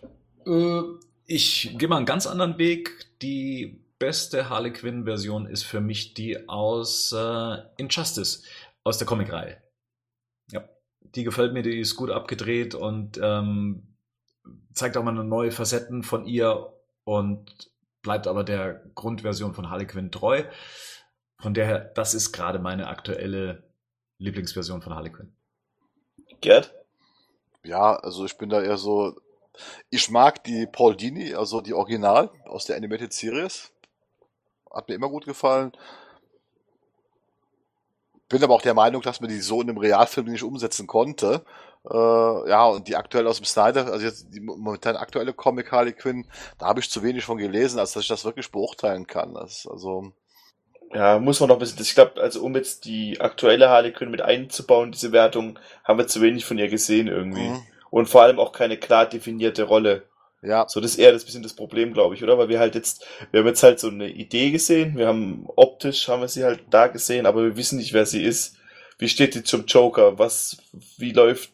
Äh, 0.47 0.81
ich 1.27 1.77
gehe 1.77 1.89
mal 1.89 1.99
einen 1.99 2.07
ganz 2.07 2.27
anderen 2.27 2.57
Weg. 2.57 2.91
Die 3.21 3.79
beste 4.05 4.51
Harley 4.51 4.71
Quinn-Version 4.71 5.47
ist 5.47 5.63
für 5.63 5.81
mich 5.81 6.13
die 6.13 6.47
aus 6.47 7.11
äh, 7.13 7.57
Injustice, 7.79 8.43
aus 8.83 8.99
der 8.99 9.07
Comicreihe. 9.07 9.63
Ja, 10.51 10.69
die 11.01 11.25
gefällt 11.25 11.55
mir, 11.55 11.63
die 11.63 11.81
ist 11.81 11.97
gut 11.97 12.11
abgedreht 12.11 12.75
und 12.75 13.19
ähm, 13.23 13.97
zeigt 14.75 14.99
auch 14.99 15.03
mal 15.03 15.13
neue 15.13 15.53
Facetten 15.53 16.03
von 16.03 16.27
ihr 16.27 16.75
und 17.05 17.71
bleibt 18.03 18.27
aber 18.27 18.45
der 18.45 18.85
Grundversion 18.95 19.55
von 19.55 19.71
Harley 19.71 19.87
Quinn 19.87 20.13
treu. 20.13 20.45
Von 21.39 21.55
daher, 21.55 21.79
das 21.81 22.13
ist 22.13 22.33
gerade 22.33 22.59
meine 22.59 22.89
aktuelle 22.89 23.73
Lieblingsversion 24.19 24.83
von 24.83 24.95
Harley 24.95 25.13
Quinn. 25.13 25.35
Gerd? 26.43 26.75
Ja, 27.65 27.97
also 27.97 28.27
ich 28.27 28.37
bin 28.37 28.51
da 28.51 28.61
eher 28.61 28.77
so. 28.77 29.19
Ich 29.89 30.11
mag 30.11 30.45
die 30.45 30.67
Paul 30.67 30.95
Dini, 30.95 31.35
also 31.35 31.63
die 31.63 31.73
Original 31.73 32.31
aus 32.45 32.67
der 32.67 32.77
Animated 32.77 33.15
Series. 33.15 33.74
Hat 34.75 34.89
mir 34.89 34.95
immer 34.95 35.09
gut 35.09 35.25
gefallen. 35.25 35.73
Bin 38.29 38.43
aber 38.43 38.55
auch 38.55 38.63
der 38.63 38.75
Meinung, 38.75 39.03
dass 39.03 39.21
man 39.21 39.31
die 39.31 39.41
so 39.41 39.61
in 39.61 39.69
einem 39.69 39.79
Realfilm 39.79 40.27
nicht 40.27 40.43
umsetzen 40.43 40.87
konnte. 40.87 41.45
Äh, 41.89 42.49
ja, 42.49 42.65
und 42.67 42.89
die 42.89 42.97
aktuell 42.97 43.27
aus 43.27 43.37
dem 43.37 43.45
Snyder, 43.45 43.87
also 43.87 44.05
jetzt 44.05 44.29
die 44.35 44.41
momentan 44.41 44.97
aktuelle 44.97 45.35
Comic 45.35 45.71
Harley 45.71 45.93
Quinn, 45.93 46.27
da 46.59 46.67
habe 46.67 46.81
ich 46.81 46.91
zu 46.91 47.03
wenig 47.03 47.25
von 47.25 47.37
gelesen, 47.37 47.79
als 47.79 47.93
dass 47.93 48.05
ich 48.05 48.09
das 48.09 48.25
wirklich 48.25 48.51
beurteilen 48.51 49.07
kann. 49.07 49.35
Das, 49.35 49.69
also, 49.71 50.13
Ja, 50.95 51.19
muss 51.19 51.41
man 51.41 51.51
noch 51.51 51.57
ein 51.57 51.61
bisschen, 51.61 51.83
ich 51.83 51.95
glaube, 51.95 52.21
also 52.23 52.43
um 52.43 52.55
jetzt 52.55 52.87
die 52.87 53.21
aktuelle 53.21 53.69
Harley 53.69 53.93
Quinn 53.93 54.11
mit 54.11 54.23
einzubauen, 54.23 54.93
diese 54.93 55.13
Wertung, 55.13 55.59
haben 55.85 55.99
wir 55.99 56.07
zu 56.07 56.23
wenig 56.23 56.47
von 56.47 56.57
ihr 56.57 56.69
gesehen 56.69 57.09
irgendwie. 57.09 57.51
mhm. 57.51 57.63
Und 57.91 58.09
vor 58.09 58.23
allem 58.23 58.41
auch 58.41 58.53
keine 58.53 58.77
klar 58.77 59.07
definierte 59.07 59.65
Rolle. 59.65 60.09
Ja, 60.45 60.69
So, 60.69 60.81
das 60.81 60.93
ist 60.93 60.99
eher 60.99 61.13
das 61.13 61.25
bisschen 61.25 61.43
das 61.43 61.55
Problem, 61.55 61.93
glaube 61.93 62.15
ich, 62.15 62.23
oder? 62.23 62.39
Weil 62.39 62.49
wir 62.49 62.59
halt 62.59 62.75
jetzt, 62.75 63.07
wir 63.31 63.41
haben 63.41 63.47
jetzt 63.47 63.63
halt 63.63 63.81
so 63.81 63.89
eine 63.89 64.09
Idee 64.09 64.51
gesehen, 64.51 64.97
wir 64.97 65.07
haben 65.09 65.47
optisch 65.57 66.09
haben 66.09 66.21
wir 66.23 66.29
sie 66.29 66.45
halt 66.45 66.61
da 66.71 66.89
gesehen, 66.89 67.27
aber 67.27 67.43
wir 67.45 67.57
wissen 67.57 67.79
nicht, 67.79 67.93
wer 67.93 68.07
sie 68.07 68.23
ist. 68.23 68.57
Wie 68.99 69.09
steht 69.09 69.35
sie 69.35 69.43
zum 69.43 69.67
Joker? 69.67 70.19
Was, 70.19 70.57
wie 70.99 71.13
läuft 71.13 71.51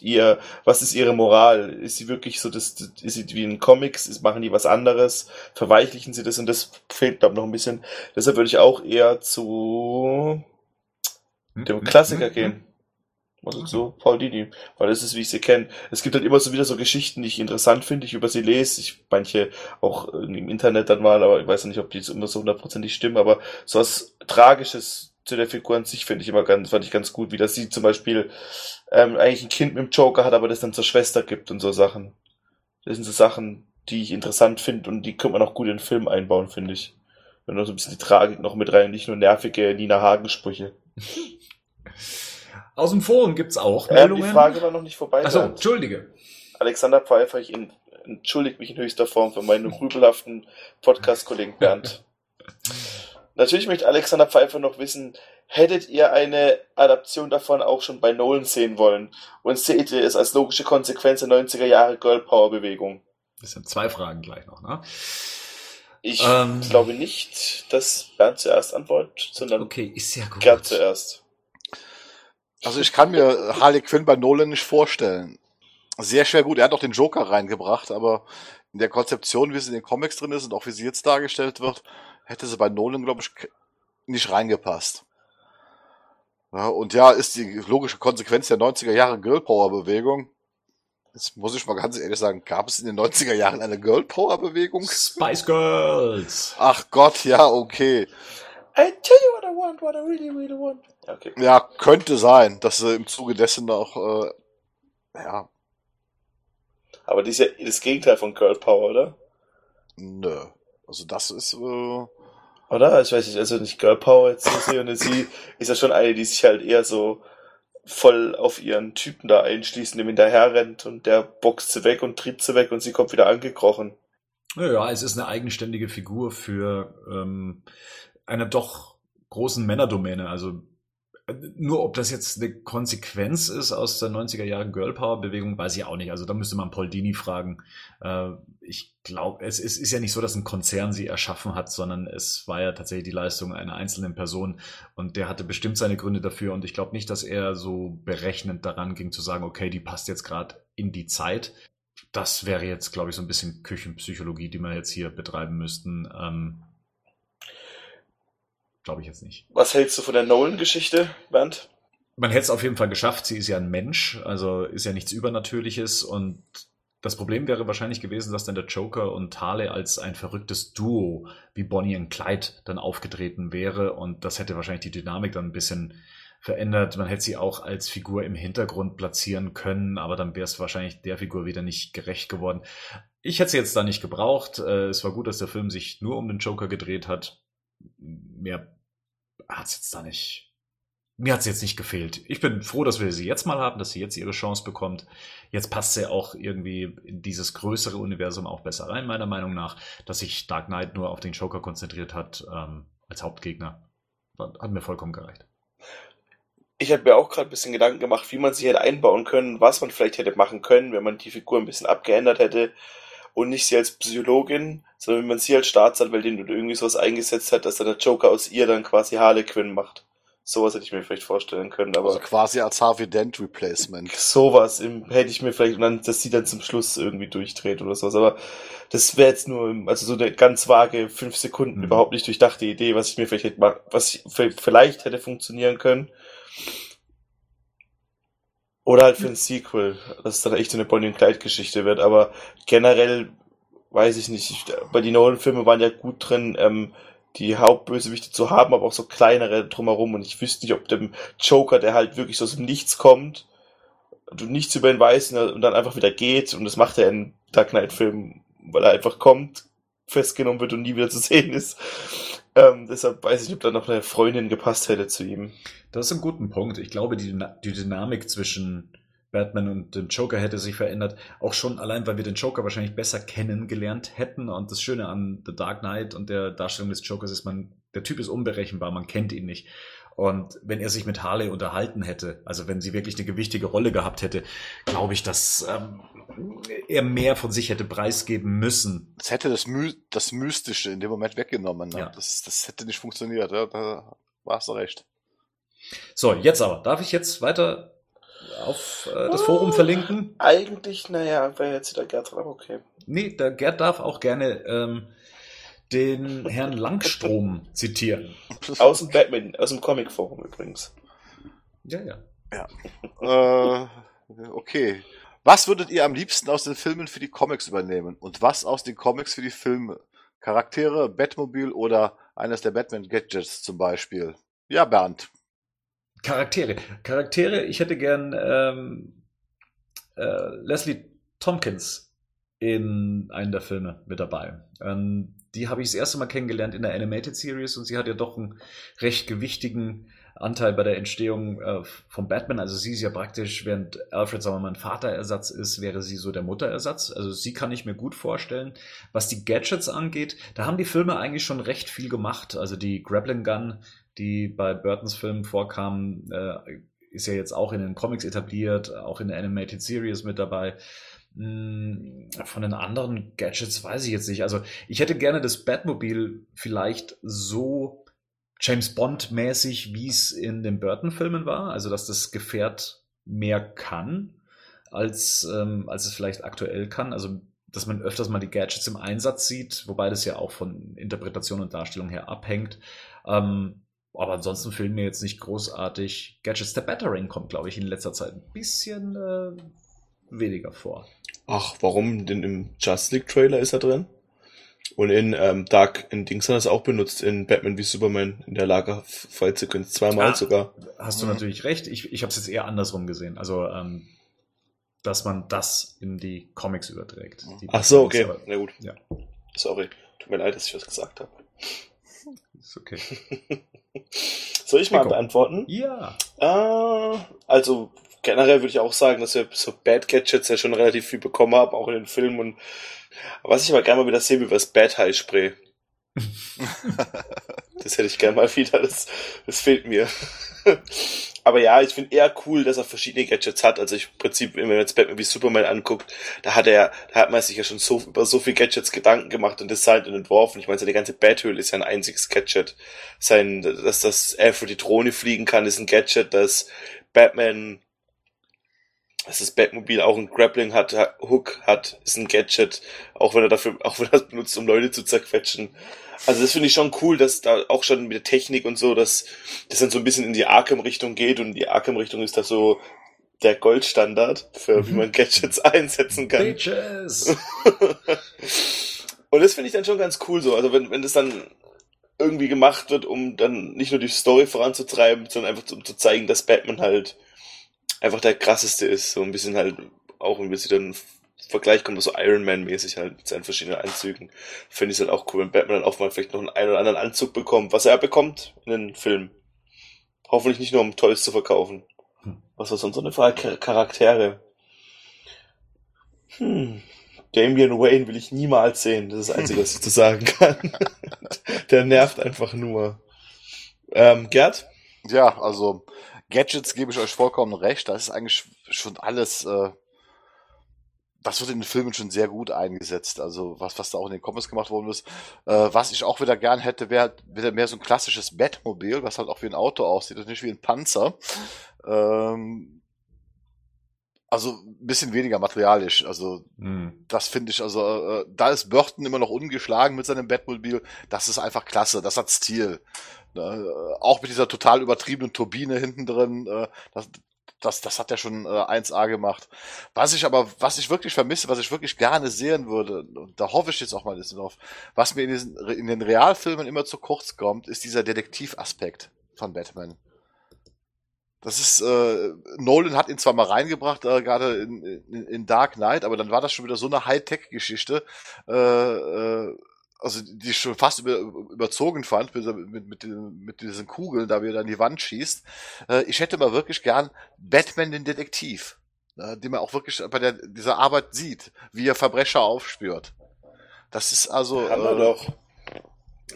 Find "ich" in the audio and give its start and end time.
7.34-7.36, 8.48-8.58, 15.20-15.28, 17.28-17.40, 18.06-18.14, 18.80-19.04, 21.40-21.46, 26.22-26.28, 26.84-26.90, 34.02-34.12, 36.74-36.96, 47.40-47.52, 66.02-66.22, 72.80-72.92, 83.20-83.30, 91.54-91.66, 113.00-113.12, 135.76-135.84, 138.60-138.94, 146.64-146.74, 153.10-153.16, 159.00-159.06, 183.22-183.38, 192.26-192.40, 206.78-206.90, 220.84-220.92, 225.30-225.40, 233.08-233.16, 234.14-234.22, 244.16-244.28, 244.50-244.64, 250.26-250.40, 263.42-263.48, 266.78-266.90, 285.12-285.22, 297.00-297.12, 327.64-327.80, 335.82-335.88, 347.70-347.84, 364.06-364.12, 364.88-365.00, 387.68-387.76, 401.86-402.12, 402.12-402.22, 410.66-410.74, 414.80-414.90, 418.68-418.80, 423.64-423.70, 428.06-428.18, 431.82-431.92, 433.96-434.04, 440.60-440.68, 456.68-456.74, 469.66-469.72, 484.92-484.96, 498.16-498.32, 499.74-499.82, 506.90-506.98, 515.92-516.04, 527.52-527.62, 540.12-540.24, 540.78-540.90, 541.58-541.70, 543.70-543.80, 560.50-560.58, 566.04-566.20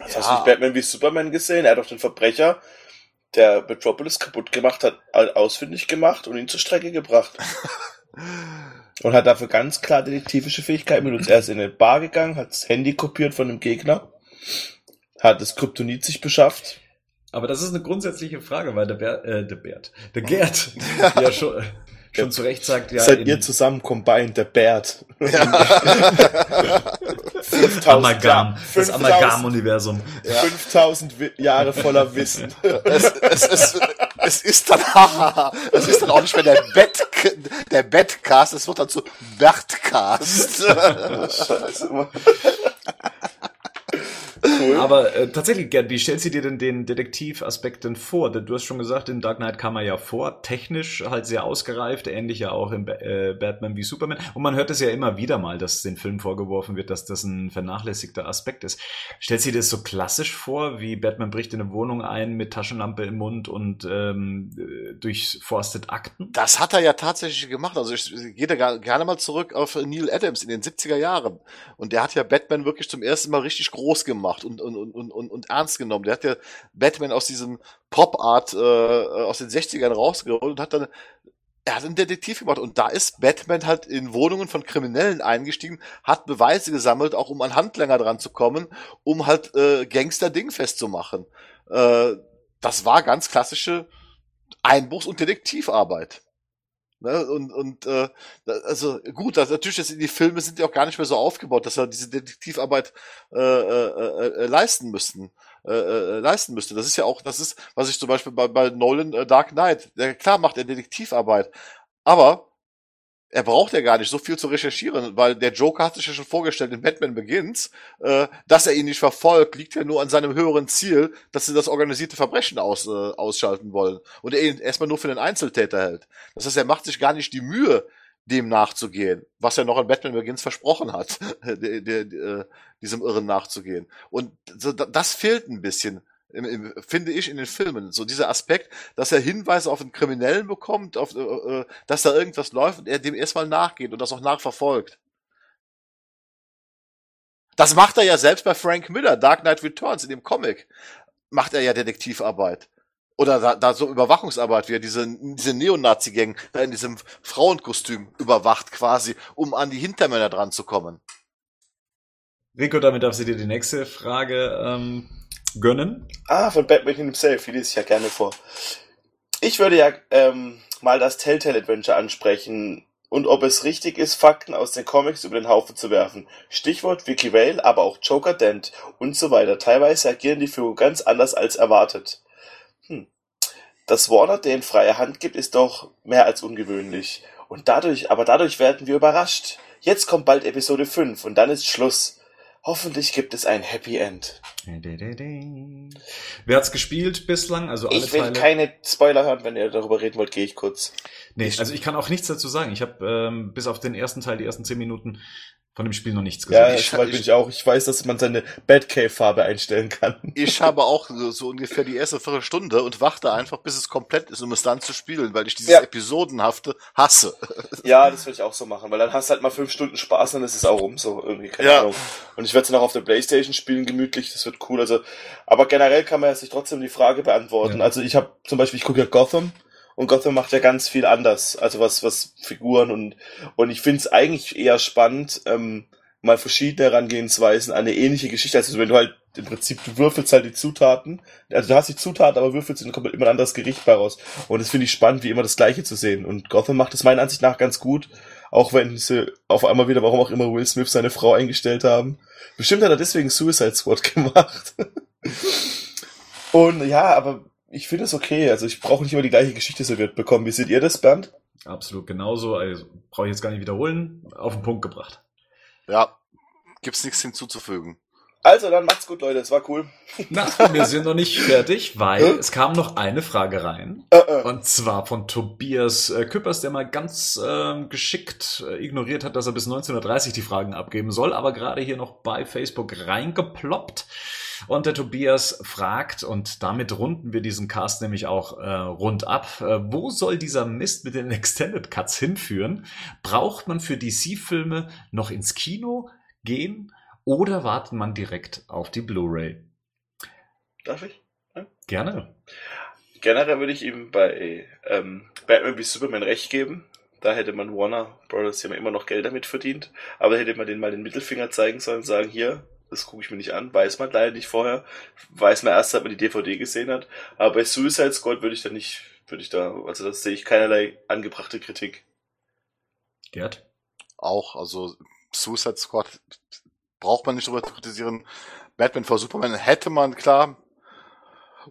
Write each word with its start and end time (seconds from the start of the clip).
Hast 0.00 0.14
ja. 0.14 0.20
du 0.22 0.32
nicht 0.32 0.44
Batman 0.46 0.74
wie 0.74 0.82
Superman 0.82 1.30
gesehen? 1.30 1.64
Er 1.66 1.72
hat 1.72 1.78
doch 1.78 1.86
den 1.86 1.98
Verbrecher, 1.98 2.62
der 3.34 3.66
Metropolis 3.68 4.18
kaputt 4.18 4.50
gemacht 4.50 4.82
hat, 4.82 4.98
ausfindig 5.12 5.88
gemacht 5.88 6.26
und 6.26 6.38
ihn 6.38 6.48
zur 6.48 6.60
Strecke 6.60 6.90
gebracht. 6.90 7.32
Und 9.02 9.12
hat 9.12 9.26
dafür 9.26 9.46
ganz 9.46 9.80
klar 9.80 10.02
detektivische 10.02 10.62
Fähigkeiten 10.62 11.04
benutzt. 11.04 11.30
Er 11.30 11.38
ist 11.38 11.48
in 11.48 11.60
eine 11.60 11.68
Bar 11.68 12.00
gegangen, 12.00 12.36
hat 12.36 12.50
das 12.50 12.68
Handy 12.68 12.94
kopiert 12.94 13.34
von 13.34 13.48
einem 13.48 13.60
Gegner, 13.60 14.12
hat 15.20 15.40
das 15.40 15.54
Kryptonit 15.54 16.04
sich 16.04 16.20
beschafft. 16.20 16.80
Aber 17.30 17.46
das 17.46 17.62
ist 17.62 17.70
eine 17.70 17.82
grundsätzliche 17.82 18.40
Frage, 18.40 18.74
weil 18.74 18.86
der 18.86 18.94
Bert, 18.94 19.24
äh, 19.24 19.46
der 19.46 19.56
Bert, 19.56 19.92
der 20.14 20.22
Gerd 20.22 20.72
ja 21.20 21.30
schon, 21.30 21.62
schon 22.18 22.30
zu 22.32 22.42
Recht 22.42 22.64
sagt, 22.64 22.92
ja, 22.92 23.02
Seid 23.02 23.26
ihr 23.26 23.40
zusammen 23.40 23.82
combined, 23.82 24.36
der 24.36 24.44
Bert. 24.44 25.04
Ja. 25.20 25.46
5000 27.48 27.88
Amalgam, 27.88 28.54
das 28.74 28.86
5000 28.90 28.94
Amalgam-Universum. 28.94 30.00
5000 30.24 31.18
Wi- 31.20 31.32
Jahre 31.38 31.72
voller 31.72 32.14
Wissen. 32.14 32.54
es, 32.84 33.04
es, 33.04 33.42
es, 33.48 33.80
es 34.18 34.42
ist 34.42 34.70
dann, 34.70 34.80
es 35.72 35.88
ist 35.88 36.02
dann 36.02 36.10
auch 36.10 36.20
nicht 36.20 36.34
mehr 36.34 36.44
der 36.44 36.62
Bett, 36.74 37.06
der 37.70 37.82
Bettcast, 37.84 38.52
es 38.52 38.68
wird 38.68 38.78
dann 38.80 38.88
zu 38.88 39.02
Bertcast. 39.38 40.62
Scheiße. 40.66 42.08
Cool. 44.60 44.76
Aber 44.76 45.14
äh, 45.14 45.28
tatsächlich, 45.30 45.70
Gerd, 45.70 45.90
wie 45.90 45.98
stellst 45.98 46.24
du 46.24 46.30
dir 46.30 46.42
denn 46.42 46.58
den 46.58 46.86
Detektivaspekt 46.86 47.84
denn 47.84 47.96
vor? 47.96 48.32
Denn 48.32 48.48
Du 48.48 48.54
hast 48.54 48.64
schon 48.64 48.78
gesagt, 48.78 49.10
in 49.10 49.20
Dark 49.20 49.36
Knight 49.36 49.58
kam 49.58 49.76
er 49.76 49.82
ja 49.82 49.98
vor, 49.98 50.40
technisch 50.40 51.04
halt 51.06 51.26
sehr 51.26 51.44
ausgereift, 51.44 52.06
ähnlich 52.06 52.38
ja 52.38 52.50
auch 52.50 52.72
in 52.72 52.88
äh, 52.88 53.36
Batman 53.38 53.76
wie 53.76 53.82
Superman. 53.82 54.16
Und 54.32 54.42
man 54.42 54.54
hört 54.54 54.70
es 54.70 54.80
ja 54.80 54.88
immer 54.88 55.18
wieder 55.18 55.36
mal, 55.36 55.58
dass 55.58 55.82
den 55.82 55.98
Film 55.98 56.18
vorgeworfen 56.18 56.76
wird, 56.76 56.88
dass 56.88 57.04
das 57.04 57.24
ein 57.24 57.50
vernachlässigter 57.50 58.26
Aspekt 58.26 58.64
ist. 58.64 58.80
Stellst 59.20 59.44
du 59.44 59.52
dir 59.52 59.58
das 59.58 59.68
so 59.68 59.82
klassisch 59.82 60.34
vor, 60.34 60.80
wie 60.80 60.96
Batman 60.96 61.30
bricht 61.30 61.52
in 61.52 61.60
eine 61.60 61.72
Wohnung 61.72 62.00
ein 62.00 62.38
mit 62.38 62.54
Taschenlampe 62.54 63.04
im 63.04 63.18
Mund 63.18 63.48
und 63.48 63.84
ähm, 63.84 64.50
äh, 64.56 64.94
durchforstet 64.94 65.90
Akten? 65.90 66.32
Das 66.32 66.58
hat 66.58 66.72
er 66.72 66.80
ja 66.80 66.94
tatsächlich 66.94 67.50
gemacht. 67.50 67.76
Also 67.76 67.92
ich 67.92 68.10
gehe 68.34 68.46
da 68.46 68.78
gerne 68.78 69.04
mal 69.04 69.18
zurück 69.18 69.52
auf 69.52 69.74
Neil 69.74 70.10
Adams 70.10 70.42
in 70.42 70.48
den 70.48 70.62
70er 70.62 70.96
Jahren. 70.96 71.38
Und 71.76 71.92
der 71.92 72.02
hat 72.02 72.14
ja 72.14 72.22
Batman 72.22 72.64
wirklich 72.64 72.88
zum 72.88 73.02
ersten 73.02 73.30
Mal 73.30 73.40
richtig 73.40 73.70
groß 73.70 74.06
gemacht 74.06 74.44
und, 74.48 74.76
und, 74.76 74.92
und, 74.94 75.10
und, 75.10 75.30
und 75.30 75.50
ernst 75.50 75.78
genommen. 75.78 76.04
Der 76.04 76.14
hat 76.14 76.24
ja 76.24 76.36
Batman 76.72 77.12
aus 77.12 77.26
diesem 77.26 77.58
Pop-Art 77.90 78.54
äh, 78.54 78.56
aus 78.56 79.38
den 79.38 79.48
60ern 79.48 79.92
rausgeholt 79.92 80.42
und 80.42 80.60
hat 80.60 80.72
dann 80.72 80.88
er 81.68 81.76
hat 81.76 81.84
einen 81.84 81.96
Detektiv 81.96 82.38
gemacht 82.38 82.58
und 82.58 82.78
da 82.78 82.88
ist 82.88 83.20
Batman 83.20 83.66
halt 83.66 83.84
in 83.84 84.14
Wohnungen 84.14 84.48
von 84.48 84.62
Kriminellen 84.62 85.20
eingestiegen, 85.20 85.80
hat 86.02 86.24
Beweise 86.24 86.72
gesammelt, 86.72 87.14
auch 87.14 87.28
um 87.28 87.42
an 87.42 87.54
Handlanger 87.54 87.98
dran 87.98 88.18
zu 88.18 88.30
kommen, 88.30 88.68
um 89.04 89.26
halt 89.26 89.54
äh, 89.54 89.84
Gangster 89.84 90.30
dingfest 90.30 90.78
zu 90.78 90.88
machen. 90.88 91.26
Äh, 91.68 92.14
das 92.62 92.86
war 92.86 93.02
ganz 93.02 93.30
klassische 93.30 93.86
Einbruchs- 94.62 95.06
und 95.06 95.20
Detektivarbeit. 95.20 96.22
Ne? 97.00 97.26
Und, 97.26 97.52
und 97.52 97.86
äh, 97.86 98.08
also 98.64 98.98
gut, 99.14 99.36
das, 99.36 99.50
natürlich 99.50 99.78
ist, 99.78 100.00
die 100.00 100.08
Filme 100.08 100.40
sind 100.40 100.58
ja 100.58 100.66
auch 100.66 100.72
gar 100.72 100.86
nicht 100.86 100.98
mehr 100.98 101.04
so 101.04 101.16
aufgebaut, 101.16 101.66
dass 101.66 101.76
er 101.76 101.86
diese 101.86 102.08
Detektivarbeit 102.08 102.92
äh, 103.32 103.38
äh, 103.38 104.26
äh, 104.44 104.46
leisten 104.46 104.90
müssten. 104.90 105.30
Äh, 105.64 105.72
äh, 105.72 106.18
leisten 106.20 106.54
müsste. 106.54 106.74
Das 106.74 106.86
ist 106.86 106.96
ja 106.96 107.04
auch, 107.04 107.20
das 107.20 107.40
ist, 107.40 107.60
was 107.74 107.88
ich 107.88 107.98
zum 107.98 108.08
Beispiel 108.08 108.32
bei, 108.32 108.48
bei 108.48 108.70
Nolan 108.70 109.12
äh, 109.12 109.26
Dark 109.26 109.50
Knight, 109.50 109.90
der, 109.96 110.14
klar 110.14 110.38
macht 110.38 110.56
er 110.56 110.64
Detektivarbeit, 110.64 111.50
aber 112.04 112.47
er 113.30 113.42
braucht 113.42 113.72
ja 113.74 113.80
gar 113.80 113.98
nicht 113.98 114.10
so 114.10 114.18
viel 114.18 114.38
zu 114.38 114.46
recherchieren, 114.46 115.16
weil 115.16 115.34
der 115.34 115.52
Joker 115.52 115.84
hat 115.84 115.94
sich 115.94 116.06
ja 116.06 116.12
schon 116.12 116.24
vorgestellt 116.24 116.72
in 116.72 116.80
Batman 116.80 117.14
Begins, 117.14 117.70
äh, 118.00 118.26
dass 118.46 118.66
er 118.66 118.74
ihn 118.74 118.86
nicht 118.86 118.98
verfolgt, 118.98 119.54
liegt 119.54 119.74
ja 119.74 119.84
nur 119.84 120.00
an 120.00 120.08
seinem 120.08 120.34
höheren 120.34 120.68
Ziel, 120.68 121.12
dass 121.32 121.46
sie 121.46 121.54
das 121.54 121.68
organisierte 121.68 122.16
Verbrechen 122.16 122.58
aus, 122.58 122.86
äh, 122.86 122.90
ausschalten 122.90 123.72
wollen 123.72 123.98
und 124.22 124.34
er 124.34 124.42
ihn 124.42 124.58
erstmal 124.58 124.88
nur 124.88 124.98
für 124.98 125.08
den 125.08 125.18
Einzeltäter 125.18 125.80
hält. 125.80 126.08
Das 126.34 126.46
heißt, 126.46 126.56
er 126.56 126.64
macht 126.64 126.84
sich 126.84 126.98
gar 126.98 127.12
nicht 127.12 127.32
die 127.32 127.42
Mühe, 127.42 127.86
dem 128.24 128.48
nachzugehen, 128.48 129.24
was 129.38 129.56
er 129.56 129.64
noch 129.64 129.78
in 129.78 129.86
Batman 129.86 130.12
Begins 130.12 130.42
versprochen 130.42 130.92
hat, 130.92 131.18
der, 131.44 131.80
der, 131.80 132.04
der, 132.04 132.48
diesem 132.80 133.02
Irren 133.02 133.26
nachzugehen. 133.26 133.86
Und 134.10 134.32
das 134.44 135.14
fehlt 135.14 135.48
ein 135.48 135.62
bisschen, 135.62 136.02
im, 136.30 136.44
im, 136.44 136.74
finde 136.86 137.12
ich, 137.12 137.28
in 137.28 137.36
den 137.36 137.46
Filmen. 137.46 137.92
So 137.92 138.04
dieser 138.04 138.28
Aspekt, 138.28 138.72
dass 138.96 139.12
er 139.12 139.20
Hinweise 139.20 139.70
auf 139.70 139.80
einen 139.80 139.92
Kriminellen 139.92 140.46
bekommt, 140.46 140.96
auf, 140.96 141.14
äh, 141.14 141.20
äh, 141.20 141.64
dass 141.86 142.02
da 142.02 142.14
irgendwas 142.14 142.52
läuft 142.52 142.80
und 142.80 142.88
er 142.88 142.98
dem 142.98 143.14
erstmal 143.14 143.46
nachgeht 143.46 143.92
und 143.92 144.00
das 144.00 144.12
auch 144.12 144.20
nachverfolgt. 144.20 144.98
Das 147.56 147.74
macht 147.74 147.98
er 147.98 148.04
ja 148.04 148.18
selbst 148.18 148.44
bei 148.44 148.54
Frank 148.54 148.88
Miller, 148.88 149.16
Dark 149.16 149.40
Knight 149.40 149.62
Returns, 149.62 150.04
in 150.04 150.10
dem 150.10 150.22
Comic. 150.22 150.68
Macht 151.30 151.54
er 151.54 151.60
ja 151.60 151.72
Detektivarbeit. 151.72 152.68
Oder 153.16 153.40
da, 153.40 153.56
da 153.56 153.74
so 153.74 153.88
Überwachungsarbeit, 153.88 154.68
wie 154.68 154.74
er 154.74 154.78
diese, 154.78 155.04
diese 155.08 155.52
Neonazi-Gang 155.54 156.36
da 156.52 156.60
in 156.60 156.70
diesem 156.70 156.98
Frauenkostüm 157.20 158.14
überwacht 158.18 158.70
quasi, 158.70 159.16
um 159.34 159.54
an 159.54 159.70
die 159.70 159.78
Hintermänner 159.78 160.28
dran 160.28 160.52
zu 160.52 160.62
kommen. 160.62 161.00
Rico, 162.56 162.78
damit 162.78 163.02
darfst 163.02 163.20
du 163.20 163.24
dir 163.24 163.36
die 163.36 163.46
nächste 163.46 163.86
Frage 163.86 164.56
ähm, 164.64 165.08
gönnen. 165.60 166.06
Ah, 166.26 166.50
von 166.50 166.66
Batman 166.66 166.94
himself, 166.94 167.44
die 167.44 167.52
lese 167.52 167.70
ich 167.70 167.74
ja 167.76 167.82
gerne 167.82 168.08
vor. 168.08 168.30
Ich 169.40 169.58
würde 169.58 169.76
ja 169.76 169.92
ähm, 170.10 170.60
mal 170.80 170.98
das 170.98 171.16
Telltale 171.16 171.58
Adventure 171.58 171.96
ansprechen 171.96 172.84
und 173.08 173.26
ob 173.26 173.42
es 173.42 173.64
richtig 173.64 173.96
ist, 173.96 174.14
Fakten 174.14 174.54
aus 174.54 174.72
den 174.72 174.84
Comics 174.84 175.24
über 175.24 175.40
den 175.40 175.48
Haufen 175.48 175.76
zu 175.76 175.90
werfen. 175.90 176.28
Stichwort 176.50 177.06
Vicky 177.06 177.32
Vale, 177.32 177.64
aber 177.64 177.82
auch 177.82 177.98
Joker 178.02 178.34
Dent 178.34 178.72
und 178.98 179.16
so 179.16 179.30
weiter. 179.30 179.58
Teilweise 179.58 180.10
agieren 180.10 180.40
die 180.40 180.46
Figuren 180.46 180.76
ganz 180.76 181.00
anders 181.00 181.34
als 181.34 181.56
erwartet. 181.56 182.22
Hm. 182.86 183.06
dass 183.86 184.10
Warner 184.10 184.38
denen 184.38 184.62
freie 184.62 184.98
Hand 184.98 185.20
gibt, 185.20 185.36
ist 185.36 185.54
doch 185.54 185.90
mehr 186.04 186.26
als 186.26 186.42
ungewöhnlich. 186.42 187.22
Und 187.48 187.68
dadurch, 187.68 188.10
aber 188.10 188.24
dadurch 188.24 188.58
werden 188.58 188.86
wir 188.86 188.96
überrascht. 188.96 189.58
Jetzt 189.80 190.06
kommt 190.06 190.26
bald 190.26 190.44
Episode 190.44 190.84
5 190.84 191.24
und 191.24 191.36
dann 191.36 191.50
ist 191.50 191.66
Schluss. 191.66 192.17
Hoffentlich 192.64 193.12
gibt 193.12 193.32
es 193.34 193.46
ein 193.46 193.62
Happy 193.62 193.96
End. 193.96 194.40
Wer 196.44 196.56
hat's 196.56 196.70
gespielt 196.72 197.26
bislang? 197.26 197.70
Also 197.70 197.88
alle 197.88 197.98
Ich 197.98 198.12
will 198.12 198.20
Teile? 198.20 198.32
keine 198.32 198.72
Spoiler 198.82 199.24
hören, 199.24 199.44
wenn 199.44 199.56
ihr 199.56 199.70
darüber 199.70 200.00
reden 200.00 200.16
wollt, 200.16 200.32
gehe 200.32 200.44
ich 200.44 200.54
kurz. 200.54 200.92
Nee, 201.38 201.52
also 201.58 201.72
ich 201.72 201.82
kann 201.82 201.94
auch 201.94 202.08
nichts 202.08 202.26
dazu 202.26 202.48
sagen. 202.48 202.72
Ich 202.72 202.82
habe 202.82 203.06
ähm, 203.28 203.52
bis 203.54 203.66
auf 203.68 203.78
den 203.80 203.94
ersten 203.94 204.20
Teil, 204.20 204.36
die 204.38 204.44
ersten 204.44 204.64
zehn 204.64 204.76
Minuten 204.78 205.20
von 205.76 205.84
dem 205.84 205.92
Spiel 205.92 206.12
noch 206.12 206.22
nichts 206.22 206.44
gesehen. 206.44 206.60
Ja, 206.60 206.74
ich- 206.74 206.92
ich, 206.92 206.98
bin 206.98 207.10
ich 207.10 207.30
auch. 207.30 207.48
Ich 207.48 207.64
weiß, 207.64 207.84
dass 207.84 208.04
man 208.04 208.18
seine 208.18 208.42
Batcave-Farbe 208.66 209.44
einstellen 209.44 209.88
kann. 209.88 210.16
Ich 210.34 210.60
habe 210.60 210.82
auch 210.82 211.08
so, 211.08 211.30
so 211.30 211.48
ungefähr 211.50 211.84
die 211.84 211.94
erste 211.94 212.18
Viertelstunde 212.18 212.82
und 212.82 213.00
warte 213.00 213.32
einfach, 213.32 213.58
bis 213.58 213.76
es 213.78 213.88
komplett 213.88 214.28
ist, 214.30 214.42
um 214.42 214.50
es 214.50 214.62
dann 214.62 214.80
zu 214.80 214.92
spielen, 214.92 215.34
weil 215.34 215.46
ich 215.46 215.54
dieses 215.54 215.70
Ja. 215.72 215.80
Episodenhafte 215.80 216.74
hasse. 216.96 217.36
Ja, 217.84 218.10
das 218.10 218.26
würde 218.26 218.34
ich 218.34 218.42
auch 218.42 218.54
so 218.54 218.66
machen, 218.66 218.90
weil 218.90 218.98
dann 218.98 219.12
hast 219.12 219.30
du 219.30 219.34
halt 219.34 219.42
mal 219.44 219.50
fünf 219.50 219.70
Stunden 219.70 219.96
Spaß 219.96 220.34
und 220.34 220.40
dann 220.40 220.46
ist 220.46 220.56
es 220.56 220.64
auch 220.64 220.80
rum, 220.80 220.98
so 220.98 221.22
irgendwie, 221.24 221.48
keine 221.50 221.68
Ja. 221.68 221.80
Ahnung. 221.82 221.94
Und 222.34 222.44
ich 222.44 222.52
werde 222.54 222.62
es 222.62 222.68
dann 222.72 222.80
auch 222.80 222.84
auf 222.84 222.92
der 222.92 223.02
Playstation 223.02 223.54
spielen, 223.54 223.86
gemütlich, 223.86 224.32
das 224.32 224.44
wird 224.44 224.56
cool. 224.68 224.80
Also, 224.80 224.98
aber 225.46 225.66
generell 225.66 226.02
kann 226.02 226.18
man 226.18 226.34
sich 226.34 226.48
trotzdem 226.50 226.80
die 226.80 226.88
Frage 226.88 227.22
beantworten. 227.22 227.78
Ja. 227.78 227.84
Also 227.84 228.00
ich 228.00 228.16
habe 228.16 228.32
zum 228.44 228.58
Beispiel, 228.58 228.78
ich 228.78 228.84
gucke 228.84 228.98
ja 228.98 229.06
Gotham 229.06 229.52
und 229.98 230.06
Gotham 230.06 230.34
macht 230.34 230.52
ja 230.52 230.60
ganz 230.60 230.88
viel 230.88 231.04
anders. 231.04 231.56
Also 231.56 231.80
was, 231.80 232.04
was 232.04 232.32
Figuren 232.40 232.92
und, 232.92 233.16
und 233.56 233.70
ich 233.70 233.80
finde 233.80 233.98
es 233.98 234.06
eigentlich 234.06 234.56
eher 234.56 234.78
spannend, 234.78 235.40
ähm, 235.44 235.86
mal 236.20 236.38
verschiedene 236.38 236.88
Herangehensweisen 236.88 237.72
an 237.72 237.80
eine 237.80 237.96
ähnliche 237.96 238.28
Geschichte. 238.28 238.58
Also 238.58 238.78
wenn 238.78 238.90
du 238.90 238.94
halt 238.94 239.16
im 239.36 239.44
Prinzip, 239.44 239.80
du 239.84 239.98
würfelst 239.98 240.32
halt 240.32 240.44
die 240.44 240.52
Zutaten, 240.52 241.20
also 241.52 241.70
du 241.70 241.74
hast 241.74 241.88
die 241.88 241.96
Zutaten, 241.96 242.38
aber 242.38 242.52
würfelst 242.52 242.80
und 242.82 242.86
dann 242.86 242.92
kommt 243.02 243.12
immer 243.12 243.26
ein 243.26 243.32
anderes 243.32 243.54
Gericht 243.54 243.84
bei 243.86 243.94
raus. 243.94 244.18
Und 244.46 244.60
das 244.60 244.70
finde 244.70 244.84
ich 244.84 244.92
spannend, 244.92 245.24
wie 245.24 245.30
immer 245.30 245.42
das 245.42 245.56
Gleiche 245.56 245.82
zu 245.82 245.96
sehen. 245.96 246.24
Und 246.24 246.48
Gotham 246.48 246.76
macht 246.76 246.94
es 246.94 247.02
meiner 247.02 247.22
Ansicht 247.22 247.42
nach 247.42 247.58
ganz 247.58 247.80
gut, 247.80 248.08
auch 248.52 248.72
wenn 248.72 248.96
sie 248.98 249.32
auf 249.48 249.64
einmal 249.64 249.88
wieder, 249.88 250.02
warum 250.02 250.20
auch 250.20 250.30
immer 250.30 250.52
Will 250.52 250.64
Smith 250.64 250.92
seine 250.92 251.10
Frau 251.10 251.34
eingestellt 251.34 251.82
haben. 251.82 252.20
Bestimmt 252.56 252.84
hat 252.84 252.90
er 252.90 252.96
deswegen 252.96 253.30
Suicide 253.30 253.74
Squad 253.74 254.04
gemacht. 254.14 254.76
und 256.52 256.86
ja, 256.86 257.16
aber 257.16 257.40
ich 257.70 257.88
finde 257.88 258.04
es 258.04 258.14
okay. 258.14 258.50
Also 258.50 258.66
ich 258.66 258.80
brauche 258.80 259.02
nicht 259.02 259.12
immer 259.12 259.22
die 259.22 259.30
gleiche 259.30 259.52
Geschichte 259.52 259.84
serviert 259.84 260.14
bekommen. 260.14 260.46
Wie 260.46 260.52
seht 260.52 260.68
ihr 260.68 260.80
das, 260.80 260.98
Bernd? 260.98 261.32
Absolut 261.64 262.06
genauso. 262.06 262.56
Also 262.56 262.86
brauche 263.10 263.26
ich 263.26 263.32
jetzt 263.32 263.42
gar 263.42 263.50
nicht 263.50 263.60
wiederholen. 263.60 264.26
Auf 264.36 264.54
den 264.54 264.62
Punkt 264.62 264.82
gebracht. 264.82 265.20
Ja, 265.86 266.16
gibt's 266.82 267.04
nichts 267.04 267.22
hinzuzufügen. 267.22 267.98
Also 268.42 268.70
dann 268.70 268.84
macht's 268.84 269.06
gut, 269.06 269.20
Leute. 269.20 269.40
Es 269.40 269.50
war 269.50 269.68
cool. 269.68 269.86
Na, 270.30 270.46
wir 270.72 270.84
sind 270.84 271.04
noch 271.04 271.14
nicht 271.14 271.38
fertig, 271.38 271.98
weil 271.98 272.22
Hä? 272.24 272.36
es 272.38 272.52
kam 272.52 272.72
noch 272.72 272.96
eine 272.96 273.20
Frage 273.20 273.64
rein. 273.64 274.04
Äh, 274.10 274.18
äh. 274.18 274.42
Und 274.42 274.64
zwar 274.64 275.06
von 275.06 275.26
Tobias 275.26 276.10
äh, 276.10 276.24
Küppers, 276.24 276.60
der 276.60 276.70
mal 276.70 276.88
ganz 276.88 277.38
ähm, 277.44 277.88
geschickt 277.88 278.64
äh, 278.66 278.82
ignoriert 278.82 279.24
hat, 279.24 279.34
dass 279.34 279.46
er 279.46 279.52
bis 279.52 279.66
1930 279.66 280.32
die 280.32 280.42
Fragen 280.42 280.72
abgeben 280.72 281.10
soll, 281.10 281.32
aber 281.32 281.52
gerade 281.52 281.82
hier 281.82 281.96
noch 281.96 282.22
bei 282.22 282.46
Facebook 282.46 282.94
reingeploppt. 283.06 284.06
Und 284.66 284.86
der 284.86 284.94
Tobias 284.94 285.60
fragt, 285.62 286.24
und 286.24 286.62
damit 286.62 286.98
runden 286.98 287.32
wir 287.32 287.40
diesen 287.40 287.68
Cast 287.68 288.02
nämlich 288.02 288.26
auch 288.26 288.58
äh, 288.58 288.68
rund 288.68 289.26
ab, 289.26 289.60
äh, 289.60 289.78
wo 289.92 290.10
soll 290.10 290.38
dieser 290.38 290.66
Mist 290.66 291.04
mit 291.04 291.14
den 291.14 291.30
Extended 291.30 291.90
Cuts 291.90 292.18
hinführen? 292.18 292.86
Braucht 293.22 293.68
man 293.68 293.80
für 293.80 293.96
DC-Filme 293.96 294.88
noch 295.10 295.30
ins 295.30 295.54
Kino 295.54 296.10
gehen 296.44 296.92
oder 297.24 297.62
wartet 297.64 297.92
man 297.92 298.14
direkt 298.14 298.64
auf 298.68 298.90
die 298.90 299.02
Blu-ray? 299.02 299.62
Darf 300.84 301.02
ich? 301.02 301.20
Gerne. 301.86 302.34
Generell 303.20 303.58
würde 303.58 303.72
ich 303.72 303.82
ihm 303.82 304.10
bei 304.10 304.66
ähm, 304.84 305.28
Batman 305.46 305.76
wie 305.76 305.82
Superman 305.82 306.22
recht 306.22 306.50
geben. 306.50 306.84
Da 307.20 307.34
hätte 307.34 307.52
man 307.52 307.74
Warner 307.74 308.18
Brothers 308.28 308.62
ja 308.62 308.72
immer 308.74 308.92
noch 308.92 309.06
Geld 309.06 309.24
damit 309.24 309.44
verdient. 309.44 309.90
Aber 310.18 310.34
da 310.34 310.40
hätte 310.40 310.54
man 310.54 310.66
denen 310.66 310.80
mal 310.80 310.92
den 310.92 311.02
Mittelfinger 311.02 311.50
zeigen 311.50 311.80
sollen 311.80 311.98
und 311.98 312.04
sagen, 312.04 312.28
hier, 312.28 312.62
das 312.90 313.06
gucke 313.06 313.22
ich 313.22 313.30
mir 313.30 313.36
nicht 313.36 313.52
an. 313.52 313.72
Weiß 313.72 313.98
man 313.98 314.10
leider 314.10 314.32
nicht 314.32 314.46
vorher. 314.46 314.84
Weiß 315.30 315.62
man 315.62 315.72
erst, 315.72 315.90
seit 315.90 316.02
man 316.02 316.10
die 316.10 316.16
DVD 316.16 316.56
gesehen 316.56 316.90
hat. 316.90 317.06
Aber 317.36 317.54
bei 317.54 317.64
Suicide 317.64 318.12
Squad 318.12 318.42
würde 318.42 318.54
ich 318.54 318.62
da 318.62 318.70
nicht, 318.70 319.02
würde 319.26 319.42
ich 319.42 319.50
da, 319.50 319.74
also 319.86 320.04
das 320.04 320.22
sehe 320.22 320.34
ich 320.34 320.44
keinerlei 320.44 320.98
angebrachte 321.08 321.60
Kritik. 321.60 322.04
Gerd? 323.30 323.64
Auch, 324.16 324.56
also 324.56 324.96
Suicide 325.32 325.76
Squad 325.76 326.20
braucht 327.00 327.26
man 327.26 327.36
nicht 327.36 327.46
drüber 327.46 327.62
zu 327.62 327.72
kritisieren. 327.72 328.26
Batman 328.76 329.04
vor 329.04 329.18
Superman 329.18 329.54
hätte 329.54 329.90
man 329.90 330.14
klar 330.14 330.56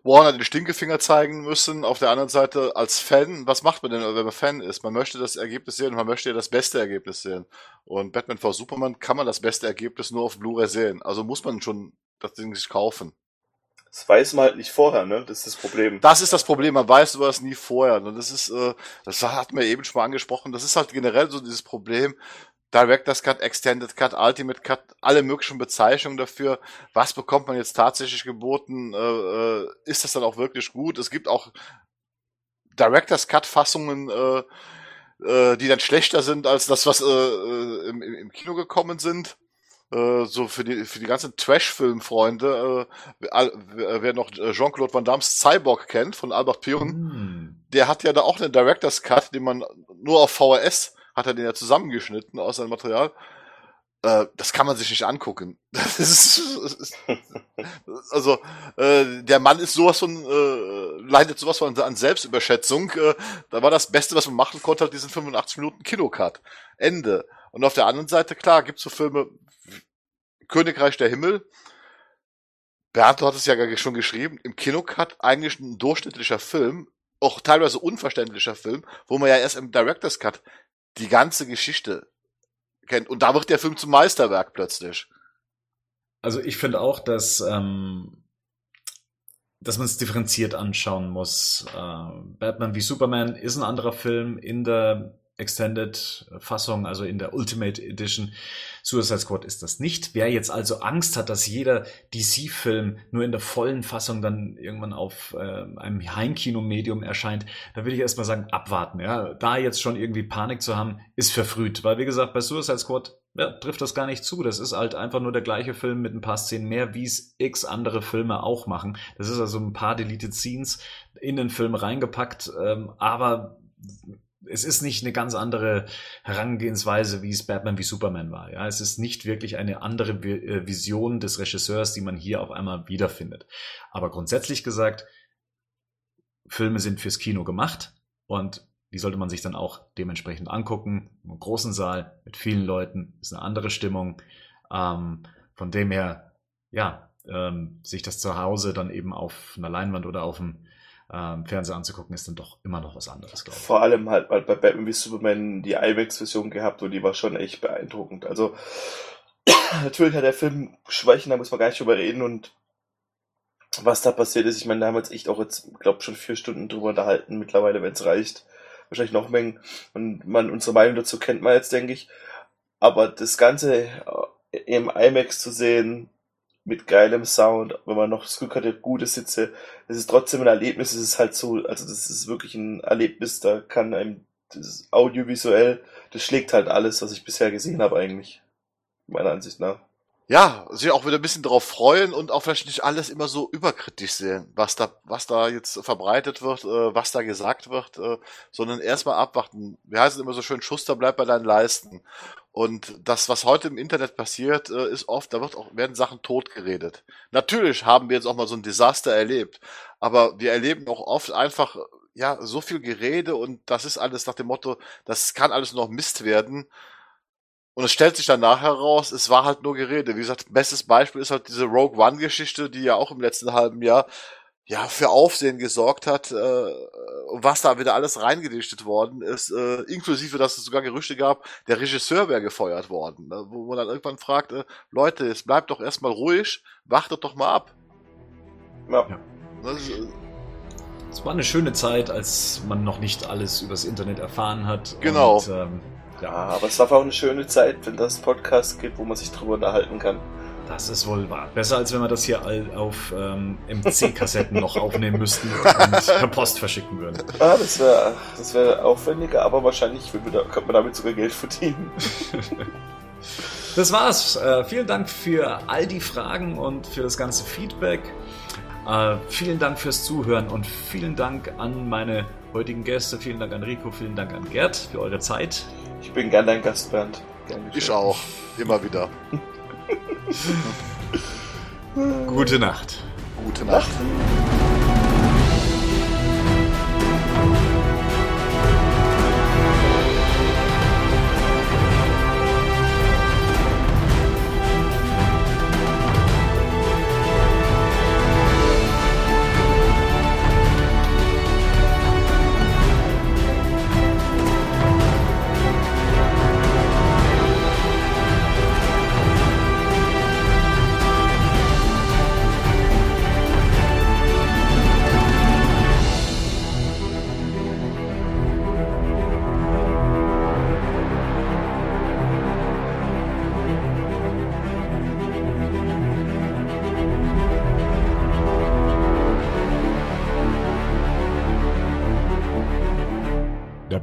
Warner 0.03 0.33
den 0.33 0.43
Stinkefinger 0.43 0.99
zeigen 0.99 1.43
müssen. 1.43 1.85
Auf 1.85 1.99
der 1.99 2.09
anderen 2.09 2.29
Seite 2.29 2.75
als 2.75 2.99
Fan, 2.99 3.47
was 3.47 3.63
macht 3.63 3.83
man 3.83 3.91
denn, 3.91 4.01
wenn 4.01 4.23
man 4.23 4.31
Fan 4.31 4.61
ist? 4.61 4.83
Man 4.83 4.93
möchte 4.93 5.17
das 5.17 5.35
Ergebnis 5.35 5.77
sehen 5.77 5.89
und 5.89 5.95
man 5.95 6.07
möchte 6.07 6.29
ja 6.29 6.35
das 6.35 6.49
beste 6.49 6.79
Ergebnis 6.79 7.21
sehen. 7.21 7.45
Und 7.85 8.11
Batman 8.11 8.37
vor 8.37 8.53
Superman 8.53 8.99
kann 8.99 9.17
man 9.17 9.25
das 9.25 9.39
beste 9.39 9.67
Ergebnis 9.67 10.11
nur 10.11 10.23
auf 10.23 10.39
Blu-ray 10.39 10.67
sehen. 10.67 11.01
Also 11.01 11.23
muss 11.23 11.43
man 11.43 11.61
schon 11.61 11.93
das 12.19 12.33
Ding 12.33 12.53
sich 12.53 12.69
kaufen. 12.69 13.13
Das 13.89 14.07
weiß 14.07 14.33
man 14.33 14.45
halt 14.45 14.57
nicht 14.57 14.69
vorher, 14.69 15.05
ne? 15.05 15.23
Das 15.25 15.39
ist 15.39 15.47
das 15.47 15.55
Problem. 15.55 15.99
Das 16.01 16.21
ist 16.21 16.33
das 16.33 16.43
Problem, 16.43 16.75
man 16.75 16.87
weiß 16.87 17.13
sowas 17.13 17.41
nie 17.41 17.55
vorher. 17.55 17.95
Und 18.01 18.15
das 18.15 18.31
ist, 18.31 18.49
äh, 18.49 18.73
das 19.05 19.23
hatten 19.23 19.57
wir 19.57 19.63
eben 19.63 19.83
schon 19.83 19.99
mal 19.99 20.05
angesprochen, 20.05 20.51
das 20.51 20.63
ist 20.63 20.75
halt 20.75 20.93
generell 20.93 21.31
so 21.31 21.39
dieses 21.39 21.63
Problem, 21.63 22.15
Director's 22.73 23.23
Cut, 23.23 23.39
Extended 23.41 23.95
Cut, 23.95 24.13
Ultimate 24.13 24.61
Cut, 24.61 24.83
alle 25.01 25.23
möglichen 25.23 25.57
Bezeichnungen 25.57 26.17
dafür. 26.17 26.59
Was 26.93 27.13
bekommt 27.13 27.47
man 27.47 27.55
jetzt 27.57 27.73
tatsächlich 27.73 28.23
geboten? 28.23 28.93
Äh, 28.93 28.97
äh, 28.97 29.67
ist 29.85 30.03
das 30.03 30.13
dann 30.13 30.23
auch 30.23 30.37
wirklich 30.37 30.73
gut? 30.73 30.97
Es 30.97 31.09
gibt 31.09 31.27
auch 31.27 31.51
Director's 32.77 33.27
Cut 33.27 33.45
Fassungen, 33.45 34.09
äh, 34.09 34.43
äh, 35.25 35.57
die 35.57 35.67
dann 35.67 35.79
schlechter 35.79 36.21
sind 36.21 36.45
als 36.45 36.65
das, 36.67 36.85
was 36.85 37.01
äh, 37.01 37.05
äh, 37.05 37.89
im, 37.89 38.01
im 38.01 38.31
Kino 38.31 38.53
gekommen 38.53 38.99
sind. 38.99 39.37
Äh, 39.91 40.25
so 40.25 40.49
für 40.49 40.65
die 40.65 40.83
für 40.83 40.99
die 40.99 41.05
ganzen 41.05 41.37
Trash-Film-Freunde, 41.37 42.87
äh, 43.31 43.49
wer 44.01 44.13
noch 44.13 44.29
äh, 44.33 44.51
Jean-Claude 44.51 44.93
Van 44.93 45.05
Damme's 45.05 45.39
Cyborg 45.39 45.87
kennt 45.87 46.17
von 46.17 46.33
Albert 46.33 46.59
Pion, 46.61 46.89
Hm. 46.89 47.65
der 47.71 47.87
hat 47.87 48.03
ja 48.03 48.11
da 48.11 48.21
auch 48.21 48.41
einen 48.41 48.51
Director's 48.51 49.01
Cut, 49.01 49.33
den 49.33 49.43
man 49.43 49.63
nur 49.95 50.19
auf 50.19 50.31
VHS 50.31 50.93
hat 51.17 51.25
er 51.27 51.33
den 51.33 51.45
ja 51.45 51.53
zusammengeschnitten 51.53 52.39
aus 52.39 52.57
seinem 52.57 52.69
Material. 52.69 53.11
Äh, 54.03 54.27
das 54.35 54.53
kann 54.53 54.67
man 54.67 54.77
sich 54.77 54.89
nicht 54.89 55.03
angucken. 55.03 55.59
Das 55.73 55.99
ist, 55.99 56.93
also 58.11 58.37
äh, 58.77 59.23
der 59.23 59.39
Mann 59.39 59.59
ist 59.59 59.73
sowas 59.73 59.99
von 59.99 60.23
äh, 60.23 61.01
leidet 61.09 61.39
sowas 61.39 61.57
von 61.57 61.77
an 61.79 61.95
Selbstüberschätzung. 61.95 62.91
Äh, 62.91 63.15
da 63.49 63.63
war 63.63 63.71
das 63.71 63.91
Beste, 63.91 64.15
was 64.15 64.27
man 64.27 64.35
machen 64.35 64.61
konnte, 64.61 64.83
halt 64.83 64.93
diesen 64.93 65.09
85 65.09 65.57
Minuten 65.57 65.83
Kinocut. 65.83 66.39
Ende. 66.77 67.25
Und 67.51 67.63
auf 67.63 67.73
der 67.73 67.87
anderen 67.87 68.07
Seite 68.07 68.35
klar 68.35 68.61
gibt's 68.61 68.83
so 68.83 68.91
Filme 68.91 69.27
Königreich 70.47 70.97
der 70.97 71.09
Himmel. 71.09 71.49
Bernd, 72.93 73.21
du 73.21 73.25
hattest 73.25 73.47
ja 73.47 73.77
schon 73.77 73.93
geschrieben, 73.95 74.39
im 74.43 74.55
Kinocut 74.55 75.15
eigentlich 75.19 75.59
ein 75.59 75.77
durchschnittlicher 75.77 76.39
Film, 76.39 76.87
auch 77.19 77.41
teilweise 77.41 77.79
unverständlicher 77.79 78.55
Film, 78.55 78.85
wo 79.07 79.17
man 79.17 79.29
ja 79.29 79.37
erst 79.37 79.55
im 79.55 79.71
Director's 79.71 80.19
Cut 80.19 80.41
die 80.97 81.07
ganze 81.07 81.47
Geschichte 81.47 82.07
kennt. 82.87 83.09
Und 83.09 83.23
da 83.23 83.33
wird 83.33 83.49
der 83.49 83.59
Film 83.59 83.77
zum 83.77 83.91
Meisterwerk 83.91 84.53
plötzlich. 84.53 85.07
Also 86.21 86.39
ich 86.39 86.57
finde 86.57 86.81
auch, 86.81 86.99
dass, 86.99 87.39
ähm, 87.41 88.23
dass 89.59 89.77
man 89.77 89.85
es 89.85 89.97
differenziert 89.97 90.55
anschauen 90.55 91.09
muss. 91.09 91.65
Äh, 91.73 92.21
Batman 92.39 92.75
wie 92.75 92.81
Superman 92.81 93.35
ist 93.35 93.57
ein 93.57 93.63
anderer 93.63 93.93
Film 93.93 94.37
in 94.37 94.63
der 94.63 95.19
Extended-Fassung, 95.37 96.85
also 96.85 97.03
in 97.03 97.19
der 97.19 97.33
Ultimate 97.33 97.81
Edition. 97.81 98.33
Suicide 98.83 99.19
Squad 99.19 99.45
ist 99.45 99.61
das 99.63 99.79
nicht. 99.79 100.15
Wer 100.15 100.31
jetzt 100.31 100.49
also 100.49 100.79
Angst 100.79 101.15
hat, 101.15 101.29
dass 101.29 101.45
jeder 101.45 101.85
DC-Film 102.13 102.97
nur 103.11 103.23
in 103.23 103.31
der 103.31 103.39
vollen 103.39 103.83
Fassung 103.83 104.21
dann 104.21 104.57
irgendwann 104.57 104.93
auf 104.93 105.35
äh, 105.37 105.65
einem 105.77 106.15
Heimkinomedium 106.15 107.03
erscheint, 107.03 107.45
da 107.75 107.83
würde 107.83 107.95
ich 107.95 108.01
erstmal 108.01 108.25
sagen, 108.25 108.47
abwarten. 108.51 108.99
Ja, 108.99 109.33
da 109.35 109.57
jetzt 109.57 109.81
schon 109.81 109.95
irgendwie 109.95 110.23
Panik 110.23 110.61
zu 110.61 110.75
haben, 110.75 110.99
ist 111.15 111.31
verfrüht. 111.31 111.83
Weil 111.83 111.97
wie 111.97 112.05
gesagt, 112.05 112.33
bei 112.33 112.41
Suicide 112.41 112.79
Squad 112.79 113.15
ja, 113.35 113.51
trifft 113.51 113.81
das 113.81 113.93
gar 113.93 114.07
nicht 114.07 114.23
zu. 114.23 114.41
Das 114.41 114.59
ist 114.59 114.73
halt 114.73 114.95
einfach 114.95 115.19
nur 115.19 115.31
der 115.31 115.43
gleiche 115.43 115.75
Film 115.75 116.01
mit 116.01 116.13
ein 116.13 116.21
paar 116.21 116.37
Szenen 116.37 116.67
mehr, 116.67 116.95
wie 116.95 117.03
es 117.03 117.35
x 117.37 117.65
andere 117.65 118.01
Filme 118.01 118.41
auch 118.41 118.65
machen. 118.65 118.97
Das 119.17 119.29
ist 119.29 119.39
also 119.39 119.59
ein 119.59 119.73
paar 119.73 119.95
Deleted 119.95 120.33
Scenes 120.33 120.79
in 121.21 121.35
den 121.35 121.49
Film 121.49 121.75
reingepackt, 121.75 122.51
ähm, 122.59 122.91
aber 122.97 123.59
es 124.49 124.63
ist 124.63 124.81
nicht 124.81 125.03
eine 125.03 125.13
ganz 125.13 125.35
andere 125.35 125.85
Herangehensweise, 126.23 127.21
wie 127.21 127.29
es 127.29 127.45
Batman 127.45 127.77
wie 127.77 127.83
Superman 127.83 128.31
war. 128.31 128.51
Ja, 128.51 128.67
es 128.67 128.81
ist 128.81 128.97
nicht 128.97 129.25
wirklich 129.25 129.57
eine 129.57 129.81
andere 129.81 130.11
äh, 130.11 130.67
Vision 130.67 131.19
des 131.19 131.39
Regisseurs, 131.39 131.93
die 131.93 132.01
man 132.01 132.17
hier 132.17 132.41
auf 132.41 132.51
einmal 132.51 132.87
wiederfindet. 132.87 133.47
Aber 133.91 134.09
grundsätzlich 134.09 134.63
gesagt, 134.63 135.05
Filme 136.47 136.79
sind 136.79 137.01
fürs 137.01 137.19
Kino 137.19 137.43
gemacht 137.43 137.93
und 138.25 138.67
die 138.93 138.99
sollte 138.99 139.17
man 139.17 139.29
sich 139.29 139.41
dann 139.41 139.55
auch 139.55 139.81
dementsprechend 139.97 140.49
angucken. 140.49 141.09
Im 141.23 141.39
großen 141.39 141.73
Saal 141.73 142.19
mit 142.23 142.37
vielen 142.37 142.65
Leuten 142.65 143.17
ist 143.21 143.33
eine 143.33 143.41
andere 143.41 143.69
Stimmung. 143.69 144.21
Ähm, 144.71 145.23
von 145.55 145.71
dem 145.71 145.91
her, 145.91 146.33
ja, 146.71 147.11
ähm, 147.29 147.79
sich 147.83 148.01
das 148.01 148.19
zu 148.19 148.37
Hause 148.37 148.73
dann 148.73 148.89
eben 148.89 149.13
auf 149.13 149.55
einer 149.57 149.69
Leinwand 149.69 150.05
oder 150.05 150.23
auf 150.23 150.37
dem 150.37 150.66
ähm, 151.11 151.45
Fernseher 151.45 151.75
anzugucken, 151.75 152.13
ist 152.13 152.27
dann 152.27 152.35
doch 152.35 152.57
immer 152.63 152.81
noch 152.81 152.95
was 152.95 153.07
anderes, 153.07 153.45
glaube 153.45 153.57
ich. 153.57 153.65
Vor 153.65 153.81
allem 153.81 154.09
halt 154.09 154.27
bei 154.27 154.39
Batman 154.41 154.85
wie 154.85 154.93
Superman 154.93 155.61
die 155.61 155.73
IMAX-Version 155.73 156.49
gehabt 156.49 156.83
und 156.83 156.91
die 156.91 157.03
war 157.03 157.13
schon 157.13 157.35
echt 157.35 157.61
beeindruckend. 157.61 158.25
Also 158.25 158.55
natürlich 159.83 160.15
hat 160.15 160.23
der 160.23 160.33
Film 160.33 160.77
Schwächen, 160.87 161.29
da 161.29 161.37
muss 161.37 161.51
man 161.51 161.59
gar 161.59 161.69
nicht 161.69 161.79
drüber 161.79 161.97
reden 161.97 162.21
und 162.21 162.51
was 163.83 164.01
da 164.01 164.11
passiert 164.11 164.45
ist, 164.45 164.57
ich 164.57 164.65
meine, 164.65 164.79
da 164.79 164.87
haben 164.87 164.95
wir 164.95 164.99
jetzt 164.99 165.11
echt 165.11 165.29
auch 165.29 165.39
jetzt, 165.39 165.69
glaube 165.79 166.01
schon 166.01 166.15
vier 166.15 166.35
Stunden 166.35 166.67
drüber 166.67 166.89
unterhalten, 166.89 167.37
mittlerweile, 167.37 167.81
wenn 167.81 167.93
es 167.93 168.05
reicht. 168.05 168.45
Wahrscheinlich 168.89 169.13
noch 169.13 169.29
Mengen. 169.29 169.59
Und 169.93 170.25
man, 170.25 170.49
unsere 170.49 170.73
Meinung 170.73 170.95
dazu 170.95 171.19
kennt 171.19 171.41
man 171.41 171.53
jetzt, 171.53 171.73
denke 171.73 171.93
ich. 171.93 172.07
Aber 172.79 173.09
das 173.09 173.37
Ganze 173.37 173.83
äh, 174.51 174.57
im 174.65 174.89
IMAX 174.89 175.39
zu 175.39 175.51
sehen, 175.51 176.09
mit 176.67 176.85
geilem 176.85 177.23
Sound, 177.23 177.79
wenn 177.85 177.95
man 177.95 178.09
noch 178.09 178.23
das 178.23 178.37
Glück 178.39 178.55
hatte, 178.55 178.73
gute 178.73 179.07
Sitze, 179.07 179.53
es 179.87 179.95
ist 179.95 180.09
trotzdem 180.09 180.41
ein 180.41 180.47
Erlebnis, 180.47 180.91
es 180.91 181.01
ist 181.01 181.17
halt 181.17 181.33
so, 181.33 181.55
also 181.65 181.85
das 181.85 182.09
ist 182.09 182.27
wirklich 182.27 182.55
ein 182.55 182.81
Erlebnis, 182.81 183.39
da 183.39 183.61
kann 183.61 183.93
einem 183.93 184.25
das 184.53 184.89
audiovisuell, 184.91 185.81
das 186.11 186.23
schlägt 186.23 186.51
halt 186.51 186.67
alles, 186.67 187.01
was 187.01 187.13
ich 187.13 187.23
bisher 187.23 187.51
gesehen 187.51 187.81
habe 187.81 187.97
eigentlich, 187.97 188.41
meiner 189.07 189.31
Ansicht 189.31 189.61
nach 189.61 189.79
ja, 190.29 190.67
sich 190.71 190.91
auch 190.91 191.05
wieder 191.05 191.17
ein 191.17 191.21
bisschen 191.21 191.41
drauf 191.43 191.63
freuen 191.63 192.13
und 192.13 192.31
auch 192.31 192.43
vielleicht 192.43 192.65
nicht 192.65 192.83
alles 192.83 193.09
immer 193.09 193.29
so 193.29 193.49
überkritisch 193.51 194.11
sehen, 194.11 194.51
was 194.55 194.75
da, 194.75 194.91
was 195.05 195.25
da 195.25 195.47
jetzt 195.47 195.79
verbreitet 195.85 196.41
wird, 196.41 196.65
äh, 196.65 196.93
was 196.93 197.13
da 197.13 197.21
gesagt 197.21 197.69
wird, 197.69 197.97
äh, 197.97 198.17
sondern 198.51 198.81
erstmal 198.81 199.15
abwarten. 199.15 199.77
Wir 199.85 200.01
heißen 200.01 200.21
immer 200.21 200.33
so 200.33 200.41
schön, 200.41 200.61
Schuster 200.61 200.97
bleibt 200.97 201.17
bei 201.17 201.23
deinen 201.23 201.45
Leisten. 201.45 202.01
Und 202.51 203.07
das, 203.07 203.29
was 203.29 203.45
heute 203.45 203.69
im 203.69 203.77
Internet 203.77 204.17
passiert, 204.17 204.69
äh, 204.69 204.89
ist 204.89 205.07
oft, 205.07 205.33
da 205.33 205.39
wird 205.39 205.55
auch, 205.55 205.73
werden 205.73 205.95
Sachen 205.95 206.21
totgeredet. 206.21 207.05
Natürlich 207.31 207.85
haben 207.85 208.09
wir 208.09 208.17
jetzt 208.17 208.25
auch 208.25 208.35
mal 208.35 208.47
so 208.47 208.55
ein 208.55 208.63
Desaster 208.63 209.15
erlebt, 209.15 209.61
aber 210.01 210.37
wir 210.39 210.51
erleben 210.51 210.87
auch 210.89 210.99
oft 210.99 211.31
einfach, 211.31 211.77
ja, 212.15 212.37
so 212.41 212.59
viel 212.59 212.81
Gerede 212.81 213.35
und 213.37 213.61
das 213.67 213.85
ist 213.85 213.97
alles 213.97 214.25
nach 214.25 214.33
dem 214.33 214.47
Motto, 214.47 214.77
das 215.05 215.33
kann 215.33 215.53
alles 215.53 215.71
noch 215.71 215.87
Mist 215.87 216.25
werden. 216.25 216.67
Und 217.77 217.83
es 217.83 217.91
stellt 217.91 218.17
sich 218.17 218.25
dann 218.25 218.39
nachher 218.39 218.71
raus, 218.71 219.11
es 219.11 219.29
war 219.29 219.45
halt 219.45 219.61
nur 219.61 219.75
Gerede. 219.75 220.15
Wie 220.15 220.21
gesagt, 220.21 220.51
bestes 220.51 220.81
Beispiel 220.81 221.21
ist 221.21 221.29
halt 221.29 221.47
diese 221.47 221.65
Rogue 221.65 222.03
One-Geschichte, 222.03 222.71
die 222.71 222.81
ja 222.81 222.95
auch 222.95 223.11
im 223.11 223.21
letzten 223.21 223.53
halben 223.53 223.83
Jahr 223.83 224.07
ja 224.65 224.85
für 224.87 225.09
Aufsehen 225.09 225.59
gesorgt 225.59 226.07
hat, 226.07 226.31
äh, 226.31 226.35
was 227.33 227.61
da 227.61 227.77
wieder 227.77 227.93
alles 227.93 228.19
reingedichtet 228.19 228.85
worden 228.85 229.21
ist, 229.21 229.51
äh, 229.51 229.81
inklusive, 229.83 230.39
dass 230.39 230.57
es 230.57 230.65
sogar 230.65 230.81
Gerüchte 230.81 231.15
gab, 231.15 231.45
der 231.67 231.79
Regisseur 231.79 232.27
wäre 232.29 232.41
gefeuert 232.41 232.89
worden, 232.89 233.27
ne? 233.27 233.45
wo 233.49 233.67
man 233.67 233.77
dann 233.77 233.89
irgendwann 233.89 234.17
fragt, 234.17 234.53
äh, 234.53 234.63
Leute, 234.89 235.27
es 235.27 235.43
bleibt 235.43 235.69
doch 235.69 235.79
erstmal 235.79 236.13
ruhig, 236.13 236.63
wartet 236.85 237.23
doch 237.23 237.35
mal 237.35 237.53
ab. 237.53 237.75
Ja. 238.89 239.07
ja. 239.07 239.19
Das, 239.61 239.87
äh, 239.87 240.07
es 241.11 241.23
war 241.23 241.31
eine 241.31 241.43
schöne 241.43 241.73
Zeit, 241.73 242.09
als 242.09 242.63
man 242.67 242.83
noch 242.83 242.99
nicht 242.99 243.29
alles 243.29 243.61
übers 243.61 243.85
Internet 243.85 244.17
erfahren 244.17 244.65
hat. 244.65 244.97
Genau. 244.99 245.37
Und, 245.37 245.47
ähm, 245.49 245.81
ja, 246.21 246.31
aber 246.31 246.67
es 246.67 246.79
war 246.79 246.91
auch 246.91 247.01
eine 247.01 247.11
schöne 247.11 247.47
Zeit, 247.47 247.77
wenn 247.85 247.97
das 247.97 248.17
Podcast 248.17 248.79
gibt, 248.79 248.97
wo 248.97 249.03
man 249.03 249.15
sich 249.17 249.31
drüber 249.31 249.55
unterhalten 249.55 249.99
kann. 249.99 250.19
Das 250.67 250.89
ist 250.89 251.07
wohl 251.07 251.29
wahr. 251.29 251.47
Besser 251.55 251.77
als 251.77 251.93
wenn 251.93 252.01
wir 252.01 252.09
das 252.09 252.23
hier 252.25 252.41
auf 252.75 253.13
ähm, 253.17 253.57
MC-Kassetten 253.69 254.59
noch 254.59 254.75
aufnehmen 254.75 255.17
müssten 255.19 255.49
und 255.49 256.05
per 256.05 256.27
Post 256.27 256.59
verschicken 256.59 256.99
würden. 256.99 257.23
Ah, 257.39 257.55
das 257.57 257.79
wäre 257.79 258.13
das 258.37 258.53
wär 258.53 258.83
aufwendiger, 258.83 259.43
aber 259.43 259.63
wahrscheinlich 259.63 260.11
da, 260.11 260.41
könnte 260.43 260.61
man 260.61 260.73
damit 260.73 260.95
sogar 260.95 261.13
Geld 261.13 261.31
verdienen. 261.31 261.89
das 263.77 263.91
war's. 263.93 264.35
Äh, 264.35 264.65
vielen 264.65 264.87
Dank 264.87 265.09
für 265.09 265.59
all 265.67 265.87
die 265.87 266.01
Fragen 266.01 266.57
und 266.57 266.85
für 266.85 267.01
das 267.01 267.15
ganze 267.15 267.45
Feedback. 267.45 268.01
Äh, 268.87 269.17
vielen 269.27 269.59
Dank 269.59 269.77
fürs 269.79 270.05
Zuhören 270.05 270.47
und 270.47 270.65
vielen 270.65 271.17
Dank 271.17 271.51
an 271.57 271.89
meine 271.89 272.25
heutigen 272.53 272.85
Gäste. 272.85 273.17
Vielen 273.17 273.39
Dank 273.39 273.51
an 273.51 273.61
Rico, 273.63 273.91
vielen 273.91 274.15
Dank 274.15 274.33
an 274.33 274.49
Gerd 274.49 274.77
für 274.77 275.01
eure 275.01 275.19
Zeit. 275.19 275.65
Ich 276.01 276.11
bin 276.13 276.29
gern 276.29 276.47
dein 276.47 276.61
Gast, 276.61 276.91
Bernd. 276.91 277.21
Ich 277.73 277.91
auch. 277.91 278.17
Immer 278.57 278.81
wieder. 278.81 279.09
Gute 282.27 282.59
Nacht. 282.59 283.03
Gute 283.43 283.65
Nacht. 283.65 283.89
Nacht. 283.89 284.66